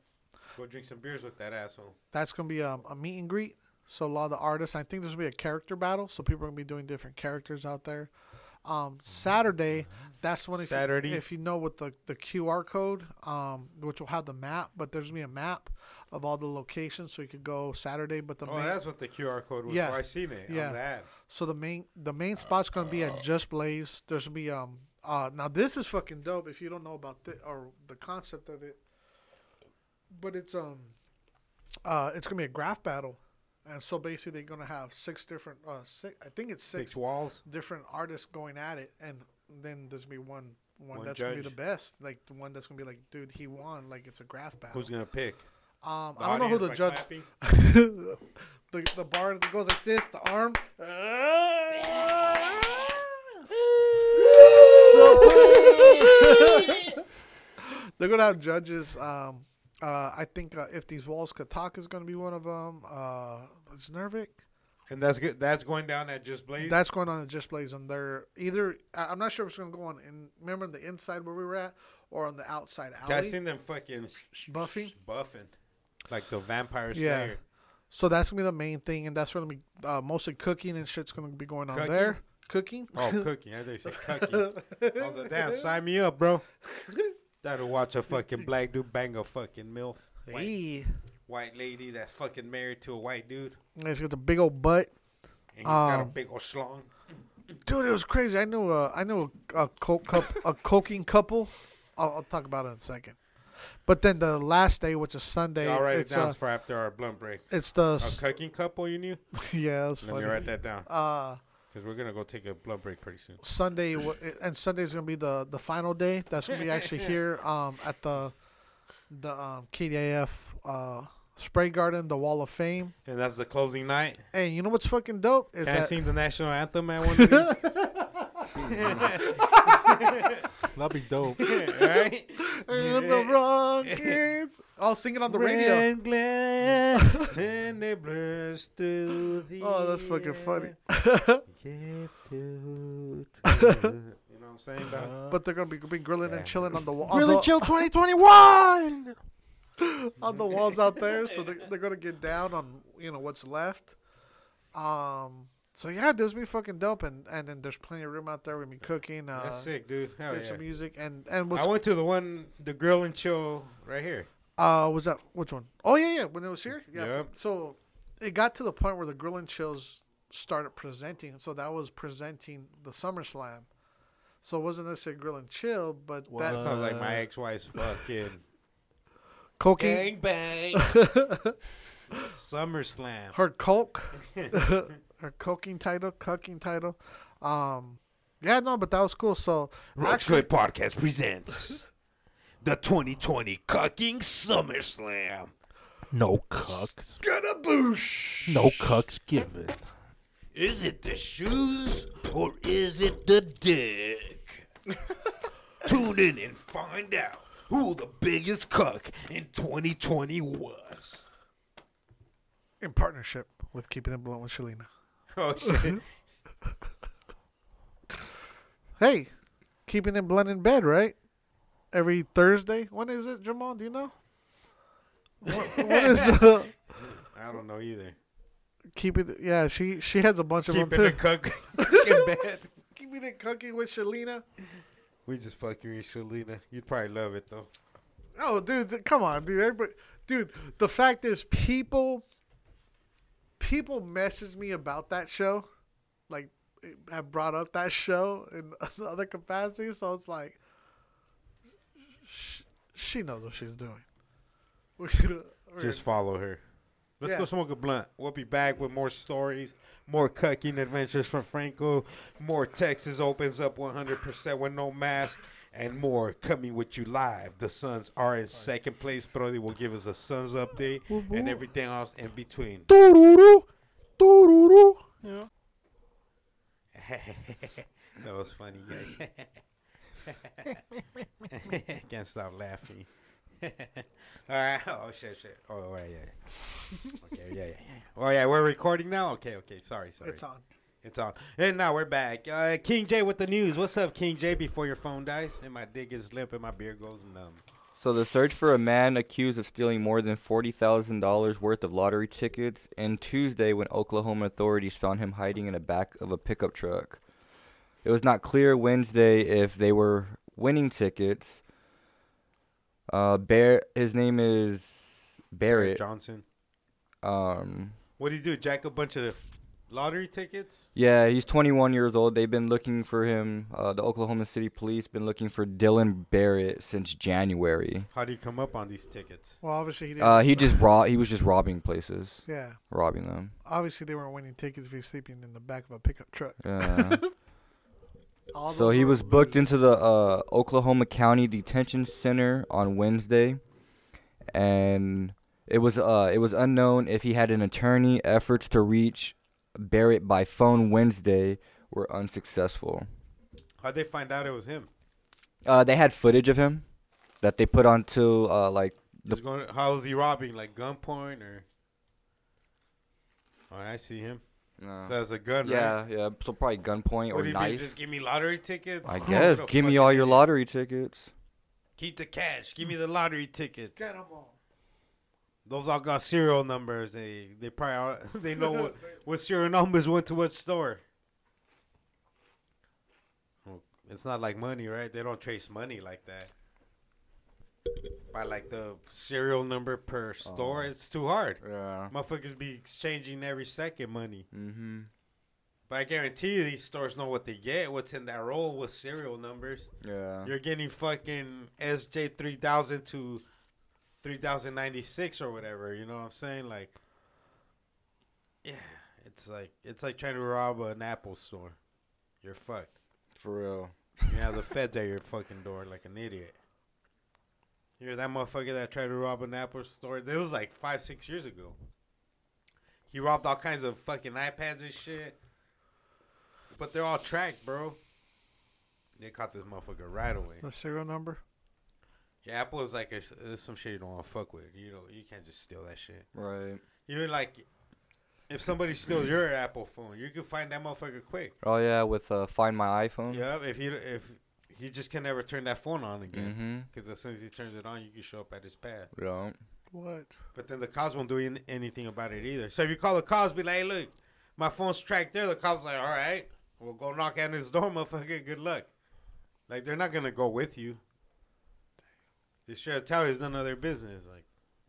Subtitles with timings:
[0.57, 1.95] Go drink some beers with that asshole.
[2.11, 3.57] that's gonna be um, a meet and greet.
[3.89, 6.09] So a lot of the artists, I think there's gonna be a character battle.
[6.09, 8.11] So people are gonna be doing different characters out there.
[8.65, 9.87] Um, Saturday,
[10.21, 11.11] that's when if Saturday.
[11.11, 14.71] You, if you know with the the QR code, um, which will have the map,
[14.77, 15.69] but there's gonna be a map
[16.13, 18.21] of all the locations, so you could go Saturday.
[18.21, 19.89] But the oh, main, that's what the QR code was Yeah.
[19.91, 19.97] for.
[19.97, 20.69] I seen it Yeah.
[20.69, 21.05] on that.
[21.27, 24.03] so the main the main spot's gonna be at Just Blaze.
[24.07, 27.25] There's gonna be um uh now this is fucking dope if you don't know about
[27.25, 28.79] the or the concept of it,
[30.21, 30.79] but it's um
[31.85, 33.19] uh it's gonna be a graph battle,
[33.71, 36.97] and so basically they're gonna have six different uh six I think it's Six, six,
[36.97, 37.43] walls.
[37.49, 39.19] different artists going at it, and
[39.63, 42.53] then there's gonna be one one, One that's gonna be the best, like the one
[42.53, 44.81] that's gonna be like, dude, he won, like it's a graph battle.
[44.81, 45.37] Who's gonna pick?
[45.85, 46.97] um, The I don't know who the judge.
[47.09, 48.19] by the
[48.97, 50.55] the bar that goes like this, the arm.
[57.99, 58.97] They're gonna have judges.
[58.97, 59.45] Um,
[59.83, 62.83] uh, I think uh, if these walls could talk is gonna be one of them.
[62.89, 63.41] Uh,
[63.75, 64.29] it's Nervik.
[64.91, 65.41] And that's good.
[65.41, 66.69] That's going down at Just Blaze.
[66.71, 68.77] That's going on at Just Blaze, and they're either.
[68.95, 70.29] I'm not sure if it's gonna go on in.
[70.41, 71.75] Remember the inside where we were at,
[72.11, 73.15] or on the outside alley.
[73.15, 74.07] I seen them fucking
[74.51, 74.93] Buffing?
[75.09, 75.47] buffing,
[76.11, 77.35] like the Vampire Yeah.
[77.89, 80.87] So that's gonna be the main thing, and that's gonna be uh, mostly cooking and
[80.89, 81.93] shit's gonna be going on Cooking?
[81.93, 82.19] there.
[82.49, 82.89] Cooking.
[82.97, 83.55] Oh, cooking.
[83.55, 84.35] I did say cooking.
[84.83, 86.43] I was like, damn, sign me up, bro.
[87.43, 89.97] That'll watch a fucking black dude bang a fucking milf.
[90.31, 90.87] White, Hey,
[91.27, 93.55] white lady that's fucking married to a white dude.
[93.77, 94.91] And he's got a big old butt.
[95.57, 96.83] And he's got a Um, big old schlong.
[97.67, 98.39] Dude, it was crazy.
[98.39, 101.49] I knew a, I knew a, a coke cup, a coking couple.
[101.99, 103.15] I'll, I'll talk about it in a second.
[103.85, 106.49] But then the last day, which is Sunday, I'll write it it's down uh, for
[106.49, 107.41] after our blunt break.
[107.51, 109.17] it's the A s- cooking couple, you knew?
[109.53, 110.85] yeah, it's Let me write that down.
[110.87, 111.37] Uh,
[111.73, 113.37] Because we're going to go take a blood break pretty soon.
[113.43, 116.23] Sunday wa- and Sunday's gonna be the the final day.
[116.29, 118.33] That's gonna be actually here um at the
[119.21, 120.29] the um KDAF
[120.65, 121.03] uh
[121.37, 122.93] spray garden, the Wall of Fame.
[123.07, 124.19] And that's the closing night.
[124.33, 127.21] Hey, you know what's fucking dope is Can I sing the national anthem at one
[127.21, 127.73] of these?
[130.77, 131.39] That'd be dope.
[131.39, 132.29] right?
[132.69, 134.61] and the Rockets.
[134.79, 135.69] I'll sing it on the radio.
[135.69, 140.71] Ran glad and they burst through the Oh, that's fucking funny.
[140.89, 141.47] Get
[142.31, 145.31] to- to- you know what I'm saying, dog?
[145.31, 146.39] But they're gonna be, be grilling Yeah.
[146.39, 147.17] and chilling on the wall.
[147.17, 149.15] Really on chill 2021.
[150.23, 153.47] on the walls out there, so they, they're gonna get down on you know what's
[153.47, 153.95] left.
[154.75, 155.47] Um.
[155.75, 158.57] So yeah, there's be fucking dope, and and then there's plenty of room out there.
[158.57, 159.29] Gonna be cooking.
[159.29, 160.11] Uh, That's sick, dude.
[160.19, 160.43] Hell yeah.
[160.43, 164.27] some music, and and I went to the one, the grill and chill right here.
[164.59, 165.65] uh was that which one?
[165.85, 166.25] Oh yeah, yeah.
[166.25, 167.07] When it was here, yeah.
[167.07, 167.29] Yep.
[167.33, 167.77] So
[168.21, 171.39] it got to the point where the grill and chills started presenting.
[171.39, 173.61] So that was presenting the SummerSlam.
[174.43, 177.67] So it wasn't necessarily grill and chill, but That that sounds like my Uh, ex-wife's
[177.67, 178.41] fucking
[179.59, 180.75] cocaine, bang.
[182.29, 183.33] SummerSlam.
[183.35, 184.03] her coke.
[185.23, 186.97] her coking title, cucking title.
[187.41, 187.99] Um,
[188.43, 189.35] yeah, no, but that was cool.
[189.35, 191.87] So Roach Actually- Clip Podcast presents
[192.63, 195.49] the 2020 Cucking SummerSlam.
[196.13, 197.19] No cucks.
[197.21, 198.53] Gadaboosh.
[198.53, 199.71] No cucks given.
[200.55, 204.69] Is it the shoes or is it the dick?
[205.87, 207.39] Tune in and find out
[207.71, 211.25] who the biggest cuck in 2020 was.
[212.83, 214.87] in partnership with Keeping It Blunt with Shalina.
[215.37, 216.01] Oh shit!
[219.01, 219.29] Hey,
[219.87, 221.17] Keeping It Blunt in bed, right?
[221.93, 222.87] Every Thursday.
[222.91, 223.75] When is it, Jamal?
[223.75, 224.13] Do you know?
[225.41, 226.65] What, what is the
[227.37, 228.13] I don't know either.
[228.95, 229.39] keep it?
[229.43, 231.45] Yeah, she she has a bunch of Keeping them the
[231.85, 232.15] too.
[232.15, 232.61] in bed.
[232.95, 234.43] Keeping it cooking with Shalina.
[235.27, 236.61] We just fucking with Shalina.
[236.71, 237.67] You'd probably love it though.
[238.41, 239.61] Oh, dude, th- come on, dude.
[239.61, 239.93] Everybody,
[240.27, 240.51] dude.
[240.79, 242.25] The fact is, people,
[243.73, 245.65] people message me about that show,
[246.29, 246.51] like
[247.11, 248.73] have brought up that show in
[249.07, 249.99] other capacities.
[249.99, 250.59] So it's like,
[252.29, 252.63] sh-
[252.95, 254.03] she knows what she's doing.
[254.99, 255.41] We're gonna,
[255.81, 256.59] Just follow her.
[257.21, 257.39] Let's Yeah.
[257.39, 258.09] go smoke a blunt.
[258.19, 259.73] We'll be back with more stories,
[260.07, 262.05] more cucking adventures from Franco,
[262.41, 265.39] more Texas opens up 100% with no mask,
[265.75, 267.53] and more coming with you live.
[267.59, 269.27] The Suns are in second place.
[269.27, 272.83] Brody will give us a Suns update and everything else in between.
[272.87, 273.65] Doo-doo-doo.
[274.19, 274.97] Doo-doo-doo.
[275.25, 275.45] Yeah.
[278.25, 279.29] that was funny, guys.
[282.11, 283.07] Can't stop laughing.
[283.63, 283.71] All
[284.49, 284.81] right.
[284.89, 285.59] Oh shit, shit.
[285.71, 287.11] Oh right, yeah.
[287.33, 288.01] Okay, yeah, yeah, yeah.
[288.17, 289.33] Oh yeah, we're recording now.
[289.33, 289.79] Okay, okay.
[289.79, 290.31] Sorry, sorry.
[290.31, 290.57] It's on.
[291.05, 291.33] It's on.
[291.59, 292.47] And now we're back.
[292.47, 293.77] Uh, King J with the news.
[293.77, 294.55] What's up, King J?
[294.55, 297.55] Before your phone dies and my dick is limp and my beer goes numb.
[298.01, 301.83] So the search for a man accused of stealing more than forty thousand dollars worth
[301.83, 306.31] of lottery tickets and Tuesday when Oklahoma authorities found him hiding in the back of
[306.31, 307.19] a pickup truck.
[308.05, 310.27] It was not clear Wednesday if they were
[310.57, 311.63] winning tickets.
[313.13, 314.81] Uh, Bear, his name is
[315.51, 315.99] Barrett.
[315.99, 316.45] Johnson.
[317.25, 318.57] Um, What do you do?
[318.57, 319.37] Jack a bunch of
[319.93, 320.91] lottery tickets?
[320.95, 322.35] yeah, he's 21 years old.
[322.35, 323.67] They've been looking for him.
[323.75, 328.05] Uh, the Oklahoma City Police been looking for Dylan Barrett since January.
[328.15, 329.57] How do you come up on these tickets?
[329.63, 330.27] Well, obviously he didn't.
[330.27, 331.07] Uh, he just rob.
[331.07, 332.71] He was just robbing places, yeah.
[332.91, 333.53] robbing them.
[333.67, 336.55] Obviously they weren't winning tickets if he's sleeping in the back of a pickup truck.
[336.65, 337.17] Yeah.
[338.77, 343.57] So he were was booked into the uh, Oklahoma County Detention Center on Wednesday,
[344.53, 345.33] and
[345.67, 348.23] it was uh, it was unknown if he had an attorney.
[348.25, 349.37] Efforts to reach
[349.79, 351.59] Barrett by phone Wednesday
[351.91, 353.07] were unsuccessful.
[353.83, 354.89] How'd they find out it was him?
[355.67, 356.85] Uh, they had footage of him
[357.41, 360.55] that they put onto uh, like the going, how was he robbing?
[360.55, 361.65] Like gunpoint or?
[363.71, 364.41] Oh, I see him.
[364.87, 365.75] uh, So that's a gun, right?
[365.75, 367.53] yeah yeah so probably gunpoint What or do mean?
[367.55, 367.79] knife.
[367.79, 369.09] Just give me lottery tickets?
[369.09, 371.19] I guess a give me all your lottery tickets.
[371.97, 372.75] Keep the cash.
[372.75, 373.93] Give me the lottery tickets.
[373.97, 374.52] Get them all.
[375.67, 377.13] Those all got serial numbers.
[377.13, 381.01] They they probably all, they know what, what serial numbers went to what store.
[384.11, 385.11] It's not like money, right?
[385.11, 386.49] They don't trace money like that.
[388.35, 390.89] By like the serial number per store, Oh.
[390.89, 391.59] it's too hard.
[391.67, 392.09] Yeah.
[392.13, 394.47] Motherfuckers be exchanging every second money.
[394.55, 395.01] Mm-hmm.
[395.89, 398.91] But I guarantee you, these stores know what they get, what's in that roll with
[398.93, 399.89] serial numbers.
[400.07, 400.45] Yeah.
[400.47, 403.41] You're getting fucking SJ three thousand to
[404.23, 405.95] three thousand ninety six or whatever.
[405.95, 406.69] You know what I'm saying?
[406.69, 406.95] Like,
[408.65, 408.75] yeah,
[409.27, 411.73] it's like it's like trying to rob an Apple store.
[412.43, 412.99] You're fucked.
[413.39, 413.91] For real.
[414.31, 416.55] You have the feds at your fucking door like an idiot.
[417.99, 420.19] You're that motherfucker that tried to rob an Apple store.
[420.19, 421.73] It was like five, six years ago.
[423.11, 425.39] He robbed all kinds of fucking iPads and shit.
[426.79, 427.95] But they're all tracked, bro.
[429.21, 430.57] They caught this motherfucker right away.
[430.63, 431.39] The serial number.
[432.45, 434.65] Yeah, Apple is like a, there's some shit you don't want to fuck with.
[434.75, 436.25] You know, you can't just steal that shit.
[436.35, 436.79] Right.
[437.09, 437.53] Even like,
[438.51, 441.53] if somebody steals your Apple phone, you can find that motherfucker quick.
[441.65, 443.35] Oh yeah, with uh, Find My iPhone.
[443.37, 444.23] Yeah, if you if
[444.77, 446.79] he just can never turn that phone on again, Mm-hmm.
[446.93, 449.07] because as soon as he turns it on, you can show up at his pad.
[449.21, 449.51] Yeah.
[449.93, 450.25] What?
[450.57, 452.71] But then the cops won't do an- anything about it either.
[452.71, 454.09] So if you call the cops, be like, "Hey, look,
[454.57, 456.49] my phone's tracked there." The cops like, "All right,
[456.81, 458.45] we'll go knock on his door, motherfucker.
[458.45, 458.85] Good luck."
[459.69, 460.99] Like they're not gonna go with you.
[462.67, 464.25] The sheriff tell you it's none of their business.
[464.31, 464.45] Like,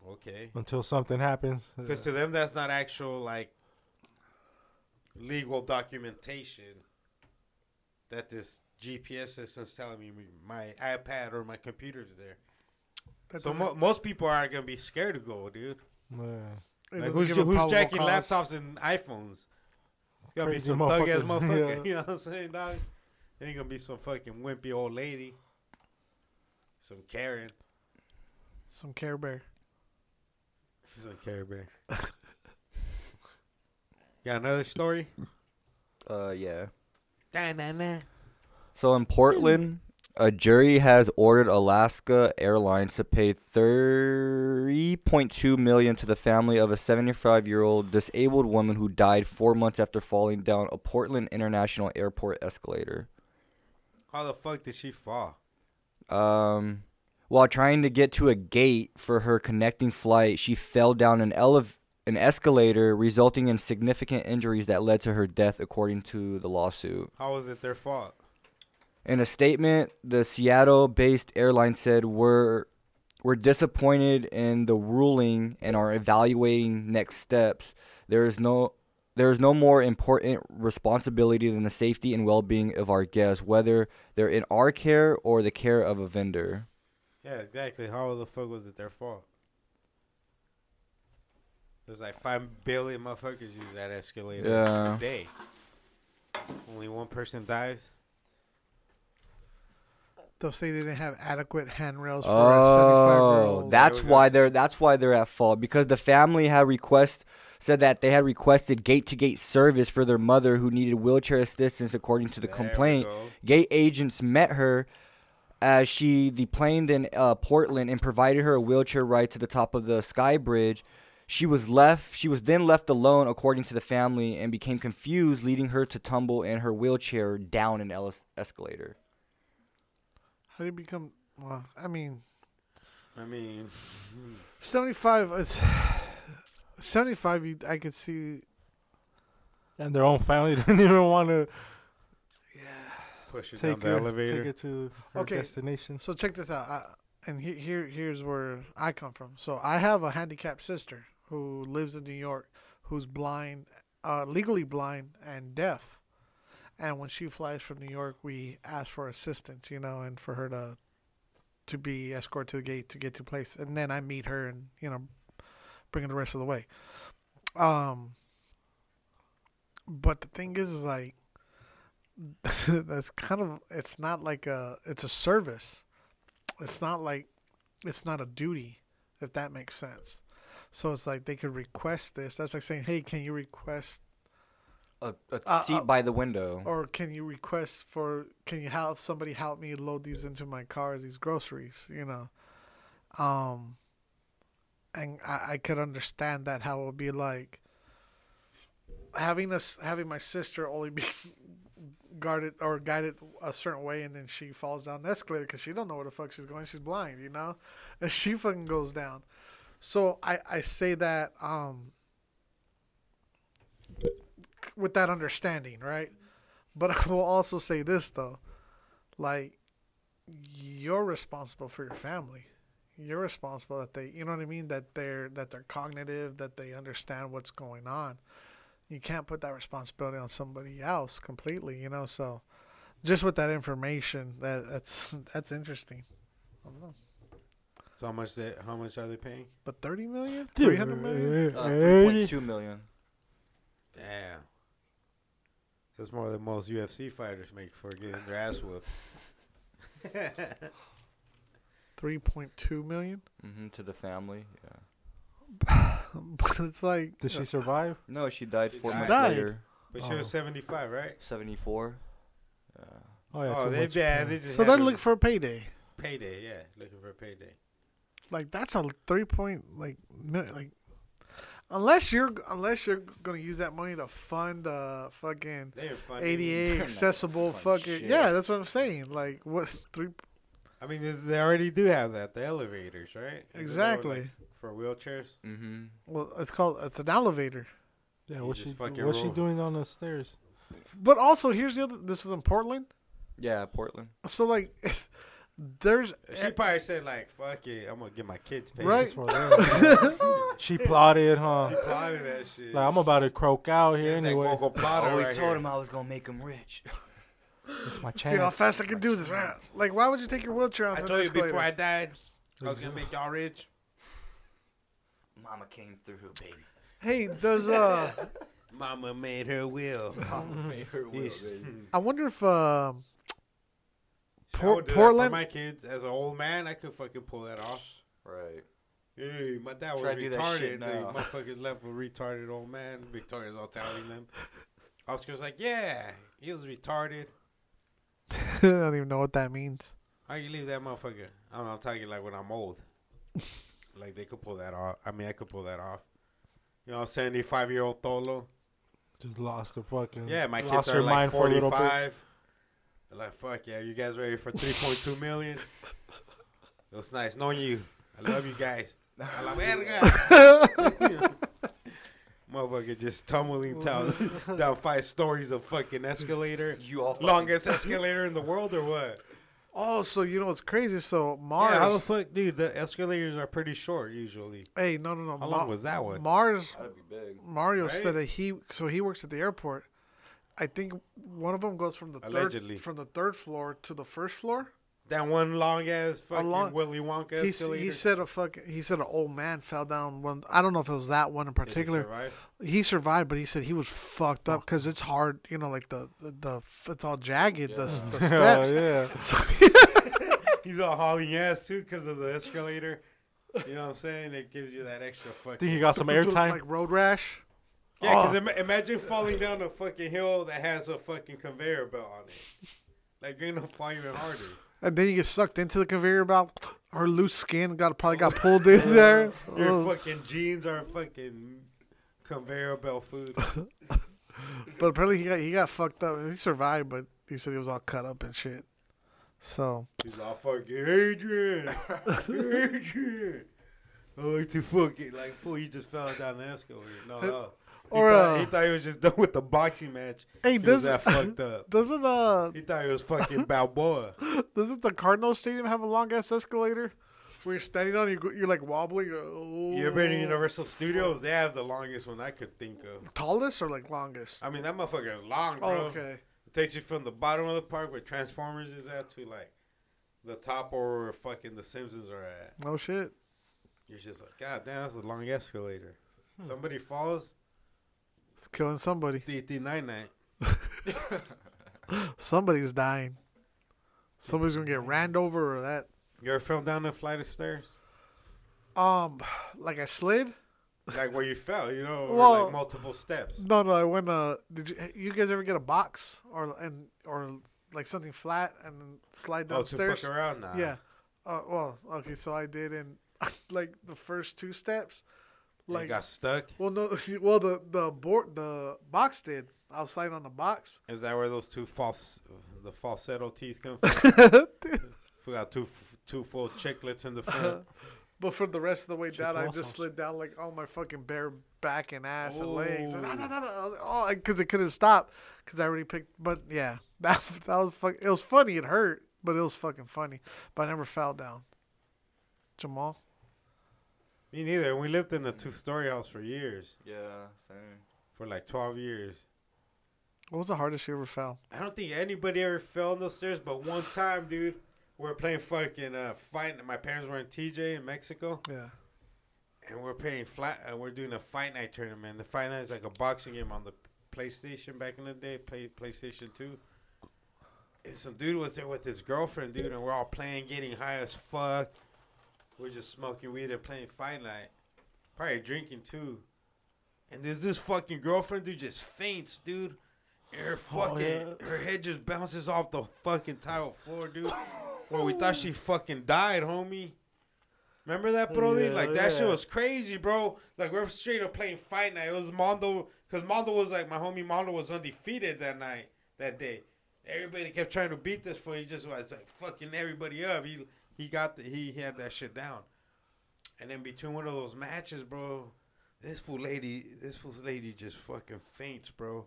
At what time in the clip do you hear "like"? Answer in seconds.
3.21-3.51, 16.91-17.11, 91.99-92.19, 170.83-171.15, 174.23-174.45, 177.01-177.25, 181.07-181.25, 182.53-182.61, 197.11-197.59, 219.17-219.57, 256.83-257.17, 268.31-268.51, 269.77-269.97, 270.53-270.71, 279.05-279.41, 284.21-284.29, 294.45-294.73, 297.05-297.29, 302.73-302.87, 309.73-309.93, 335.41-335.55, 342.07-342.23, 343.95-344.15, 351.01-351.15, 353.15-353.35, 395.69-395.89, 406.51-406.65, 413.21-413.39, 434.29-434.49, 435.11-435.35, 448.47-448.63, 453.69-453.89, 459.25-459.51, 464.21-464.37, 479.57-479.79, 480.93-481.13, 482.43-482.51, 487.73-487.87, 493.49-493.73, 495.67-495.81, 495.81-495.89, 510.17-510.31, 513.73-513.81, 528.27-528.47, 542.71-542.83, 568.73-568.93, 570.57-570.71, 573.69-573.89, 579.11-579.27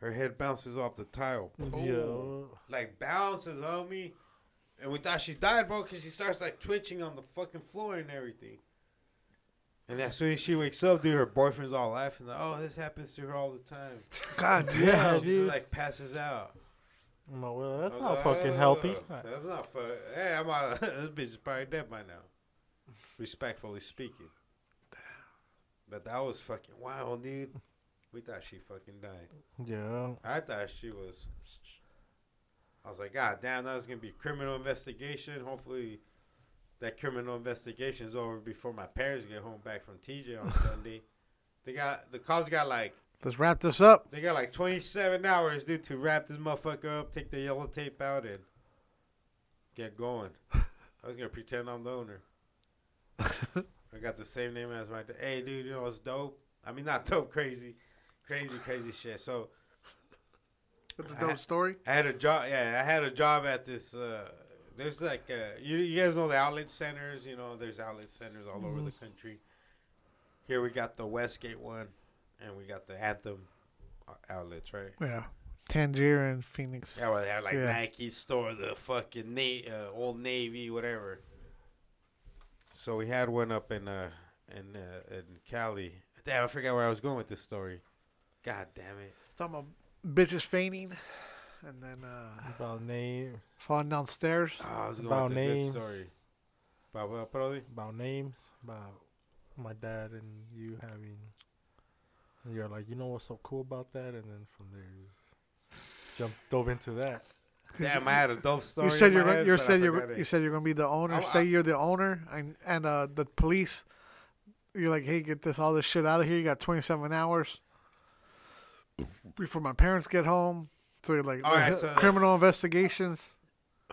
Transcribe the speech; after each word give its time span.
Her 0.00 0.12
head 0.12 0.38
bounces 0.38 0.76
off 0.78 0.96
the 0.96 1.04
tile. 1.04 1.52
Boom 1.58 1.74
Yeah. 1.84 2.74
like 2.74 2.98
bounces 2.98 3.62
on 3.62 3.88
me, 3.88 4.14
and 4.80 4.90
we 4.90 4.98
thought 4.98 5.20
she 5.20 5.34
died, 5.34 5.68
bro, 5.68 5.82
because 5.82 6.02
she 6.02 6.08
starts 6.10 6.40
like 6.40 6.58
twitching 6.58 7.02
on 7.02 7.16
the 7.16 7.22
fucking 7.22 7.60
floor 7.60 7.96
and 7.96 8.10
everything. 8.10 8.58
And 9.88 10.00
as 10.00 10.16
soon 10.16 10.32
as 10.32 10.40
she 10.40 10.54
wakes 10.54 10.82
up, 10.84 11.02
dude, 11.02 11.14
her 11.14 11.26
boyfriend's 11.26 11.72
all 11.72 11.90
laughing, 11.90 12.28
like, 12.28 12.36
"Oh, 12.38 12.60
this 12.60 12.76
happens 12.76 13.12
to 13.14 13.22
her 13.22 13.34
all 13.34 13.50
the 13.50 13.58
time." 13.58 14.04
God 14.36 14.66
damn. 14.68 14.82
Yeah, 14.82 15.18
she 15.18 15.24
dude. 15.24 15.48
like 15.48 15.70
passes 15.70 16.16
out. 16.16 16.54
No, 17.32 17.52
well, 17.52 17.78
that's 17.80 17.94
I 17.94 17.98
not 18.00 18.22
fucking 18.24 18.56
healthy. 18.56 18.94
"Oh, 18.96 19.20
That's 19.22 19.44
not 19.44 19.72
fun. 19.72 19.82
Hey, 20.14 20.34
I'm 20.34 20.50
uh, 20.50 20.74
this 20.80 21.08
bitch 21.10 21.28
is 21.28 21.36
probably 21.36 21.66
dead 21.66 21.88
by 21.88 22.00
now. 22.00 22.24
Respectfully 23.18 23.80
speaking. 23.80 24.26
But 25.88 26.04
that 26.04 26.18
was 26.18 26.40
fucking 26.40 26.74
wild, 26.80 27.22
dude. 27.22 27.50
We 28.12 28.20
thought 28.20 28.42
she 28.42 28.58
fucking 28.58 28.94
died. 29.00 29.28
Yeah. 29.64 30.10
I 30.24 30.40
thought 30.40 30.68
she 30.80 30.90
was. 30.90 31.26
I 32.84 32.88
was 32.90 32.98
like, 32.98 33.12
God 33.12 33.38
damn, 33.42 33.64
that 33.64 33.74
was 33.76 33.86
gonna 33.86 33.98
be 33.98 34.08
a 34.08 34.12
criminal 34.12 34.56
investigation. 34.56 35.44
Hopefully, 35.44 36.00
that 36.80 36.98
criminal 36.98 37.36
investigation 37.36 38.06
is 38.06 38.16
over 38.16 38.38
before 38.38 38.72
my 38.72 38.86
parents 38.86 39.26
get 39.26 39.42
home 39.42 39.60
back 39.64 39.84
from 39.84 39.98
TJ 39.98 40.42
on 40.42 40.50
Sunday. 40.62 41.02
They 41.64 41.74
got 41.74 42.10
the 42.10 42.18
calls 42.18 42.48
got 42.48 42.68
like 42.68 42.94
Let's 43.22 43.38
wrap 43.38 43.60
this 43.60 43.80
up. 43.80 44.10
they 44.10 44.20
got 44.20 44.34
like 44.34 44.52
27 44.52 45.26
hours, 45.26 45.64
dude, 45.64 45.84
to 45.84 45.96
wrap 45.98 46.26
this 46.26 46.38
motherfucker 46.38 47.00
up, 47.00 47.12
take 47.12 47.30
the 47.30 47.40
yellow 47.40 47.66
tape 47.66 48.00
out, 48.00 48.24
and 48.24 48.38
get 49.74 49.96
going. 49.96 50.30
I 50.54 51.06
was 51.06 51.16
gonna 51.16 51.28
pretend 51.28 51.68
I'm 51.68 51.84
the 51.84 51.90
owner. 51.90 52.20
I 53.18 53.98
got 54.00 54.16
the 54.16 54.24
same 54.24 54.54
name 54.54 54.72
as 54.72 54.88
my. 54.88 55.02
da- 55.02 55.14
Hey, 55.20 55.42
dude, 55.42 55.66
you 55.66 55.72
know 55.72 55.82
what's 55.82 55.98
dope? 55.98 56.38
I 56.66 56.72
mean, 56.72 56.84
not 56.86 57.04
dope, 57.06 57.30
crazy, 57.30 57.74
crazy, 58.26 58.56
crazy 58.58 58.92
shit. 58.92 59.20
So. 59.20 59.48
It's 60.98 61.12
a 61.14 61.16
dope 61.16 61.38
story. 61.38 61.76
I 61.86 61.94
had 61.94 62.04
a 62.04 62.12
job. 62.12 62.44
Yeah, 62.48 62.78
I 62.78 62.84
had 62.84 63.02
a 63.02 63.10
job 63.10 63.46
at 63.46 63.64
this. 63.64 63.94
Uh, 63.94 64.28
there's 64.76 65.00
like 65.00 65.24
uh, 65.30 65.58
you, 65.60 65.78
you 65.78 65.98
guys 65.98 66.14
know 66.14 66.28
the 66.28 66.36
outlet 66.36 66.68
centers. 66.70 67.24
You 67.24 67.36
know, 67.36 67.56
there's 67.56 67.80
outlet 67.80 68.10
centers 68.10 68.46
all 68.46 68.64
over 68.66 68.82
the 68.82 68.90
country. 68.90 69.38
Here 70.46 70.60
we 70.60 70.68
got 70.68 70.96
the 70.98 71.06
Westgate 71.06 71.58
one, 71.58 71.88
and 72.44 72.56
we 72.56 72.64
got 72.64 72.86
the 72.86 73.00
Anthem 73.02 73.46
outlets, 74.28 74.72
right? 74.72 74.92
Yeah. 75.00 75.24
Tanger 75.68 76.32
and 76.32 76.44
Phoenix. 76.44 76.96
Yeah, 76.98 77.10
well, 77.10 77.22
they 77.22 77.28
have 77.28 77.44
like 77.44 77.54
Yeah. 77.54 77.72
Nike 77.72 78.10
store, 78.10 78.54
the 78.54 78.74
fucking 78.74 79.32
Na- 79.34 79.72
uh, 79.72 79.90
Old 79.94 80.18
Navy, 80.18 80.68
whatever. 80.70 81.20
So 82.74 82.96
we 82.96 83.06
had 83.08 83.28
one 83.28 83.52
up 83.52 83.70
in 83.70 83.86
uh 83.88 84.10
in 84.50 84.74
uh, 84.76 85.14
in 85.14 85.24
Cali. 85.48 85.94
Damn, 86.24 86.44
I 86.44 86.46
forgot 86.48 86.74
where 86.74 86.84
I 86.84 86.88
was 86.88 87.00
going 87.00 87.16
with 87.16 87.28
this 87.28 87.40
story. 87.40 87.80
God 88.44 88.66
damn 88.74 88.98
it. 88.98 89.14
Talking 89.38 89.54
about 89.54 89.66
bitches 90.14 90.42
fainting. 90.42 90.92
and 91.66 91.82
then 91.82 92.04
uh, 92.04 92.50
About 92.58 92.82
names, 92.82 93.36
falling 93.58 93.90
downstairs. 93.90 94.52
Oh, 94.62 94.82
I 94.84 94.88
was 94.88 94.96
going 94.98 95.06
About 95.08 95.28
with 95.28 95.34
the 95.38 95.46
good 95.46 95.54
names. 95.56 95.74
story. 95.76 96.06
About 96.94 97.10
what, 97.10 97.30
Brody? 97.32 97.62
about 97.72 97.94
names, 97.96 98.34
about 98.64 98.94
my 99.56 99.72
dad 99.74 100.10
and 100.12 100.22
you 100.54 100.76
having. 100.80 101.16
And 102.44 102.54
you're 102.54 102.68
like, 102.68 102.88
you 102.88 102.94
know 102.94 103.06
what's 103.06 103.26
so 103.26 103.38
cool 103.42 103.60
about 103.60 103.92
that? 103.92 104.14
And 104.14 104.24
then 104.24 104.46
from 104.56 104.66
there, 104.72 104.82
you 104.82 105.06
just 105.70 106.18
jump 106.18 106.32
dove 106.50 106.68
into 106.68 106.92
that. 106.92 107.22
Damn, 107.78 108.08
I 108.08 108.12
had 108.12 108.30
a 108.30 108.36
dope 108.36 108.62
story. 108.62 108.86
You 108.88 108.90
said 108.90 109.12
you're 109.12 109.22
gonna, 109.22 109.36
head, 109.38 109.46
you 109.46 109.56
said 109.58 109.80
you're 109.80 109.92
forgot 109.92 110.08
go- 110.08 110.14
it. 110.14 110.18
you 110.18 110.24
said 110.24 110.42
you're 110.42 110.50
gonna 110.50 110.64
be 110.64 110.72
the 110.72 110.88
owner. 110.88 111.14
I'm- 111.14 111.22
Say 111.32 111.38
I- 111.40 111.42
you're 111.42 111.62
the 111.62 111.76
owner, 111.78 112.22
and 112.32 112.56
and 112.66 112.84
uh, 112.86 113.06
the 113.14 113.24
police. 113.24 113.84
You're 114.74 114.90
like, 114.90 115.04
hey, 115.04 115.20
get 115.20 115.42
this 115.42 115.58
all 115.58 115.72
this 115.74 115.84
shit 115.84 116.04
out 116.06 116.20
of 116.20 116.26
here. 116.26 116.36
You 116.36 116.44
got 116.44 116.60
27 116.60 117.12
hours 117.12 117.60
before 119.36 119.60
my 119.62 119.72
parents 119.72 120.06
get 120.06 120.24
home. 120.24 120.68
So 121.02 121.12
you're 121.14 121.22
like, 121.22 121.40
Oh, 121.44 121.50
I 121.50 121.70
saw 121.72 121.80
that. 121.86 121.96
criminal 121.96 122.34
investigations. 122.34 123.20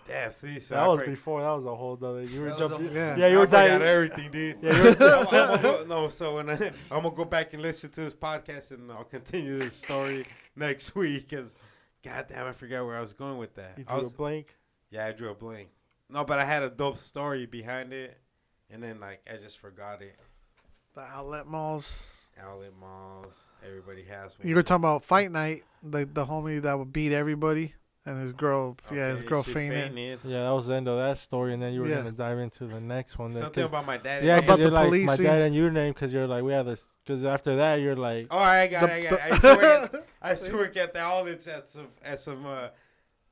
Yeah, 0.10 0.30
see, 0.30 0.60
so 0.60 0.76
that 0.76 0.84
I 0.84 0.88
was 0.88 0.99
for- 1.02 1.06
before. 1.07 1.41
That 1.41 1.49
was 1.52 1.65
a 1.65 1.76
whole 1.76 1.94
other. 2.02 2.24
You 2.24 2.41
were 2.41 2.48
That 2.48 2.53
was 2.53 2.61
a 2.61 2.68
jumping. 2.69 2.88
whole- 2.88 2.95
Yeah. 2.95 3.15
Yeah, 3.18 3.28
you 3.28 3.36
I 3.36 3.40
were 3.40 3.45
forgot 3.45 3.68
dying. 3.68 3.82
everything, 3.82 4.32
dude. 4.32 4.57
Yeah, 4.61 4.78
you 4.78 4.84
were. 4.84 4.90
I'm, 4.90 5.28
I'm 5.28 5.32
gonna 5.32 5.61
go, 5.61 5.86
no, 5.88 6.10
so 6.10 6.36
when 6.36 6.49
I, 6.49 6.53
I'm 6.91 7.03
gonna 7.03 7.11
go 7.11 7.26
back 7.26 7.53
and 7.53 7.61
listen 7.61 7.90
to 7.91 8.02
this 8.02 8.14
podcast, 8.14 8.72
and 8.72 8.91
I'll 8.91 9.03
continue 9.03 9.60
this 9.60 9.76
story 9.76 10.26
next 10.56 10.95
week. 10.95 11.30
Cause, 11.30 11.56
goddamn, 12.03 12.48
I 12.48 12.53
forgot 12.53 12.86
where 12.86 12.95
I 12.98 13.02
was 13.02 13.14
going 13.14 13.38
with 13.38 13.56
that. 13.56 13.78
You 13.78 13.84
drew 13.84 13.98
was, 13.98 14.14
a 14.14 14.15
blank. 14.15 14.56
yeah, 14.91 15.06
I 15.07 15.11
drew 15.11 15.30
a 15.30 15.36
blank. 15.36 15.69
No, 16.10 16.24
but 16.24 16.40
I 16.40 16.45
had 16.45 16.64
a 16.64 16.69
dope 16.69 16.95
story 16.98 17.45
behind 17.45 17.91
it, 17.91 18.18
and 18.69 18.82
then 18.82 18.99
like 19.02 19.22
I 19.32 19.38
just 19.38 19.60
forgot 19.60 20.02
it. 20.02 20.15
The 20.95 21.02
outlet 21.02 21.48
malls. 21.48 22.02
Outlet 22.41 22.72
malls, 22.80 23.34
everybody 23.65 24.03
has 24.03 24.38
one. 24.38 24.48
You 24.48 24.53
were 24.56 24.64
talking 24.64 24.82
about 24.84 25.03
fight 25.03 25.32
night. 25.32 25.64
The 25.84 26.06
the 26.06 26.26
homie 26.26 26.61
that 26.61 26.78
would 26.80 26.94
beat 26.94 27.11
everybody, 27.11 27.74
and 28.07 28.21
his 28.21 28.31
girl. 28.31 28.77
yeah, 28.91 29.11
his 29.13 29.21
girl 29.21 29.43
she 29.43 29.51
fainted. 29.53 30.19
Yeah, 30.23 30.43
that 30.45 30.49
was 30.51 30.67
the 30.67 30.73
end 30.75 30.88
of 30.88 30.97
that 30.97 31.17
story, 31.17 31.53
and 31.53 31.61
then 31.61 31.73
you 31.73 31.81
were 31.81 31.88
Yeah. 31.88 31.97
gonna 31.97 32.11
dive 32.11 32.39
into 32.39 32.65
the 32.65 32.79
next 32.79 33.17
one. 33.19 33.31
then, 33.31 33.41
Something 33.43 33.63
'cause- 33.63 33.69
about 33.69 33.85
my 33.85 33.97
dad. 33.97 34.23
yeah, 34.23 34.38
and 34.38 34.45
about 34.45 34.57
because 34.57 34.57
his- 34.57 34.59
you're 34.59 34.69
the 34.69 34.75
like 34.75 34.88
police 34.88 35.05
my 35.05 35.15
scene. 35.17 35.25
dad 35.25 35.41
and 35.41 35.55
your 35.55 35.69
name, 35.71 35.93
because 35.93 36.13
you're 36.13 36.27
like 36.27 36.43
we 36.43 36.53
have 36.53 36.65
this. 36.65 36.88
Because 37.05 37.23
after 37.25 37.55
that, 37.57 37.75
you're 37.75 37.95
like, 37.95 38.27
Oh, 38.31 38.38
I 38.39 38.67
got, 38.67 38.88
The- 38.88 38.97
it, 38.97 39.13
I 39.13 39.29
got. 39.29 39.41
the- 39.41 39.49
it. 39.49 39.51
I 39.51 39.51
used 39.51 39.51
to 39.51 39.55
work 39.55 39.93
at, 39.93 40.05
I 40.21 40.31
used 40.31 40.45
to 40.45 40.53
work 40.55 40.77
at 40.77 40.93
the 40.93 40.99
outlets 40.99 41.47
at 41.47 41.69
some, 41.69 41.88
at 42.03 42.19
some, 42.19 42.45
uh, 42.45 42.69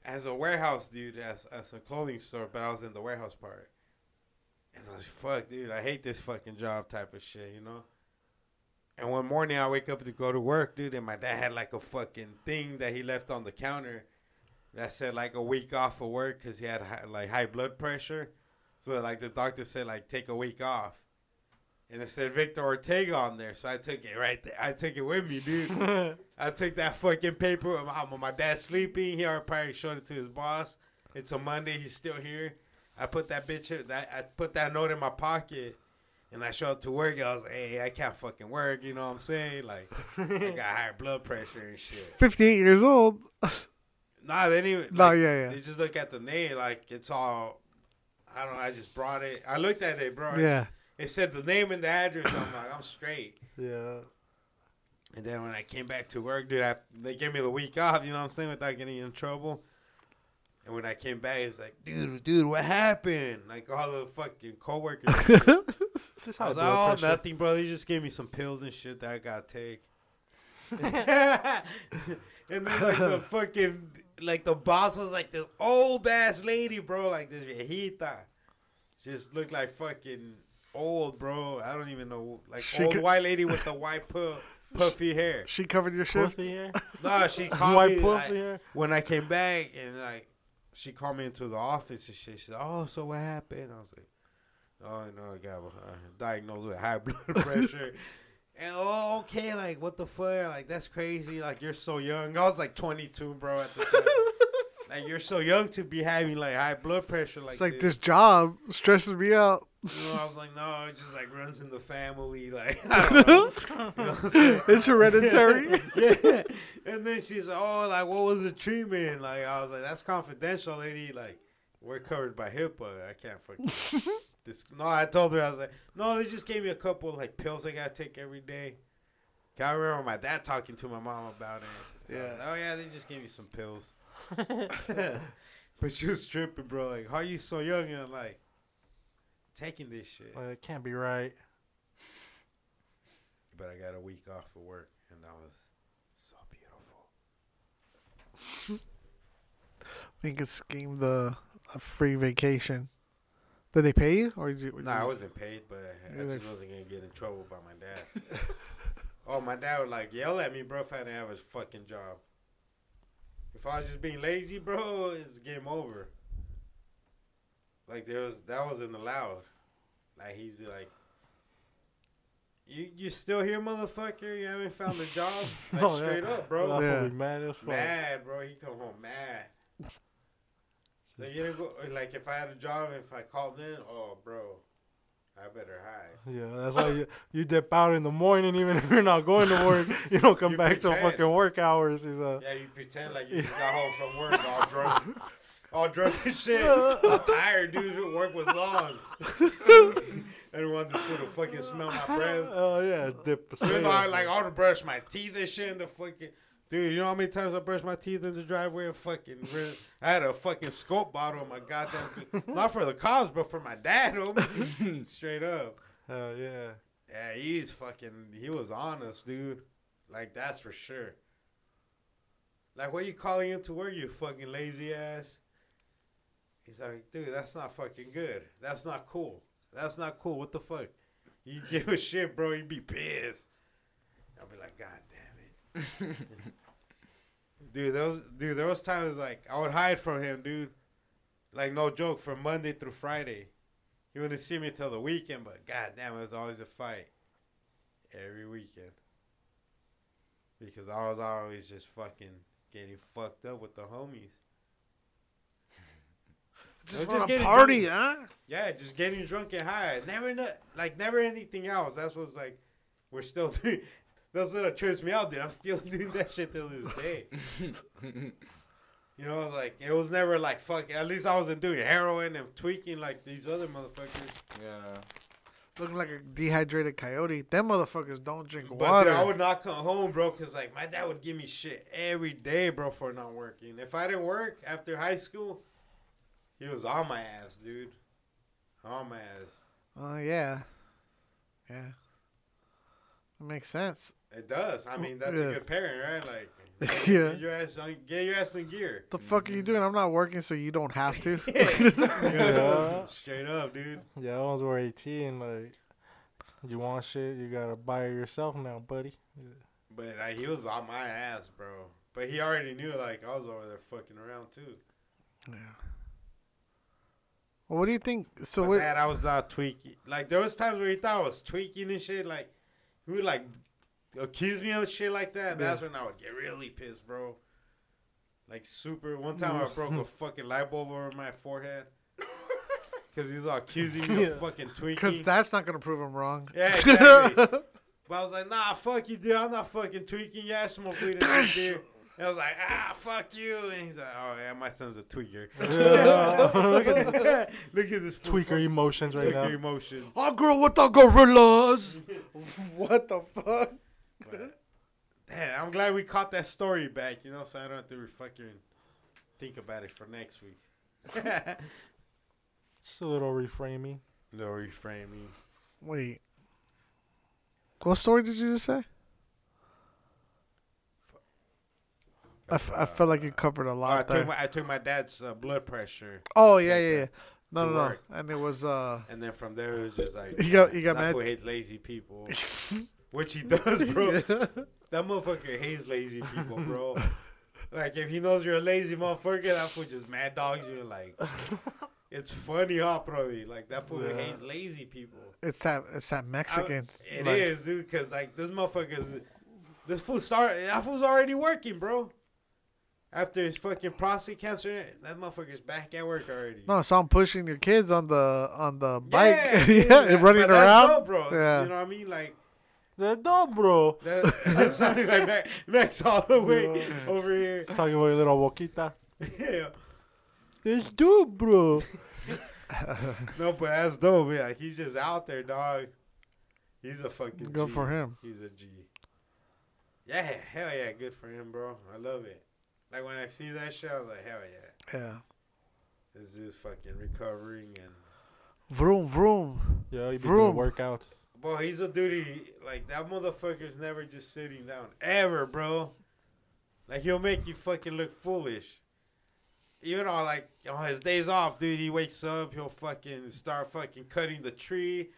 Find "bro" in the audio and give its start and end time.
50.15-50.35, 67.37-67.55, 76.79-77.09, 81.19-81.61, 103.35-103.61, 136.65-136.89, 160.61-160.79, 164.59-165.11, 176.47-176.67, 176.67-176.79, 178.23-178.39, 184.23-184.41, 232.35-232.51, 280.11-280.31, 282.71-282.91, 311.55-311.85, 327.05-327.35, 383.91-384.21, 386.57-386.95, 401.79-402.09, 411.05-411.29, 413.55-413.97, 421.37-421.81, 431.51-431.77, 441.39-441.57, 445.45-445.91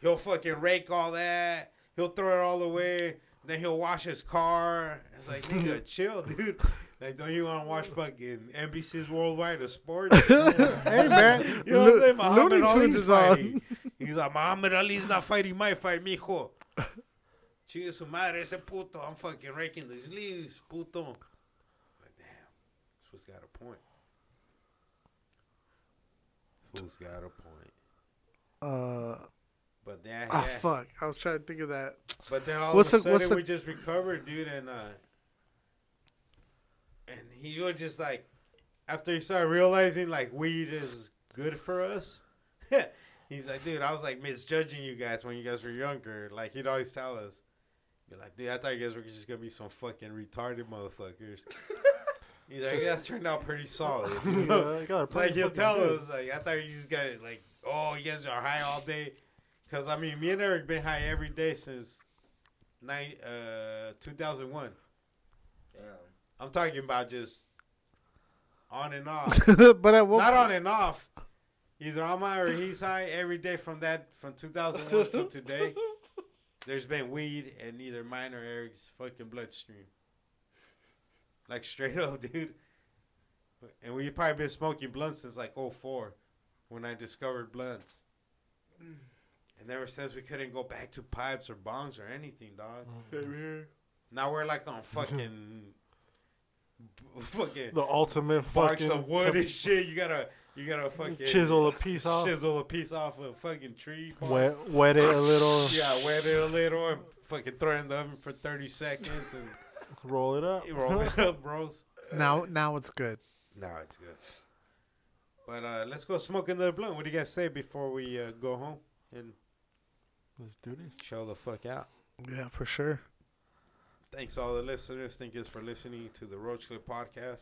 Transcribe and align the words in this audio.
He'll 0.00 0.16
fucking 0.16 0.60
rake 0.60 0.90
all 0.90 1.12
that. 1.12 1.72
He'll 1.96 2.08
throw 2.08 2.38
it 2.38 2.42
all 2.44 2.62
away. 2.62 3.16
Then 3.46 3.60
he'll 3.60 3.78
wash 3.78 4.04
his 4.04 4.20
car. 4.22 5.00
It's 5.16 5.28
like, 5.28 5.42
nigga, 5.44 5.84
chill, 5.86 6.22
dude. 6.22 6.58
Like, 7.00 7.16
don't 7.16 7.32
you 7.32 7.44
want 7.46 7.64
to 7.64 7.68
watch 7.68 7.86
fucking 7.88 8.50
NBC's 8.54 9.08
Worldwide 9.08 9.62
of 9.62 9.70
Sports? 9.70 10.14
hey 10.26 11.08
man, 11.08 11.62
You 11.66 11.72
know 11.72 11.80
what 11.84 11.92
I'm 11.94 12.00
saying? 12.00 12.16
Muhammad 12.16 12.62
Ali's 12.62 13.04
fighting. 13.06 13.62
He's 13.98 14.12
like, 14.16 14.34
Muhammad 14.34 14.74
Ali's 14.74 15.08
not 15.08 15.24
fighting 15.24 15.56
my 15.56 15.74
fight, 15.74 16.04
mijo. 16.04 16.50
Chingue 17.68 17.92
su 17.94 18.04
madre, 18.06 18.40
ese 18.42 18.54
puto. 18.66 19.00
I'm 19.00 19.14
fucking 19.14 19.52
raking 19.54 19.88
these 19.88 20.08
leaves, 20.08 20.60
puto. 20.68 21.02
Like, 22.00 22.12
damn. 22.18 22.26
This 22.98 23.08
fool's 23.10 23.24
got 23.24 23.42
a 23.44 23.58
point. 23.58 23.78
Fool's 26.74 26.96
got 27.00 27.18
a 27.24 27.30
point. 27.30 27.72
Uh, 28.62 29.16
But 29.84 30.04
then, 30.04 30.28
ah, 30.30 30.46
yeah. 30.46 30.58
fuck. 30.58 30.86
I 31.00 31.06
was 31.06 31.16
trying 31.18 31.38
to 31.38 31.44
think 31.44 31.60
of 31.60 31.70
that. 31.70 31.96
But 32.28 32.44
then 32.44 32.58
all 32.58 32.74
What's 32.76 32.92
of 32.92 33.00
a 33.06 33.18
sudden 33.18 33.28
the- 33.30 33.36
we 33.36 33.42
just 33.42 33.66
recovered, 33.66 34.26
dude, 34.26 34.48
and 34.48 34.68
uh, 34.68 34.88
and 37.10 37.20
he 37.42 37.60
was 37.60 37.76
just 37.76 37.98
like, 37.98 38.26
after 38.88 39.14
he 39.14 39.20
started 39.20 39.48
realizing 39.48 40.08
like 40.08 40.32
weed 40.32 40.72
is 40.72 41.10
good 41.34 41.58
for 41.58 41.82
us, 41.82 42.20
he's 43.28 43.46
like, 43.46 43.64
dude, 43.64 43.82
I 43.82 43.92
was 43.92 44.02
like 44.02 44.22
misjudging 44.22 44.82
you 44.82 44.96
guys 44.96 45.24
when 45.24 45.36
you 45.36 45.44
guys 45.44 45.62
were 45.62 45.70
younger. 45.70 46.30
Like 46.32 46.52
he'd 46.54 46.66
always 46.66 46.92
tell 46.92 47.16
us, 47.16 47.42
be 48.10 48.16
like, 48.16 48.36
dude, 48.36 48.48
I 48.48 48.58
thought 48.58 48.76
you 48.76 48.84
guys 48.86 48.96
were 48.96 49.02
just 49.02 49.28
gonna 49.28 49.38
be 49.40 49.48
some 49.50 49.68
fucking 49.68 50.10
retarded 50.10 50.64
motherfuckers. 50.64 51.40
He's 52.48 52.62
like, 52.64 52.80
you 52.80 52.84
guys 52.88 53.04
turned 53.04 53.28
out 53.28 53.44
pretty 53.44 53.66
solid. 53.66 54.10
you 54.24 54.32
know? 54.46 54.72
Yeah, 54.88 55.00
you 55.00 55.06
Like 55.14 55.34
he'll 55.34 55.50
tell 55.50 55.76
good. 55.76 56.00
us, 56.00 56.08
like 56.08 56.30
I 56.32 56.38
thought 56.38 56.64
you 56.64 56.68
just 56.72 56.90
got 56.90 57.06
like, 57.22 57.44
oh, 57.64 57.94
you 57.94 58.02
guys 58.04 58.26
are 58.26 58.40
high 58.42 58.62
all 58.62 58.80
day, 58.80 59.12
cause 59.70 59.86
I 59.86 59.96
mean, 59.96 60.18
me 60.18 60.30
and 60.32 60.42
Eric 60.42 60.66
been 60.66 60.82
high 60.82 61.02
every 61.02 61.28
day 61.28 61.54
since 61.54 61.98
nine 62.82 63.12
uh 63.22 63.92
2001. 64.00 64.70
Damn. 65.72 65.84
I'm 66.40 66.50
talking 66.50 66.78
about 66.78 67.10
just 67.10 67.38
on 68.70 68.94
and 68.94 69.06
off. 69.08 69.38
but 69.46 69.94
at 69.94 70.06
what 70.06 70.18
Not 70.18 70.34
on 70.34 70.50
and 70.50 70.66
off. 70.66 71.06
Either 71.78 72.02
I'm 72.02 72.20
high 72.20 72.40
or 72.40 72.52
he's 72.52 72.80
high 72.80 73.04
every 73.04 73.38
day 73.38 73.56
from 73.56 73.80
that 73.80 74.08
from 74.18 74.34
2001 74.34 75.10
to 75.10 75.24
today. 75.30 75.74
There's 76.66 76.86
been 76.86 77.10
weed 77.10 77.52
in 77.66 77.80
either 77.80 78.04
mine 78.04 78.34
or 78.34 78.42
Eric's 78.42 78.90
fucking 78.98 79.28
bloodstream. 79.28 79.86
Like 81.48 81.64
straight 81.64 81.98
up, 81.98 82.20
dude. 82.32 82.54
And 83.82 83.94
we 83.94 84.08
probably 84.10 84.34
been 84.44 84.48
smoking 84.48 84.90
blunts 84.90 85.22
since 85.22 85.36
like 85.36 85.54
04 85.54 86.14
when 86.68 86.84
I 86.84 86.94
discovered 86.94 87.52
blunts. 87.52 87.94
And 88.78 89.70
ever 89.70 89.86
since 89.86 90.14
we 90.14 90.22
couldn't 90.22 90.54
go 90.54 90.62
back 90.62 90.90
to 90.92 91.02
pipes 91.02 91.50
or 91.50 91.54
bongs 91.54 91.98
or 91.98 92.06
anything, 92.06 92.52
dog. 92.56 92.86
Now 94.10 94.32
we're 94.32 94.46
like 94.46 94.66
on 94.66 94.82
fucking 94.82 95.74
fucking 97.20 97.70
The 97.74 97.82
ultimate 97.82 98.52
barks 98.52 98.82
fucking 98.84 98.90
of 98.98 99.08
wood 99.08 99.36
and 99.36 99.50
shit. 99.50 99.86
You 99.86 99.94
gotta 99.94 100.28
you 100.56 100.66
gotta 100.66 100.90
fucking 100.90 101.16
chisel 101.26 101.68
a 101.68 101.72
piece 101.72 102.04
off, 102.06 102.26
chisel 102.26 102.58
a 102.58 102.64
piece 102.64 102.92
off 102.92 103.18
of 103.18 103.24
a 103.26 103.34
fucking 103.34 103.74
tree. 103.76 104.14
bark. 104.20 104.30
wet, 104.32 104.70
wet 104.70 104.96
it 104.96 105.04
a 105.14 105.20
little, 105.20 105.68
Yeah, 105.68 106.04
wet 106.04 106.26
it 106.26 106.38
a 106.38 106.46
little 106.46 106.88
and 106.88 107.00
fucking 107.24 107.54
throw 107.58 107.76
it 107.76 107.80
in 107.80 107.88
the 107.88 107.96
oven 107.96 108.16
for 108.18 108.32
thirty 108.32 108.68
seconds 108.68 109.32
and 109.32 109.48
roll 110.04 110.34
it 110.36 110.44
up. 110.44 110.64
roll 110.72 111.00
it 111.00 111.18
up, 111.18 111.42
bros. 111.42 111.82
now 112.12 112.44
now 112.48 112.76
it's 112.76 112.90
good. 112.90 113.18
Now 113.58 113.78
it's 113.82 113.96
good. 113.96 114.16
But 115.46 115.64
uh, 115.64 115.84
let's 115.88 116.04
go 116.04 116.18
smoke 116.18 116.48
another 116.48 116.72
blunt. 116.72 116.94
What 116.94 117.04
do 117.04 117.10
you 117.10 117.16
guys 117.18 117.32
say 117.32 117.48
before 117.48 117.90
we 117.92 118.20
uh, 118.20 118.30
go 118.40 118.56
home 118.56 118.78
and 119.14 119.32
Let's 120.38 120.54
do 120.62 120.70
this. 120.70 120.92
chill 121.02 121.26
the 121.26 121.34
fuck 121.34 121.66
out? 121.66 121.88
Yeah, 122.30 122.48
for 122.48 122.64
sure. 122.64 123.00
Thanks 124.12 124.36
all 124.36 124.54
the 124.54 124.62
listeners. 124.62 125.16
Thank 125.16 125.34
you 125.34 125.44
for 125.44 125.62
listening 125.62 126.10
to 126.18 126.24
the 126.26 126.36
Roach 126.36 126.66
Clip 126.68 126.86
podcast. 126.86 127.38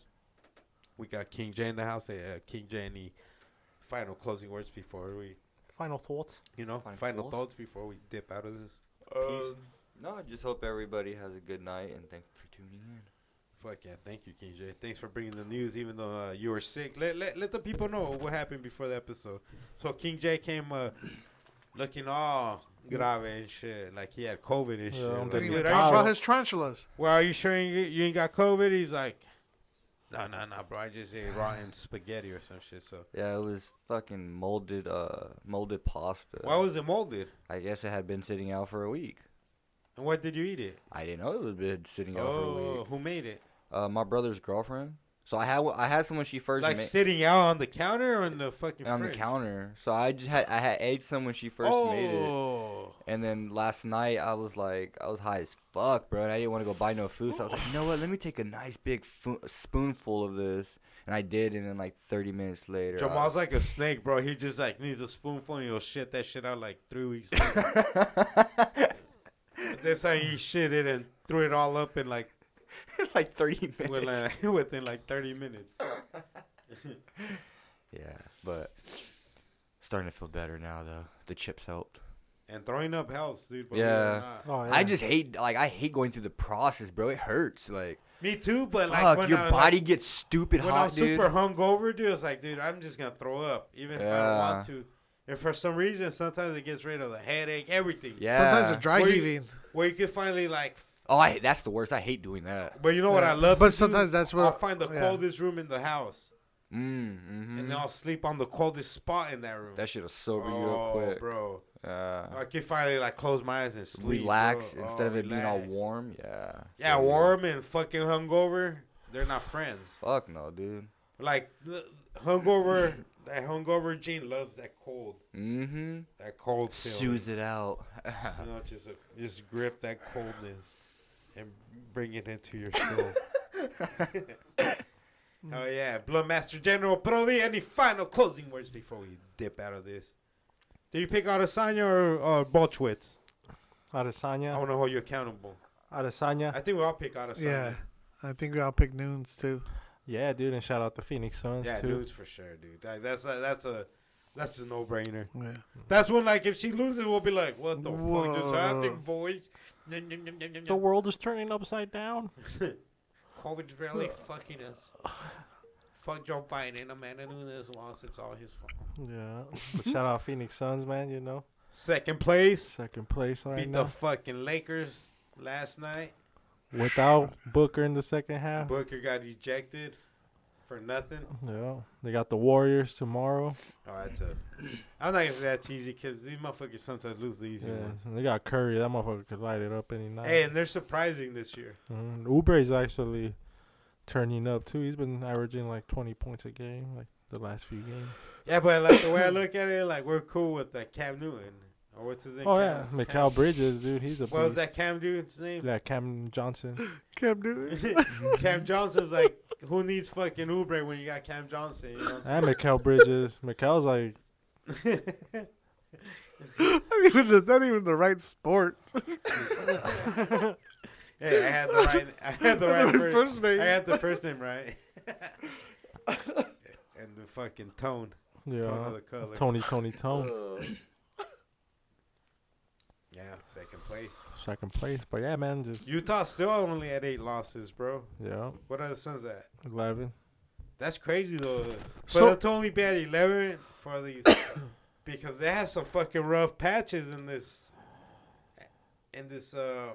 We 0.99 1.07
got 1.07 1.31
King 1.31 1.53
J 1.53 1.69
in 1.69 1.77
the 1.77 1.85
house. 1.85 2.11
Uh, 2.11 2.39
King 2.47 2.67
J, 2.71 2.87
any 2.87 3.13
final 3.81 4.15
closing 4.15 4.51
words 4.51 4.69
before 4.69 5.17
we, 5.17 5.35
Final 5.79 5.97
thoughts. 5.99 6.35
you 6.57 6.67
know, 6.67 6.81
Final 6.81 6.99
final 6.99 7.23
thoughts? 7.25 7.33
thoughts 7.35 7.55
before 7.55 7.87
we 7.87 7.97
dip 8.11 8.31
out 8.31 8.45
of 8.45 8.53
this? 8.61 8.73
Um, 9.17 9.57
no, 10.03 10.17
I 10.17 10.23
just 10.29 10.43
hope 10.43 10.63
everybody 10.63 11.15
has 11.15 11.35
a 11.35 11.41
good 11.41 11.63
night 11.65 11.91
and 11.95 12.09
thanks 12.11 12.29
for 12.35 12.55
tuning 12.55 12.73
in. 12.83 13.01
Fuck 13.63 13.79
yeah, 13.85 13.93
thank 14.05 14.27
you, 14.27 14.33
King 14.39 14.53
J. 14.57 14.73
Thanks 14.81 14.99
for 14.99 15.09
bringing 15.09 15.37
the 15.37 15.45
news, 15.45 15.77
even 15.77 15.97
though 15.97 16.29
uh, 16.29 16.33
you 16.33 16.51
were 16.51 16.61
sick. 16.61 16.95
Let, 17.01 17.17
let 17.17 17.37
let 17.39 17.51
the 17.51 17.59
people 17.59 17.89
know 17.89 18.17
what 18.21 18.33
happened 18.33 18.63
before 18.63 18.89
the 18.89 18.97
episode. 18.97 19.41
So 19.79 19.93
King 19.93 20.19
J 20.19 20.37
came 20.39 20.71
uh, 20.71 20.91
looking 21.77 22.09
all 22.09 22.65
grave 22.89 23.23
and 23.25 23.51
shit, 23.51 23.95
like 23.95 24.13
he 24.13 24.25
had 24.25 24.41
COVID 24.43 24.79
and 24.87 24.95
shit. 24.95 25.05
I'm 25.05 25.23
Like, 25.23 25.31
thinking 25.33 25.55
are 25.55 25.59
you 25.59 25.63
saw 25.65 26.01
sure? 26.01 26.09
his 26.09 26.21
tarantulas. 26.21 26.87
Well, 26.97 27.13
are 27.13 27.23
you 27.23 27.33
sure 27.33 27.59
you, 27.61 27.81
you 27.83 28.05
ain't 28.05 28.15
got 28.15 28.33
COVID? 28.33 28.71
He's 28.73 28.93
like, 28.93 29.21
no, 30.11 30.27
no, 30.27 30.47
no, 30.47 30.57
bro. 30.69 30.79
I 30.79 30.89
just 30.89 31.15
ate 31.15 31.35
rotten 31.37 31.73
spaghetti 31.73 32.31
or 32.33 32.41
some 32.41 32.59
shit. 32.69 32.83
So 32.83 33.05
Yeah, 33.15 33.37
it 33.37 33.41
was 33.43 33.71
fucking 33.89 34.33
molded, 34.33 34.89
uh, 34.89 35.29
molded 35.45 35.85
pasta. 35.85 36.39
why 36.43 36.57
was 36.57 36.77
it 36.77 36.85
molded? 36.87 37.29
I 37.51 37.59
guess 37.61 37.85
it 37.85 37.91
had 37.91 38.07
been 38.07 38.23
sitting 38.23 38.51
out 38.51 38.69
for 38.71 38.85
a 38.85 38.91
week. 38.91 39.19
And 39.97 40.07
what 40.07 40.23
did 40.23 40.35
you 40.37 40.45
eat 40.45 40.61
it? 40.61 40.79
I 40.93 41.05
didn't 41.05 41.21
know 41.25 41.33
it 41.33 41.43
was 41.43 41.55
been 41.57 41.85
sitting 41.95 42.17
out 42.19 42.27
for 42.27 42.33
a 42.33 42.47
Oh, 42.47 42.77
week. 42.79 42.87
who 42.89 42.99
made 42.99 43.27
it? 43.27 43.43
Uh, 43.71 43.89
my 43.89 44.05
brother's 44.05 44.39
girlfriend. 44.41 44.95
So 45.29 45.37
I 45.37 45.45
had 45.45 45.61
I 45.77 45.89
had 45.89 46.07
some 46.07 46.17
when 46.17 46.25
she 46.25 46.39
first 46.39 46.63
Like 46.63 46.79
ma- 46.79 46.83
sitting 46.83 47.23
out 47.23 47.49
on 47.49 47.59
the 47.59 47.67
counter 47.67 48.19
or 48.19 48.23
on 48.25 48.39
the 48.39 48.51
fucking 48.51 48.87
on 48.87 49.03
the 49.03 49.11
counter. 49.11 49.75
So 49.85 49.93
I 49.93 50.13
just 50.13 50.27
had 50.27 50.47
I 50.47 50.57
had 50.59 50.79
ate 50.81 51.05
some 51.05 51.27
when 51.27 51.35
she 51.35 51.51
first 51.51 51.71
made 51.71 52.07
it. 52.15 52.15
Oh, 52.15 52.95
And 53.07 53.23
then 53.23 53.51
last 53.51 53.85
night 53.85 54.17
I 54.21 54.33
was 54.33 54.57
like, 54.57 54.97
I 55.03 55.09
was 55.09 55.21
high 55.21 55.41
as 55.41 55.55
fuck, 55.75 56.09
bro, 56.09 56.23
and 56.23 56.33
I 56.33 56.39
didn't 56.39 56.53
want 56.53 56.63
to 56.63 56.65
go 56.65 56.73
buy 56.73 56.95
no 56.95 57.09
food. 57.09 57.35
So 57.35 57.41
I 57.41 57.43
was 57.45 57.53
like, 57.53 57.67
you 57.67 57.75
know 57.75 57.85
what? 57.85 57.99
Let 57.99 58.09
me 58.09 58.17
take 58.17 58.39
a 58.39 58.45
nice 58.45 58.79
big 58.79 59.05
fu- 59.05 59.39
spoonful 59.47 60.25
of 60.25 60.35
this, 60.37 60.67
and 61.07 61.15
I 61.15 61.21
did. 61.21 61.53
And 61.53 61.67
then 61.67 61.77
like 61.77 61.95
30 62.07 62.33
minutes 62.33 62.67
later, 62.67 62.97
I 62.97 63.01
Jamal's 63.01 63.37
like 63.37 63.53
a 63.53 63.61
snake, 63.61 64.03
bro. 64.03 64.23
He 64.23 64.35
just 64.35 64.59
like 64.59 64.81
needs 64.81 65.03
a 65.03 65.09
spoonful 65.09 65.57
and 65.57 65.67
he'll 65.67 65.79
shit 65.79 66.11
that 66.13 66.25
shit 66.25 66.47
out 66.47 66.59
like 66.59 66.79
three 66.89 67.05
weeks. 67.05 67.29
later. 67.33 68.95
This 69.83 70.03
how 70.03 70.15
he 70.15 70.39
shit 70.39 70.73
it 70.73 70.87
and 70.87 71.05
threw 71.27 71.45
it 71.45 71.53
all 71.53 71.77
up 71.77 71.99
in 71.99 72.07
like 72.07 72.31
like 73.15 73.37
30 73.37 73.75
minutes. 73.79 73.91
within, 73.91 74.05
like, 74.23 74.43
within 74.43 74.85
like 74.85 75.07
thirty 75.07 75.35
minutes. 75.35 75.69
yeah, 77.93 78.17
but 78.45 78.75
starting 79.81 80.11
to 80.11 80.17
feel 80.17 80.29
better 80.29 80.59
now 80.59 80.83
though. 80.85 81.05
The 81.27 81.35
chips 81.35 81.65
helped. 81.65 82.01
And 82.51 82.65
throwing 82.65 82.95
up 82.95 83.11
helps, 83.11 83.47
dude. 83.47 83.69
believe 83.69 83.85
it 83.85 83.87
or 83.87 83.91
Yeah. 83.91 84.39
Oh, 84.49 84.65
yeah. 84.65 84.75
I 84.75 84.83
just 84.85 85.03
hate 85.03 85.37
like 85.37 85.57
I 85.57 85.69
hate 85.69 85.93
going 85.93 86.11
through 86.11 86.23
the 86.23 86.31
process, 86.31 86.91
bro. 86.91 87.09
It 87.09 87.19
hurts. 87.19 87.69
Like, 87.69 87.99
Me 88.23 88.37
too, 88.37 88.67
but 88.67 88.89
like 88.89 89.01
fuck, 89.03 89.19
when 89.19 89.29
your 89.29 89.39
I, 89.39 89.51
body 89.51 89.77
like, 89.79 89.85
gets 89.87 90.07
stupid 90.07 90.61
when 90.65 90.73
I'm 90.73 90.89
hot, 90.89 90.95
dude. 90.95 91.11
super 91.21 91.29
hungover, 91.31 91.95
dude, 91.95 92.11
it's 92.11 92.23
like, 92.23 92.41
dude, 92.43 92.59
I'm 92.59 92.81
just 92.81 92.99
gonna 92.99 93.13
throw 93.19 93.43
up, 93.43 93.69
even 93.75 93.97
if 94.01 94.07
I 94.07 94.17
don't 94.17 94.39
want 94.39 94.67
to. 94.69 94.85
And 95.27 95.39
for 95.39 95.53
some 95.53 95.77
reason, 95.77 96.11
sometimes 96.11 96.57
it 96.57 96.65
gets 96.65 96.87
rid 96.87 97.03
of 97.03 97.11
the 97.11 97.19
headache, 97.19 97.67
everything. 97.69 98.15
yeah. 98.19 98.39
Sometimes 98.39 98.71
it's 98.77 98.83
dry 98.83 99.01
Where 99.01 99.11
you- 99.11 99.23
heaving. 99.23 99.49
Where 99.75 99.87
you 99.87 99.95
can 99.95 100.09
finally 100.09 100.49
like, 100.49 100.77
Oh, 101.09 101.19
I 101.19 101.39
that's 101.39 101.63
the 101.63 101.71
worst. 101.71 101.93
I 101.93 102.01
hate 102.01 102.23
doing 102.23 102.45
that. 102.45 102.83
but 102.83 102.91
you 102.95 103.03
know 103.03 103.13
what 103.13 103.25
I 103.25 103.33
love. 103.33 103.59
But 103.59 103.67
to 103.67 103.71
do? 103.71 103.77
sometimes 103.77 104.13
that's 104.13 104.33
what 104.35 104.45
I'll 104.45 104.51
what 104.51 104.61
find 104.61 104.79
the 104.81 104.89
yeah. 104.91 105.01
coldest 105.01 105.39
room 105.41 105.59
in 105.59 105.69
the 105.69 105.81
house, 105.81 106.31
Mm, 106.71 107.19
hmm 107.27 107.59
and 107.59 107.71
then 107.71 107.77
I'll 107.79 107.89
sleep 107.89 108.27
on 108.27 108.37
the 108.37 108.45
coldest 108.45 108.93
spot 108.93 109.33
in 109.33 109.41
that 109.41 109.59
room. 109.59 109.75
That 109.77 109.89
shit'll 109.89 110.11
sober 110.11 110.49
you 110.51 110.55
oh, 110.55 110.87
up 110.89 110.93
quick. 110.93 111.19
bro. 111.21 111.63
Yeah. 111.83 112.27
I 112.37 112.45
can 112.45 112.61
finally 112.61 112.99
like 112.99 113.17
close 113.17 113.43
my 113.43 113.65
eyes 113.65 113.77
and 113.77 113.89
sleep. 113.89 114.21
relax 114.21 114.75
bro. 114.75 114.83
instead 114.85 115.05
Oh, 115.05 115.07
of 115.07 115.17
it 115.17 115.29
being 115.31 115.45
all 115.47 115.61
warm. 115.61 116.15
Yeah. 116.19 116.27
Yeah, 116.27 116.53
There 116.79 116.91
you 116.97 116.99
go. 116.99 117.05
warm 117.05 117.45
and 117.47 117.65
fucking 117.65 118.03
hungover. 118.03 118.77
They're 119.13 119.25
not 119.25 119.43
friends. 119.45 119.81
Fuck 120.03 120.29
no, 120.29 120.51
dude. 120.51 120.89
Like 121.19 121.51
hungover, 122.25 122.95
that 123.27 123.45
hungover 123.45 123.99
gene 123.99 124.29
loves 124.29 124.55
that 124.57 124.75
cold, 124.85 125.17
Mm-hmm. 125.37 126.01
that 126.19 126.37
cold 126.39 126.73
feeling. 126.73 126.99
Sues 126.99 127.29
it 127.29 127.39
out. 127.39 127.85
You 128.05 128.47
know, 128.47 128.61
just 128.65 128.87
a, 128.87 128.95
just 129.19 129.49
grip 129.51 129.81
that 129.83 129.99
coldness 130.13 130.75
and 131.39 131.51
bring 131.95 132.15
it 132.15 132.29
into 132.29 132.59
your 132.59 132.71
soul. 132.73 133.13
oh 134.59 135.67
yeah, 135.67 135.99
Bloodmaster 135.99 136.61
General 136.61 136.97
Brody. 136.97 137.41
Any 137.41 137.61
final 137.61 138.07
closing 138.07 138.51
words 138.51 138.71
before 138.71 138.99
we 138.99 139.19
dip 139.37 139.61
out 139.61 139.73
of 139.73 139.85
this? 139.85 140.07
Did 140.93 141.01
you 141.01 141.07
pick 141.07 141.27
Adesanya 141.27 141.85
or, 141.85 142.19
or 142.19 142.45
Blachowicz? 142.45 143.17
I 143.93 144.03
Adesanya. 144.03 144.57
want 144.59 144.71
to 144.71 144.77
hold 144.77 144.91
you 144.91 144.99
accountable. 144.99 145.55
Adesanya. 145.93 146.55
I 146.55 146.61
think 146.61 146.79
we 146.79 146.85
all 146.85 146.93
pick 146.93 147.15
Adesanya. 147.15 147.43
Yeah, 147.43 147.75
I 148.23 148.33
think 148.33 148.57
I'll 148.57 148.73
pick 148.73 148.95
Nunes 148.95 149.37
too. 149.37 149.63
Yeah, 150.07 150.33
dude, 150.33 150.55
and 150.55 150.63
shout 150.63 150.81
out 150.81 150.95
the 150.95 151.03
Phoenix 151.03 151.39
Suns 151.39 151.67
yeah, 151.67 151.81
too. 151.81 151.89
nudes 151.89 152.11
for 152.11 152.25
sure, 152.25 152.57
dude. 152.57 152.81
That, 152.81 153.03
that's 153.03 153.27
a, 153.27 153.39
that's 153.41 153.67
a 153.67 153.87
that's 154.35 154.59
a 154.59 154.67
no 154.67 154.87
brainer. 154.87 155.27
Yeah. 155.35 155.49
That's 155.89 156.11
when 156.11 156.25
like 156.25 156.47
if 156.47 156.57
she 156.57 156.73
loses, 156.73 157.05
we'll 157.05 157.21
be 157.21 157.31
like, 157.31 157.59
what 157.59 157.83
the 157.83 157.91
fuck 157.91 158.01
Whoa. 158.01 158.41
just 158.41 158.55
happened, 158.55 159.05
boys? 159.05 159.51
The 159.89 160.77
world 160.77 161.07
is 161.07 161.17
turning 161.17 161.51
upside 161.53 161.91
down. 161.91 162.31
COVID's 163.43 163.79
really 163.79 164.11
fucking 164.27 164.59
us. 164.63 164.89
Fuck 166.01 166.27
Joe 166.27 166.45
Biden. 166.51 166.91
Amanda 166.91 167.27
Nunes 167.27 167.69
lost. 167.71 168.05
It's 168.05 168.19
all 168.19 168.35
his 168.35 168.51
fault. 168.53 169.09
Yeah. 169.11 169.93
Shout 169.93 170.07
out 170.07 170.23
Phoenix 170.23 170.55
Suns, 170.55 170.87
man. 170.87 171.11
You 171.11 171.21
know, 171.21 171.45
Second 171.71 172.19
place. 172.21 172.67
second 172.69 173.09
place 173.09 173.45
right 173.47 173.57
Beat 173.57 173.69
now. 173.69 173.85
the 173.85 173.89
fucking 173.91 174.45
Lakers 174.45 175.13
last 175.37 175.81
night. 175.81 176.13
Without 176.73 177.33
Booker 177.47 177.85
in 177.85 177.95
the 177.95 178.03
second 178.03 178.39
half. 178.41 178.69
Booker 178.69 179.01
got 179.01 179.23
ejected 179.23 179.97
for 180.69 180.81
nothing. 180.81 181.21
Yeah. 181.47 181.77
They 182.03 182.13
got 182.13 182.29
the 182.29 182.37
Warriors 182.37 182.95
tomorrow. 182.95 183.57
Oh, 183.89 183.97
that's 184.07 184.21
a. 184.21 184.37
I'm 185.01 185.13
not 185.15 185.21
gonna 185.25 185.33
say 185.33 185.41
that's 185.41 185.71
easy 185.71 185.93
because 185.93 186.23
these 186.23 186.39
motherfuckers 186.39 186.81
sometimes 186.81 187.19
lose 187.21 187.39
the 187.39 187.47
easy 187.47 187.69
Yeah. 187.69 187.79
ones. 187.79 188.03
They 188.07 188.23
got 188.23 188.45
Curry. 188.45 188.79
That 188.79 188.91
motherfucker 188.91 189.27
could 189.27 189.41
light 189.41 189.61
it 189.63 189.73
up 189.73 189.91
any 189.93 190.09
night. 190.09 190.27
Hey, 190.29 190.43
and 190.45 190.55
they're 190.55 190.67
surprising 190.67 191.33
this 191.35 191.57
year. 191.57 191.77
Mm, 191.91 192.27
Oubre's 192.29 192.71
actually 192.71 193.35
turning 194.07 194.47
up 194.47 194.65
too. 194.67 194.81
He's 194.81 194.97
been 194.97 195.25
averaging 195.25 195.69
like 195.69 195.87
20 195.87 196.15
points 196.15 196.45
a 196.45 196.51
game, 196.51 196.95
like 196.97 197.07
the 197.31 197.39
last 197.39 197.65
few 197.65 197.81
games. 197.81 198.09
Yeah, 198.47 198.61
but 198.61 198.83
like 198.83 199.03
the 199.03 199.11
way 199.11 199.25
I 199.25 199.31
look 199.31 199.55
at 199.55 199.69
it, 199.69 199.85
like 199.87 200.05
we're 200.05 200.21
cool 200.21 200.53
with 200.55 200.73
that 200.73 200.93
Cam 200.93 201.19
Newton 201.19 201.53
or 201.99 202.07
what's 202.07 202.25
his 202.25 202.37
name? 202.37 202.47
Oh 202.47 202.59
Cam, 202.59 202.89
yeah, 202.97 203.05
Mikal 203.05 203.35
Bridges, 203.35 203.81
dude. 203.81 204.03
He's 204.03 204.21
a 204.21 204.27
What 204.27 204.45
was 204.45 204.55
that 204.55 204.75
Cam 204.75 205.01
Newton's 205.01 205.39
name? 205.41 205.63
Yeah, 205.65 205.79
Cam 205.79 206.29
Johnson. 206.31 206.77
Cam 207.17 207.43
Newton. 207.43 208.05
Cam 208.39 208.65
Johnson's 208.65 209.11
like, 209.11 209.37
who 209.67 209.83
needs 209.83 210.09
fucking 210.09 210.49
Oubre 210.49 210.87
when 210.87 211.01
you 211.01 211.07
got 211.07 211.25
Cam 211.25 211.49
Johnson? 211.49 211.91
You 211.91 211.99
know 211.99 212.15
what 212.15 212.27
and 212.27 212.47
Mikal 212.47 212.83
Bridges. 212.83 213.39
Mikal's 213.45 213.85
like, 213.85 214.15
I'm 214.69 214.85
saying? 215.33 215.53
not 216.59 217.05
even 217.05 217.29
the, 217.29 217.43
not 217.47 217.63
even 217.65 217.85
the 217.85 217.97
right 217.97 218.23
sport. 218.23 218.79
hey, 218.95 219.05
I 221.21 221.51
had 221.51 221.69
the 221.69 221.75
right. 221.75 222.07
I 222.23 222.31
had 222.31 222.61
the 222.61 222.69
right 222.69 222.95
first, 222.95 223.13
first 223.13 223.43
name. 223.43 223.61
I 223.61 223.65
had 223.65 223.87
the 223.87 223.99
first 223.99 224.23
name 224.23 224.39
right. 224.39 224.77
and 226.07 227.17
the 227.17 227.27
fucking 227.35 227.73
tone, 227.77 228.13
tone 228.47 228.55
of 228.55 228.55
yeah, 228.55 228.91
the 228.91 229.01
color. 229.01 229.35
Tony, 229.35 229.61
Tony, 229.61 229.91
Tone. 229.91 230.29
Oh. 230.31 230.61
Yeah, 233.19 233.35
second 233.53 233.83
place. 233.85 234.13
second 234.45 234.73
place. 234.73 235.01
But 235.11 235.23
yeah, 235.23 235.35
man, 235.35 235.65
just 235.65 235.89
Utah 235.89 236.23
still 236.23 236.51
only 236.51 236.91
at 236.91 237.05
eight 237.05 237.19
losses, 237.21 237.73
bro. 237.73 238.05
yeah, 238.23 238.53
What 238.69 238.81
are 238.81 238.89
the 238.91 238.97
Suns 238.97 239.25
at? 239.25 239.47
eleven. 239.67 240.13
That's 240.79 240.99
crazy 240.99 241.37
though. 241.37 241.65
For 242.07 242.11
So- 242.19 242.37
to 242.37 242.49
only 242.49 242.71
be 242.71 242.83
at 242.85 242.97
eleven 242.97 243.59
for 243.83 244.01
these, 244.01 244.23
because 245.05 245.39
they 245.39 245.51
have 245.51 245.69
some 245.69 245.85
fucking 245.85 246.23
rough 246.23 246.57
patches 246.59 247.09
in 247.09 247.27
this, 247.27 247.73
in 249.13 249.29
this 249.29 249.53
uh, 249.55 249.91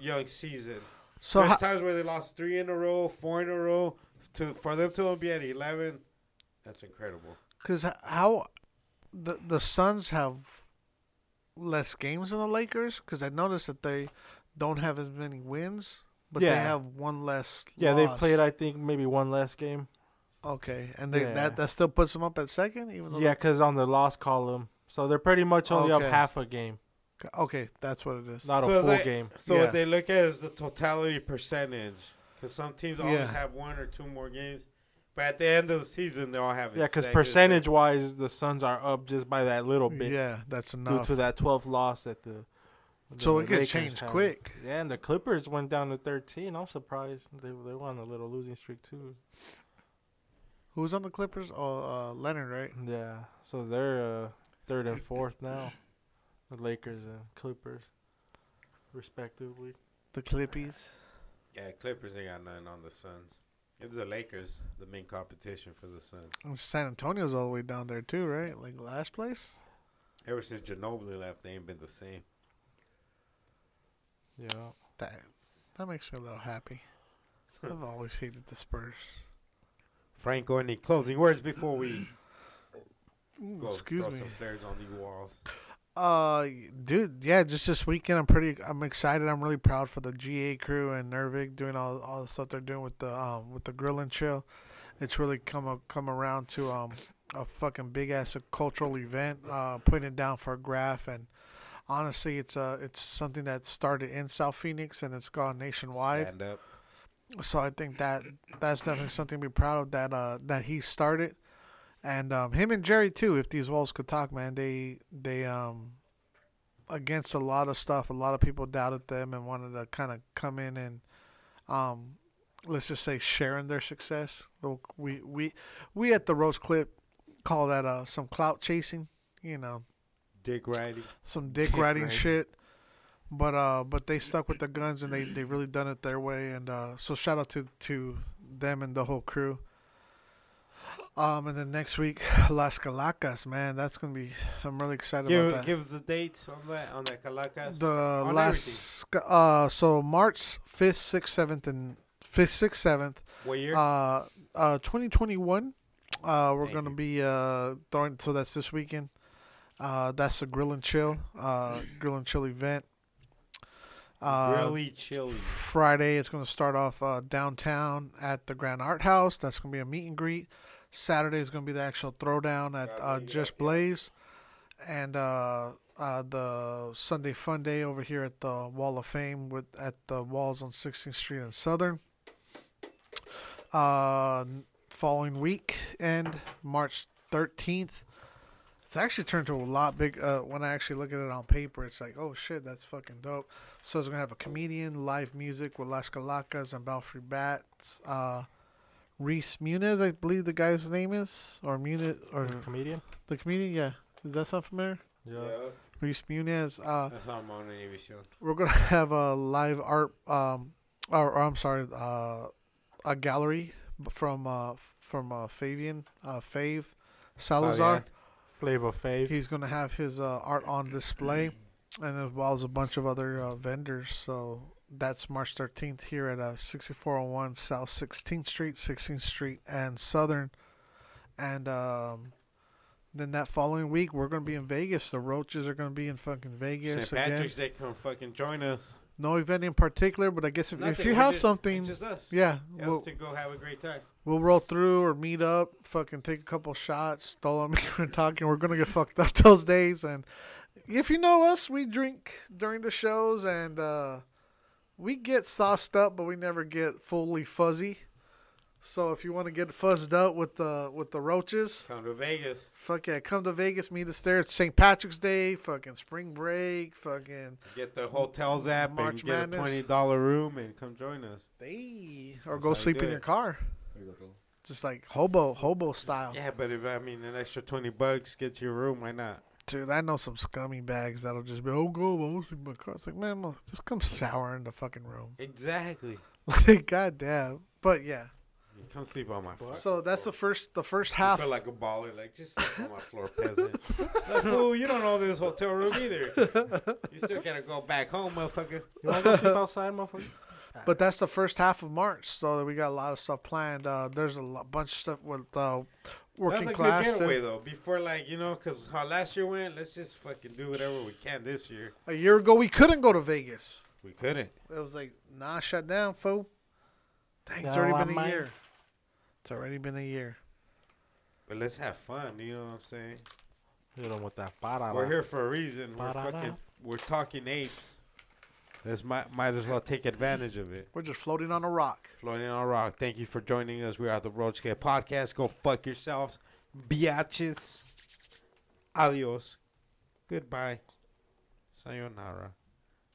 young 0.00 0.26
season. 0.26 0.80
So 1.20 1.40
There's 1.40 1.52
how, 1.52 1.56
times 1.58 1.82
where 1.82 1.92
they 1.94 2.02
lost 2.02 2.36
three 2.38 2.58
in 2.58 2.70
a 2.70 2.74
row, 2.76 3.08
four 3.08 3.42
in 3.42 3.48
a 3.50 3.54
row. 3.54 3.96
To 4.34 4.54
for 4.54 4.74
them 4.76 4.90
to 4.92 5.02
only 5.02 5.16
be 5.18 5.30
at 5.30 5.42
eleven, 5.44 5.98
that's 6.64 6.82
incredible. 6.82 7.36
Cause 7.62 7.84
how 8.02 8.46
the 9.12 9.36
the 9.46 9.60
Suns 9.60 10.08
have 10.08 10.36
less 11.56 11.94
games 11.94 12.30
than 12.30 12.38
the 12.40 12.46
Lakers? 12.48 13.00
Cause 13.06 13.22
I 13.22 13.28
noticed 13.28 13.66
that 13.66 13.82
they 13.82 14.08
don't 14.56 14.78
have 14.78 14.98
as 14.98 15.10
many 15.10 15.40
wins, 15.40 16.00
but 16.30 16.40
they 16.40 16.48
have 16.48 16.84
one 16.84 17.24
less. 17.24 17.64
Yeah, 17.76 17.94
they 17.94 18.06
played. 18.06 18.40
I 18.40 18.50
think 18.50 18.76
maybe 18.76 19.06
one 19.06 19.30
less 19.30 19.54
game. 19.54 19.88
Okay, 20.44 20.90
and 20.98 21.14
they 21.14 21.20
Yeah. 21.22 21.34
that 21.34 21.56
that 21.56 21.70
still 21.70 21.88
puts 21.88 22.12
them 22.12 22.22
up 22.24 22.36
at 22.38 22.50
second, 22.50 22.90
even 22.92 23.12
though. 23.12 23.18
Yeah, 23.20 23.30
because 23.30 23.60
on 23.60 23.76
the 23.76 23.86
loss 23.86 24.16
column, 24.16 24.68
so 24.88 25.06
they're 25.06 25.18
pretty 25.20 25.44
much 25.44 25.70
only 25.70 25.92
Okay. 25.92 26.04
up 26.06 26.10
half 26.12 26.36
a 26.36 26.44
game, 26.44 26.80
okay, 27.38 27.68
that's 27.80 28.04
what 28.04 28.16
it 28.16 28.28
is. 28.28 28.48
not 28.48 28.64
So 28.64 28.70
a 28.70 28.80
full 28.80 28.88
they- 28.88 29.04
game. 29.04 29.30
So 29.38 29.54
Yeah. 29.54 29.60
what 29.62 29.72
they 29.72 29.84
look 29.84 30.10
at 30.10 30.16
is 30.16 30.40
the 30.40 30.48
totality 30.50 31.20
percentage, 31.20 31.94
because 32.34 32.52
some 32.52 32.74
teams 32.74 32.98
always 32.98 33.20
Yeah. 33.20 33.26
have 33.32 33.54
one 33.54 33.78
or 33.78 33.86
two 33.86 34.04
more 34.08 34.28
games, 34.28 34.66
but 35.14 35.24
at 35.24 35.38
the 35.38 35.46
end 35.46 35.70
of 35.70 35.80
the 35.80 35.86
season 35.86 36.32
they 36.32 36.38
all 36.38 36.54
have. 36.54 36.76
Yeah, 36.76 36.84
because 36.84 37.04
exactly 37.04 37.10
the 37.10 37.24
percentage 37.24 37.68
wise, 37.68 38.14
the 38.16 38.28
Suns 38.30 38.62
are 38.62 38.80
up 38.84 39.06
just 39.06 39.28
by 39.28 39.44
that 39.44 39.66
little 39.66 39.90
bit 39.90 40.12
Yeah, 40.12 40.40
that's 40.48 40.74
enough. 40.74 41.02
due 41.02 41.06
to 41.08 41.16
that 41.16 41.36
12th 41.36 41.66
loss 41.66 42.06
at 42.06 42.22
the. 42.22 42.44
so 43.18 43.34
the 43.34 43.38
it 43.40 43.46
gets 43.48 43.50
Lakers 43.60 43.68
changed 43.70 44.00
had. 44.00 44.10
quick. 44.10 44.52
Yeah, 44.64 44.80
and 44.80 44.90
the 44.90 44.98
Clippers 44.98 45.48
went 45.48 45.68
down 45.70 45.90
to 45.90 45.98
13. 45.98 46.54
I'm 46.56 46.66
surprised 46.68 47.28
they 47.42 47.48
they 47.48 47.74
won 47.74 47.98
a 47.98 48.04
little 48.04 48.30
losing 48.30 48.56
streak 48.56 48.82
too. 48.82 49.14
Who's 50.74 50.94
on 50.94 51.02
the 51.02 51.10
Clippers? 51.10 51.50
Oh, 51.54 51.82
uh, 51.82 52.14
Leonard, 52.14 52.50
right? 52.50 52.70
Yeah, 52.88 53.24
so 53.44 53.66
they're 53.66 54.24
uh, 54.24 54.28
third 54.66 54.86
and 54.86 55.02
fourth 55.02 55.42
now, 55.42 55.70
the 56.50 56.56
Lakers 56.62 57.02
and 57.04 57.20
Clippers, 57.34 57.82
respectively. 58.94 59.74
The 60.14 60.22
Clippies. 60.22 60.72
Yeah, 61.54 61.70
Clippers 61.72 62.12
ain't 62.16 62.28
got 62.28 62.44
nothing 62.44 62.66
on 62.68 62.82
the 62.82 62.90
Suns. 62.90 63.34
It's 63.82 63.96
the 63.96 64.04
Lakers, 64.04 64.60
the 64.78 64.86
main 64.86 65.06
competition 65.06 65.72
for 65.78 65.88
the 65.88 66.00
Suns. 66.00 66.26
And 66.44 66.56
San 66.56 66.86
Antonio's 66.86 67.34
all 67.34 67.46
the 67.46 67.50
way 67.50 67.62
down 67.62 67.88
there 67.88 68.00
too, 68.00 68.24
right? 68.24 68.56
Like 68.56 68.80
last 68.80 69.12
place. 69.12 69.54
Ever 70.26 70.40
since 70.40 70.62
Ginobili 70.62 71.18
left, 71.18 71.42
they 71.42 71.50
ain't 71.50 71.66
been 71.66 71.80
the 71.80 71.88
same. 71.88 72.22
Yeah. 74.38 74.70
That 74.98 75.20
that 75.76 75.88
makes 75.88 76.12
me 76.12 76.20
a 76.20 76.22
little 76.22 76.38
happy. 76.38 76.82
I've 77.64 77.82
always 77.82 78.14
hated 78.14 78.46
the 78.46 78.56
Spurs. 78.56 78.94
Franco, 80.16 80.58
any 80.58 80.76
closing 80.76 81.18
words 81.18 81.40
before 81.40 81.76
we 81.76 82.06
Ooh, 83.42 83.58
go 83.60 83.72
excuse 83.72 84.02
throw 84.02 84.10
me. 84.12 84.18
some 84.20 84.28
flares 84.38 84.62
on 84.62 84.76
these 84.78 84.90
walls? 84.96 85.32
Uh, 85.94 86.46
dude, 86.84 87.22
yeah, 87.22 87.42
just 87.42 87.66
this 87.66 87.86
weekend, 87.86 88.18
I'm 88.18 88.26
pretty, 88.26 88.62
I'm 88.62 88.82
excited. 88.82 89.28
I'm 89.28 89.44
really 89.44 89.58
proud 89.58 89.90
for 89.90 90.00
the 90.00 90.12
GA 90.12 90.56
crew 90.56 90.92
and 90.92 91.12
Nervig 91.12 91.54
doing 91.54 91.76
all 91.76 92.00
all 92.00 92.22
the 92.22 92.28
stuff 92.28 92.48
they're 92.48 92.60
doing 92.60 92.80
with 92.80 92.98
the 92.98 93.14
um 93.14 93.52
with 93.52 93.64
the 93.64 93.72
grill 93.72 94.00
and 94.00 94.10
chill. 94.10 94.44
It's 95.00 95.18
really 95.18 95.38
come 95.38 95.66
a, 95.66 95.78
come 95.88 96.08
around 96.08 96.48
to 96.48 96.72
um 96.72 96.92
a 97.34 97.44
fucking 97.44 97.90
big 97.90 98.10
ass 98.10 98.36
cultural 98.50 98.96
event. 98.96 99.40
Uh, 99.50 99.78
putting 99.78 100.08
it 100.08 100.16
down 100.16 100.38
for 100.38 100.54
a 100.54 100.58
graph 100.58 101.08
and 101.08 101.26
honestly, 101.88 102.38
it's 102.38 102.56
uh 102.56 102.78
it's 102.80 103.00
something 103.00 103.44
that 103.44 103.66
started 103.66 104.10
in 104.10 104.28
South 104.30 104.54
Phoenix 104.54 105.02
and 105.02 105.14
it's 105.14 105.28
gone 105.28 105.58
nationwide. 105.58 106.28
Stand 106.28 106.42
up. 106.42 106.60
So 107.42 107.58
I 107.58 107.68
think 107.70 107.98
that 107.98 108.22
that's 108.60 108.80
definitely 108.80 109.10
something 109.10 109.40
to 109.40 109.48
be 109.48 109.52
proud 109.52 109.80
of 109.80 109.90
that 109.90 110.12
uh 110.14 110.38
that 110.46 110.64
he 110.64 110.80
started, 110.80 111.36
and 112.02 112.32
um 112.32 112.52
him 112.52 112.70
and 112.70 112.82
Jerry 112.84 113.10
too. 113.10 113.36
If 113.36 113.48
these 113.48 113.70
walls 113.70 113.92
could 113.92 114.08
talk, 114.08 114.32
man, 114.32 114.54
they 114.54 114.98
they 115.10 115.44
um 115.44 115.92
against 116.88 117.34
a 117.34 117.38
lot 117.38 117.68
of 117.68 117.76
stuff. 117.76 118.10
A 118.10 118.12
lot 118.12 118.34
of 118.34 118.40
people 118.40 118.66
doubted 118.66 119.08
them 119.08 119.32
and 119.34 119.46
wanted 119.46 119.78
to 119.78 119.86
kind 119.86 120.12
of 120.12 120.20
come 120.34 120.58
in 120.58 120.76
and 120.76 121.00
um 121.68 122.16
let's 122.66 122.88
just 122.88 123.02
say 123.02 123.18
sharing 123.18 123.68
their 123.68 123.80
success. 123.80 124.44
We 124.96 125.20
we 125.22 125.52
we 125.94 126.12
at 126.12 126.26
the 126.26 126.34
Roach 126.34 126.60
Clip 126.60 126.90
call 127.44 127.66
that 127.68 127.84
uh 127.84 128.04
some 128.04 128.28
clout 128.28 128.60
chasing. 128.60 129.08
You 129.42 129.58
know, 129.58 129.82
Dick 130.44 130.68
riding. 130.68 131.02
some 131.24 131.50
dick, 131.50 131.72
Dick 131.72 131.76
riding 131.76 132.04
riding. 132.04 132.16
shit. 132.18 132.54
But 133.30 133.54
uh, 133.54 133.82
but 133.84 134.06
they 134.06 134.18
stuck 134.18 134.48
with 134.48 134.58
the 134.58 134.68
guns 134.68 135.02
and 135.02 135.12
they 135.12 135.24
they 135.24 135.42
really 135.44 135.66
done 135.66 135.88
it 135.88 136.02
their 136.02 136.20
way. 136.20 136.50
And 136.50 136.68
uh, 136.68 136.96
so 136.98 137.14
shout 137.14 137.38
out 137.38 137.48
to 137.50 137.66
to 137.80 138.18
them 138.38 138.82
and 138.82 138.94
the 138.94 139.06
whole 139.06 139.22
crew. 139.22 139.58
Um, 141.14 141.46
and 141.46 141.56
then 141.58 141.70
next 141.70 141.98
week, 141.98 142.22
Las 142.50 142.78
Calacas, 142.78 143.44
man, 143.44 143.76
that's 143.76 143.98
gonna 143.98 144.14
be. 144.14 144.30
I'm 144.64 144.78
really 144.78 144.94
excited 144.94 145.28
Give, 145.28 145.46
about 145.48 145.56
that. 145.56 145.66
give 145.66 145.80
us 145.80 145.86
the 145.86 146.00
date 146.00 146.44
on 146.48 146.68
that 146.68 146.92
on 146.92 147.04
that 147.04 147.22
Calacas. 147.22 147.78
the 147.78 147.86
on 147.86 148.34
last 148.34 149.04
uh, 149.26 149.68
so 149.68 150.00
March 150.00 150.58
fifth, 150.64 150.96
sixth, 150.96 151.34
seventh, 151.34 151.66
and 151.66 151.96
fifth, 152.22 152.54
sixth, 152.54 152.80
seventh. 152.80 153.20
what 153.44 153.58
year? 153.58 153.74
Uh, 153.76 154.24
uh, 154.54 154.78
2021. 154.78 155.74
Uh, 156.24 156.52
we're 156.56 156.64
Thank 156.64 156.74
gonna 156.74 156.90
you. 156.90 156.96
be 156.96 157.22
uh 157.22 157.74
throwing. 157.90 158.16
So 158.20 158.32
that's 158.32 158.54
this 158.54 158.72
weekend. 158.72 159.10
Uh, 159.78 160.12
that's 160.12 160.40
the 160.40 160.46
grill 160.46 160.72
and 160.72 160.82
chill. 160.82 161.18
Uh, 161.38 161.80
grill 161.98 162.14
and 162.16 162.24
chill 162.26 162.44
event. 162.44 162.84
Uh, 164.20 164.54
really 164.56 164.90
chilly. 164.90 165.34
Friday 165.34 166.16
it's 166.16 166.28
gonna 166.28 166.46
start 166.46 166.76
off 166.76 167.02
uh, 167.02 167.20
downtown 167.28 168.12
at 168.20 168.46
the 168.46 168.54
Grand 168.54 168.80
Art 168.80 169.02
House. 169.02 169.36
That's 169.36 169.58
gonna 169.58 169.72
be 169.72 169.80
a 169.80 169.84
meet 169.84 170.06
and 170.06 170.16
greet. 170.16 170.48
Saturday 170.92 171.38
is 171.38 171.50
gonna 171.50 171.64
be 171.64 171.72
the 171.72 171.82
actual 171.82 172.12
throwdown 172.12 172.80
at 172.80 172.90
uh, 173.00 173.18
Just. 173.20 173.56
Blaze, 173.58 174.10
and 174.86 175.16
uh, 175.16 175.70
uh, 175.98 176.22
the 176.28 176.92
Sunday 176.94 177.32
Fun 177.32 177.62
Day 177.62 177.82
over 177.82 178.02
here 178.02 178.22
at 178.22 178.40
the 178.40 178.68
Wall 178.72 178.98
of 178.98 179.06
Fame 179.06 179.48
with 179.48 179.64
at 179.78 179.94
the 180.06 180.22
walls 180.22 180.62
on 180.62 180.70
16th 180.70 181.14
Street 181.14 181.38
and 181.38 181.54
Southern. 181.54 181.98
Uh, 183.72 184.44
following 184.90 185.40
week 185.40 185.76
and 185.98 186.40
March 186.62 187.06
13th. 187.32 188.02
It's 188.84 188.96
actually 188.96 189.24
turned 189.24 189.46
to 189.46 189.54
a 189.54 189.56
lot 189.56 189.96
big. 189.96 190.22
Uh, 190.22 190.40
when 190.40 190.62
I 190.62 190.74
actually 190.74 190.96
look 190.96 191.14
at 191.14 191.18
it 191.18 191.30
on 191.30 191.44
paper, 191.44 191.86
it's 191.86 192.02
like, 192.02 192.18
oh 192.18 192.34
shit, 192.34 192.62
that's 192.62 192.84
fucking 192.84 193.16
dope. 193.22 193.50
So 193.82 193.98
it's 193.98 194.08
gonna 194.08 194.20
have 194.20 194.32
a 194.32 194.34
comedian, 194.36 195.06
live 195.06 195.34
music 195.34 195.78
with 195.78 195.88
Las 195.88 196.10
Calacas 196.10 196.74
and 196.74 196.84
Belfry 196.84 197.22
Bats. 197.22 198.00
Uh, 198.04 198.42
Reese 199.18 199.56
Muniz, 199.58 200.00
I 200.02 200.10
believe 200.10 200.44
the 200.44 200.52
guy's 200.52 200.90
name 200.90 201.12
is, 201.12 201.60
or 201.62 201.78
Muniz, 201.78 202.16
or 202.32 202.46
comedian. 202.62 203.00
the 203.28 203.36
comedian. 203.36 203.72
Yeah, 203.72 203.90
does 204.24 204.32
that 204.32 204.46
sound 204.48 204.64
familiar? 204.64 204.98
Yeah. 205.24 205.40
Reese 206.00 206.22
Muniz. 206.28 206.80
Uh, 206.84 207.08
That's 207.10 207.28
on 207.28 207.46
Univision. 207.46 208.16
we're 208.40 208.54
gonna 208.54 208.70
have 208.96 209.12
a 209.12 209.34
live 209.34 209.80
art, 209.80 210.12
um, 210.26 210.72
or, 211.08 211.30
or 211.30 211.38
I'm 211.42 211.54
sorry, 211.56 211.86
uh, 211.94 212.46
a 213.04 213.14
gallery 213.16 213.72
from 214.10 214.46
uh 214.46 214.74
from 215.00 215.30
uh 215.32 215.46
Fabian, 215.46 216.04
uh 216.24 216.40
Fave 216.40 216.84
Salazar. 217.36 217.98
Fabian. 217.98 218.08
Flavor 218.58 218.92
Fave. 218.92 219.28
He's 219.28 219.46
gonna 219.48 219.66
have 219.68 219.92
his 219.94 220.20
uh, 220.20 220.38
art 220.38 220.64
on 220.66 220.90
display, 220.90 221.50
and 222.00 222.26
as 222.26 222.32
well 222.32 222.52
as 222.54 222.62
a 222.62 222.68
bunch 222.68 222.96
of 222.96 223.06
other 223.06 223.40
uh, 223.40 223.54
vendors. 223.56 224.14
So 224.14 224.62
that's 224.96 225.30
March 225.30 225.54
13th 225.54 226.02
here 226.04 226.28
at 226.28 226.38
uh, 226.38 226.54
6401 226.56 227.54
South 227.56 227.88
16th 227.88 228.48
Street, 228.48 228.76
16th 228.76 229.22
Street, 229.22 229.60
and 229.66 229.98
Southern. 229.98 230.50
And 231.38 231.66
um, 231.66 232.32
then 233.14 233.32
that 233.32 233.48
following 233.48 233.88
week, 233.88 234.12
we're 234.12 234.28
gonna 234.28 234.42
be 234.42 234.54
in 234.54 234.66
Vegas. 234.66 235.10
The 235.10 235.18
Roaches 235.20 235.66
are 235.66 235.74
gonna 235.74 235.90
be 235.90 236.08
in 236.08 236.16
fucking 236.16 236.52
Vegas 236.58 237.08
St. 237.08 237.12
again. 237.12 237.30
Patrick's 237.30 237.56
Day, 237.56 237.70
come 237.70 237.94
fucking 237.94 238.32
join 238.34 238.62
us. 238.62 238.92
No 239.18 239.36
event 239.36 239.62
in 239.62 239.74
particular, 239.74 240.30
but 240.30 240.44
I 240.44 240.50
guess 240.50 240.72
if, 240.72 240.82
if 240.82 241.04
you 241.04 241.14
have 241.14 241.32
just- 241.32 241.42
something, 241.42 241.84
just 241.84 242.02
us. 242.02 242.28
yeah, 242.32 242.58
we'll, 242.76 243.02
to 243.02 243.12
go 243.12 243.34
have 243.34 243.52
a 243.52 243.56
great 243.56 243.80
time. 243.80 244.00
we'll 244.24 244.40
roll 244.40 244.58
through 244.58 245.02
or 245.02 245.14
meet 245.14 245.42
up, 245.42 245.72
fucking 245.84 246.22
take 246.22 246.40
a 246.40 246.44
couple 246.44 246.72
shots, 246.74 247.30
stall 247.30 247.60
on 247.60 247.70
me 247.72 247.78
we're 247.98 248.06
talking. 248.06 248.46
We're 248.46 248.56
gonna 248.56 248.76
get 248.76 248.88
fucked 248.88 249.18
up 249.18 249.32
those 249.34 249.64
days, 249.64 250.04
and 250.04 250.24
if 250.88 251.10
you 251.10 251.18
know 251.18 251.44
us, 251.44 251.68
we 251.70 251.84
drink 251.84 252.32
during 252.54 252.80
the 252.82 252.90
shows, 252.90 253.44
and 253.44 253.78
uh, 253.78 254.18
we 255.02 255.16
get 255.16 255.46
sauced 255.46 255.96
up, 255.96 256.16
but 256.16 256.24
we 256.24 256.36
never 256.36 256.64
get 256.64 257.02
fully 257.02 257.44
fuzzy. 257.44 257.98
So 258.84 259.12
if 259.12 259.22
you 259.24 259.32
want 259.32 259.46
to 259.46 259.52
get 259.52 259.68
fuzzed 259.68 260.12
up 260.12 260.34
with 260.34 260.56
the 260.56 260.90
with 260.92 261.12
the 261.12 261.20
roaches, 261.20 261.84
Come 261.86 262.02
to 262.04 262.14
Vegas. 262.14 262.70
fuck 262.74 263.06
yeah, 263.06 263.20
come 263.20 263.44
to 263.44 263.52
Vegas, 263.52 263.90
meet 263.92 264.08
us 264.08 264.20
there. 264.20 264.40
It's 264.40 264.52
St. 264.52 264.74
Patrick's 264.74 265.18
Day, 265.18 265.54
fucking 265.54 265.94
spring 265.94 266.34
break, 266.34 266.96
fucking 266.96 267.58
Get 267.76 267.94
the 267.94 268.08
hotels 268.08 268.66
app 268.66 268.90
March 268.92 269.20
and 269.20 269.22
get 269.24 269.32
Madness. 269.50 269.58
a 269.58 269.60
twenty 269.62 269.82
dollar 269.82 270.18
room 270.18 270.58
and 270.58 270.76
come 270.76 270.96
join 270.96 271.22
us. 271.24 271.42
hey, 271.60 272.38
or 272.44 272.54
That's 272.54 272.64
go 272.64 272.74
sleep 272.74 272.96
in 272.98 273.04
it. 273.04 273.10
your 273.12 273.20
car, 273.20 273.56
just 274.64 274.82
like 274.82 275.04
hobo 275.10 275.54
hobo 275.54 275.92
style. 275.92 276.32
Yeah, 276.34 276.50
but 276.56 276.72
if 276.72 276.84
I 276.84 276.98
mean 276.98 277.22
an 277.22 277.36
extra 277.36 277.62
twenty 277.62 277.90
bucks, 277.90 278.34
get 278.34 278.60
your 278.60 278.72
room. 278.72 279.00
Why 279.02 279.12
not? 279.12 279.44
Dude, 279.66 279.90
I 279.90 280.00
know 280.00 280.16
some 280.16 280.36
scummy 280.36 280.80
bags 280.80 281.22
that'll 281.22 281.42
just 281.42 281.62
be, 281.64 281.70
oh, 281.70 281.88
go, 281.88 282.12
I 282.12 282.16
want 282.32 282.42
to 282.42 282.48
sleep 282.48 282.60
in 282.60 282.64
my 282.72 282.74
car. 282.74 282.94
It's 282.94 283.06
like, 283.06 283.16
man, 283.16 283.42
well, 283.42 283.56
just 283.70 283.84
come 283.84 284.00
shower 284.00 284.56
in 284.56 284.64
the 284.64 284.72
fucking 284.72 285.04
room. 285.04 285.34
Exactly. 285.38 286.18
Like, 286.66 286.86
goddamn. 286.88 287.60
But 287.80 288.02
yeah, 288.02 288.24
You 288.76 288.84
come 288.92 289.04
sleep 289.04 289.30
on 289.30 289.44
my 289.44 289.54
floor. 289.54 289.74
so 289.76 290.00
that's 290.00 290.24
the 290.24 290.32
first, 290.32 290.74
the 290.74 290.82
first 290.82 291.12
You 291.12 291.18
half. 291.18 291.38
feel 291.38 291.48
like 291.48 291.68
a 291.68 291.70
baller, 291.72 292.16
like 292.16 292.34
just 292.34 292.54
sleep 292.54 292.80
on 292.80 292.90
my 292.90 292.98
floor, 292.98 293.28
peasant. 293.28 293.80
Like, 293.98 294.42
fool, 294.42 294.74
you 294.74 294.88
don't 294.88 295.02
know 295.02 295.18
this 295.18 295.38
hotel 295.38 295.70
room 295.70 295.94
either. 295.94 296.32
You 297.12 297.18
still 297.20 297.40
gotta 297.40 297.62
go 297.62 297.80
back 297.80 298.10
home, 298.10 298.32
motherfucker. 298.34 298.82
You 299.04 299.10
want 299.10 299.18
to 299.18 299.30
go 299.30 299.36
sleep 299.36 299.54
outside, 299.56 299.92
motherfucker? 299.92 300.24
But 300.86 300.98
that's 300.98 301.18
the 301.18 301.26
first 301.28 301.58
half 301.58 301.82
of 301.82 301.90
March, 301.90 302.26
so 302.30 302.64
we 302.64 302.74
got 302.74 302.88
a 302.88 302.94
lot 302.94 303.12
of 303.12 303.18
stuff 303.18 303.42
planned. 303.42 303.86
Uh, 303.86 304.08
there's 304.12 304.36
a 304.36 304.42
lo- 304.42 304.64
bunch 304.68 304.90
of 304.92 304.98
stuff 304.98 305.18
with 305.22 305.54
uh, 305.54 305.82
working 306.36 306.60
That's 306.66 306.70
a 306.72 306.74
class. 306.74 307.04
good 307.06 307.14
getaway 307.14 307.38
eh? 307.38 307.40
though. 307.40 307.58
Before 307.64 308.00
like 308.00 308.28
you 308.28 308.36
know, 308.38 308.54
cause 308.56 308.88
how 308.92 309.06
last 309.06 309.36
year 309.36 309.46
went, 309.46 309.76
let's 309.76 309.94
just 309.94 310.16
fucking 310.18 310.52
do 310.52 310.70
whatever 310.70 311.02
we 311.02 311.12
can 311.24 311.44
this 311.44 311.70
year. 311.70 311.92
A 312.06 312.12
year 312.14 312.36
ago, 312.36 312.54
we 312.54 312.68
couldn't 312.68 313.00
go 313.00 313.12
to 313.12 313.20
Vegas. 313.20 313.80
We 314.02 314.10
couldn't. 314.12 314.50
It 314.70 314.78
was 314.78 314.94
like, 314.94 315.12
nah, 315.38 315.60
shut 315.60 315.86
down, 315.86 316.14
fool. 316.14 316.48
Dang, 317.46 317.64
it's 317.66 317.74
No, 317.76 317.82
already 317.82 317.94
I 317.94 318.04
been 318.04 318.12
a 318.12 318.16
might. 318.16 318.28
year. 318.28 318.50
It's 319.42 319.50
already 319.52 319.78
been 319.78 319.96
a 319.96 320.00
year. 320.04 320.36
But 321.48 321.58
let's 321.58 321.76
have 321.76 321.96
fun. 321.96 322.38
You 322.38 322.54
know 322.54 322.64
what 322.64 322.70
I'm 322.72 322.78
saying? 322.90 323.16
Hit 323.96 324.10
him 324.10 324.22
with 324.22 324.36
that 324.36 324.54
parada. 324.60 324.94
We're 324.94 325.06
here 325.06 325.22
for 325.22 325.46
a 325.46 325.48
reason. 325.50 325.90
We're 325.96 326.06
Ba-da-da. 326.12 326.30
fucking. 326.32 326.56
We're 326.82 326.96
talking 326.96 327.46
apes. 327.46 327.72
Let's 328.84 329.04
might 329.04 329.32
might 329.32 329.54
as 329.54 329.66
well 329.66 329.80
take 329.80 330.06
advantage 330.06 330.56
of 330.56 330.72
it. 330.72 330.88
We're 330.92 331.02
just 331.02 331.20
floating 331.20 331.52
on 331.52 331.62
a 331.62 331.70
rock. 331.70 332.08
Floating 332.20 332.46
on 332.48 332.62
a 332.62 332.66
rock. 332.66 332.98
Thank 332.98 333.16
you 333.16 333.26
for 333.26 333.40
joining 333.40 333.82
us. 333.82 333.98
We 333.98 334.08
are 334.08 334.18
the 334.18 334.30
Roach 334.30 334.62
Clip 334.62 334.80
Podcast. 334.80 335.36
Go 335.36 335.48
fuck 335.48 335.86
yourselves, 335.86 336.38
biatches. 336.88 337.84
Adios. 338.94 339.56
Goodbye. 340.28 340.80
Sayonara. 341.72 342.52